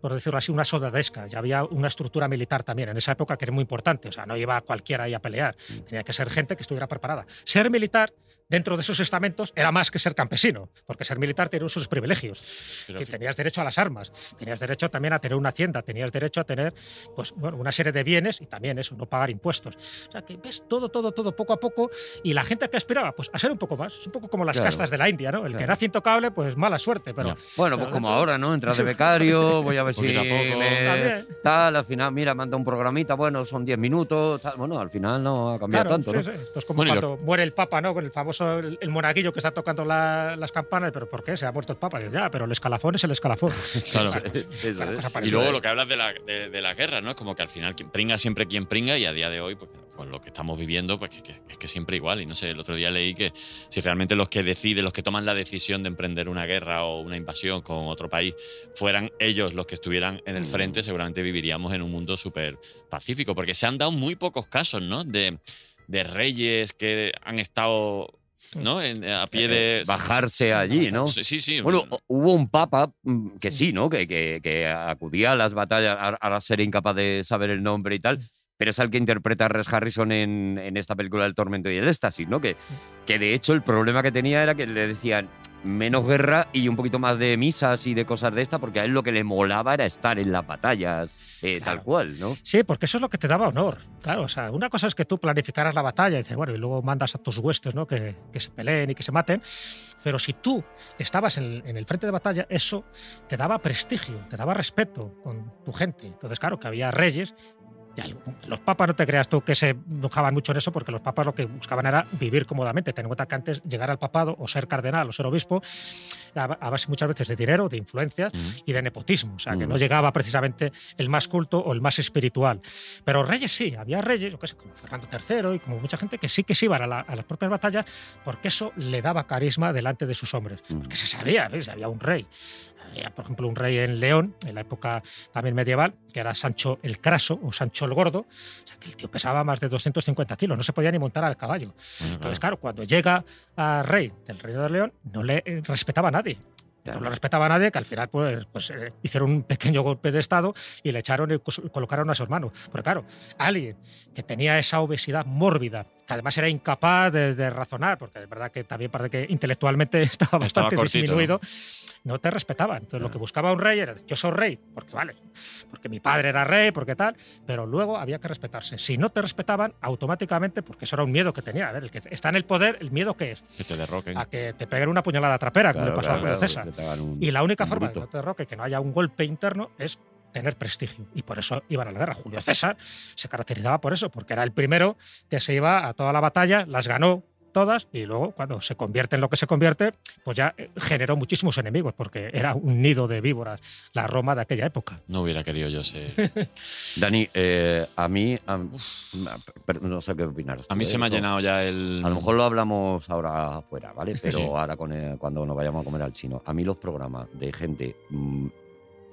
por 0.01 0.13
decirlo 0.13 0.37
así, 0.37 0.51
una 0.51 0.65
soldadesca, 0.65 1.27
ya 1.27 1.39
había 1.39 1.63
una 1.63 1.87
estructura 1.87 2.27
militar 2.27 2.63
también 2.63 2.89
en 2.89 2.97
esa 2.97 3.11
época 3.11 3.37
que 3.37 3.45
era 3.45 3.51
muy 3.51 3.61
importante. 3.61 4.07
O 4.09 4.11
sea, 4.11 4.25
no 4.25 4.37
iba 4.37 4.59
cualquiera 4.61 5.05
ahí 5.05 5.13
a 5.13 5.19
pelear, 5.19 5.55
tenía 5.87 6.03
que 6.03 6.13
ser 6.13 6.29
gente 6.29 6.55
que 6.55 6.61
estuviera 6.63 6.87
preparada. 6.87 7.25
Ser 7.43 7.69
militar 7.69 8.13
dentro 8.53 8.77
de 8.77 8.81
esos 8.81 8.99
estamentos 8.99 9.51
era 9.55 9.71
más 9.71 9.89
que 9.89 9.97
ser 9.97 10.13
campesino, 10.13 10.69
porque 10.85 11.03
ser 11.03 11.17
militar 11.17 11.49
tiene 11.49 11.67
sus 11.69 11.87
privilegios. 11.87 12.39
Pero 12.85 12.99
Que 12.99 13.05
tenías 13.07 13.35
derecho 13.35 13.61
a 13.61 13.63
las 13.63 13.79
armas, 13.79 14.11
tenías 14.37 14.59
derecho 14.59 14.89
también 14.89 15.13
a 15.13 15.19
tener 15.19 15.35
una 15.35 15.49
hacienda, 15.49 15.81
tenías 15.81 16.11
derecho 16.11 16.41
a 16.41 16.43
tener 16.43 16.71
pues, 17.15 17.31
bueno, 17.35 17.57
una 17.57 17.71
serie 17.71 17.91
de 17.91 18.03
bienes 18.03 18.39
y 18.41 18.45
también 18.45 18.77
eso, 18.77 18.95
no 18.95 19.07
pagar 19.07 19.31
impuestos. 19.31 19.75
O 19.75 20.11
sea, 20.11 20.21
que 20.21 20.37
ves 20.37 20.63
todo, 20.69 20.89
todo, 20.89 21.11
todo 21.11 21.35
poco 21.35 21.53
a 21.53 21.59
poco 21.59 21.89
y 22.23 22.33
la 22.33 22.43
gente 22.43 22.69
que 22.69 22.77
aspiraba 22.77 23.11
pues, 23.13 23.31
a 23.33 23.39
ser 23.39 23.51
un 23.51 23.57
poco 23.57 23.75
más, 23.75 23.91
es 23.93 24.05
un 24.05 24.11
poco 24.11 24.27
como 24.27 24.45
las 24.45 24.53
Claro. 24.55 24.67
castas 24.69 24.91
de 24.91 24.97
la 24.99 25.09
India, 25.09 25.31
¿no? 25.31 25.39
El 25.47 25.53
que 25.53 25.57
Claro. 25.57 25.71
nace 25.73 25.85
intocable, 25.85 26.29
pues 26.29 26.55
mala 26.55 26.77
suerte, 26.77 27.11
pero... 27.15 27.29
Ya. 27.29 27.35
Bueno, 27.57 27.75
pero 27.77 27.87
pues 27.89 27.93
como 27.93 28.09
ahora, 28.09 28.37
¿no? 28.37 28.53
Entras 28.53 28.77
de 28.77 28.83
becario, 28.93 29.63
voy 29.63 29.77
a 29.77 29.83
ver 29.83 29.95
si 29.95 30.15
a 30.15 30.19
poco. 30.21 30.59
me- 30.59 30.85
También. 30.85 31.27
tal, 31.41 31.75
al 31.75 31.85
final, 31.85 32.11
mira, 32.11 32.35
manda 32.35 32.55
un 32.55 32.63
programita, 32.63 33.15
bueno, 33.15 33.43
son 33.45 33.65
10 33.65 33.79
minutos, 33.79 34.41
tal. 34.43 34.57
bueno, 34.57 34.79
al 34.79 34.91
final 34.91 35.23
no 35.23 35.49
ha 35.53 35.59
cambiado 35.59 35.85
Claro, 35.89 36.03
tanto, 36.03 36.11
sí, 36.11 36.17
¿no? 36.17 36.23
sí. 36.37 36.43
Esto 36.43 36.59
es 36.59 36.65
como 36.65 36.77
Bueno, 36.77 36.93
cuando 37.01 37.17
muere 37.25 37.41
el 37.43 37.53
Papa, 37.53 37.81
¿no? 37.81 37.93
Con 37.95 38.05
el 38.05 38.11
famoso 38.11 38.42
eso 38.43 38.59
el, 38.59 38.77
el 38.81 38.89
monaguillo 38.89 39.31
que 39.33 39.39
está 39.39 39.51
tocando 39.51 39.83
la- 39.85 40.35
las 40.37 40.51
campanas, 40.51 40.91
pero 40.93 41.09
¿por 41.09 41.23
qué? 41.23 41.35
Se 41.37 41.45
ha 41.45 41.51
muerto 41.51 41.73
el 41.73 41.79
Papa. 41.79 41.99
Y 42.01 42.05
yo, 42.05 42.11
ya, 42.11 42.29
pero 42.29 42.45
el 42.45 42.51
escalafón 42.51 42.95
es 42.95 43.03
el 43.03 43.11
escalafón. 43.11 43.51
Claro. 43.91 44.09
Eso 44.33 44.79
Cada 44.79 44.93
es. 44.93 45.05
cosa 45.05 45.21
Y 45.25 45.29
luego 45.31 45.51
lo 45.51 45.61
que 45.61 45.67
hablas 45.67 45.87
de 45.87 45.97
la, 45.97 46.13
de, 46.13 46.49
de 46.49 46.61
la 46.61 46.73
guerra, 46.73 47.01
¿no? 47.01 47.11
Es 47.11 47.15
como 47.15 47.35
que 47.35 47.41
al 47.41 47.47
final 47.49 47.75
quien 47.75 47.89
pringa 47.89 48.17
siempre 48.17 48.45
quien 48.47 48.65
pringa 48.65 48.97
y 48.97 49.05
a 49.05 49.13
día 49.13 49.29
de 49.29 49.41
hoy, 49.41 49.55
pues, 49.55 49.69
con 49.95 50.09
lo 50.09 50.19
que 50.21 50.29
estamos 50.29 50.57
viviendo, 50.57 50.97
pues 50.97 51.11
que, 51.11 51.21
que- 51.21 51.41
es 51.49 51.57
que 51.57 51.67
siempre 51.67 51.95
igual. 51.97 52.19
Y 52.21 52.25
no 52.25 52.33
sé, 52.35 52.49
el 52.49 52.59
otro 52.59 52.75
día 52.75 52.89
leí 52.89 53.13
que 53.13 53.31
si 53.33 53.79
realmente 53.81 54.15
los 54.15 54.27
que 54.29 54.41
deciden, 54.43 54.83
los 54.83 54.93
que 54.93 55.03
toman 55.03 55.25
la 55.25 55.33
decisión 55.35 55.83
de 55.83 55.89
emprender 55.89 56.29
una 56.29 56.45
guerra 56.45 56.83
o 56.83 57.01
una 57.01 57.15
invasión 57.17 57.61
con 57.61 57.87
otro 57.87 58.09
país, 58.09 58.33
fueran 58.75 59.11
ellos 59.19 59.53
los 59.53 59.65
que 59.67 59.75
estuvieran 59.75 60.21
en 60.25 60.35
el 60.35 60.45
frente, 60.47 60.81
seguramente 60.83 61.21
viviríamos 61.21 61.73
en 61.73 61.81
un 61.83 61.91
mundo 61.91 62.17
súper 62.17 62.57
pacífico. 62.89 63.35
Porque 63.35 63.53
se 63.53 63.67
han 63.67 63.77
dado 63.77 63.91
muy 63.91 64.15
pocos 64.15 64.47
casos, 64.47 64.81
¿no? 64.81 65.03
De, 65.03 65.37
de 65.87 66.03
reyes 66.03 66.73
que 66.73 67.11
han 67.23 67.37
estado... 67.39 68.19
¿no? 68.55 68.81
En- 68.81 69.03
a 69.05 69.27
pie 69.27 69.47
de. 69.47 69.79
Eh, 69.81 69.83
bajarse 69.85 70.53
allí, 70.53 70.91
¿no? 70.91 71.07
Sí, 71.07 71.23
sí. 71.39 71.61
Bueno, 71.61 71.85
o- 71.89 71.99
hubo 72.07 72.33
un 72.33 72.49
papa 72.49 72.91
mm, 73.03 73.37
que 73.37 73.51
sí, 73.51 73.73
¿no? 73.73 73.89
Que, 73.89 74.05
que- 74.07 74.39
que 74.41 74.67
acudía 74.67 75.31
a 75.33 75.35
las 75.35 75.53
batallas, 75.53 75.97
ahora 76.21 76.41
seré 76.41 76.63
incapaz 76.63 76.95
de 76.95 77.23
saber 77.23 77.49
el 77.49 77.63
nombre 77.63 77.95
y 77.95 77.99
tal, 77.99 78.19
pero 78.57 78.71
es 78.71 78.79
el 78.79 78.89
que 78.89 78.97
interpreta 78.97 79.45
a 79.45 79.47
Res 79.49 79.71
Harrison 79.71 80.11
en, 80.11 80.57
en 80.57 80.77
esta 80.77 80.95
película 80.95 81.25
El 81.25 81.35
tormento 81.35 81.69
y 81.69 81.77
el 81.77 81.87
éxtasis, 81.87 82.27
¿no? 82.27 82.39
Que, 82.41 82.55
que 83.05 83.19
de 83.19 83.33
hecho 83.33 83.53
el 83.53 83.61
problema 83.61 84.03
que 84.03 84.11
tenía 84.11 84.43
era 84.43 84.55
que 84.55 84.67
le 84.67 84.87
decían 84.87 85.29
menos 85.63 86.05
guerra 86.05 86.47
y 86.51 86.67
un 86.67 86.75
poquito 86.75 86.99
más 86.99 87.17
de 87.17 87.37
misas 87.37 87.87
y 87.87 87.93
de 87.93 88.05
cosas 88.05 88.33
de 88.35 88.41
esta, 88.41 88.59
porque 88.59 88.81
a 88.81 88.83
él 88.83 88.91
lo 88.91 89.01
que 89.01 89.11
le 89.11 89.23
molaba 89.23 89.73
era 89.73 89.85
estar 89.85 90.19
en 90.19 90.31
las 90.31 90.45
batallas, 90.45 91.15
eh, 91.41 91.61
tal 91.63 91.81
cual, 91.83 92.19
¿no? 92.19 92.35
Sí, 92.43 92.63
porque 92.63 92.85
eso 92.85 92.97
es 92.97 93.01
lo 93.01 93.09
que 93.09 93.17
te 93.17 93.27
daba 93.27 93.47
honor. 93.47 93.77
Claro, 94.01 94.23
o 94.23 94.29
sea, 94.29 94.51
una 94.51 94.69
cosa 94.69 94.87
es 94.87 94.95
que 94.95 95.05
tú 95.05 95.17
planificaras 95.19 95.73
la 95.73 95.81
batalla 95.81 96.15
y 96.15 96.21
dices, 96.21 96.35
bueno, 96.35 96.53
y 96.53 96.57
luego 96.57 96.81
mandas 96.81 97.15
a 97.15 97.17
tus 97.17 97.37
huestes, 97.37 97.73
¿no? 97.75 97.87
Que, 97.87 98.15
que 98.31 98.39
se 98.39 98.49
peleen 98.49 98.89
y 98.89 98.95
que 98.95 99.03
se 99.03 99.13
maten. 99.13 99.41
Pero 100.03 100.19
si 100.19 100.33
tú 100.33 100.61
estabas 100.99 101.37
en, 101.37 101.63
en 101.65 101.77
el 101.77 101.85
frente 101.85 102.05
de 102.05 102.11
batalla, 102.11 102.45
eso 102.49 102.83
te 103.29 103.37
daba 103.37 103.59
prestigio, 103.59 104.17
te 104.29 104.35
daba 104.35 104.53
respeto 104.53 105.15
con 105.23 105.63
tu 105.63 105.71
gente. 105.71 106.07
Entonces, 106.07 106.39
claro, 106.39 106.59
que 106.59 106.67
había 106.67 106.91
reyes. 106.91 107.35
Los 108.47 108.59
papas 108.59 108.87
no 108.87 108.95
te 108.95 109.05
creas 109.05 109.27
tú 109.27 109.41
que 109.41 109.55
se 109.55 109.75
enojaban 109.89 110.33
mucho 110.33 110.51
en 110.51 110.57
eso, 110.57 110.71
porque 110.71 110.91
los 110.91 111.01
papas 111.01 111.25
lo 111.25 111.35
que 111.35 111.45
buscaban 111.45 111.85
era 111.85 112.07
vivir 112.13 112.45
cómodamente. 112.45 112.93
Ten 112.93 113.05
en 113.05 113.09
cuenta 113.09 113.25
que 113.27 113.35
antes 113.35 113.63
llegar 113.63 113.91
al 113.91 113.99
papado 113.99 114.35
o 114.39 114.47
ser 114.47 114.67
cardenal 114.67 115.09
o 115.09 115.11
ser 115.11 115.25
obispo, 115.25 115.61
a 116.35 116.69
base 116.69 116.87
muchas 116.87 117.07
veces 117.07 117.27
de 117.27 117.35
dinero, 117.35 117.69
de 117.69 117.77
influencias 117.77 118.33
Ujú. 118.33 118.63
y 118.65 118.73
de 118.73 118.81
nepotismo. 118.81 119.35
O 119.35 119.39
sea, 119.39 119.55
que 119.57 119.65
Mm. 119.65 119.69
no 119.69 119.77
llegaba 119.77 120.11
precisamente 120.11 120.71
el 120.97 121.09
más 121.09 121.27
culto 121.27 121.59
o 121.59 121.73
el 121.73 121.81
más 121.81 121.99
espiritual. 121.99 122.61
Pero 123.03 123.23
reyes 123.23 123.51
sí, 123.55 123.75
había 123.75 124.01
reyes, 124.01 124.31
yo 124.31 124.39
qué 124.39 124.47
sé, 124.47 124.55
como 124.55 124.73
Fernando 124.75 125.07
III 125.11 125.55
y 125.55 125.59
como 125.59 125.79
mucha 125.79 125.97
gente 125.97 126.17
que 126.17 126.27
sí 126.27 126.43
que 126.43 126.55
se 126.55 126.65
iban 126.65 126.81
a, 126.81 126.87
la- 126.87 126.99
a 127.01 127.15
las 127.15 127.25
propias 127.25 127.51
batallas 127.51 127.85
porque 128.23 128.47
eso 128.47 128.71
le 128.77 129.01
daba 129.01 129.25
carisma 129.27 129.73
delante 129.73 130.05
de 130.05 130.13
sus 130.13 130.33
hombres. 130.33 130.61
Mm. 130.69 130.79
Porque 130.79 130.95
se 130.95 131.07
sabía, 131.07 131.47
¿ves? 131.49 131.69
había 131.69 131.87
un 131.87 131.99
rey. 131.99 132.25
Había, 132.91 133.09
por 133.09 133.25
ejemplo, 133.25 133.47
un 133.47 133.55
rey 133.55 133.79
en 133.79 133.99
León, 133.99 134.35
en 134.45 134.53
la 134.53 134.61
época 134.61 135.01
también 135.31 135.55
medieval, 135.55 135.95
que 136.13 136.19
era 136.19 136.35
Sancho 136.35 136.77
el 136.83 136.99
Craso 136.99 137.39
o 137.41 137.51
Sancho 137.51 137.85
el 137.85 137.93
Gordo. 137.95 138.19
O 138.19 138.25
sea, 138.67 138.77
que 138.79 138.87
el 138.87 138.95
tío 138.95 139.09
pesaba 139.09 139.43
más 139.43 139.59
de 139.59 139.67
250 139.69 140.35
kilos, 140.35 140.55
no 140.55 140.63
se 140.63 140.73
podía 140.73 140.91
ni 140.91 140.99
montar 140.99 141.23
al 141.23 141.35
caballo. 141.35 141.73
Entonces, 142.11 142.39
claro. 142.39 142.59
cuando 142.59 142.83
llega 142.83 143.25
a 143.57 143.81
rey 143.81 144.11
del 144.27 144.37
Reino 144.37 144.61
de 144.61 144.69
León, 144.69 144.93
no 145.11 145.23
le 145.23 145.41
eh, 145.43 145.61
respetaba 145.65 146.09
a 146.09 146.11
nadie. 146.23 146.52
Claro. 146.83 146.99
No 146.99 147.05
lo 147.05 147.09
respetaba 147.11 147.45
a 147.45 147.49
nadie, 147.49 147.71
que 147.71 147.77
al 147.77 147.85
final 147.85 148.09
pues, 148.09 148.45
pues 148.45 148.69
eh, 148.71 148.91
hicieron 149.01 149.31
un 149.31 149.43
pequeño 149.43 149.81
golpe 149.83 150.11
de 150.11 150.19
Estado 150.19 150.53
y 150.83 150.91
le 150.91 150.99
echaron 150.99 151.31
y 151.31 151.39
colocaron 151.69 152.09
a 152.09 152.13
su 152.15 152.23
hermano. 152.23 152.51
Pero 152.71 152.83
claro, 152.83 153.05
alguien 153.37 153.77
que 154.13 154.21
tenía 154.23 154.59
esa 154.59 154.81
obesidad 154.81 155.25
mórbida, 155.25 155.85
que 156.05 156.13
además 156.13 156.37
era 156.37 156.49
incapaz 156.49 157.11
de, 157.13 157.35
de 157.35 157.49
razonar, 157.49 157.97
porque 157.97 158.19
es 158.19 158.29
verdad 158.29 158.51
que 158.51 158.65
también 158.65 158.91
parece 158.91 159.09
que 159.09 159.25
intelectualmente 159.31 160.01
estaba 160.03 160.39
bastante 160.39 160.75
cortito, 160.75 160.99
disminuido, 161.03 161.39
¿no? 162.03 162.19
te 162.19 162.29
respetaba. 162.29 162.75
Entonces 162.75 163.01
lo 163.01 163.09
que 163.09 163.17
buscaba 163.17 163.53
un 163.53 163.59
rey 163.59 163.79
era, 163.79 163.95
yo 164.05 164.15
soy 164.17 164.31
rey, 164.31 164.59
porque 164.73 164.93
vale, 164.93 165.15
porque 165.69 165.87
mi 165.87 166.01
padre 166.01 166.29
era 166.29 166.43
rey, 166.43 166.71
porque 166.71 166.95
tal, 166.97 167.15
pero 167.45 167.65
luego 167.65 167.97
había 167.97 168.19
que 168.19 168.27
respetarse. 168.27 168.77
Si 168.77 168.97
no 168.97 169.09
te 169.09 169.21
respetaban, 169.21 169.73
automáticamente, 169.79 170.61
porque 170.61 170.83
eso 170.83 170.97
era 170.97 171.03
un 171.05 171.11
miedo 171.11 171.31
que 171.31 171.41
tenía, 171.41 171.69
a 171.69 171.71
ver, 171.71 171.83
el 171.83 171.91
que 171.91 172.01
está 172.11 172.27
en 172.27 172.35
el 172.35 172.43
poder, 172.43 172.77
el 172.81 172.91
miedo 172.91 173.15
que 173.15 173.31
es, 173.31 173.43
Que 173.57 173.63
te 173.63 173.77
derroquen. 173.77 174.17
a 174.17 174.25
que 174.25 174.53
te 174.53 174.67
peguen 174.67 174.89
una 174.89 175.01
puñalada 175.01 175.37
trapera, 175.39 175.71
como 175.71 175.85
le 175.85 175.93
Claro, 175.93 175.95
pasó 176.01 176.11
a 176.11 176.19
claro, 176.19 176.37
Julio 176.37 176.37
claro, 176.37 176.47
César. 176.47 176.72
Un- 177.01 177.17
Y 177.21 177.31
la 177.31 177.43
única 177.43 177.65
forma 177.65 177.87
de 177.87 177.93
bruto. 177.93 177.99
que 178.01 178.05
no 178.07 178.11
te 178.11 178.17
derroque, 178.17 178.45
que 178.47 178.55
no 178.55 178.63
haya 178.63 178.79
un 178.79 178.93
golpe 178.93 179.23
interno, 179.25 179.71
es 179.77 179.99
tener 180.31 180.55
prestigio. 180.57 181.05
Y 181.13 181.21
por 181.23 181.37
eso 181.39 181.61
iban 181.69 181.87
a 181.87 181.91
la 181.91 181.99
guerra. 181.99 182.13
Julio 182.15 182.41
César 182.41 182.75
se 182.79 183.29
caracterizaba 183.29 183.79
por 183.79 183.93
eso, 183.93 184.09
porque 184.09 184.33
era 184.33 184.43
el 184.43 184.51
primero 184.51 184.97
que 185.29 185.39
se 185.39 185.53
iba 185.53 185.87
a 185.87 185.93
toda 185.93 186.11
la 186.11 186.19
batalla, 186.19 186.65
las 186.67 186.87
ganó 186.87 187.23
todas 187.53 187.87
y 187.93 188.05
luego 188.05 188.31
cuando 188.31 188.59
se 188.59 188.75
convierte 188.75 189.15
en 189.15 189.21
lo 189.21 189.29
que 189.29 189.37
se 189.37 189.47
convierte, 189.47 189.93
pues 190.25 190.35
ya 190.35 190.53
eh, 190.57 190.69
generó 190.75 191.15
muchísimos 191.15 191.57
enemigos, 191.57 191.93
porque 191.93 192.29
era 192.33 192.53
un 192.55 192.81
nido 192.81 193.07
de 193.07 193.21
víboras 193.21 193.61
la 193.93 194.07
Roma 194.07 194.35
de 194.35 194.41
aquella 194.41 194.65
época. 194.65 194.99
No 195.07 195.21
hubiera 195.21 195.43
querido 195.43 195.69
yo 195.69 195.83
ser. 195.83 196.11
Dani, 196.97 197.29
eh, 197.33 197.85
a 197.95 198.07
mí, 198.09 198.37
a, 198.45 198.59
pero 199.65 199.79
no 199.81 200.01
sé 200.01 200.15
qué 200.15 200.23
opinar. 200.23 200.59
A 200.67 200.75
mí 200.75 200.83
se 200.83 200.97
me 200.97 201.05
ha 201.05 201.09
llenado 201.09 201.39
ya 201.39 201.63
el. 201.63 202.01
A 202.03 202.09
lo 202.09 202.15
mejor 202.15 202.35
lo 202.35 202.43
hablamos 202.43 203.09
ahora 203.09 203.57
afuera, 203.57 203.93
¿vale? 203.93 204.15
Pero 204.21 204.39
Sí. 204.39 204.43
ahora 204.43 204.75
con 204.75 204.91
el- 204.91 205.17
cuando 205.17 205.45
nos 205.45 205.55
vayamos 205.55 205.81
a 205.81 205.85
comer 205.85 206.01
al 206.01 206.11
chino. 206.11 206.41
A 206.45 206.53
mí 206.53 206.63
los 206.65 206.77
programas 206.77 207.27
de 207.33 207.53
gente 207.53 207.95
mm, 208.09 208.47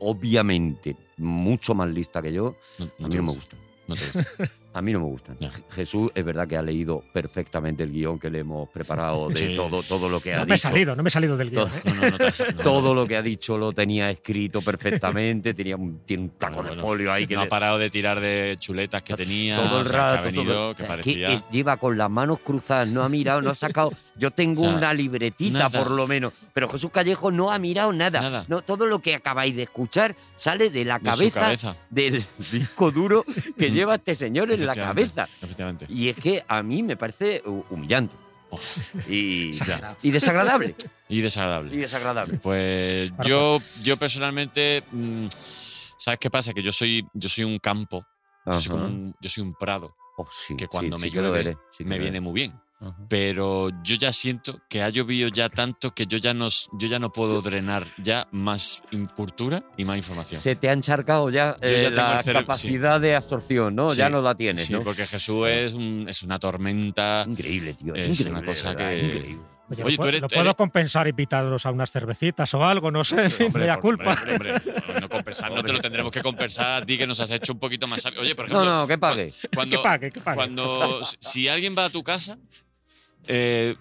obviamente 0.01 0.97
mucho 1.19 1.75
más 1.75 1.89
lista 1.89 2.23
que 2.23 2.33
yo, 2.33 2.57
No, 2.79 2.87
a 3.07 3.09
mí 3.09 3.17
no 3.17 3.23
me 3.23 3.33
gusta. 3.33 3.57
gustan. 3.57 3.61
No 3.87 3.95
te 3.97 4.05
gusta. 4.07 4.55
A 4.73 4.83
mí 4.83 4.93
no 4.93 5.01
me 5.01 5.07
gustan. 5.07 5.37
Jesús 5.71 6.11
es 6.15 6.25
verdad 6.25 6.47
que 6.47 6.57
ha 6.57 6.63
leído 6.63 7.03
perfectamente 7.13 7.83
el 7.83 7.91
guion 7.93 8.19
que 8.19 8.31
le 8.31 8.39
hemos 8.41 8.69
preparado 8.69 9.29
de 9.29 9.37
Sí. 9.51 9.55
todo, 9.57 9.83
todo 9.83 10.09
lo 10.09 10.21
que 10.21 10.33
ha 10.35 10.39
No 10.39 10.47
me 10.47 10.53
he 10.53 10.55
dicho. 10.57 10.69
salido, 10.69 10.95
no 10.97 11.03
me 11.03 11.09
he 11.09 11.11
salido 11.11 11.37
del 11.37 11.51
guion. 11.51 11.69
Todo- 11.69 11.77
¿eh? 11.79 11.83
No, 11.87 11.95
no, 12.03 12.11
no 12.11 12.19
te 12.19 12.27
has- 12.27 12.41
no. 12.57 12.63
Todo 12.63 12.95
lo 12.95 13.07
que 13.07 13.17
ha 13.17 13.23
dicho 13.23 13.59
lo 13.59 13.73
tenía 13.73 14.11
escrito 14.11 14.61
perfectamente, 14.63 15.55
tenía 15.55 15.77
un, 15.77 16.01
tiene 16.05 16.23
un 16.25 16.31
taco 16.31 16.57
Bueno, 16.57 16.75
de 16.75 16.81
folio 16.81 17.13
ahí 17.13 17.27
que 17.27 17.35
no 17.35 17.43
ha 17.43 17.47
parado 17.47 17.79
de 17.79 17.91
tirar 17.91 18.21
de 18.21 18.57
chuletas 18.61 19.03
que 19.03 19.15
tenía. 19.17 19.57
todo 19.57 19.81
el 19.81 19.87
o 19.87 19.91
sea, 19.91 19.93
que 19.93 19.97
rato. 19.99 20.19
ha 20.19 20.23
venido, 20.23 20.53
todo- 20.55 20.75
que 20.77 20.85
parecía. 20.85 21.43
lleva 21.51 21.77
con 21.77 21.99
las 21.99 22.11
manos 22.11 22.39
cruzadas, 22.39 22.87
no 22.89 23.03
ha 23.03 23.09
mirado, 23.09 23.43
no 23.43 23.51
ha 23.51 23.55
sacado. 23.55 23.93
Yo 24.17 24.31
tengo 24.31 24.63
O 24.67 24.69
sea, 24.69 24.77
una 24.77 24.95
libretita 24.95 25.59
nada. 25.69 25.83
por 25.83 25.91
lo 25.91 26.07
menos, 26.07 26.33
pero 26.53 26.69
Jesús 26.69 26.91
Callejo 26.93 27.31
no 27.33 27.51
ha 27.51 27.59
mirado 27.59 27.93
nada. 27.93 28.21
Nada. 28.21 28.45
No, 28.49 28.63
todo 28.63 28.87
lo 28.87 29.01
que 29.01 29.15
acabáis 29.15 29.57
de 29.57 29.63
escuchar 29.65 30.15
sale 30.37 30.71
de 30.71 30.85
la 30.85 30.99
de 30.99 31.05
cabeza, 31.11 31.41
cabeza. 31.41 31.77
del 31.91 32.23
disco 32.53 32.91
duro 32.91 33.25
que 33.59 33.71
lleva 33.71 33.97
este 33.97 34.15
señor 34.15 34.51
en 34.53 34.60
la 34.67 34.75
cabeza. 34.75 35.29
Efectivamente. 35.43 35.87
Y 35.89 36.09
es 36.09 36.17
que 36.17 36.45
a 36.47 36.63
mí 36.63 36.83
me 36.83 36.97
parece 36.97 37.43
hu- 37.45 37.65
humillante. 37.71 38.15
Oh. 38.51 38.59
Y, 39.09 39.51
desagradable. 40.11 40.75
Y 41.09 41.21
desagradable. 41.21 41.75
y 41.75 41.79
desagradable. 41.79 42.39
Pues 42.39 43.11
yo, 43.25 43.61
yo 43.83 43.97
personalmente, 43.97 44.83
mm, 44.91 45.27
¿sabes 45.99 46.19
qué 46.19 46.31
pasa? 46.31 46.53
Que 46.53 46.63
yo 46.63 46.73
soy, 46.73 47.07
yo 47.15 47.29
soy 47.29 47.45
un 47.45 47.59
campo, 47.59 48.05
yo 48.47 48.61
soy, 48.61 48.71
como 48.73 48.85
un, 48.87 49.15
yo 49.21 49.31
soy 49.31 49.43
un 49.45 49.55
prado, 49.55 49.95
Oh, 50.19 50.29
sí, 50.47 50.55
que 50.57 50.67
cuando 50.67 50.97
sí 50.97 51.03
me 51.03 51.11
llueve 51.11 51.43
sí 51.71 51.79
que 51.79 51.85
me 51.85 51.99
viene 51.99 52.21
muy 52.21 52.35
bien. 52.35 52.53
Pero 53.09 53.71
yo 53.83 53.97
ya 53.97 54.13
siento 54.13 54.59
que 54.69 54.83
ha 54.83 54.89
llovido 54.89 55.29
ya 55.29 55.49
tanto 55.49 55.91
que 55.93 56.07
yo 56.07 56.19
ya 56.19 56.33
no, 56.33 56.49
yo 56.49 56.89
ya 56.89 56.99
no 56.99 57.13
puedo 57.13 57.43
drenar 57.43 57.87
ya 57.99 58.27
más 58.31 58.83
cultura 59.15 59.63
y 59.77 59.85
más 59.85 59.97
información. 59.99 60.41
Se 60.41 60.57
te 60.57 60.69
ha 60.69 60.73
encharcado 60.73 61.29
ya, 61.31 61.57
eh, 61.61 61.91
ya 61.95 62.15
la 62.15 62.23
capacidad 62.33 63.01
de 63.01 63.15
absorción, 63.17 63.75
¿no? 63.75 63.93
Ya 63.93 64.09
no 64.09 64.23
la 64.23 64.35
tienes, 64.35 64.67
Sí, 64.67 64.73
¿no? 64.73 64.83
porque 64.83 65.07
Jesús 65.07 65.47
es, 65.49 65.75
un- 65.75 66.07
es 66.09 66.23
una 66.23 66.39
tormenta. 66.39 67.25
Increíble, 67.29 67.75
tío. 67.75 67.95
Es, 67.95 68.05
Es 68.05 68.21
increíble, 68.21 68.39
una 68.41 68.47
cosa 68.47 68.69
verdad, 68.71 68.89
que- 68.91 68.99
increíble. 69.07 69.45
Oye, 69.73 69.85
Oye, 69.85 69.97
lo, 69.99 70.03
tú 70.03 70.09
eres- 70.09 70.23
lo 70.23 70.29
puedo 70.29 70.41
eres- 70.43 70.55
compensar 70.57 71.07
invitados 71.07 71.65
a 71.65 71.71
unas 71.71 71.93
cervecitas 71.93 72.53
o 72.55 72.65
algo, 72.65 72.91
no 72.91 73.05
sé, 73.05 73.27
Hombre, 73.45 73.51
me 73.61 73.67
da 73.67 73.75
por- 73.75 73.83
culpa. 73.99 74.15
hombre, 74.15 74.33
hombre, 74.33 74.53
hombre, 74.55 75.01
no 75.01 75.09
compensar, 75.09 75.53
no 75.53 75.63
te 75.63 75.73
lo 75.73 75.79
tendremos 75.79 76.11
que 76.11 76.21
compensar 76.23 76.83
a 76.83 76.85
ti 76.87 76.99
que 76.99 77.07
nos 77.07 77.21
has 77.21 77.31
hecho 77.31 77.53
un 77.53 77.61
poquito 77.61 77.87
más 77.87 78.03
sabio. 78.03 78.21
Oye, 78.21 78.35
por 78.35 78.47
ejemplo, 78.47 78.65
No, 78.65 78.81
no, 78.81 78.87
que 78.89 78.99
pague. 78.99 79.33
cuando, 79.55 79.77
que 79.77 79.83
pague, 79.83 80.11
que 80.11 80.21
pague. 80.21 80.35
cuando 80.35 81.01
si 81.21 81.47
alguien 81.47 81.77
va 81.79 81.85
a 81.85 81.91
tu 81.91 82.03
casa, 82.03 82.37
eh, 83.33 83.77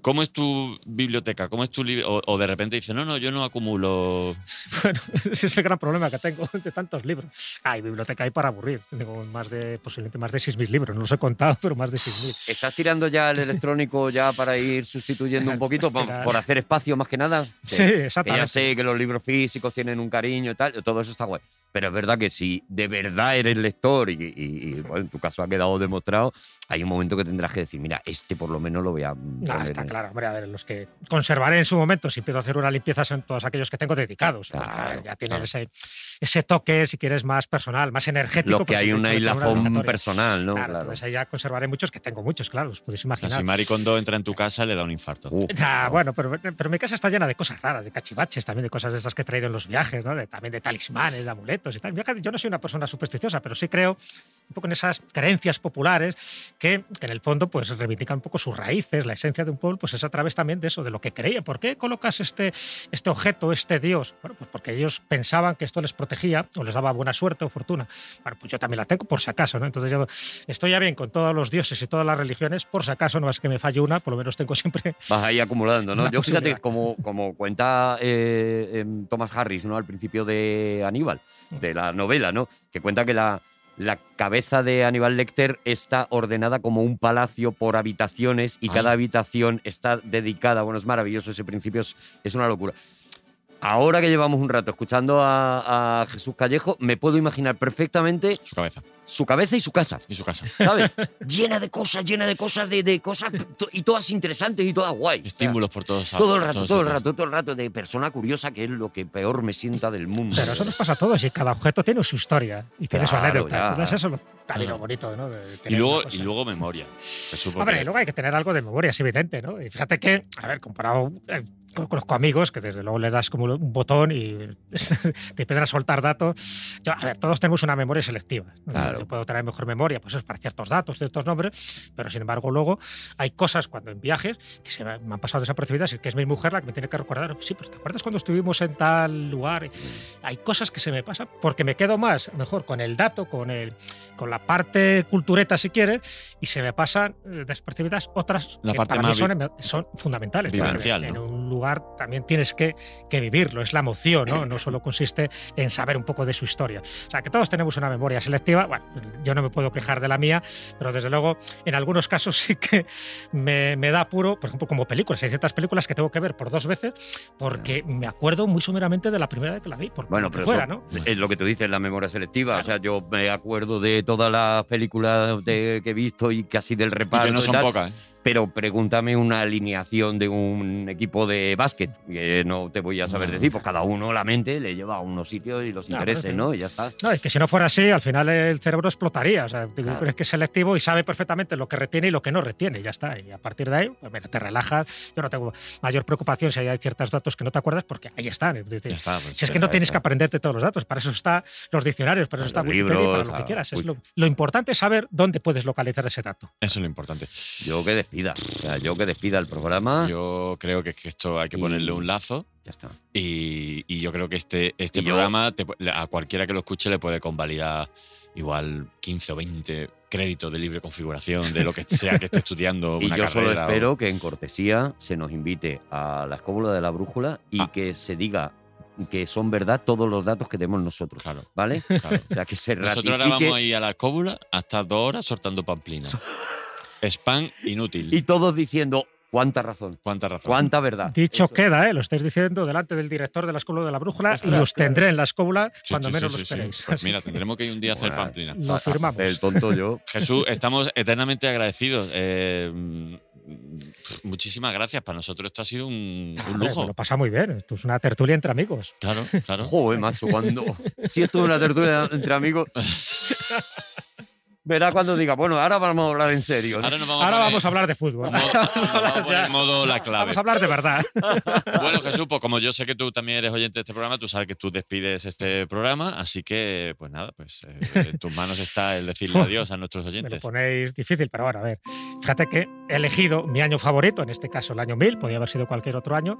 ¿cómo 0.00 0.22
es 0.22 0.30
tu 0.30 0.78
biblioteca? 0.86 1.48
¿Cómo 1.48 1.64
es 1.64 1.70
tu 1.70 1.82
o, 1.82 2.22
o 2.26 2.38
de 2.38 2.46
repente 2.46 2.76
dice, 2.76 2.94
no, 2.94 3.04
no, 3.04 3.16
yo 3.16 3.30
no 3.30 3.44
acumulo. 3.44 4.34
Bueno, 4.82 5.00
ese 5.32 5.46
es 5.46 5.56
el 5.56 5.64
gran 5.64 5.78
problema 5.78 6.10
que 6.10 6.18
tengo 6.18 6.48
de 6.52 6.70
tantos 6.72 7.04
libros. 7.04 7.26
Hay 7.62 7.80
biblioteca 7.80 8.24
ahí 8.24 8.30
para 8.30 8.48
aburrir. 8.48 8.80
Tengo 8.90 9.24
más 9.24 9.50
de, 9.50 9.78
posiblemente 9.78 10.18
más 10.18 10.32
de 10.32 10.38
6.000 10.38 10.68
libros. 10.68 10.94
No 10.94 11.00
los 11.00 11.12
he 11.12 11.18
contado, 11.18 11.58
pero 11.62 11.74
más 11.74 11.90
de 11.90 11.98
6.000. 11.98 12.36
¿Estás 12.46 12.74
tirando 12.74 13.08
ya 13.08 13.30
el 13.30 13.38
electrónico 13.40 14.10
ya 14.10 14.32
para 14.32 14.56
ir 14.56 14.84
sustituyendo 14.84 15.50
un 15.50 15.58
poquito, 15.58 15.90
por, 15.90 16.06
por 16.22 16.36
hacer 16.36 16.58
espacio 16.58 16.96
más 16.96 17.08
que 17.08 17.16
nada? 17.16 17.44
Sí, 17.62 17.76
Que 17.78 17.98
ya 17.98 18.04
exactamente. 18.06 18.46
sé 18.48 18.76
que 18.76 18.82
los 18.84 18.96
libros 18.98 19.22
físicos 19.22 19.72
tienen 19.74 19.98
un 20.00 20.08
cariño 20.10 20.52
y 20.52 20.54
tal, 20.54 20.72
todo 20.82 21.00
eso 21.00 21.10
está 21.10 21.24
guay. 21.24 21.40
Pero 21.74 21.88
es 21.88 21.92
verdad 21.92 22.16
que 22.16 22.30
si 22.30 22.62
de 22.68 22.86
verdad 22.86 23.36
eres 23.36 23.56
lector 23.56 24.08
y, 24.08 24.12
y- 24.14 24.32
y, 24.36 24.80
bueno, 24.82 24.98
en 24.98 25.08
tu 25.08 25.18
caso 25.18 25.42
ha 25.42 25.48
quedado 25.48 25.76
demostrado, 25.76 26.32
hay 26.68 26.84
un 26.84 26.88
momento 26.88 27.16
que 27.16 27.24
tendrás 27.24 27.52
que 27.52 27.60
decir, 27.60 27.80
mira, 27.80 28.00
este 28.06 28.36
por 28.36 28.48
lo 28.48 28.60
menos 28.60 28.84
lo 28.84 28.92
voy 28.92 29.02
a 29.02 29.08
No, 29.12 29.44
poner 29.44 29.66
está 29.66 29.80
en- 29.82 29.88
claro, 29.88 30.08
hombre, 30.10 30.26
a 30.26 30.32
ver, 30.34 30.46
los 30.46 30.64
que 30.64 30.86
conservaré 31.08 31.58
en 31.58 31.64
su 31.64 31.76
momento, 31.76 32.08
si 32.10 32.20
empiezo 32.20 32.38
a 32.38 32.42
hacer 32.42 32.56
una 32.56 32.70
limpieza, 32.70 33.04
son 33.04 33.22
todos 33.22 33.44
aquellos 33.44 33.70
que 33.70 33.76
tengo 33.76 33.96
dedicados. 33.96 34.50
porque, 34.50 34.66
Claro, 34.68 34.82
a 34.82 34.88
ver, 34.94 35.02
ya 35.02 35.16
tienen 35.16 35.38
claro. 35.42 35.44
ese, 35.44 35.68
ese 36.20 36.42
toque, 36.44 36.86
si 36.86 36.96
quieres, 36.96 37.24
más 37.24 37.48
personal, 37.48 37.90
más 37.90 38.06
energético. 38.06 38.50
Los 38.52 38.60
que 38.60 38.64
porque 38.66 38.76
hay 38.76 38.92
una 38.92 39.12
hilazón 39.12 39.82
personal, 39.82 40.46
¿no? 40.46 40.54
Claro, 40.54 40.68
Claro. 40.74 40.80
entonces 40.84 41.02
ahí 41.02 41.10
ya 41.12 41.26
conservaré 41.26 41.66
muchos 41.66 41.90
que 41.90 41.98
tengo 41.98 42.22
muchos, 42.22 42.50
claro, 42.50 42.70
os 42.70 42.80
podéis 42.82 43.00
O 43.00 43.02
sea, 43.02 43.08
imaginar. 43.08 43.38
si 43.38 43.42
Mari 43.42 43.64
Kondo 43.66 43.98
entra 43.98 44.14
en 44.14 44.22
tu 44.22 44.32
casa, 44.32 44.64
le 44.64 44.76
da 44.76 44.84
un 44.84 44.92
infarto. 44.92 45.28
Uh, 45.32 45.48
Ah, 45.58 45.88
bueno, 45.90 46.12
pero, 46.12 46.38
pero 46.56 46.70
mi 46.70 46.78
casa 46.78 46.94
está 46.94 47.08
llena 47.10 47.26
de 47.26 47.34
cosas 47.34 47.60
raras, 47.60 47.84
de 47.84 47.90
cachivaches, 47.90 48.44
también 48.44 48.62
de 48.62 48.70
cosas 48.70 48.92
de 48.92 48.98
esas 49.00 49.12
que 49.12 49.22
he 49.22 49.24
traído 49.24 49.48
en 49.48 49.52
los 49.52 49.66
viajes, 49.66 50.04
¿no? 50.04 50.14
De- 50.14 50.28
también 50.28 50.52
de 50.52 50.60
talismanes, 50.60 51.24
de 51.24 51.30
amuletos 51.30 51.63
yo 52.20 52.30
no 52.30 52.38
soy 52.38 52.48
una 52.48 52.60
persona 52.60 52.86
supersticiosa, 52.86 53.40
pero 53.40 53.54
sí 53.54 53.68
creo 53.68 53.96
un 54.48 54.54
poco 54.54 54.66
en 54.66 54.72
esas 54.72 55.02
creencias 55.12 55.58
populares 55.58 56.16
que, 56.58 56.84
que 56.98 57.06
en 57.06 57.12
el 57.12 57.20
fondo 57.20 57.48
pues 57.48 57.70
reivindican 57.76 58.18
un 58.18 58.22
poco 58.22 58.38
sus 58.38 58.56
raíces, 58.56 59.06
la 59.06 59.14
esencia 59.14 59.44
de 59.44 59.50
un 59.50 59.56
pueblo, 59.56 59.78
pues 59.78 59.94
es 59.94 60.04
a 60.04 60.08
través 60.08 60.34
también 60.34 60.60
de 60.60 60.68
eso, 60.68 60.82
de 60.82 60.90
lo 60.90 61.00
que 61.00 61.12
creía. 61.12 61.42
¿Por 61.42 61.58
qué 61.58 61.76
colocas 61.76 62.20
este, 62.20 62.52
este 62.90 63.10
objeto, 63.10 63.52
este 63.52 63.80
dios? 63.80 64.14
Bueno, 64.22 64.36
pues 64.38 64.50
porque 64.50 64.72
ellos 64.72 65.00
pensaban 65.06 65.56
que 65.56 65.64
esto 65.64 65.80
les 65.80 65.92
protegía 65.92 66.48
o 66.56 66.64
les 66.64 66.74
daba 66.74 66.92
buena 66.92 67.12
suerte 67.12 67.44
o 67.44 67.48
fortuna. 67.48 67.88
Bueno, 68.22 68.38
pues 68.38 68.52
yo 68.52 68.58
también 68.58 68.78
la 68.78 68.84
tengo 68.84 69.06
por 69.06 69.20
si 69.20 69.30
acaso, 69.30 69.58
¿no? 69.58 69.66
Entonces 69.66 69.90
yo 69.90 70.06
estoy 70.46 70.70
ya 70.70 70.78
bien 70.78 70.94
con 70.94 71.10
todos 71.10 71.34
los 71.34 71.50
dioses 71.50 71.80
y 71.80 71.86
todas 71.86 72.06
las 72.06 72.18
religiones, 72.18 72.64
por 72.64 72.84
si 72.84 72.90
acaso 72.90 73.20
no 73.20 73.30
es 73.30 73.40
que 73.40 73.48
me 73.48 73.58
falle 73.58 73.80
una, 73.80 74.00
por 74.00 74.12
lo 74.12 74.18
menos 74.18 74.36
tengo 74.36 74.54
siempre 74.54 74.94
Vas 75.08 75.24
ahí 75.24 75.40
acumulando, 75.40 75.94
¿no? 75.94 76.10
Yo 76.10 76.22
fíjate, 76.22 76.56
como, 76.56 76.96
como 76.96 77.34
cuenta 77.34 77.98
eh, 78.00 78.80
em, 78.80 79.06
Thomas 79.06 79.30
Harris, 79.34 79.64
¿no? 79.64 79.76
Al 79.76 79.84
principio 79.84 80.24
de 80.24 80.84
Aníbal, 80.86 81.20
de 81.50 81.74
la 81.74 81.92
novela, 81.92 82.32
¿no? 82.32 82.48
Que 82.70 82.80
cuenta 82.80 83.04
que 83.04 83.14
la, 83.14 83.40
la 83.76 83.98
cabeza 84.16 84.62
de 84.62 84.84
Aníbal 84.84 85.16
Lecter 85.16 85.58
está 85.64 86.06
ordenada 86.10 86.60
como 86.60 86.82
un 86.82 86.96
palacio 86.98 87.52
por 87.52 87.76
habitaciones 87.76 88.58
y 88.60 88.68
Ah. 88.70 88.74
cada 88.74 88.92
habitación 88.92 89.60
está 89.64 89.96
dedicada. 89.98 90.62
Bueno, 90.62 90.78
es 90.78 90.86
maravilloso 90.86 91.32
ese 91.32 91.44
principio, 91.44 91.80
es, 91.80 91.96
es 92.22 92.34
una 92.34 92.46
locura. 92.48 92.72
Ahora 93.60 94.00
que 94.02 94.08
llevamos 94.10 94.40
un 94.40 94.48
rato 94.48 94.70
escuchando 94.70 95.20
a, 95.22 96.02
a 96.02 96.06
Jesús 96.06 96.34
Callejo, 96.36 96.76
me 96.80 96.96
puedo 96.98 97.16
imaginar 97.16 97.56
perfectamente 97.56 98.38
Su 98.44 98.54
cabeza 98.54 98.82
su 99.06 99.26
cabeza 99.26 99.54
y 99.54 99.60
su 99.60 99.70
casa. 99.70 99.98
y 100.08 100.14
su 100.14 100.24
casa. 100.24 100.46
¿Sabes? 100.56 100.90
llena 101.28 101.60
de 101.60 101.68
cosas, 101.68 102.02
llena 102.06 102.24
de 102.24 102.36
cosas, 102.36 102.70
de, 102.70 102.82
de 102.82 103.00
cosas 103.00 103.30
to- 103.58 103.68
y 103.70 103.82
todas 103.82 104.08
interesantes 104.08 104.64
y 104.64 104.72
todas 104.72 104.92
guay. 104.92 105.20
Estímulos 105.26 105.68
por 105.68 105.84
todos 105.84 106.10
Todo 106.10 106.36
el 106.36 106.42
rato, 106.42 106.64
todo 106.66 106.80
el 106.80 106.86
rato, 106.86 107.12
todo 107.12 107.26
el 107.26 107.32
rato 107.32 107.54
de 107.54 107.70
persona 107.70 108.10
curiosa, 108.10 108.50
que 108.52 108.64
es 108.64 108.70
lo 108.70 108.90
que 108.94 109.04
peor 109.04 109.42
me 109.42 109.52
sienta 109.52 109.90
del 109.90 110.06
mundo. 110.08 110.34
Pero 110.38 110.52
eso 110.52 110.64
nos 110.64 110.74
pasa 110.74 110.92
a 110.92 110.96
todos 110.96 111.22
y 111.22 111.28
cada 111.30 111.52
objeto 111.52 111.84
tiene 111.84 112.02
su 112.02 112.16
historia 112.16 112.64
y 112.78 112.88
tiene 112.88 113.06
su 113.06 113.10
Claro, 113.10 113.26
anécdota. 113.26 113.56
ya. 113.58 113.68
Entonces 113.68 113.92
eso 113.92 114.06
es 114.06 114.12
lo, 114.12 114.20
también 114.46 114.70
lo 114.70 114.78
bonito, 114.78 115.14
¿no? 115.14 115.28
Y 115.66 115.74
luego, 115.76 116.02
y 116.46 116.46
memoria. 116.46 116.86
Hombre, 117.56 117.82
y 117.82 117.84
luego 117.84 117.98
hay 117.98 118.06
que 118.06 118.14
tener 118.14 118.34
algo 118.34 118.54
de 118.54 118.62
memoria, 118.62 118.88
es 118.90 119.00
evidente, 119.00 119.42
¿no? 119.42 119.60
Y 119.60 119.68
fíjate 119.68 119.98
que, 120.00 120.24
a 120.38 120.46
ver, 120.48 120.60
comparado, 120.60 121.12
eh, 121.28 121.42
conozco 121.74 122.14
amigos 122.14 122.52
que 122.52 122.60
desde 122.60 122.82
luego 122.82 122.98
le 122.98 123.10
das 123.10 123.30
como 123.30 123.44
un 123.44 123.72
botón 123.72 124.12
y 124.12 124.32
te 125.34 125.42
empiezan 125.42 125.62
a 125.62 125.66
soltar 125.66 126.00
datos. 126.00 126.34
Yo, 126.82 126.92
a 126.92 127.04
ver, 127.04 127.16
todos 127.18 127.40
tenemos 127.40 127.62
una 127.62 127.76
memoria 127.76 128.02
selectiva. 128.02 128.46
Claro. 128.70 129.00
Yo 129.00 129.06
puedo 129.06 129.24
tener 129.24 129.42
mejor 129.44 129.66
memoria, 129.66 130.00
pues 130.00 130.14
es 130.14 130.22
para 130.22 130.38
ciertos 130.38 130.68
datos, 130.68 130.98
ciertos 130.98 131.26
nombres, 131.26 131.92
pero 131.94 132.08
sin 132.10 132.20
embargo 132.22 132.50
luego 132.50 132.78
hay 133.18 133.30
cosas 133.30 133.68
cuando 133.68 133.90
en 133.90 134.00
viajes 134.00 134.38
que 134.62 134.70
se 134.70 134.84
me 134.84 134.92
han 134.92 135.18
pasado 135.20 135.40
desapercibidas 135.40 135.92
y 135.92 135.98
que 135.98 136.08
es 136.08 136.14
mi 136.16 136.26
mujer 136.26 136.52
la 136.52 136.60
que 136.60 136.66
me 136.66 136.72
tiene 136.72 136.88
que 136.88 136.96
recordar. 136.96 137.36
Sí, 137.40 137.54
pero 137.54 137.70
¿te 137.70 137.76
acuerdas 137.76 138.02
cuando 138.02 138.18
estuvimos 138.18 138.60
en 138.60 138.74
tal 138.74 139.30
lugar? 139.30 139.68
Hay 140.22 140.36
cosas 140.38 140.70
que 140.70 140.80
se 140.80 140.92
me 140.92 141.02
pasan 141.02 141.28
porque 141.40 141.64
me 141.64 141.74
quedo 141.74 141.98
más, 141.98 142.30
mejor, 142.34 142.64
con 142.64 142.80
el 142.80 142.96
dato, 142.96 143.28
con, 143.28 143.50
el, 143.50 143.74
con 144.16 144.30
la 144.30 144.38
parte 144.46 145.04
cultureta, 145.10 145.58
si 145.58 145.70
quieres, 145.70 146.36
y 146.40 146.46
se 146.46 146.62
me 146.62 146.72
pasan 146.72 147.16
eh, 147.26 147.44
despercibidas 147.46 148.10
otras 148.14 148.58
La 148.62 148.72
que 148.72 148.76
parte 148.78 148.96
para 148.96 149.08
mí 149.08 149.14
son, 149.14 149.30
em- 149.30 149.50
son 149.58 149.86
fundamentales. 149.96 150.52
En 150.54 151.18
un 151.18 151.48
lugar 151.48 151.63
también 151.96 152.24
tienes 152.24 152.54
que, 152.54 152.74
que 153.08 153.20
vivirlo, 153.20 153.62
es 153.62 153.72
la 153.72 153.80
emoción, 153.80 154.26
¿no? 154.28 154.46
No 154.46 154.58
solo 154.58 154.80
consiste 154.80 155.30
en 155.56 155.70
saber 155.70 155.96
un 155.96 156.04
poco 156.04 156.24
de 156.24 156.32
su 156.32 156.44
historia. 156.44 156.80
O 156.80 157.10
sea, 157.10 157.22
que 157.22 157.30
todos 157.30 157.48
tenemos 157.48 157.76
una 157.76 157.88
memoria 157.88 158.20
selectiva. 158.20 158.66
Bueno, 158.66 158.84
yo 159.24 159.34
no 159.34 159.42
me 159.42 159.50
puedo 159.50 159.72
quejar 159.72 160.00
de 160.00 160.08
la 160.08 160.18
mía, 160.18 160.42
pero 160.78 160.92
desde 160.92 161.10
luego 161.10 161.36
en 161.64 161.74
algunos 161.74 162.08
casos 162.08 162.36
sí 162.44 162.56
que 162.56 162.86
me, 163.32 163.76
me 163.76 163.90
da 163.90 164.00
apuro, 164.00 164.38
por 164.38 164.48
ejemplo, 164.48 164.68
como 164.68 164.86
películas. 164.86 165.22
Hay 165.22 165.28
ciertas 165.28 165.52
películas 165.52 165.86
que 165.86 165.94
tengo 165.94 166.10
que 166.10 166.20
ver 166.20 166.36
por 166.36 166.50
dos 166.50 166.66
veces 166.66 166.92
porque 167.38 167.82
me 167.84 168.06
acuerdo 168.06 168.46
muy 168.46 168.60
sumeramente 168.60 169.10
de 169.10 169.18
la 169.18 169.28
primera 169.28 169.52
vez 169.54 169.62
que 169.62 169.68
la 169.68 169.76
vi, 169.76 169.90
por 169.90 170.06
Bueno, 170.08 170.30
pero 170.30 170.44
fuera, 170.44 170.64
eso 170.64 170.82
¿no? 170.90 170.98
es 171.04 171.16
lo 171.16 171.28
que 171.28 171.36
tú 171.36 171.44
dices, 171.44 171.68
la 171.70 171.78
memoria 171.78 172.08
selectiva. 172.08 172.58
O 172.58 172.62
sea, 172.62 172.78
yo 172.78 173.00
me 173.10 173.30
acuerdo 173.30 173.80
de 173.80 174.02
todas 174.02 174.30
las 174.30 174.64
películas 174.64 175.44
de- 175.44 175.80
que 175.82 175.90
he 175.90 175.94
visto 175.94 176.30
y 176.30 176.44
casi 176.44 176.74
del 176.76 176.88
y 176.88 176.90
reparto. 176.94 177.26
que 177.26 177.32
no 177.32 177.38
y 177.38 177.42
son 177.42 177.52
tal, 177.52 177.62
pocas. 177.62 177.90
¿eh? 177.90 177.94
Pero 178.24 178.48
pregúntame 178.48 179.14
una 179.16 179.42
alineación 179.42 180.18
de 180.18 180.28
un 180.28 180.88
equipo 180.88 181.26
de 181.26 181.54
básquet, 181.56 181.90
que 182.06 182.42
no 182.44 182.70
te 182.72 182.80
voy 182.80 183.00
a 183.00 183.06
saber 183.06 183.28
No. 183.28 183.34
decir, 183.34 183.52
pues 183.52 183.62
cada 183.62 183.82
uno 183.82 184.12
la 184.12 184.24
mente 184.24 184.58
le 184.60 184.74
lleva 184.74 184.96
a 184.96 185.00
unos 185.00 185.28
sitios 185.28 185.62
y 185.62 185.72
los 185.72 185.90
No, 185.90 185.96
intereses, 185.98 186.34
¿no? 186.34 186.54
Y 186.54 186.58
ya 186.58 186.66
está. 186.66 186.90
No, 187.02 187.10
es 187.12 187.20
que 187.20 187.28
si 187.28 187.38
no 187.38 187.46
fuera 187.46 187.66
así, 187.66 187.90
al 187.90 188.00
final 188.00 188.28
el 188.30 188.58
cerebro 188.60 188.88
explotaría. 188.88 189.44
O 189.44 189.48
sea, 189.48 189.68
Claro. 189.68 190.06
es 190.06 190.14
que 190.14 190.22
es 190.22 190.28
selectivo 190.30 190.74
y 190.74 190.80
sabe 190.80 191.04
perfectamente 191.04 191.54
lo 191.56 191.68
que 191.68 191.76
retiene 191.76 192.08
y 192.08 192.10
lo 192.10 192.22
que 192.22 192.32
no 192.32 192.40
retiene, 192.40 192.80
y 192.80 192.82
ya 192.82 192.90
está. 192.90 193.18
Y 193.20 193.30
a 193.30 193.38
partir 193.38 193.68
de 193.68 193.76
ahí, 193.76 193.90
pues 194.00 194.10
mira, 194.10 194.26
te 194.26 194.38
relajas. 194.38 195.12
Yo 195.14 195.22
no 195.22 195.28
tengo 195.28 195.52
mayor 195.82 196.04
preocupación 196.06 196.50
si 196.50 196.60
hay 196.60 196.78
ciertos 196.78 197.10
datos 197.10 197.36
que 197.36 197.44
no 197.44 197.50
te 197.50 197.58
acuerdas, 197.58 197.84
porque 197.84 198.10
ahí 198.16 198.28
están. 198.28 198.56
Es 198.56 198.68
decir, 198.70 198.92
Ya 198.92 198.96
está. 198.96 199.18
pues, 199.20 199.36
si 199.36 199.44
es 199.44 199.50
que 199.50 199.58
no 199.58 199.68
tienes 199.68 199.90
que 199.90 199.98
aprenderte 199.98 200.40
todos 200.40 200.54
los 200.54 200.62
datos, 200.62 200.86
para 200.86 200.98
eso 200.98 201.10
están 201.10 201.44
los 201.70 201.84
diccionarios, 201.84 202.26
para 202.28 202.42
eso 202.42 202.46
está 202.48 202.62
Wikipedia, 202.62 203.10
para 203.10 203.24
lo 203.24 203.34
que 203.34 203.44
quieras. 203.44 203.70
Es 203.74 203.84
lo, 203.84 203.98
lo 204.16 204.26
importante 204.26 204.72
es 204.72 204.78
saber 204.78 205.06
dónde 205.10 205.40
puedes 205.40 205.66
localizar 205.66 206.06
ese 206.06 206.22
dato. 206.22 206.50
Eso 206.58 206.78
es 206.78 206.80
lo 206.80 206.86
importante. 206.86 207.26
Yo 207.66 207.84
que 207.84 208.06
despida. 208.22 208.34
O 208.56 208.58
sea, 208.60 208.76
yo 208.78 208.94
que 208.96 209.06
despida 209.06 209.38
el 209.38 209.46
programa. 209.46 210.06
Yo 210.08 210.56
creo 210.58 210.82
que, 210.82 210.94
que 210.94 211.08
esto 211.08 211.40
hay 211.40 211.48
que 211.48 211.56
Y- 211.56 211.60
ponerle 211.60 211.92
un 211.92 212.06
lazo. 212.06 212.46
Ya 212.64 212.70
está. 212.70 212.88
Y, 213.12 213.84
y 213.88 214.00
yo 214.00 214.10
creo 214.12 214.28
que 214.28 214.36
este, 214.36 214.74
este 214.78 215.00
Y 215.00 215.04
yo- 215.04 215.10
programa 215.14 215.50
te 215.50 215.66
a 215.92 216.06
cualquiera 216.06 216.46
que 216.46 216.52
lo 216.54 216.60
escuche 216.60 216.88
le 216.88 216.98
puede 216.98 217.20
convalidar 217.20 217.90
igual 218.36 218.88
15 219.00 219.32
o 219.32 219.36
20 219.36 219.90
créditos 220.10 220.50
de 220.52 220.58
libre 220.58 220.80
configuración 220.80 221.52
de 221.52 221.62
lo 221.64 221.72
que 221.72 221.82
sea 221.82 222.18
que 222.18 222.24
esté 222.26 222.38
estudiando. 222.44 223.00
Y 223.02 223.06
una 223.06 223.16
yo 223.16 223.28
solo 223.28 223.48
o- 223.48 223.52
espero 223.52 223.96
que 223.96 224.08
en 224.08 224.18
cortesía 224.18 224.94
se 224.98 225.16
nos 225.16 225.30
invite 225.32 225.80
a 225.90 226.26
la 226.28 226.36
escóbula 226.36 226.72
de 226.72 226.80
la 226.80 226.90
brújula 226.90 227.40
y 227.50 227.60
Ah. 227.60 227.70
que 227.72 227.92
se 227.94 228.16
diga 228.16 228.52
que 229.10 229.26
son 229.26 229.50
verdad 229.50 229.82
todos 229.84 230.08
los 230.08 230.24
datos 230.24 230.48
que 230.48 230.56
tenemos 230.56 230.80
nosotros. 230.80 231.20
Claro, 231.22 231.42
¿Vale? 231.54 231.82
claro. 231.82 232.20
O 232.30 232.34
sea, 232.34 232.44
que 232.44 232.54
se 232.56 232.76
Nosotros 232.76 233.12
ahora 233.12 233.26
vamos 233.26 233.54
a 233.56 233.60
ir 233.60 233.74
a 233.74 233.80
la 233.80 233.90
escóbula 233.90 234.38
hasta 234.52 234.84
dos 234.84 235.08
horas 235.08 235.24
soltando 235.26 235.62
pamplina. 235.64 236.08
Spam 237.10 237.50
inútil. 237.64 238.12
y 238.14 238.22
todos 238.22 238.54
diciendo 238.54 239.06
cuánta 239.30 239.62
razón, 239.62 239.98
¿Cuánta 240.02 240.28
razón? 240.28 240.48
cuánta 240.50 240.78
verdad. 240.80 241.10
Dicho 241.12 241.44
Eso. 241.44 241.52
queda, 241.52 241.88
¿eh? 241.88 241.92
lo 241.92 242.00
estáis 242.00 242.22
diciendo 242.22 242.64
delante 242.66 242.94
del 242.94 243.08
director 243.08 243.46
de 243.46 243.52
la 243.52 243.58
Escuela 243.58 243.84
de 243.84 243.90
la 243.90 243.98
Brújula 243.98 244.38
y 244.44 244.52
os 244.54 244.72
tendré 244.74 245.08
en 245.08 245.16
la 245.16 245.24
escuela 245.24 245.72
Sí, 245.74 245.82
cuando 245.90 246.08
sí, 246.08 246.14
menos 246.14 246.32
sí, 246.32 246.38
lo 246.38 246.38
sí, 246.38 246.46
sí. 246.46 246.54
esperéis. 246.54 246.82
Pues 246.86 247.02
mira, 247.04 247.20
tendremos 247.20 247.56
que 247.56 247.66
ir 247.66 247.72
un 247.72 247.80
día 247.80 247.90
a 247.92 247.94
hacer 247.94 248.10
Bueno, 248.10 248.24
pamplina. 248.24 248.54
lo 248.56 248.78
firmamos. 248.78 249.20
El 249.20 249.38
tonto 249.40 249.72
yo. 249.72 250.00
Jesús, 250.06 250.44
estamos 250.46 250.88
eternamente 250.94 251.48
agradecidos. 251.48 252.08
Eh, 252.12 253.18
muchísimas 254.22 254.72
gracias. 254.72 255.02
Para 255.02 255.16
nosotros 255.16 255.46
esto 255.46 255.62
ha 255.62 255.64
sido 255.64 255.88
un, 255.88 255.94
un 255.94 256.38
Hombre, 256.38 256.58
me 256.58 256.64
lujo. 256.68 256.86
lo 256.86 256.94
pasa 256.94 257.16
muy 257.16 257.28
bien. 257.30 257.50
Esto 257.50 257.74
es 257.74 257.84
una 257.84 257.98
tertulia 257.98 258.36
entre 258.36 258.52
amigos. 258.52 258.94
Claro, 259.00 259.26
claro. 259.44 259.64
Joder, 259.64 259.98
macho, 259.98 260.28
cuando. 260.28 260.64
Si 261.08 261.22
esto 261.24 261.40
es 261.40 261.44
una 261.44 261.58
tertulia 261.58 262.08
entre 262.12 262.32
amigos. 262.34 262.68
Verá 264.66 264.92
cuando 264.92 265.14
diga, 265.16 265.34
bueno, 265.34 265.60
ahora 265.60 265.76
vamos 265.78 266.06
a 266.06 266.10
hablar 266.12 266.30
en 266.32 266.40
serio. 266.40 266.78
¿no? 266.80 266.84
Ahora 266.86 266.96
vamos 266.98 267.10
Ahora 267.10 267.26
a 267.26 267.30
poner, 267.30 267.44
vamos 267.50 267.64
a 267.64 267.68
hablar 267.68 267.86
de 267.86 267.94
fútbol. 267.94 268.30
modo- 268.30 268.40
vamos 269.02 269.30
a 269.30 269.48
modo 269.48 269.86
la 269.86 270.00
clave. 270.00 270.18
Vamos 270.24 270.36
a 270.38 270.40
hablar 270.40 270.60
de 270.60 270.66
verdad. 270.66 271.02
Bueno, 271.84 272.00
Jesús, 272.00 272.26
pues 272.28 272.40
como 272.40 272.58
yo 272.58 272.72
sé 272.72 272.86
que 272.86 272.94
tú 272.94 273.12
también 273.12 273.38
eres 273.38 273.52
oyente 273.52 273.74
de 273.74 273.80
este 273.80 273.92
programa, 273.92 274.16
tú 274.16 274.26
sabes 274.26 274.46
que 274.48 274.54
tú 274.54 274.70
despides 274.70 275.24
este 275.26 275.66
programa, 275.66 276.14
así 276.16 276.42
que, 276.42 276.94
pues 276.98 277.10
nada, 277.10 277.32
pues 277.36 277.64
eh, 277.68 278.08
en 278.12 278.18
tus 278.18 278.34
manos 278.34 278.58
está 278.58 278.96
el 278.96 279.06
decirle 279.06 279.40
adiós 279.40 279.70
a 279.70 279.76
nuestros 279.76 280.04
Me 280.04 280.10
lo 280.10 280.16
oyentes. 280.16 280.40
ponéis 280.40 280.94
difícil, 280.94 281.28
pero 281.28 281.44
bueno, 281.44 281.58
a 281.58 281.62
ver. 281.62 281.80
Fíjate 282.22 282.46
que 282.46 282.66
he 282.88 282.96
elegido 282.96 283.46
mi 283.46 283.60
año 283.60 283.78
favorito, 283.78 284.22
en 284.22 284.30
este 284.30 284.48
caso 284.48 284.72
el 284.72 284.78
año 284.80 284.96
1000, 284.96 285.18
podía 285.18 285.36
haber 285.36 285.48
sido 285.48 285.66
cualquier 285.66 285.96
otro 285.96 286.16
año, 286.16 286.38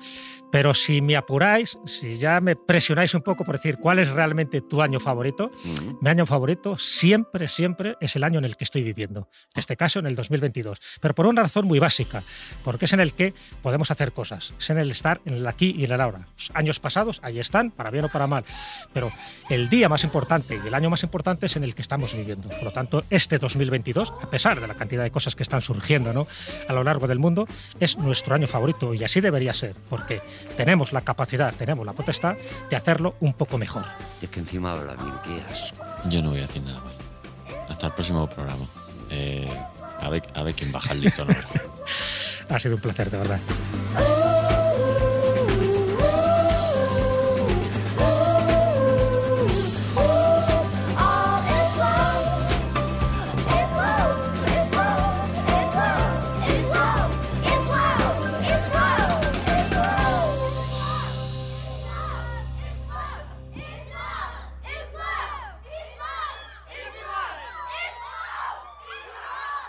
pero 0.51 0.73
si 0.73 1.03
me 1.03 1.17
apuráis, 1.17 1.79
si 1.85 2.17
ya 2.17 2.41
me 2.41 2.57
presionáis 2.57 3.13
un 3.15 3.23
poco 3.23 3.45
por 3.45 3.57
decir 3.57 3.77
cuál 3.79 3.99
es 3.99 4.09
realmente 4.09 4.63
tu 4.63 4.81
año 4.81 4.99
favorito, 5.01 5.51
Mm. 5.65 5.97
mi 6.01 6.09
año 6.11 6.25
favorito 6.27 6.79
siempre, 6.79 7.49
siempre 7.49 7.97
es 8.01 8.14
es 8.15 8.17
el 8.17 8.25
año 8.25 8.39
en 8.39 8.45
el 8.45 8.57
que 8.57 8.65
estoy 8.65 8.83
viviendo. 8.83 9.29
En 9.55 9.61
este 9.61 9.77
caso, 9.77 9.99
en 9.99 10.07
el 10.07 10.15
2022. 10.15 10.79
Pero 11.01 11.15
por 11.15 11.27
una 11.27 11.43
razón 11.43 11.67
muy 11.67 11.81
básica, 11.81 12.23
porque 12.63 12.85
es 12.85 12.93
en 12.93 13.01
el 13.01 13.15
que 13.15 13.35
podemos 13.61 13.91
hacer 13.91 14.13
cosas. 14.13 14.55
Es 14.59 14.71
en 14.71 14.79
el 14.79 14.91
estar 14.91 15.21
en 15.25 15.35
el 15.35 15.47
aquí 15.47 15.75
y 15.77 15.85
en 15.85 15.93
el 15.93 16.01
ahora. 16.01 16.29
Los 16.33 16.51
años 16.55 16.79
pasados, 16.79 17.21
ahí 17.25 17.41
están, 17.41 17.71
para 17.71 17.91
bien 17.91 18.05
o 18.05 18.09
para 18.09 18.27
mal. 18.27 18.45
Pero 18.93 19.13
el 19.51 19.69
día 19.69 19.89
más 19.89 20.05
importante 20.05 20.61
y 20.63 20.67
el 20.67 20.75
año 20.75 20.91
más 20.91 21.03
importante 21.03 21.47
es 21.47 21.57
en 21.57 21.65
el 21.65 21.75
que 21.75 21.83
estamos 21.83 22.15
viviendo. 22.15 22.49
Por 22.49 22.63
lo 22.63 22.71
tanto, 22.71 23.05
este 23.11 23.39
2022, 23.39 24.13
a 24.23 24.31
pesar 24.31 24.61
de 24.61 24.69
la 24.69 24.75
cantidad 24.75 25.03
de 25.03 25.11
cosas 25.11 25.35
que 25.35 25.43
están 25.43 25.61
surgiendo 25.61 26.13
¿no? 26.13 26.27
a 26.69 26.73
lo 26.73 26.85
largo 26.85 27.07
del 27.07 27.19
mundo, 27.19 27.47
es 27.81 27.99
nuestro 27.99 28.35
año 28.35 28.47
favorito 28.47 28.95
y 28.95 29.03
así 29.03 29.21
debería 29.21 29.55
ser, 29.55 29.75
porque 29.91 30.23
tenemos 30.57 30.93
la 30.93 31.01
capacidad, 31.01 31.53
tenemos 31.55 31.85
la 31.85 31.93
potestad 31.93 32.37
de 32.71 32.77
hacerlo 32.77 33.17
un 33.21 33.33
poco 33.35 33.59
mejor. 33.59 33.85
Es 34.23 34.31
que 34.31 34.41
encima 34.41 34.73
habla 34.73 34.95
bien, 34.95 35.15
qué 35.25 35.53
asco. 35.53 35.85
Yo 36.09 36.23
no 36.23 36.31
voy 36.31 36.39
a 36.39 36.43
decir 36.43 36.63
nada 36.63 36.81
más. 36.81 36.94
Hasta 37.75 37.89
el 37.89 37.93
próximo 37.93 38.31
programa. 38.31 38.65
Eh, 39.11 39.53
a, 40.01 40.09
ver, 40.09 40.55
quién 40.55 40.71
baja 40.71 40.93
el 40.93 41.01
listón 41.01 41.29
ahora. 41.29 41.49
Ha 42.49 42.59
sido 42.61 42.77
un 42.77 42.81
placer, 42.81 43.11
de 43.11 43.17
verdad. 43.17 43.41